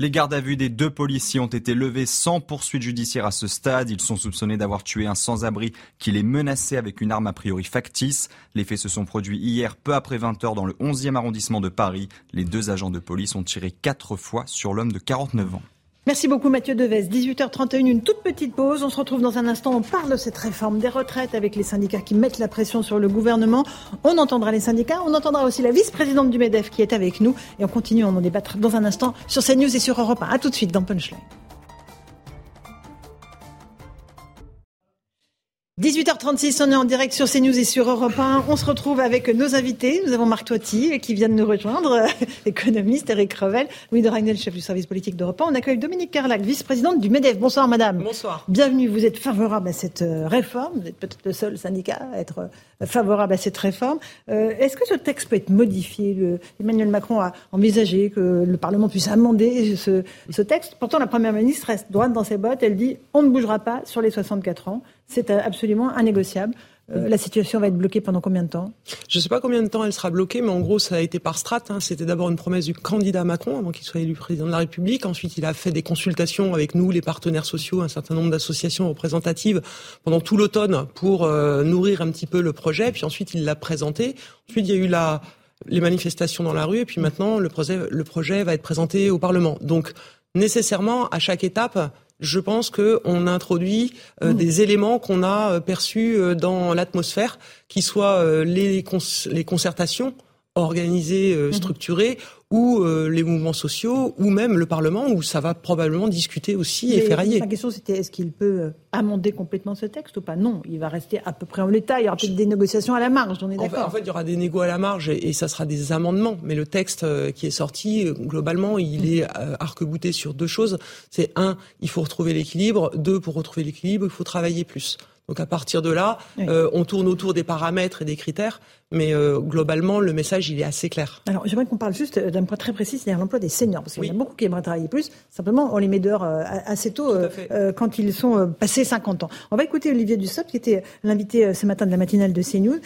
Les 0.00 0.10
gardes 0.10 0.34
à 0.34 0.40
vue 0.40 0.56
des 0.56 0.70
deux 0.70 0.90
policiers 0.90 1.38
ont 1.38 1.46
été 1.46 1.72
levés 1.72 2.04
sans 2.04 2.40
poursuite 2.40 2.82
judiciaire 2.82 3.26
à 3.26 3.30
ce 3.30 3.46
stade. 3.46 3.90
Ils 3.90 4.00
sont 4.00 4.16
soupçonnés 4.16 4.56
d'avoir 4.56 4.82
tué 4.82 5.06
un 5.06 5.14
sans-abri 5.14 5.72
qui 6.00 6.10
les 6.10 6.24
menaçait 6.24 6.76
avec 6.76 7.00
une 7.00 7.12
arme 7.12 7.28
a 7.28 7.32
priori 7.32 7.62
factice. 7.62 8.28
Les 8.56 8.64
faits 8.64 8.78
se 8.78 8.88
sont 8.88 9.04
produits 9.04 9.38
hier 9.38 9.76
peu 9.76 9.94
après 9.94 10.18
20 10.18 10.42
heures 10.42 10.56
dans 10.56 10.66
le 10.66 10.72
11e 10.80 11.14
arrondissement 11.14 11.60
de 11.60 11.68
Paris. 11.68 12.08
Les 12.32 12.44
deux 12.44 12.70
agents 12.70 12.90
de 12.90 12.98
police 12.98 13.36
ont 13.36 13.44
tiré 13.44 13.70
quatre 13.70 14.16
fois 14.16 14.42
sur 14.46 14.74
l'homme 14.74 14.90
de 14.90 14.98
49 14.98 15.54
ans. 15.54 15.62
Merci 16.06 16.28
beaucoup 16.28 16.50
Mathieu 16.50 16.74
Deves. 16.74 17.08
18h31, 17.08 17.86
une 17.86 18.02
toute 18.02 18.22
petite 18.22 18.54
pause. 18.54 18.82
On 18.82 18.90
se 18.90 18.96
retrouve 18.98 19.22
dans 19.22 19.38
un 19.38 19.46
instant. 19.48 19.74
On 19.74 19.80
parle 19.80 20.10
de 20.10 20.16
cette 20.16 20.36
réforme 20.36 20.78
des 20.78 20.90
retraites 20.90 21.34
avec 21.34 21.56
les 21.56 21.62
syndicats 21.62 22.02
qui 22.02 22.14
mettent 22.14 22.38
la 22.38 22.46
pression 22.46 22.82
sur 22.82 22.98
le 22.98 23.08
gouvernement. 23.08 23.64
On 24.04 24.18
entendra 24.18 24.52
les 24.52 24.60
syndicats. 24.60 25.00
On 25.06 25.14
entendra 25.14 25.44
aussi 25.44 25.62
la 25.62 25.70
vice-présidente 25.70 26.28
du 26.28 26.36
MEDEF 26.36 26.68
qui 26.68 26.82
est 26.82 26.92
avec 26.92 27.22
nous. 27.22 27.34
Et 27.58 27.64
on 27.64 27.68
continue, 27.68 28.04
on 28.04 28.08
en 28.08 28.20
débattre 28.20 28.58
dans 28.58 28.76
un 28.76 28.84
instant 28.84 29.14
sur 29.28 29.42
CNews 29.42 29.74
et 29.74 29.78
sur 29.78 29.98
Europe 29.98 30.22
1. 30.22 30.28
A 30.28 30.38
tout 30.38 30.50
de 30.50 30.54
suite 30.54 30.72
dans 30.72 30.82
Punchline. 30.82 31.16
18h36, 35.82 36.62
on 36.62 36.70
est 36.70 36.76
en 36.76 36.84
direct 36.84 37.12
sur 37.12 37.28
CNews 37.28 37.58
et 37.58 37.64
sur 37.64 37.90
Europe 37.90 38.16
1. 38.16 38.44
On 38.48 38.54
se 38.54 38.64
retrouve 38.64 39.00
avec 39.00 39.28
nos 39.34 39.56
invités. 39.56 40.00
Nous 40.06 40.12
avons 40.12 40.24
Marc 40.24 40.46
Toiti 40.46 41.00
qui 41.00 41.14
vient 41.14 41.28
de 41.28 41.34
nous 41.34 41.44
rejoindre, 41.44 42.06
économiste, 42.46 43.10
Eric 43.10 43.34
Revel, 43.34 43.66
Louis 43.90 44.00
de 44.00 44.08
Ragnel, 44.08 44.36
chef 44.36 44.54
du 44.54 44.60
service 44.60 44.86
politique 44.86 45.16
d'Europe 45.16 45.40
1. 45.40 45.46
On 45.50 45.54
accueille 45.56 45.78
Dominique 45.78 46.12
Carlac, 46.12 46.42
vice-présidente 46.42 47.00
du 47.00 47.10
MEDEF. 47.10 47.40
Bonsoir 47.40 47.66
madame. 47.66 48.04
Bonsoir. 48.04 48.44
Bienvenue, 48.46 48.86
vous 48.86 49.04
êtes 49.04 49.18
favorable 49.18 49.66
à 49.66 49.72
cette 49.72 50.02
euh, 50.02 50.28
réforme. 50.28 50.78
Vous 50.78 50.86
êtes 50.86 50.94
peut-être 50.94 51.24
le 51.24 51.32
seul 51.32 51.58
syndicat 51.58 52.06
à 52.12 52.20
être 52.20 52.38
euh, 52.38 52.86
favorable 52.86 53.32
à 53.32 53.36
cette 53.36 53.58
réforme. 53.58 53.98
Euh, 54.28 54.52
est-ce 54.60 54.76
que 54.76 54.86
ce 54.86 54.94
texte 54.94 55.28
peut 55.28 55.34
être 55.34 55.50
modifié? 55.50 56.14
Le, 56.14 56.38
Emmanuel 56.60 56.86
Macron 56.86 57.18
a 57.18 57.32
envisagé 57.50 58.10
que 58.10 58.44
le 58.46 58.56
Parlement 58.58 58.88
puisse 58.88 59.08
amender 59.08 59.74
ce, 59.74 60.04
ce 60.30 60.42
texte. 60.42 60.76
Pourtant, 60.78 61.00
la 61.00 61.08
Première 61.08 61.32
ministre 61.32 61.66
reste 61.66 61.90
droite 61.90 62.12
dans 62.12 62.22
ses 62.22 62.36
bottes. 62.36 62.62
Elle 62.62 62.76
dit 62.76 62.98
on 63.12 63.22
ne 63.22 63.28
bougera 63.30 63.58
pas 63.58 63.82
sur 63.86 64.00
les 64.02 64.12
64 64.12 64.68
ans. 64.68 64.80
C'est 65.06 65.30
absolument 65.30 65.96
innégociable. 65.98 66.54
Euh, 66.92 67.08
la 67.08 67.16
situation 67.16 67.60
va 67.60 67.68
être 67.68 67.76
bloquée 67.76 68.02
pendant 68.02 68.20
combien 68.20 68.42
de 68.42 68.48
temps? 68.48 68.72
Je 69.08 69.18
ne 69.18 69.22
sais 69.22 69.30
pas 69.30 69.40
combien 69.40 69.62
de 69.62 69.68
temps 69.68 69.84
elle 69.84 69.92
sera 69.92 70.10
bloquée, 70.10 70.42
mais 70.42 70.50
en 70.50 70.60
gros, 70.60 70.78
ça 70.78 70.96
a 70.96 71.00
été 71.00 71.18
par 71.18 71.38
strate. 71.38 71.70
Hein. 71.70 71.80
C'était 71.80 72.04
d'abord 72.04 72.28
une 72.28 72.36
promesse 72.36 72.66
du 72.66 72.74
candidat 72.74 73.24
Macron 73.24 73.58
avant 73.58 73.70
qu'il 73.70 73.84
soit 73.84 74.02
élu 74.02 74.12
président 74.12 74.44
de 74.44 74.50
la 74.50 74.58
République. 74.58 75.06
Ensuite, 75.06 75.38
il 75.38 75.46
a 75.46 75.54
fait 75.54 75.70
des 75.70 75.82
consultations 75.82 76.52
avec 76.52 76.74
nous, 76.74 76.90
les 76.90 77.00
partenaires 77.00 77.46
sociaux, 77.46 77.80
un 77.80 77.88
certain 77.88 78.14
nombre 78.14 78.30
d'associations 78.30 78.88
représentatives 78.88 79.62
pendant 80.04 80.20
tout 80.20 80.36
l'automne 80.36 80.86
pour 80.94 81.24
euh, 81.24 81.64
nourrir 81.64 82.02
un 82.02 82.10
petit 82.10 82.26
peu 82.26 82.42
le 82.42 82.52
projet. 82.52 82.92
Puis 82.92 83.04
ensuite, 83.04 83.32
il 83.32 83.44
l'a 83.44 83.54
présenté. 83.54 84.14
Ensuite, 84.50 84.68
il 84.68 84.74
y 84.74 84.78
a 84.78 84.84
eu 84.84 84.90
les 85.68 85.80
manifestations 85.80 86.44
dans 86.44 86.52
la 86.52 86.66
rue, 86.66 86.80
et 86.80 86.84
puis 86.84 87.00
maintenant, 87.00 87.38
le 87.38 87.48
projet 88.04 88.44
va 88.44 88.52
être 88.52 88.62
présenté 88.62 89.08
au 89.08 89.18
Parlement. 89.18 89.56
Donc, 89.62 89.94
nécessairement 90.34 91.08
à 91.08 91.18
chaque 91.18 91.44
étape 91.44 91.78
je 92.24 92.40
pense 92.40 92.70
qu'on 92.70 93.26
introduit 93.26 93.92
euh, 94.22 94.32
mmh. 94.32 94.36
des 94.36 94.62
éléments 94.62 94.98
qu'on 94.98 95.22
a 95.22 95.52
euh, 95.52 95.60
perçus 95.60 96.16
euh, 96.16 96.34
dans 96.34 96.74
l'atmosphère, 96.74 97.38
qui 97.68 97.82
soient 97.82 98.44
les, 98.44 98.82
les 99.30 99.44
concertations 99.44 100.14
organisées, 100.54 101.36
mmh. 101.36 101.52
structurées, 101.52 102.18
ou 102.54 102.84
les 102.84 103.22
mouvements 103.22 103.52
sociaux, 103.52 104.14
ou 104.18 104.30
même 104.30 104.56
le 104.56 104.66
Parlement, 104.66 105.08
où 105.08 105.22
ça 105.22 105.40
va 105.40 105.54
probablement 105.54 106.08
discuter 106.08 106.54
aussi 106.54 106.92
et 106.92 107.00
ferrailler. 107.00 107.40
Ma 107.40 107.46
question, 107.46 107.70
c'était 107.70 107.98
est-ce 107.98 108.10
qu'il 108.10 108.30
peut 108.30 108.72
amender 108.92 109.32
complètement 109.32 109.74
ce 109.74 109.86
texte 109.86 110.16
ou 110.18 110.20
pas? 110.20 110.36
Non, 110.36 110.62
il 110.68 110.78
va 110.78 110.88
rester 110.88 111.20
à 111.24 111.32
peu 111.32 111.46
près 111.46 111.62
en 111.62 111.66
l'état. 111.66 112.00
Il 112.00 112.04
y 112.04 112.08
aura 112.08 112.16
peut-être 112.16 112.36
des 112.36 112.46
négociations 112.46 112.94
à 112.94 113.00
la 113.00 113.10
marge, 113.10 113.38
on 113.42 113.50
est 113.50 113.56
d'accord. 113.56 113.86
En, 113.86 113.90
fait, 113.90 114.00
il 114.00 114.06
y 114.06 114.10
aura 114.10 114.24
des 114.24 114.36
négos 114.36 114.60
à 114.60 114.66
la 114.66 114.78
marge 114.78 115.08
et, 115.08 115.32
ça 115.32 115.48
sera 115.48 115.66
des 115.66 115.90
amendements. 115.90 116.36
Mais 116.42 116.54
le 116.54 116.66
texte 116.66 117.04
qui 117.32 117.46
est 117.46 117.50
sorti, 117.50 118.04
globalement, 118.12 118.78
il 118.78 119.02
mmh. 119.02 119.18
est 119.18 119.26
arc-bouté 119.58 120.12
sur 120.12 120.32
deux 120.32 120.46
choses. 120.46 120.78
C'est 121.10 121.32
un, 121.36 121.56
il 121.80 121.88
faut 121.88 122.02
retrouver 122.02 122.32
l'équilibre. 122.32 122.92
Deux, 122.94 123.18
pour 123.18 123.34
retrouver 123.34 123.64
l'équilibre, 123.64 124.06
il 124.06 124.10
faut 124.10 124.24
travailler 124.24 124.64
plus. 124.64 124.96
Donc 125.28 125.40
à 125.40 125.46
partir 125.46 125.80
de 125.80 125.90
là, 125.90 126.18
euh, 126.38 126.68
on 126.72 126.84
tourne 126.84 127.08
autour 127.08 127.32
des 127.32 127.44
paramètres 127.44 128.02
et 128.02 128.04
des 128.04 128.16
critères, 128.16 128.60
mais 128.92 129.14
euh, 129.14 129.38
globalement, 129.38 129.98
le 129.98 130.12
message, 130.12 130.50
il 130.50 130.60
est 130.60 130.64
assez 130.64 130.90
clair. 130.90 131.22
Alors 131.26 131.46
j'aimerais 131.46 131.64
qu'on 131.64 131.78
parle 131.78 131.94
juste 131.94 132.18
d'un 132.18 132.44
point 132.44 132.58
très 132.58 132.72
précis, 132.72 132.98
c'est-à-dire 132.98 133.20
l'emploi 133.20 133.38
des 133.38 133.48
seniors, 133.48 133.82
parce 133.82 133.94
qu'il 133.94 134.04
y 134.04 134.10
a 134.10 134.12
beaucoup 134.12 134.34
qui 134.34 134.44
aimeraient 134.44 134.62
travailler 134.62 134.88
plus. 134.88 135.10
Simplement, 135.30 135.70
on 135.72 135.78
les 135.78 135.88
met 135.88 135.98
dehors 135.98 136.24
euh, 136.24 136.42
assez 136.66 136.92
tôt 136.92 137.14
quand 137.76 137.98
ils 137.98 138.12
sont 138.12 138.52
passés 138.58 138.84
50 138.84 139.24
ans. 139.24 139.28
On 139.50 139.56
va 139.56 139.64
écouter 139.64 139.90
Olivier 139.90 140.16
Dussopt, 140.16 140.50
qui 140.50 140.56
était 140.56 140.82
l'invité 141.02 141.54
ce 141.54 141.66
matin 141.66 141.86
de 141.86 141.90
la 141.90 141.96
matinale 141.96 142.32
de 142.32 142.42
CNews, 142.42 142.80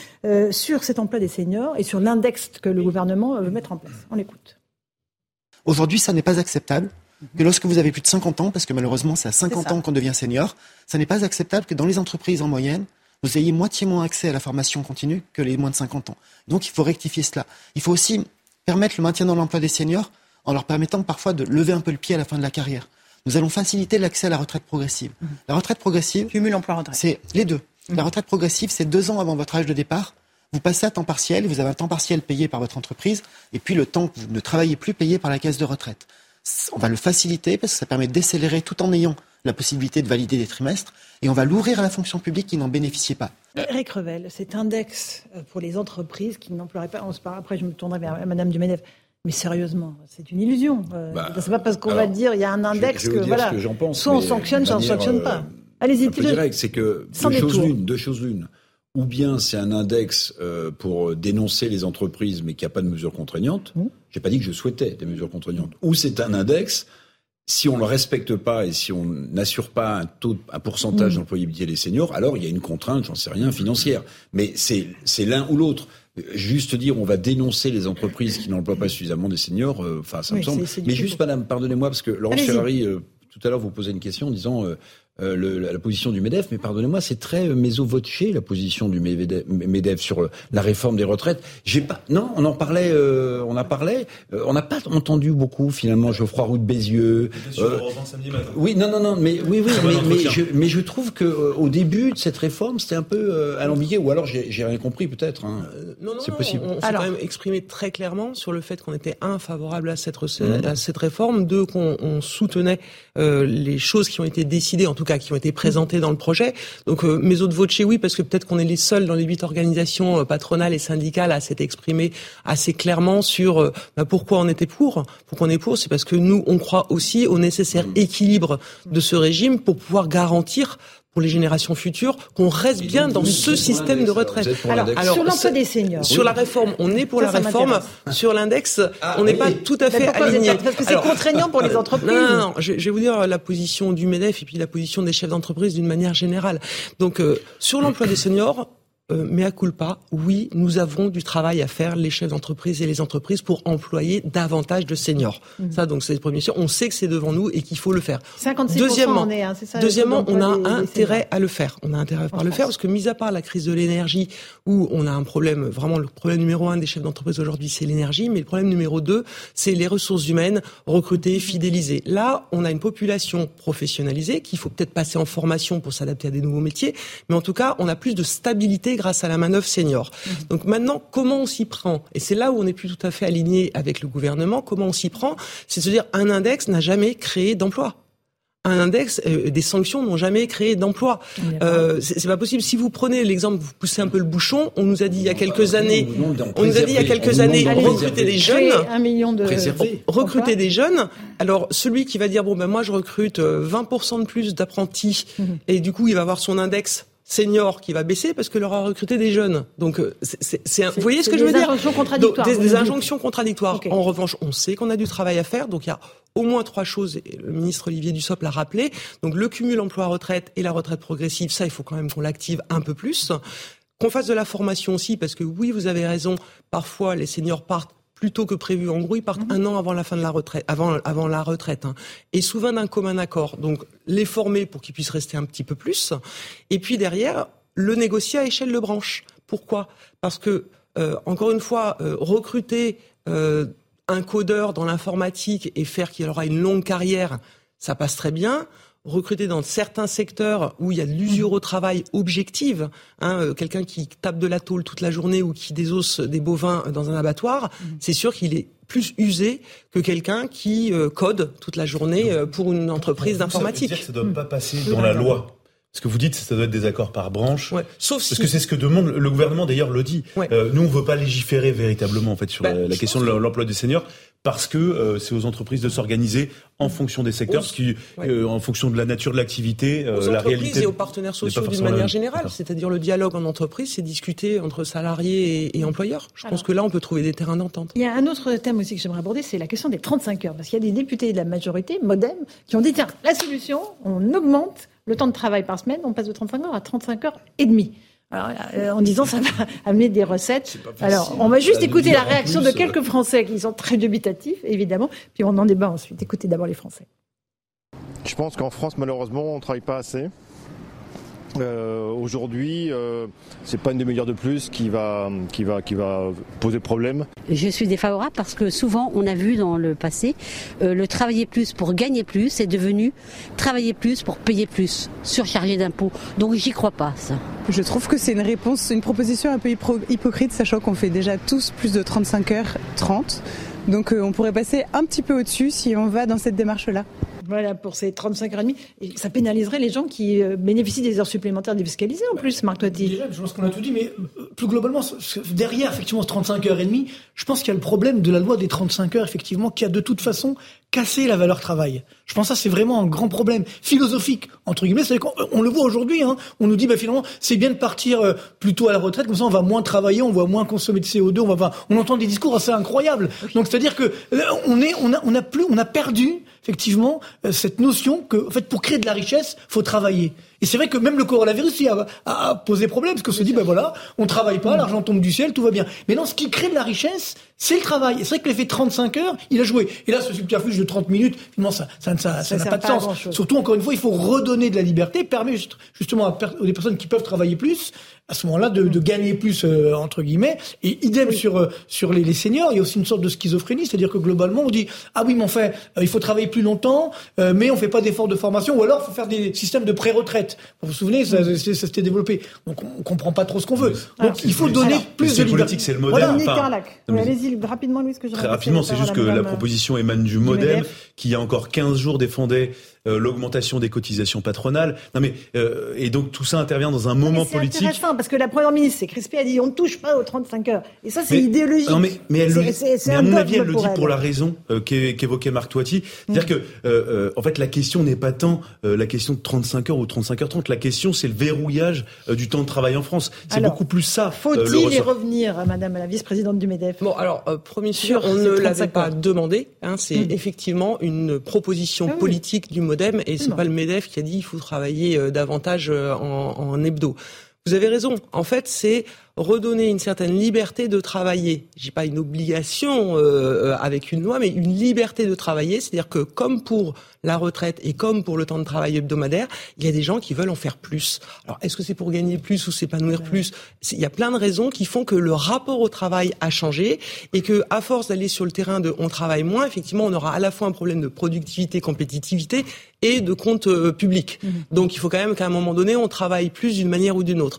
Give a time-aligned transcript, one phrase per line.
[0.53, 4.07] sur cet emploi des seniors et sur l'index que le gouvernement veut mettre en place.
[4.11, 4.59] On l'écoute.
[5.65, 6.89] Aujourd'hui, ça n'est pas acceptable
[7.37, 9.81] que lorsque vous avez plus de 50 ans, parce que malheureusement c'est à 50 ans
[9.81, 12.85] qu'on devient senior, ça n'est pas acceptable que dans les entreprises en moyenne,
[13.23, 16.17] vous ayez moitié moins accès à la formation continue que les moins de 50 ans.
[16.47, 17.47] Donc il faut rectifier cela.
[17.75, 18.25] Il faut aussi
[18.65, 20.11] permettre le maintien dans l'emploi des seniors
[20.45, 22.51] en leur permettant parfois de lever un peu le pied à la fin de la
[22.51, 22.89] carrière.
[23.27, 25.11] Nous allons faciliter l'accès à la retraite progressive.
[25.21, 25.29] Mhm.
[25.49, 26.95] La retraite progressive, cumul emploi-retraite.
[26.95, 27.61] C'est les deux.
[27.89, 27.97] Mhm.
[27.97, 30.15] La retraite progressive, c'est deux ans avant votre âge de départ.
[30.53, 33.23] Vous passez à temps partiel, vous avez un temps partiel payé par votre entreprise,
[33.53, 36.07] et puis le temps que vous ne travaillez plus payé par la caisse de retraite
[36.73, 40.09] on va le faciliter parce que ça permet d'accélérer tout en ayant la possibilité de
[40.09, 40.93] valider des trimestres
[41.23, 43.31] et on va l'ouvrir à la fonction publique qui n'en bénéficiait pas.
[43.57, 47.57] Eric Revel, cet index euh, pour les entreprises qui n'emploieraient pas, on se parle, après
[47.57, 48.81] je me tournerai vers Madame Dumedef,
[49.25, 50.85] mais sérieusement, c'est une illusion.
[50.95, 53.53] Euh, bah, c'est pas parce qu'on va dire il y a un index que voilà,
[53.93, 55.39] soit on sanctionne, soit on ne sanctionne pas.
[55.39, 58.49] Euh, Allez-y, direct, c'est que deux choses l'une, deux choses l'une
[58.95, 62.89] ou bien c'est un index euh, pour dénoncer les entreprises, mais qui n'a pas de
[62.89, 63.73] mesures contraignantes.
[63.77, 63.87] Mmh.
[64.11, 65.73] J'ai pas dit que je souhaitais des mesures contraignantes.
[65.83, 66.87] Ou c'est un index,
[67.47, 71.21] si on le respecte pas et si on n'assure pas un taux, un pourcentage mmh.
[71.21, 74.05] d'employabilité des seniors, alors il y a une contrainte, j'en sais rien, financière.
[74.35, 75.89] Mais c'est c'est l'un ou l'autre.
[76.35, 80.23] Juste dire on va dénoncer les entreprises qui n'emploient pas suffisamment des seniors, euh, enfin
[80.23, 80.65] ça me semble.
[80.85, 84.01] Mais juste, madame, pardonnez-moi parce que Laurence Ferrari, euh, tout à l'heure vous posez une
[84.01, 84.77] question en disant euh,
[85.21, 87.99] le, la position du MEDEF, mais pardonnez-moi, c'est très méso-voce
[88.33, 91.43] la position du MEDEF sur la réforme des retraites.
[91.65, 95.33] J'ai pas, non, on en parlait, euh, on a parlé, euh, on n'a pas entendu
[95.33, 97.31] beaucoup finalement Geoffroy Roux de Bézieux.
[98.57, 101.69] oui, non, non, non, mais oui, oui, mais, mais, je, mais, je, trouve que au
[101.69, 105.45] début de cette réforme, c'était un peu alambiqué, ou alors j'ai rien compris peut-être.
[105.45, 105.67] Hein.
[106.01, 106.63] non, non, c'est possible.
[106.67, 109.91] On, on s'est quand même exprimé très clairement sur le fait qu'on était un favorable
[109.91, 110.65] à cette, mmh.
[110.65, 112.79] à cette réforme, deux qu'on soutenait
[113.17, 116.53] les choses qui ont été décidées, en tout qui ont été présentés dans le projet.
[116.87, 119.25] Donc euh, mes autres votes oui, parce que peut-être qu'on est les seuls dans les
[119.25, 122.13] huit organisations euh, patronales et syndicales à s'être exprimé
[122.45, 125.05] assez clairement sur euh, bah, pourquoi on était pour.
[125.27, 127.93] Pourquoi on est pour, c'est parce que nous, on croit aussi au nécessaire mmh.
[127.97, 130.79] équilibre de ce régime pour pouvoir garantir
[131.13, 134.49] pour les générations futures qu'on reste bien dans ce système de retraite.
[134.69, 136.05] Alors, sur l'emploi des seniors.
[136.05, 137.81] Sur la réforme, on est pour la réforme.
[138.11, 140.55] Sur l'index, ah, on n'est pas tout à fait aligné.
[140.55, 142.09] Parce que c'est contraignant pour les entreprises.
[142.09, 145.03] Non, non, non, je, vais vous dire la position du MEDEF et puis la position
[145.03, 146.61] des chefs d'entreprise d'une manière générale.
[146.99, 148.69] Donc, euh, sur l'emploi des seniors,
[149.11, 152.87] euh, mais à culpa, oui, nous avons du travail à faire, les chefs d'entreprise et
[152.87, 155.41] les entreprises, pour employer davantage de seniors.
[155.59, 155.73] Mhm.
[155.73, 158.03] Ça, donc, c'est le premier On sait que c'est devant nous et qu'il faut le
[158.03, 158.21] faire.
[158.77, 161.79] deuxièmement, on, est, hein, ça, deuxièmement, on a intérêt à le faire.
[161.83, 164.29] On a intérêt à le faire parce que, mis à part la crise de l'énergie,
[164.67, 167.87] où on a un problème, vraiment, le problème numéro un des chefs d'entreprise aujourd'hui, c'est
[167.87, 169.25] l'énergie, mais le problème numéro deux,
[169.55, 172.03] c'est les ressources humaines, recruter, fidéliser.
[172.05, 176.31] Là, on a une population professionnalisée qu'il faut peut-être passer en formation pour s'adapter à
[176.31, 176.95] des nouveaux métiers,
[177.31, 180.11] mais en tout cas, on a plus de stabilité grâce à la manœuvre senior.
[180.11, 180.33] Mhm.
[180.51, 182.05] Donc maintenant, comment on s'y prend?
[182.15, 184.61] Et c'est là où on n'est plus tout à fait aligné avec le gouvernement.
[184.61, 185.37] Comment on s'y prend?
[185.67, 187.97] C'est de se dire un index n'a jamais créé d'emploi
[188.69, 191.21] un index, euh, des sanctions n'ont jamais créé d'emploi.
[191.63, 192.63] Euh, c'est pas possible.
[192.63, 194.73] Si vous prenez l'exemple, vous poussez un peu le bouchon.
[194.77, 196.07] On nous a dit il y a quelques années,
[196.57, 199.45] on nous a dit il y a quelques années, recruter des jeunes, un million de
[200.07, 201.09] recruter des jeunes.
[201.39, 205.27] Alors celui qui va dire bon ben moi je recrute 20% euh, de plus d'apprentis
[205.39, 205.59] mhm.
[205.69, 208.73] et du coup il va avoir son index senior qui va baisser parce que leur
[208.73, 209.67] a recruté des jeunes.
[209.77, 212.47] Donc, euh, c'est, vous voyez ce que je veux dire Des injonctions contradictoires.
[212.47, 213.81] des, injonctions contradictoires.
[213.91, 215.69] En revanche, on sait qu'on a du travail à faire.
[215.69, 216.01] Donc, il y a
[216.35, 217.19] au moins trois choses.
[217.19, 218.91] Et le ministre Olivier Dussopt l'a rappelé.
[219.23, 222.63] Donc, le cumul emploi-retraite et la retraite progressive, ça, il faut quand même qu'on l'active
[222.71, 223.31] un peu plus.
[224.01, 226.37] Qu'on fasse de la formation aussi, parce que oui, vous avez raison.
[226.71, 228.91] Parfois, les seniors partent plus tôt que prévu.
[228.91, 229.63] En gros, ils partent mhm.
[229.63, 231.95] un an avant la fin de la retraite, avant, avant la retraite, hein.
[232.33, 233.57] et souvent d'un commun accord.
[233.59, 236.13] Donc, les former pour qu'ils puissent rester un petit peu plus,
[236.71, 239.25] et puis derrière, le négocier à échelle de branche.
[239.47, 239.89] Pourquoi?
[240.21, 240.67] Parce que,
[240.99, 243.67] euh, encore une fois, euh, recruter euh,
[244.09, 247.39] un codeur dans l'informatique et faire qu'il aura une longue carrière,
[247.79, 248.67] ça passe très bien
[249.09, 252.89] recruter dans certains secteurs où il y a de l'usure au travail objective,
[253.21, 256.41] hein, euh, quelqu'un qui tape de la tôle toute la journée ou qui désosse des
[256.41, 257.97] bovins dans un abattoir, mhm.
[258.01, 259.61] c'est sûr qu'il est plus usé
[259.93, 263.95] que quelqu'un qui euh, code toute la journée euh, pour une entreprise d'informatique.
[263.95, 265.58] Ça ne doit pas passer dans la loi.
[265.93, 267.73] Ce que vous dites, ça doit être des accords par branche.
[267.99, 269.67] Sauf Parce que c'est ce que demande le gouvernement.
[269.67, 270.25] D'ailleurs, le dit.
[270.37, 273.75] nous, on veut pas légiférer véritablement en fait sur bah, la, question de l'emploi des
[273.75, 274.05] seniors
[274.43, 278.61] parce que euh, c'est aux entreprises de s'organiser en fonction des secteurs, qui, euh, en
[278.61, 280.83] fonction de la nature de l'activité, euh, la réalité.
[280.83, 284.85] et aux partenaires sociaux d'une manière générale, c'est-à-dire le dialogue en entreprise, c'est discuter entre
[284.85, 286.29] salariés et, employeurs.
[286.35, 287.91] Je pense que là, on peut trouver des terrains d'entente.
[287.97, 290.45] Il y a un autre thème aussi que j'aimerais aborder, c'est la question des 35
[290.45, 292.37] heures, parce qu'il y a des députés de la majorité, MoDem,
[292.67, 296.13] qui ont dit tiens, la solution, on augmente le temps de travail par semaine, on
[296.13, 297.99] passe de 35 heures à 35 heures et demie.
[298.31, 300.79] Alors, euh, en disant ça va amener des recettes.
[301.01, 305.09] Alors, on va juste écouter la réaction de quelques Français qui sont très dubitatifs, évidemment,
[305.33, 306.21] puis on en débat ensuite.
[306.21, 307.07] Écoutez d'abord les Français.
[308.27, 310.29] Je pense qu'en France, malheureusement, on ne travaille pas assez.
[311.59, 313.27] Euh, Aujourd'hui, euh,
[313.65, 316.31] c'est pas une demi-heure de plus qui va, qui, va, qui va
[316.61, 317.27] poser problème.
[317.51, 320.35] Je suis défavorable parce que souvent, on a vu dans le passé,
[320.83, 323.13] euh, le travailler plus pour gagner plus est devenu
[323.57, 326.13] travailler plus pour payer plus, surchargé d'impôts.
[326.39, 327.35] Donc j'y crois pas, ça.
[327.69, 329.71] Je trouve que c'est une réponse, une proposition un peu
[330.09, 333.43] hypocrite, sachant qu'on fait déjà tous plus de 35 heures 30.
[333.89, 337.05] Donc euh, on pourrait passer un petit peu au-dessus si on va dans cette démarche-là.
[337.49, 338.77] Voilà, pour ces 35 heures et demie.
[339.01, 342.79] Et ça pénaliserait les gens qui euh, bénéficient des heures supplémentaires défiscalisées en plus, Marc
[342.79, 343.19] Toiti.
[343.31, 345.01] Je pense qu'on a tout dit, mais euh, plus globalement,
[345.53, 348.31] derrière, effectivement, ce 35 heures et demie, je pense qu'il y a le problème de
[348.31, 350.57] la loi des 35 heures, effectivement, qui a de toute façon
[350.91, 352.03] cassé la valeur travail.
[352.27, 355.05] Je pense que ça, c'est vraiment un grand problème philosophique, entre guillemets.
[355.05, 357.75] C'est qu'on on le voit aujourd'hui, hein, on nous dit, bah, finalement, c'est bien de
[357.75, 360.67] partir euh, plutôt à la retraite, comme ça on va moins travailler, on va moins
[360.67, 363.31] consommer de CO2, on va, on entend des discours assez incroyables.
[363.55, 364.13] Donc, c'est-à-dire que
[364.67, 368.47] on est, on a, on a plus, on a perdu effectivement euh, cette notion que,
[368.47, 370.33] en fait, pour créer de la richesse, faut travailler.
[370.61, 373.53] Et c'est vrai que même le coronavirus a, a, posé problème, parce qu'on se dit,
[373.53, 375.87] ben voilà, on travaille pas, l'argent tombe du ciel, tout va bien.
[376.09, 378.17] Mais non, ce qui crée de la richesse, c'est le travail.
[378.21, 379.89] Et c'est vrai que l'effet 35 heures, il a joué.
[380.07, 382.87] Et là, ce subterfuge de 30 minutes, finalement, ça ça, ça, ça n'a pas de
[382.87, 383.29] sens.
[383.31, 386.97] Surtout, encore une fois, il faut redonner de la liberté, permettre justement à des personnes
[386.97, 387.93] qui peuvent travailler plus,
[388.29, 390.59] à ce moment-là, de, de, gagner plus, euh, entre guillemets.
[390.83, 393.29] Et idem sur, euh, sur les, les, seniors, il y a aussi une sorte de
[393.29, 396.47] schizophrénie, c'est-à-dire que globalement, on dit, ah oui, mais en fait, euh, il faut travailler
[396.47, 399.55] plus longtemps, mais on fait pas d'efforts de formation, ou alors il faut faire des
[399.55, 400.48] systèmes de pré-retraite.
[400.81, 402.41] Vous vous souvenez, ça, ça, ça s'était développé.
[402.67, 403.93] Donc on, comprend pas trop ce qu'on veut.
[404.21, 405.79] Donc il faut donner plus de liberté.
[405.79, 406.37] C'est le modèle.
[406.45, 406.83] Voilà.
[407.09, 410.85] Allez-y rapidement, Louis, ce que Très rapidement, c'est juste que la proposition émane du modèle
[411.17, 412.73] qui, il y a encore 15 jours, défendait
[413.09, 414.97] euh, l'augmentation des cotisations patronales.
[415.15, 417.81] Non mais euh, et donc tout ça intervient dans un moment politique.
[417.81, 420.17] C'est intéressant parce que la première ministre, c'est crispé, a dit on ne touche pas
[420.17, 420.83] aux 35 heures.
[421.05, 421.89] Et ça, c'est idéologique.
[421.89, 424.81] Non mais, mais, elle mais à mon avis, elle le dit pour la raison euh,
[424.81, 426.83] qu'évoquait Marc Toiti, c'est-à-dire mm.
[426.83, 430.43] que en fait la question n'est pas tant la question de 35 heures ou 35
[430.43, 430.69] heures 30.
[430.69, 433.31] La question, c'est le verrouillage du temps de travail en France.
[433.49, 434.31] C'est beaucoup plus ça.
[434.31, 437.03] Faut-il y revenir, Madame la vice-présidente du Medef?
[437.03, 439.69] Bon, alors premier sûr, on ne l'avait pas demandé.
[439.83, 440.31] Hein, c'est mm.
[440.31, 444.39] effectivement une proposition ah politique du modem et c'est pas le Medef qui a dit
[444.39, 447.15] il faut travailler euh, davantage euh, en, en hebdo.
[447.67, 448.15] Vous avez raison.
[448.33, 449.05] En fait, c'est
[449.39, 451.69] redonner une certaine liberté de travailler.
[451.77, 455.81] J'ai pas une obligation euh, euh, avec une loi, mais une liberté de travailler.
[455.81, 456.95] C'est-à-dire que comme pour
[457.25, 460.21] la retraite et comme pour le temps de travail hebdomadaire, il y a des gens
[460.21, 461.21] qui veulent en faire plus.
[461.45, 463.53] Alors, est-ce que c'est pour gagner plus ou s'épanouir plus?
[463.93, 467.01] Il y a plein de raisons qui font que le rapport au travail a changé
[467.33, 470.33] et que, à force d'aller sur le terrain de on travaille moins, effectivement, on aura
[470.33, 472.65] à la fois un problème de productivité, compétitivité
[473.03, 474.39] et de compte euh, public.
[474.43, 474.49] Mmh.
[474.73, 477.23] Donc, il faut quand même qu'à un moment donné, on travaille plus d'une manière ou
[477.23, 477.59] d'une autre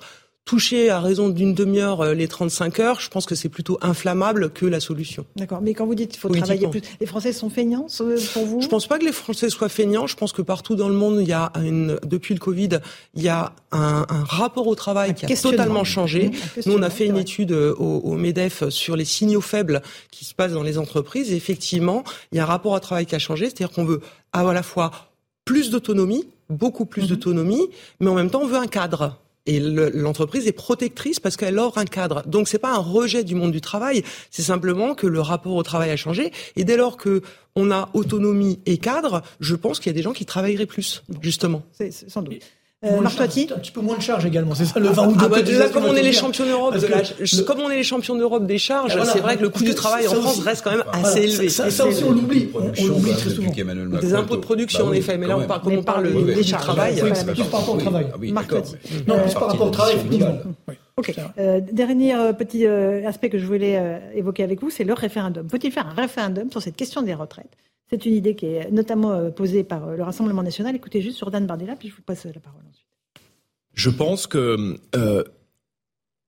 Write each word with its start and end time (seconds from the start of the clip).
toucher 0.50 0.90
à 0.90 1.00
raison 1.00 1.30
d'une 1.30 1.54
demi-heure 1.54 2.02
euh, 2.02 2.14
les 2.16 2.28
35 2.28 2.80
heures, 2.80 3.00
je 3.00 3.10
pense 3.10 3.28
que 3.28 3.36
c'est 3.36 3.50
plutôt 3.50 3.78
inflammable 3.84 4.50
que 4.50 4.66
la 4.66 4.80
solution. 4.80 5.24
D'accord. 5.36 5.62
Mais 5.62 5.76
quand 5.76 5.86
vous 5.86 5.94
dites 5.94 6.10
qu'il 6.10 6.20
faut 6.20 6.30
travailler 6.30 6.68
plus, 6.68 6.82
les 7.00 7.06
Français 7.06 7.34
sont 7.34 7.52
feignants 7.52 7.86
pour 8.34 8.46
vous? 8.48 8.60
Je 8.60 8.68
pense 8.68 8.88
pas 8.88 8.98
que 8.98 9.06
les 9.06 9.12
Français 9.12 9.52
soient 9.52 9.70
feignants. 9.70 10.08
Je 10.08 10.16
pense 10.16 10.34
que 10.34 10.42
partout 10.42 10.76
dans 10.76 10.90
le 10.90 10.96
monde, 10.96 11.20
il 11.22 11.28
y 11.28 11.34
a 11.34 11.52
une, 11.64 12.00
depuis 12.04 12.34
le 12.34 12.40
Covid, 12.40 12.80
il 13.14 13.22
y 13.22 13.30
a 13.30 13.54
un, 13.72 14.08
un 14.10 14.24
rapport 14.24 14.66
au 14.66 14.74
travail 14.74 15.14
qui 15.14 15.32
a 15.32 15.36
totalement 15.38 15.84
changé. 15.84 16.32
Nous, 16.66 16.74
on 16.74 16.82
a 16.82 16.90
fait 16.90 17.06
une 17.06 17.18
étude 17.18 17.52
euh, 17.52 17.76
au, 17.78 18.00
au, 18.00 18.16
MEDEF 18.16 18.70
sur 18.70 18.96
les 18.96 19.06
signaux 19.06 19.42
faibles 19.42 19.84
qui 20.10 20.26
se 20.26 20.34
passent 20.34 20.54
dans 20.54 20.64
les 20.64 20.80
entreprises. 20.80 21.32
Et 21.32 21.36
effectivement, 21.36 22.04
il 22.32 22.38
y 22.38 22.40
a 22.40 22.44
un 22.44 22.48
rapport 22.48 22.72
au 22.72 22.80
travail 22.80 23.06
qui 23.06 23.14
a 23.14 23.20
changé. 23.20 23.46
C'est-à-dire 23.46 23.70
qu'on 23.70 23.86
veut 23.86 24.02
à 24.34 24.42
la 24.52 24.64
fois 24.64 24.90
plus 25.46 25.70
d'autonomie, 25.70 26.28
beaucoup 26.50 26.88
plus 26.88 27.04
mhm. 27.04 27.10
d'autonomie, 27.10 27.70
mais 28.00 28.10
en 28.10 28.16
même 28.16 28.32
temps, 28.32 28.42
on 28.42 28.48
veut 28.48 28.58
un 28.58 28.66
cadre. 28.66 29.20
Et 29.50 29.60
l'entreprise 29.60 30.46
est 30.46 30.52
protectrice 30.52 31.20
parce 31.20 31.36
qu'elle 31.36 31.58
offre 31.58 31.80
un 31.80 31.86
cadre. 31.86 32.22
Donc 32.28 32.48
c'est 32.48 32.60
pas 32.60 32.72
un 32.72 32.78
rejet 32.78 33.24
du 33.24 33.34
monde 33.34 33.52
du 33.52 33.62
travail, 33.62 34.04
c'est 34.30 34.44
simplement 34.44 34.94
que 34.94 35.08
le 35.08 35.20
rapport 35.22 35.56
au 35.56 35.64
travail 35.64 35.90
a 35.90 35.96
changé. 35.96 36.32
Et 36.56 36.64
dès 36.66 36.78
lors 36.78 36.98
que 36.98 37.24
on 37.56 37.72
a 37.72 37.90
autonomie 37.96 38.60
et 38.68 38.78
cadre, 38.78 39.24
je 39.40 39.56
pense 39.56 39.80
qu'il 39.80 39.90
y 39.90 39.96
a 39.96 39.98
des 39.98 40.04
gens 40.04 40.14
qui 40.14 40.28
travailleraient 40.28 40.68
plus, 40.68 41.04
justement. 41.20 41.64
C'est 41.72 41.92
sans 41.92 42.22
doute. 42.22 42.44
Euh, 42.85 43.01
un 43.01 43.27
petit 43.27 43.72
peu 43.73 43.81
moins 43.81 43.97
de 43.97 44.01
charge 44.01 44.26
également, 44.26 44.56
c'est 44.56 44.64
ça 44.64 44.80
le 44.80 44.88
20 44.88 45.07
ou 45.10 45.15
ah 45.19 45.27
bah, 45.27 45.39
comme 45.73 45.84
on 45.84 45.95
est 45.95 46.01
les 46.01 46.14
champions 46.14 46.45
d'Europe, 46.45 46.76
comme 47.45 47.60
on 47.60 47.69
est 47.69 47.76
les 47.76 47.84
champions 47.84 48.15
d'Europe 48.15 48.45
des 48.45 48.57
charges, 48.57 48.97
c'est 49.03 49.19
vrai 49.19 49.35
que 49.35 49.41
le 49.41 49.49
coût 49.49 49.65
du 49.65 49.76
travail 49.76 50.07
en 50.07 50.14
France 50.14 50.39
reste 50.39 50.64
quand 50.64 50.72
même 50.72 50.85
assez 50.93 51.23
élevé. 51.23 51.49
Ça, 51.49 51.65
aussi 51.85 52.03
on 52.06 52.11
l'oublie, 52.11 52.49
on 52.56 52.88
l'oublie 52.88 53.11
très 53.18 53.31
souvent. 53.31 53.51
Des 53.99 54.14
impôts 54.14 54.38
de 54.38 54.41
production 54.41 54.85
en 54.85 54.91
bah 54.91 54.95
effet, 54.95 55.18
mais 55.18 55.27
là 55.27 55.38
on 55.38 55.45
parle, 55.45 55.61
comme 55.61 55.77
on 55.77 55.84
parle 55.84 56.10
du 56.10 56.51
travail, 56.51 56.95
plus 57.34 57.43
par 57.43 57.60
rapport 57.60 57.76
au 57.76 57.80
travail. 57.80 58.07
Marc 58.31 58.53
Non, 58.53 59.19
plus 59.23 59.34
par 59.34 59.47
rapport 59.49 59.68
au 59.68 59.72
travail, 59.72 59.95
effectivement. 59.95 60.38
Ok. 61.00 61.14
Euh, 61.38 61.62
dernier 61.62 62.16
euh, 62.16 62.34
petit 62.34 62.66
euh, 62.66 63.08
aspect 63.08 63.30
que 63.30 63.38
je 63.38 63.46
voulais 63.46 64.02
évoquer 64.14 64.44
avec 64.44 64.62
vous, 64.62 64.70
c'est 64.70 64.84
le 64.84 64.94
référendum. 64.94 65.50
Faut-il 65.50 65.72
faire 65.72 65.88
un 65.88 65.94
référendum 65.94 66.52
sur 66.52 66.62
cette 66.62 66.76
question 66.76 67.02
des 67.02 67.14
retraites? 67.14 67.58
C'est 67.90 68.06
une 68.06 68.14
idée 68.14 68.36
qui 68.36 68.46
est 68.46 68.70
notamment 68.72 69.32
posée 69.32 69.64
par 69.64 69.96
le 69.96 70.04
Rassemblement 70.04 70.44
national. 70.44 70.76
Écoutez 70.76 71.02
juste 71.02 71.20
Jordan 71.20 71.46
Bardella, 71.46 71.76
puis 71.76 71.90
je 71.90 71.96
vous 71.96 72.04
passe 72.04 72.26
la 72.26 72.40
parole 72.40 72.62
ensuite. 72.70 72.86
Je 73.74 73.90
pense 73.90 74.28
que 74.28 74.78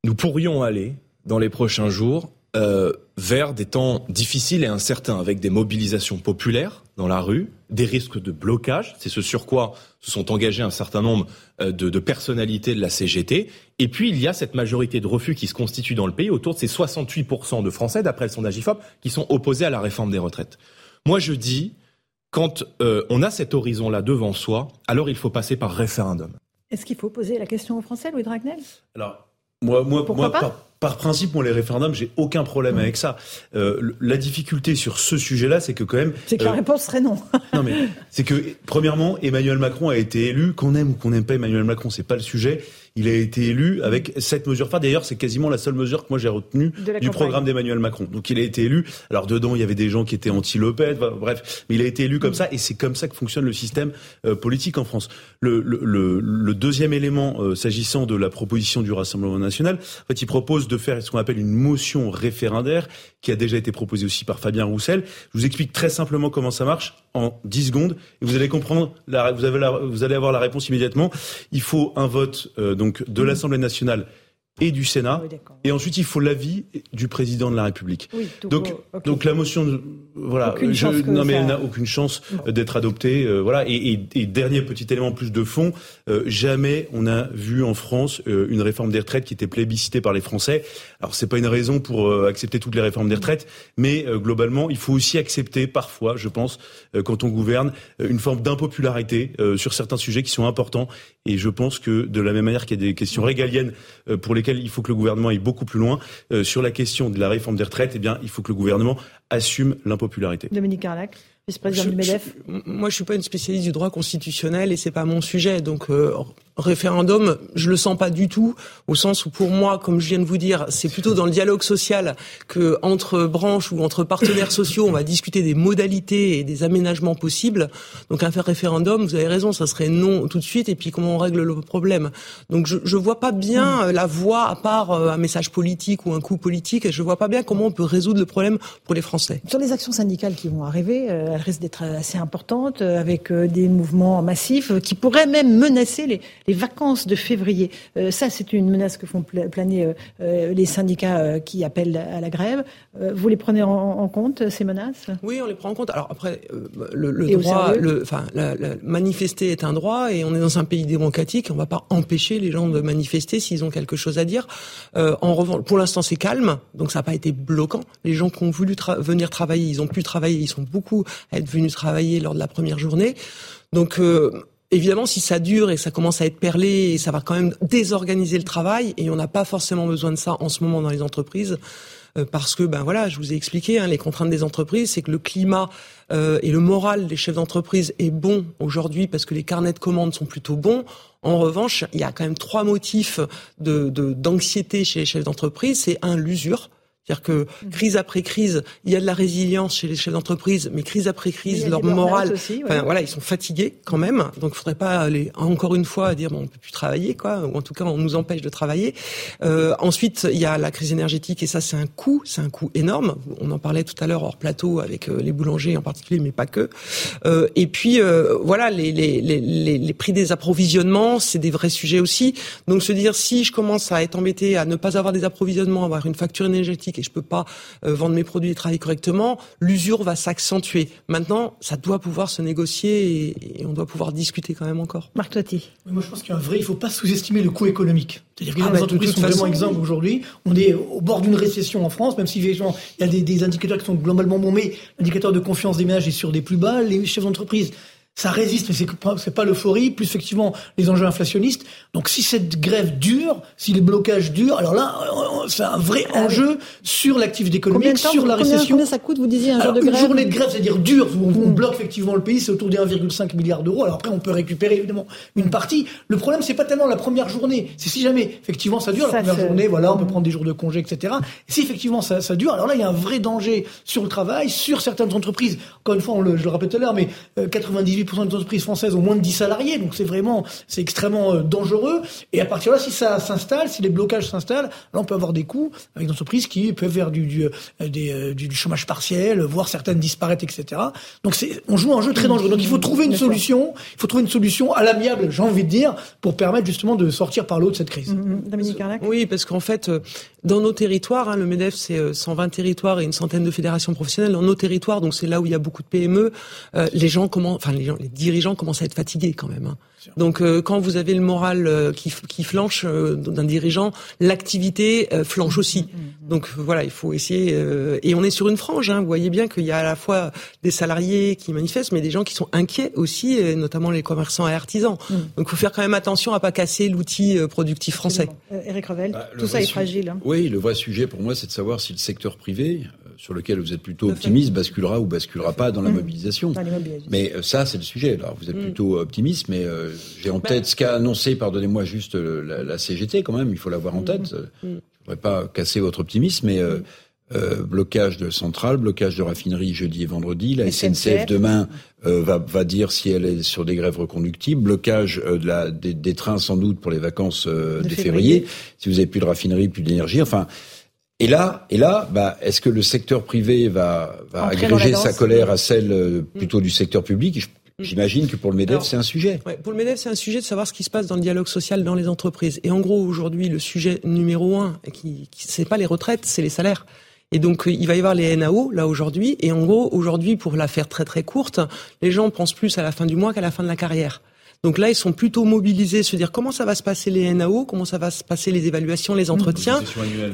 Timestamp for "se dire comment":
386.04-386.52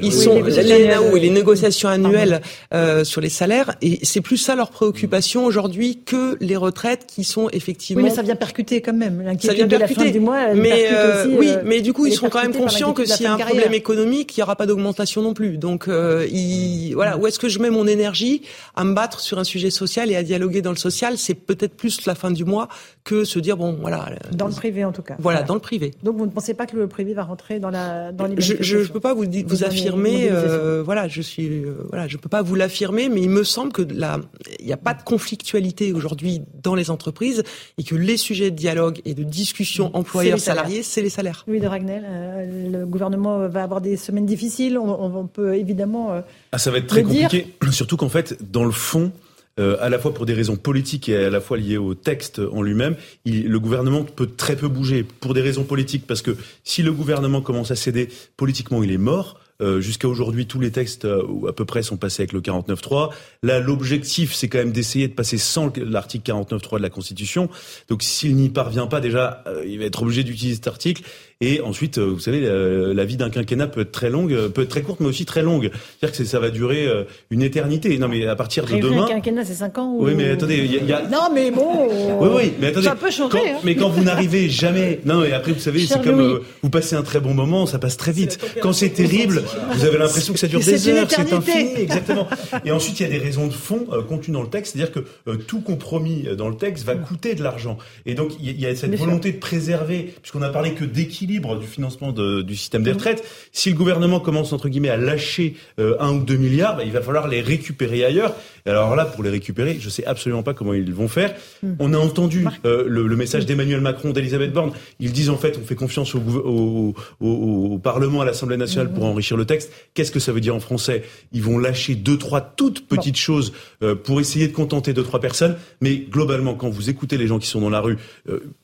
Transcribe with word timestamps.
Ils 0.02 0.12
sont 0.12 0.42
les, 0.42 0.86
NAO 0.86 1.16
et 1.16 1.20
les 1.20 1.30
négociations 1.30 1.88
annuelles 1.88 2.42
euh, 2.74 3.04
sur 3.04 3.22
les 3.22 3.30
salaires. 3.30 3.76
Et 3.80 4.00
c'est 4.02 4.20
plus 4.20 4.36
ça 4.36 4.54
leur 4.54 4.68
préoccupation 4.68 5.46
aujourd'hui 5.46 6.02
que 6.04 6.36
les 6.42 6.56
retraites 6.56 7.06
qui 7.06 7.24
sont 7.24 7.48
effectivement. 7.54 8.02
Oui, 8.02 8.10
mais 8.10 8.14
ça 8.14 8.20
vient 8.20 8.36
percuter 8.36 8.82
quand 8.82 8.92
même. 8.92 9.34
Ça 9.40 9.54
vient 9.54 9.66
percuter. 9.66 9.94
De 9.94 10.04
la 10.04 10.04
fin 10.04 10.10
du 10.10 10.20
mois, 10.20 10.52
mais 10.52 10.88
euh, 10.92 11.26
oui, 11.38 11.48
euh, 11.48 11.62
mais 11.64 11.80
du 11.80 11.94
coup, 11.94 12.04
ils 12.04 12.12
seront 12.12 12.28
quand 12.28 12.42
même 12.42 12.52
conscients 12.52 12.92
que 12.92 13.06
s'il 13.06 13.24
y 13.24 13.26
a 13.26 13.32
un 13.32 13.38
problème 13.38 13.72
économique, 13.72 14.36
il 14.36 14.40
n'y 14.40 14.44
aura 14.44 14.56
pas 14.56 14.66
d'augmentation 14.66 15.22
non 15.22 15.32
plus. 15.32 15.56
Donc, 15.56 15.88
euh, 15.88 16.26
ils, 16.30 16.92
voilà, 16.92 17.16
où 17.16 17.26
est-ce 17.26 17.38
que 17.38 17.48
je 17.48 17.60
mets 17.60 17.70
mon 17.70 17.86
énergie 17.86 18.42
à 18.76 18.84
me 18.84 18.92
battre 18.92 19.20
sur 19.20 19.38
un 19.38 19.44
sujet 19.44 19.70
social 19.70 20.10
et 20.10 20.16
à 20.16 20.22
dialoguer 20.22 20.60
dans 20.60 20.72
le 20.72 20.76
social? 20.76 21.16
C'est 21.16 21.32
peut-être 21.32 21.76
plus 21.76 22.04
la 22.04 22.14
fin 22.14 22.30
du 22.30 22.44
mois 22.44 22.68
que 23.04 23.24
se 23.24 23.38
dire 23.38 23.56
bon, 23.56 23.78
voilà 23.80 24.17
dans 24.32 24.48
le 24.48 24.52
privé, 24.52 24.84
en 24.84 24.92
tout 24.92 25.02
cas. 25.02 25.16
Voilà, 25.18 25.42
dans 25.42 25.54
le 25.54 25.60
privé. 25.60 25.92
Donc, 26.02 26.16
vous 26.16 26.26
ne 26.26 26.30
pensez 26.30 26.54
pas 26.54 26.66
que 26.66 26.76
le 26.76 26.86
privé 26.86 27.14
va 27.14 27.24
rentrer 27.24 27.58
dans, 27.58 27.70
la, 27.70 28.12
dans 28.12 28.26
les 28.26 28.40
Je 28.40 28.78
ne 28.78 28.84
peux 28.84 29.00
pas 29.00 29.14
vous, 29.14 29.24
vous, 29.46 29.64
affirmer, 29.64 30.28
euh, 30.30 30.82
voilà, 30.82 31.08
je 31.08 31.22
suis, 31.22 31.46
euh, 31.46 31.74
voilà, 31.88 32.08
je 32.08 32.16
peux 32.16 32.28
pas 32.28 32.42
vous 32.42 32.54
l'affirmer, 32.54 33.08
mais 33.08 33.20
il 33.20 33.30
me 33.30 33.44
semble 33.44 33.72
que 33.72 33.82
il 33.82 34.66
n'y 34.66 34.72
a 34.72 34.76
pas 34.76 34.94
de 34.94 35.02
conflictualité 35.02 35.92
aujourd'hui 35.92 36.42
dans 36.62 36.74
les 36.74 36.90
entreprises 36.90 37.42
et 37.78 37.84
que 37.84 37.94
les 37.94 38.16
sujets 38.16 38.50
de 38.50 38.56
dialogue 38.56 39.00
et 39.04 39.14
de 39.14 39.22
discussion 39.22 39.90
employeurs-salariés, 39.94 40.82
c'est 40.82 41.02
les 41.02 41.10
salaires. 41.10 41.44
Louis 41.46 41.60
de 41.60 41.66
Ragnel, 41.66 42.04
euh, 42.06 42.70
le 42.70 42.86
gouvernement 42.86 43.48
va 43.48 43.62
avoir 43.62 43.80
des 43.80 43.96
semaines 43.96 44.26
difficiles. 44.26 44.78
On, 44.78 45.26
peut 45.26 45.56
évidemment. 45.56 46.22
ah, 46.52 46.58
ça 46.58 46.70
va 46.70 46.78
être 46.78 46.86
très 46.86 47.02
compliqué, 47.02 47.54
surtout 47.70 47.96
qu'en 47.96 48.08
fait, 48.08 48.36
dans 48.50 48.64
le 48.64 48.70
fond, 48.70 49.12
euh, 49.58 49.76
à 49.80 49.88
la 49.88 49.98
fois 49.98 50.14
pour 50.14 50.26
des 50.26 50.34
raisons 50.34 50.56
politiques 50.56 51.08
et 51.08 51.16
à 51.16 51.30
la 51.30 51.40
fois 51.40 51.56
liées 51.56 51.76
au 51.76 51.94
texte 51.94 52.40
en 52.52 52.62
lui-même, 52.62 52.96
le 53.26 53.58
gouvernement 53.58 54.04
peut 54.04 54.26
très 54.26 54.56
peu 54.56 54.68
bouger. 54.68 55.02
Pour 55.02 55.34
des 55.34 55.40
raisons 55.40 55.64
politiques, 55.64 56.06
parce 56.06 56.22
que 56.22 56.36
si 56.64 56.82
le 56.82 56.92
gouvernement 56.92 57.40
commence 57.40 57.70
à 57.70 57.76
céder 57.76 58.08
politiquement, 58.36 58.82
il 58.82 58.92
est 58.92 58.98
mort. 58.98 59.40
Euh, 59.60 59.80
jusqu'à 59.80 60.06
aujourd'hui, 60.06 60.46
tous 60.46 60.60
les 60.60 60.70
textes 60.70 61.04
euh, 61.04 61.48
à 61.48 61.52
peu 61.52 61.64
près 61.64 61.82
sont 61.82 61.96
passés 61.96 62.22
avec 62.22 62.32
le 62.32 62.40
49.3. 62.40 63.10
Là, 63.42 63.58
l'objectif, 63.58 64.32
c'est 64.32 64.48
quand 64.48 64.58
même 64.58 64.70
d'essayer 64.70 65.08
de 65.08 65.14
passer 65.14 65.36
sans 65.36 65.72
l'article 65.76 66.30
49.3 66.30 66.78
de 66.78 66.82
la 66.82 66.90
Constitution. 66.90 67.50
Donc, 67.88 68.04
s'il 68.04 68.36
n'y 68.36 68.50
parvient 68.50 68.86
pas, 68.86 69.00
déjà, 69.00 69.42
il 69.66 69.80
va 69.80 69.86
être 69.86 70.02
obligé 70.02 70.22
d'utiliser 70.22 70.54
cet 70.54 70.68
article. 70.68 71.02
Et 71.40 71.60
ensuite, 71.60 71.98
vous 71.98 72.18
savez, 72.18 72.40
la 72.40 73.04
vie 73.04 73.16
d'un 73.16 73.30
quinquennat 73.30 73.68
peut 73.68 73.82
être 73.82 73.92
très 73.92 74.10
longue, 74.10 74.48
peut 74.48 74.62
être 74.62 74.68
très 74.68 74.82
courte, 74.82 74.98
mais 75.00 75.06
aussi 75.06 75.24
très 75.24 75.42
longue. 75.42 75.70
C'est-à-dire 76.00 76.18
que 76.18 76.24
ça 76.24 76.40
va 76.40 76.50
durer 76.50 76.88
une 77.30 77.42
éternité. 77.42 77.96
Non, 77.98 78.08
mais 78.08 78.26
à 78.26 78.34
partir 78.34 78.64
de 78.66 78.76
demain. 78.76 79.04
Un 79.04 79.08
quinquennat, 79.08 79.44
c'est 79.44 79.54
5 79.54 79.78
ans. 79.78 79.94
Ou... 79.94 80.04
Oui, 80.04 80.14
mais 80.16 80.30
attendez, 80.30 80.56
il 80.56 80.84
y, 80.84 80.92
a. 80.92 81.02
Non, 81.08 81.28
mais 81.32 81.50
bon. 81.50 81.88
Oui, 82.20 82.28
oui, 82.34 82.52
mais 82.60 82.68
attendez. 82.68 82.86
Ça 82.86 82.96
peut 82.96 83.10
changer. 83.10 83.38
Quand, 83.38 83.46
hein. 83.46 83.60
Mais 83.64 83.76
quand 83.76 83.88
vous 83.88 84.02
n'arrivez 84.02 84.48
jamais. 84.48 85.00
Non, 85.08 85.24
et 85.24 85.32
après, 85.32 85.52
vous 85.52 85.60
savez, 85.60 85.86
c'est 85.86 86.02
comme 86.02 86.40
vous 86.62 86.70
passez 86.70 86.94
un 86.94 87.02
très 87.02 87.20
bon 87.20 87.32
moment, 87.32 87.66
ça 87.66 87.78
passe 87.78 87.96
très 87.96 88.12
vite. 88.12 88.38
Quand 88.60 88.72
c'est 88.72 88.90
terrible, 88.90 89.42
vous 89.72 89.84
avez 89.84 89.96
l'impression 89.96 90.32
que 90.32 90.38
ça 90.38 90.46
dure 90.46 90.60
des 90.60 90.88
heures, 90.88 91.10
c'est 91.10 91.32
infini, 91.32 91.72
exactement. 91.76 92.28
Et 92.64 92.70
ensuite, 92.70 93.00
il 93.00 93.04
y 93.04 93.06
a 93.06 93.08
des 93.08 93.24
raisons 93.24 93.46
de 93.46 93.52
fond 93.52 93.86
euh, 93.92 94.02
contenues 94.02 94.34
dans 94.34 94.42
le 94.42 94.48
texte, 94.48 94.74
c'est-à-dire 94.74 94.92
que 94.92 95.00
euh, 95.28 95.36
tout 95.36 95.60
compromis 95.60 96.26
dans 96.36 96.48
le 96.48 96.56
texte 96.56 96.84
va 96.84 96.94
coûter 96.94 97.34
de 97.34 97.42
l'argent. 97.42 97.78
Et 98.06 98.14
donc, 98.14 98.32
il 98.42 98.60
y, 98.60 98.66
a 98.66 98.74
cette 98.74 98.94
volonté 98.96 99.32
de 99.32 99.38
préserver, 99.38 100.12
puisqu'on 100.20 100.42
a 100.42 100.50
parlé 100.50 100.72
que 100.72 100.84
d'équilibre 101.28 101.58
du 101.58 101.66
financement 101.66 102.12
du 102.12 102.56
système 102.56 102.82
des 102.82 102.92
retraites. 102.92 103.22
Si 103.52 103.70
le 103.70 103.76
gouvernement 103.76 104.20
commence 104.20 104.52
entre 104.52 104.68
guillemets 104.68 104.88
à 104.88 104.96
lâcher 104.96 105.56
euh, 105.78 105.96
un 106.00 106.14
ou 106.14 106.24
deux 106.24 106.36
milliards, 106.36 106.76
bah, 106.76 106.84
il 106.84 106.92
va 106.92 107.02
falloir 107.02 107.28
les 107.28 107.40
récupérer 107.40 108.04
ailleurs. 108.04 108.34
Et 108.66 108.70
alors 108.70 108.96
là, 108.96 109.04
pour 109.04 109.22
les 109.22 109.30
récupérer, 109.30 109.78
je 109.80 109.88
sais 109.88 110.04
absolument 110.04 110.42
pas 110.42 110.54
comment 110.54 110.74
ils 110.74 110.92
vont 110.92 111.08
faire. 111.08 111.34
Hmm. 111.62 111.74
On 111.78 111.94
a 111.94 111.98
entendu 111.98 112.46
euh, 112.64 112.84
le, 112.86 113.16
message 113.16 113.46
d'Emmanuel 113.46 113.80
Macron, 113.80 114.10
d'Elisabeth 114.10 114.52
Borne. 114.52 114.72
Ils 115.00 115.12
disent 115.12 115.30
en 115.30 115.36
fait, 115.36 115.58
on 115.62 115.66
fait 115.66 115.74
confiance 115.74 116.14
au, 116.14 116.94
au, 117.20 117.78
Parlement, 117.78 118.20
à 118.20 118.24
l'Assemblée 118.24 118.56
nationale 118.56 118.92
pour 118.92 119.04
hmm. 119.04 119.10
enrichir 119.10 119.36
le 119.36 119.44
texte. 119.44 119.72
Qu'est-ce 119.94 120.12
que 120.12 120.20
ça 120.20 120.32
veut 120.32 120.40
dire 120.40 120.54
en 120.54 120.60
français? 120.60 121.04
Ils 121.32 121.42
vont 121.42 121.58
lâcher 121.58 121.94
deux, 121.94 122.18
trois 122.18 122.40
toutes 122.40 122.86
petites 122.86 123.16
choses 123.16 123.52
euh, 123.82 123.94
pour 123.94 124.20
essayer 124.20 124.48
de 124.48 124.52
contenter 124.52 124.92
deux, 124.92 125.02
trois 125.02 125.20
personnes. 125.20 125.56
Mais 125.80 125.96
globalement, 125.96 126.54
quand 126.54 126.68
vous 126.68 126.90
écoutez 126.90 127.16
les 127.16 127.26
gens 127.26 127.38
qui 127.38 127.46
sont 127.46 127.60
dans 127.60 127.70
la 127.70 127.80
rue, 127.80 127.98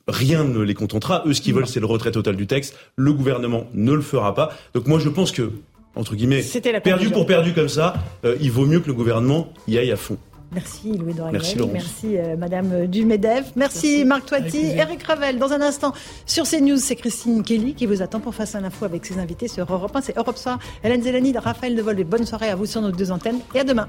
rien 0.09 0.45
ne 0.45 0.61
les 0.61 0.75
contentera. 0.75 1.23
Eux, 1.27 1.35
ce 1.35 1.41
qu'ils 1.41 1.55
veulent, 1.55 1.67
c'est 1.67 1.81
le 1.81 1.87
retrait 1.87 2.11
total 2.11 2.37
du 2.37 2.47
texte. 2.47 2.54
Le 2.97 3.13
gouvernement 3.13 3.65
ne 3.75 3.93
le 3.93 4.03
fera 4.03 4.35
pas. 4.35 4.53
Donc 4.75 4.87
moi, 4.87 4.99
je 4.99 5.09
pense 5.09 5.33
que, 5.33 5.53
entre 5.95 6.15
guillemets, 6.15 6.43
perdu 6.83 7.11
pour 7.11 7.27
perdu 7.27 7.53
comme 7.53 7.69
ça, 7.69 7.95
euh, 8.25 8.37
il 8.41 8.51
vaut 8.51 8.67
mieux 8.67 8.81
que 8.81 8.87
le 8.87 8.95
gouvernement 8.95 9.53
y 9.69 9.79
aille 9.79 9.93
à 9.93 9.97
fond. 9.97 10.19
Merci 10.53 10.97
Louis 10.97 11.15
Doragel. 11.15 11.41
Merci, 11.41 11.57
Merci 11.73 12.17
euh, 12.17 12.37
Madame 12.37 12.87
Dumedef. 12.87 13.53
Merci, 13.57 14.05
Marc 14.05 14.27
Toiti, 14.27 14.67
Eric 14.77 15.03
Ravel. 15.03 15.39
Dans 15.39 15.53
un 15.53 15.61
instant, 15.61 15.93
sur 16.27 16.45
CNews, 16.45 16.77
c'est 16.77 16.95
Christine 16.95 17.43
Kelly 17.43 17.75
qui 17.75 17.87
vous 17.87 18.03
attend 18.03 18.21
pour 18.21 18.35
Face 18.35 18.55
à 18.55 18.61
l'info 18.61 18.85
avec 18.85 19.05
ses 19.05 19.19
invités 19.19 19.49
sur 19.49 19.71
Europe 19.73 19.95
1. 19.95 20.01
C'est 20.01 20.17
Europe 20.17 20.37
Soir. 20.37 20.59
Hélène 20.85 21.03
Zélani, 21.03 21.37
Raphaël 21.37 21.75
Devol. 21.75 21.99
Et 21.99 22.05
bonne 22.05 22.25
soirée 22.25 22.51
à 22.51 22.57
vous 22.57 22.67
sur 22.67 22.81
nos 22.83 22.93
deux 22.93 23.11
antennes. 23.11 23.41
Et 23.55 23.61
à 23.61 23.65
demain. 23.65 23.89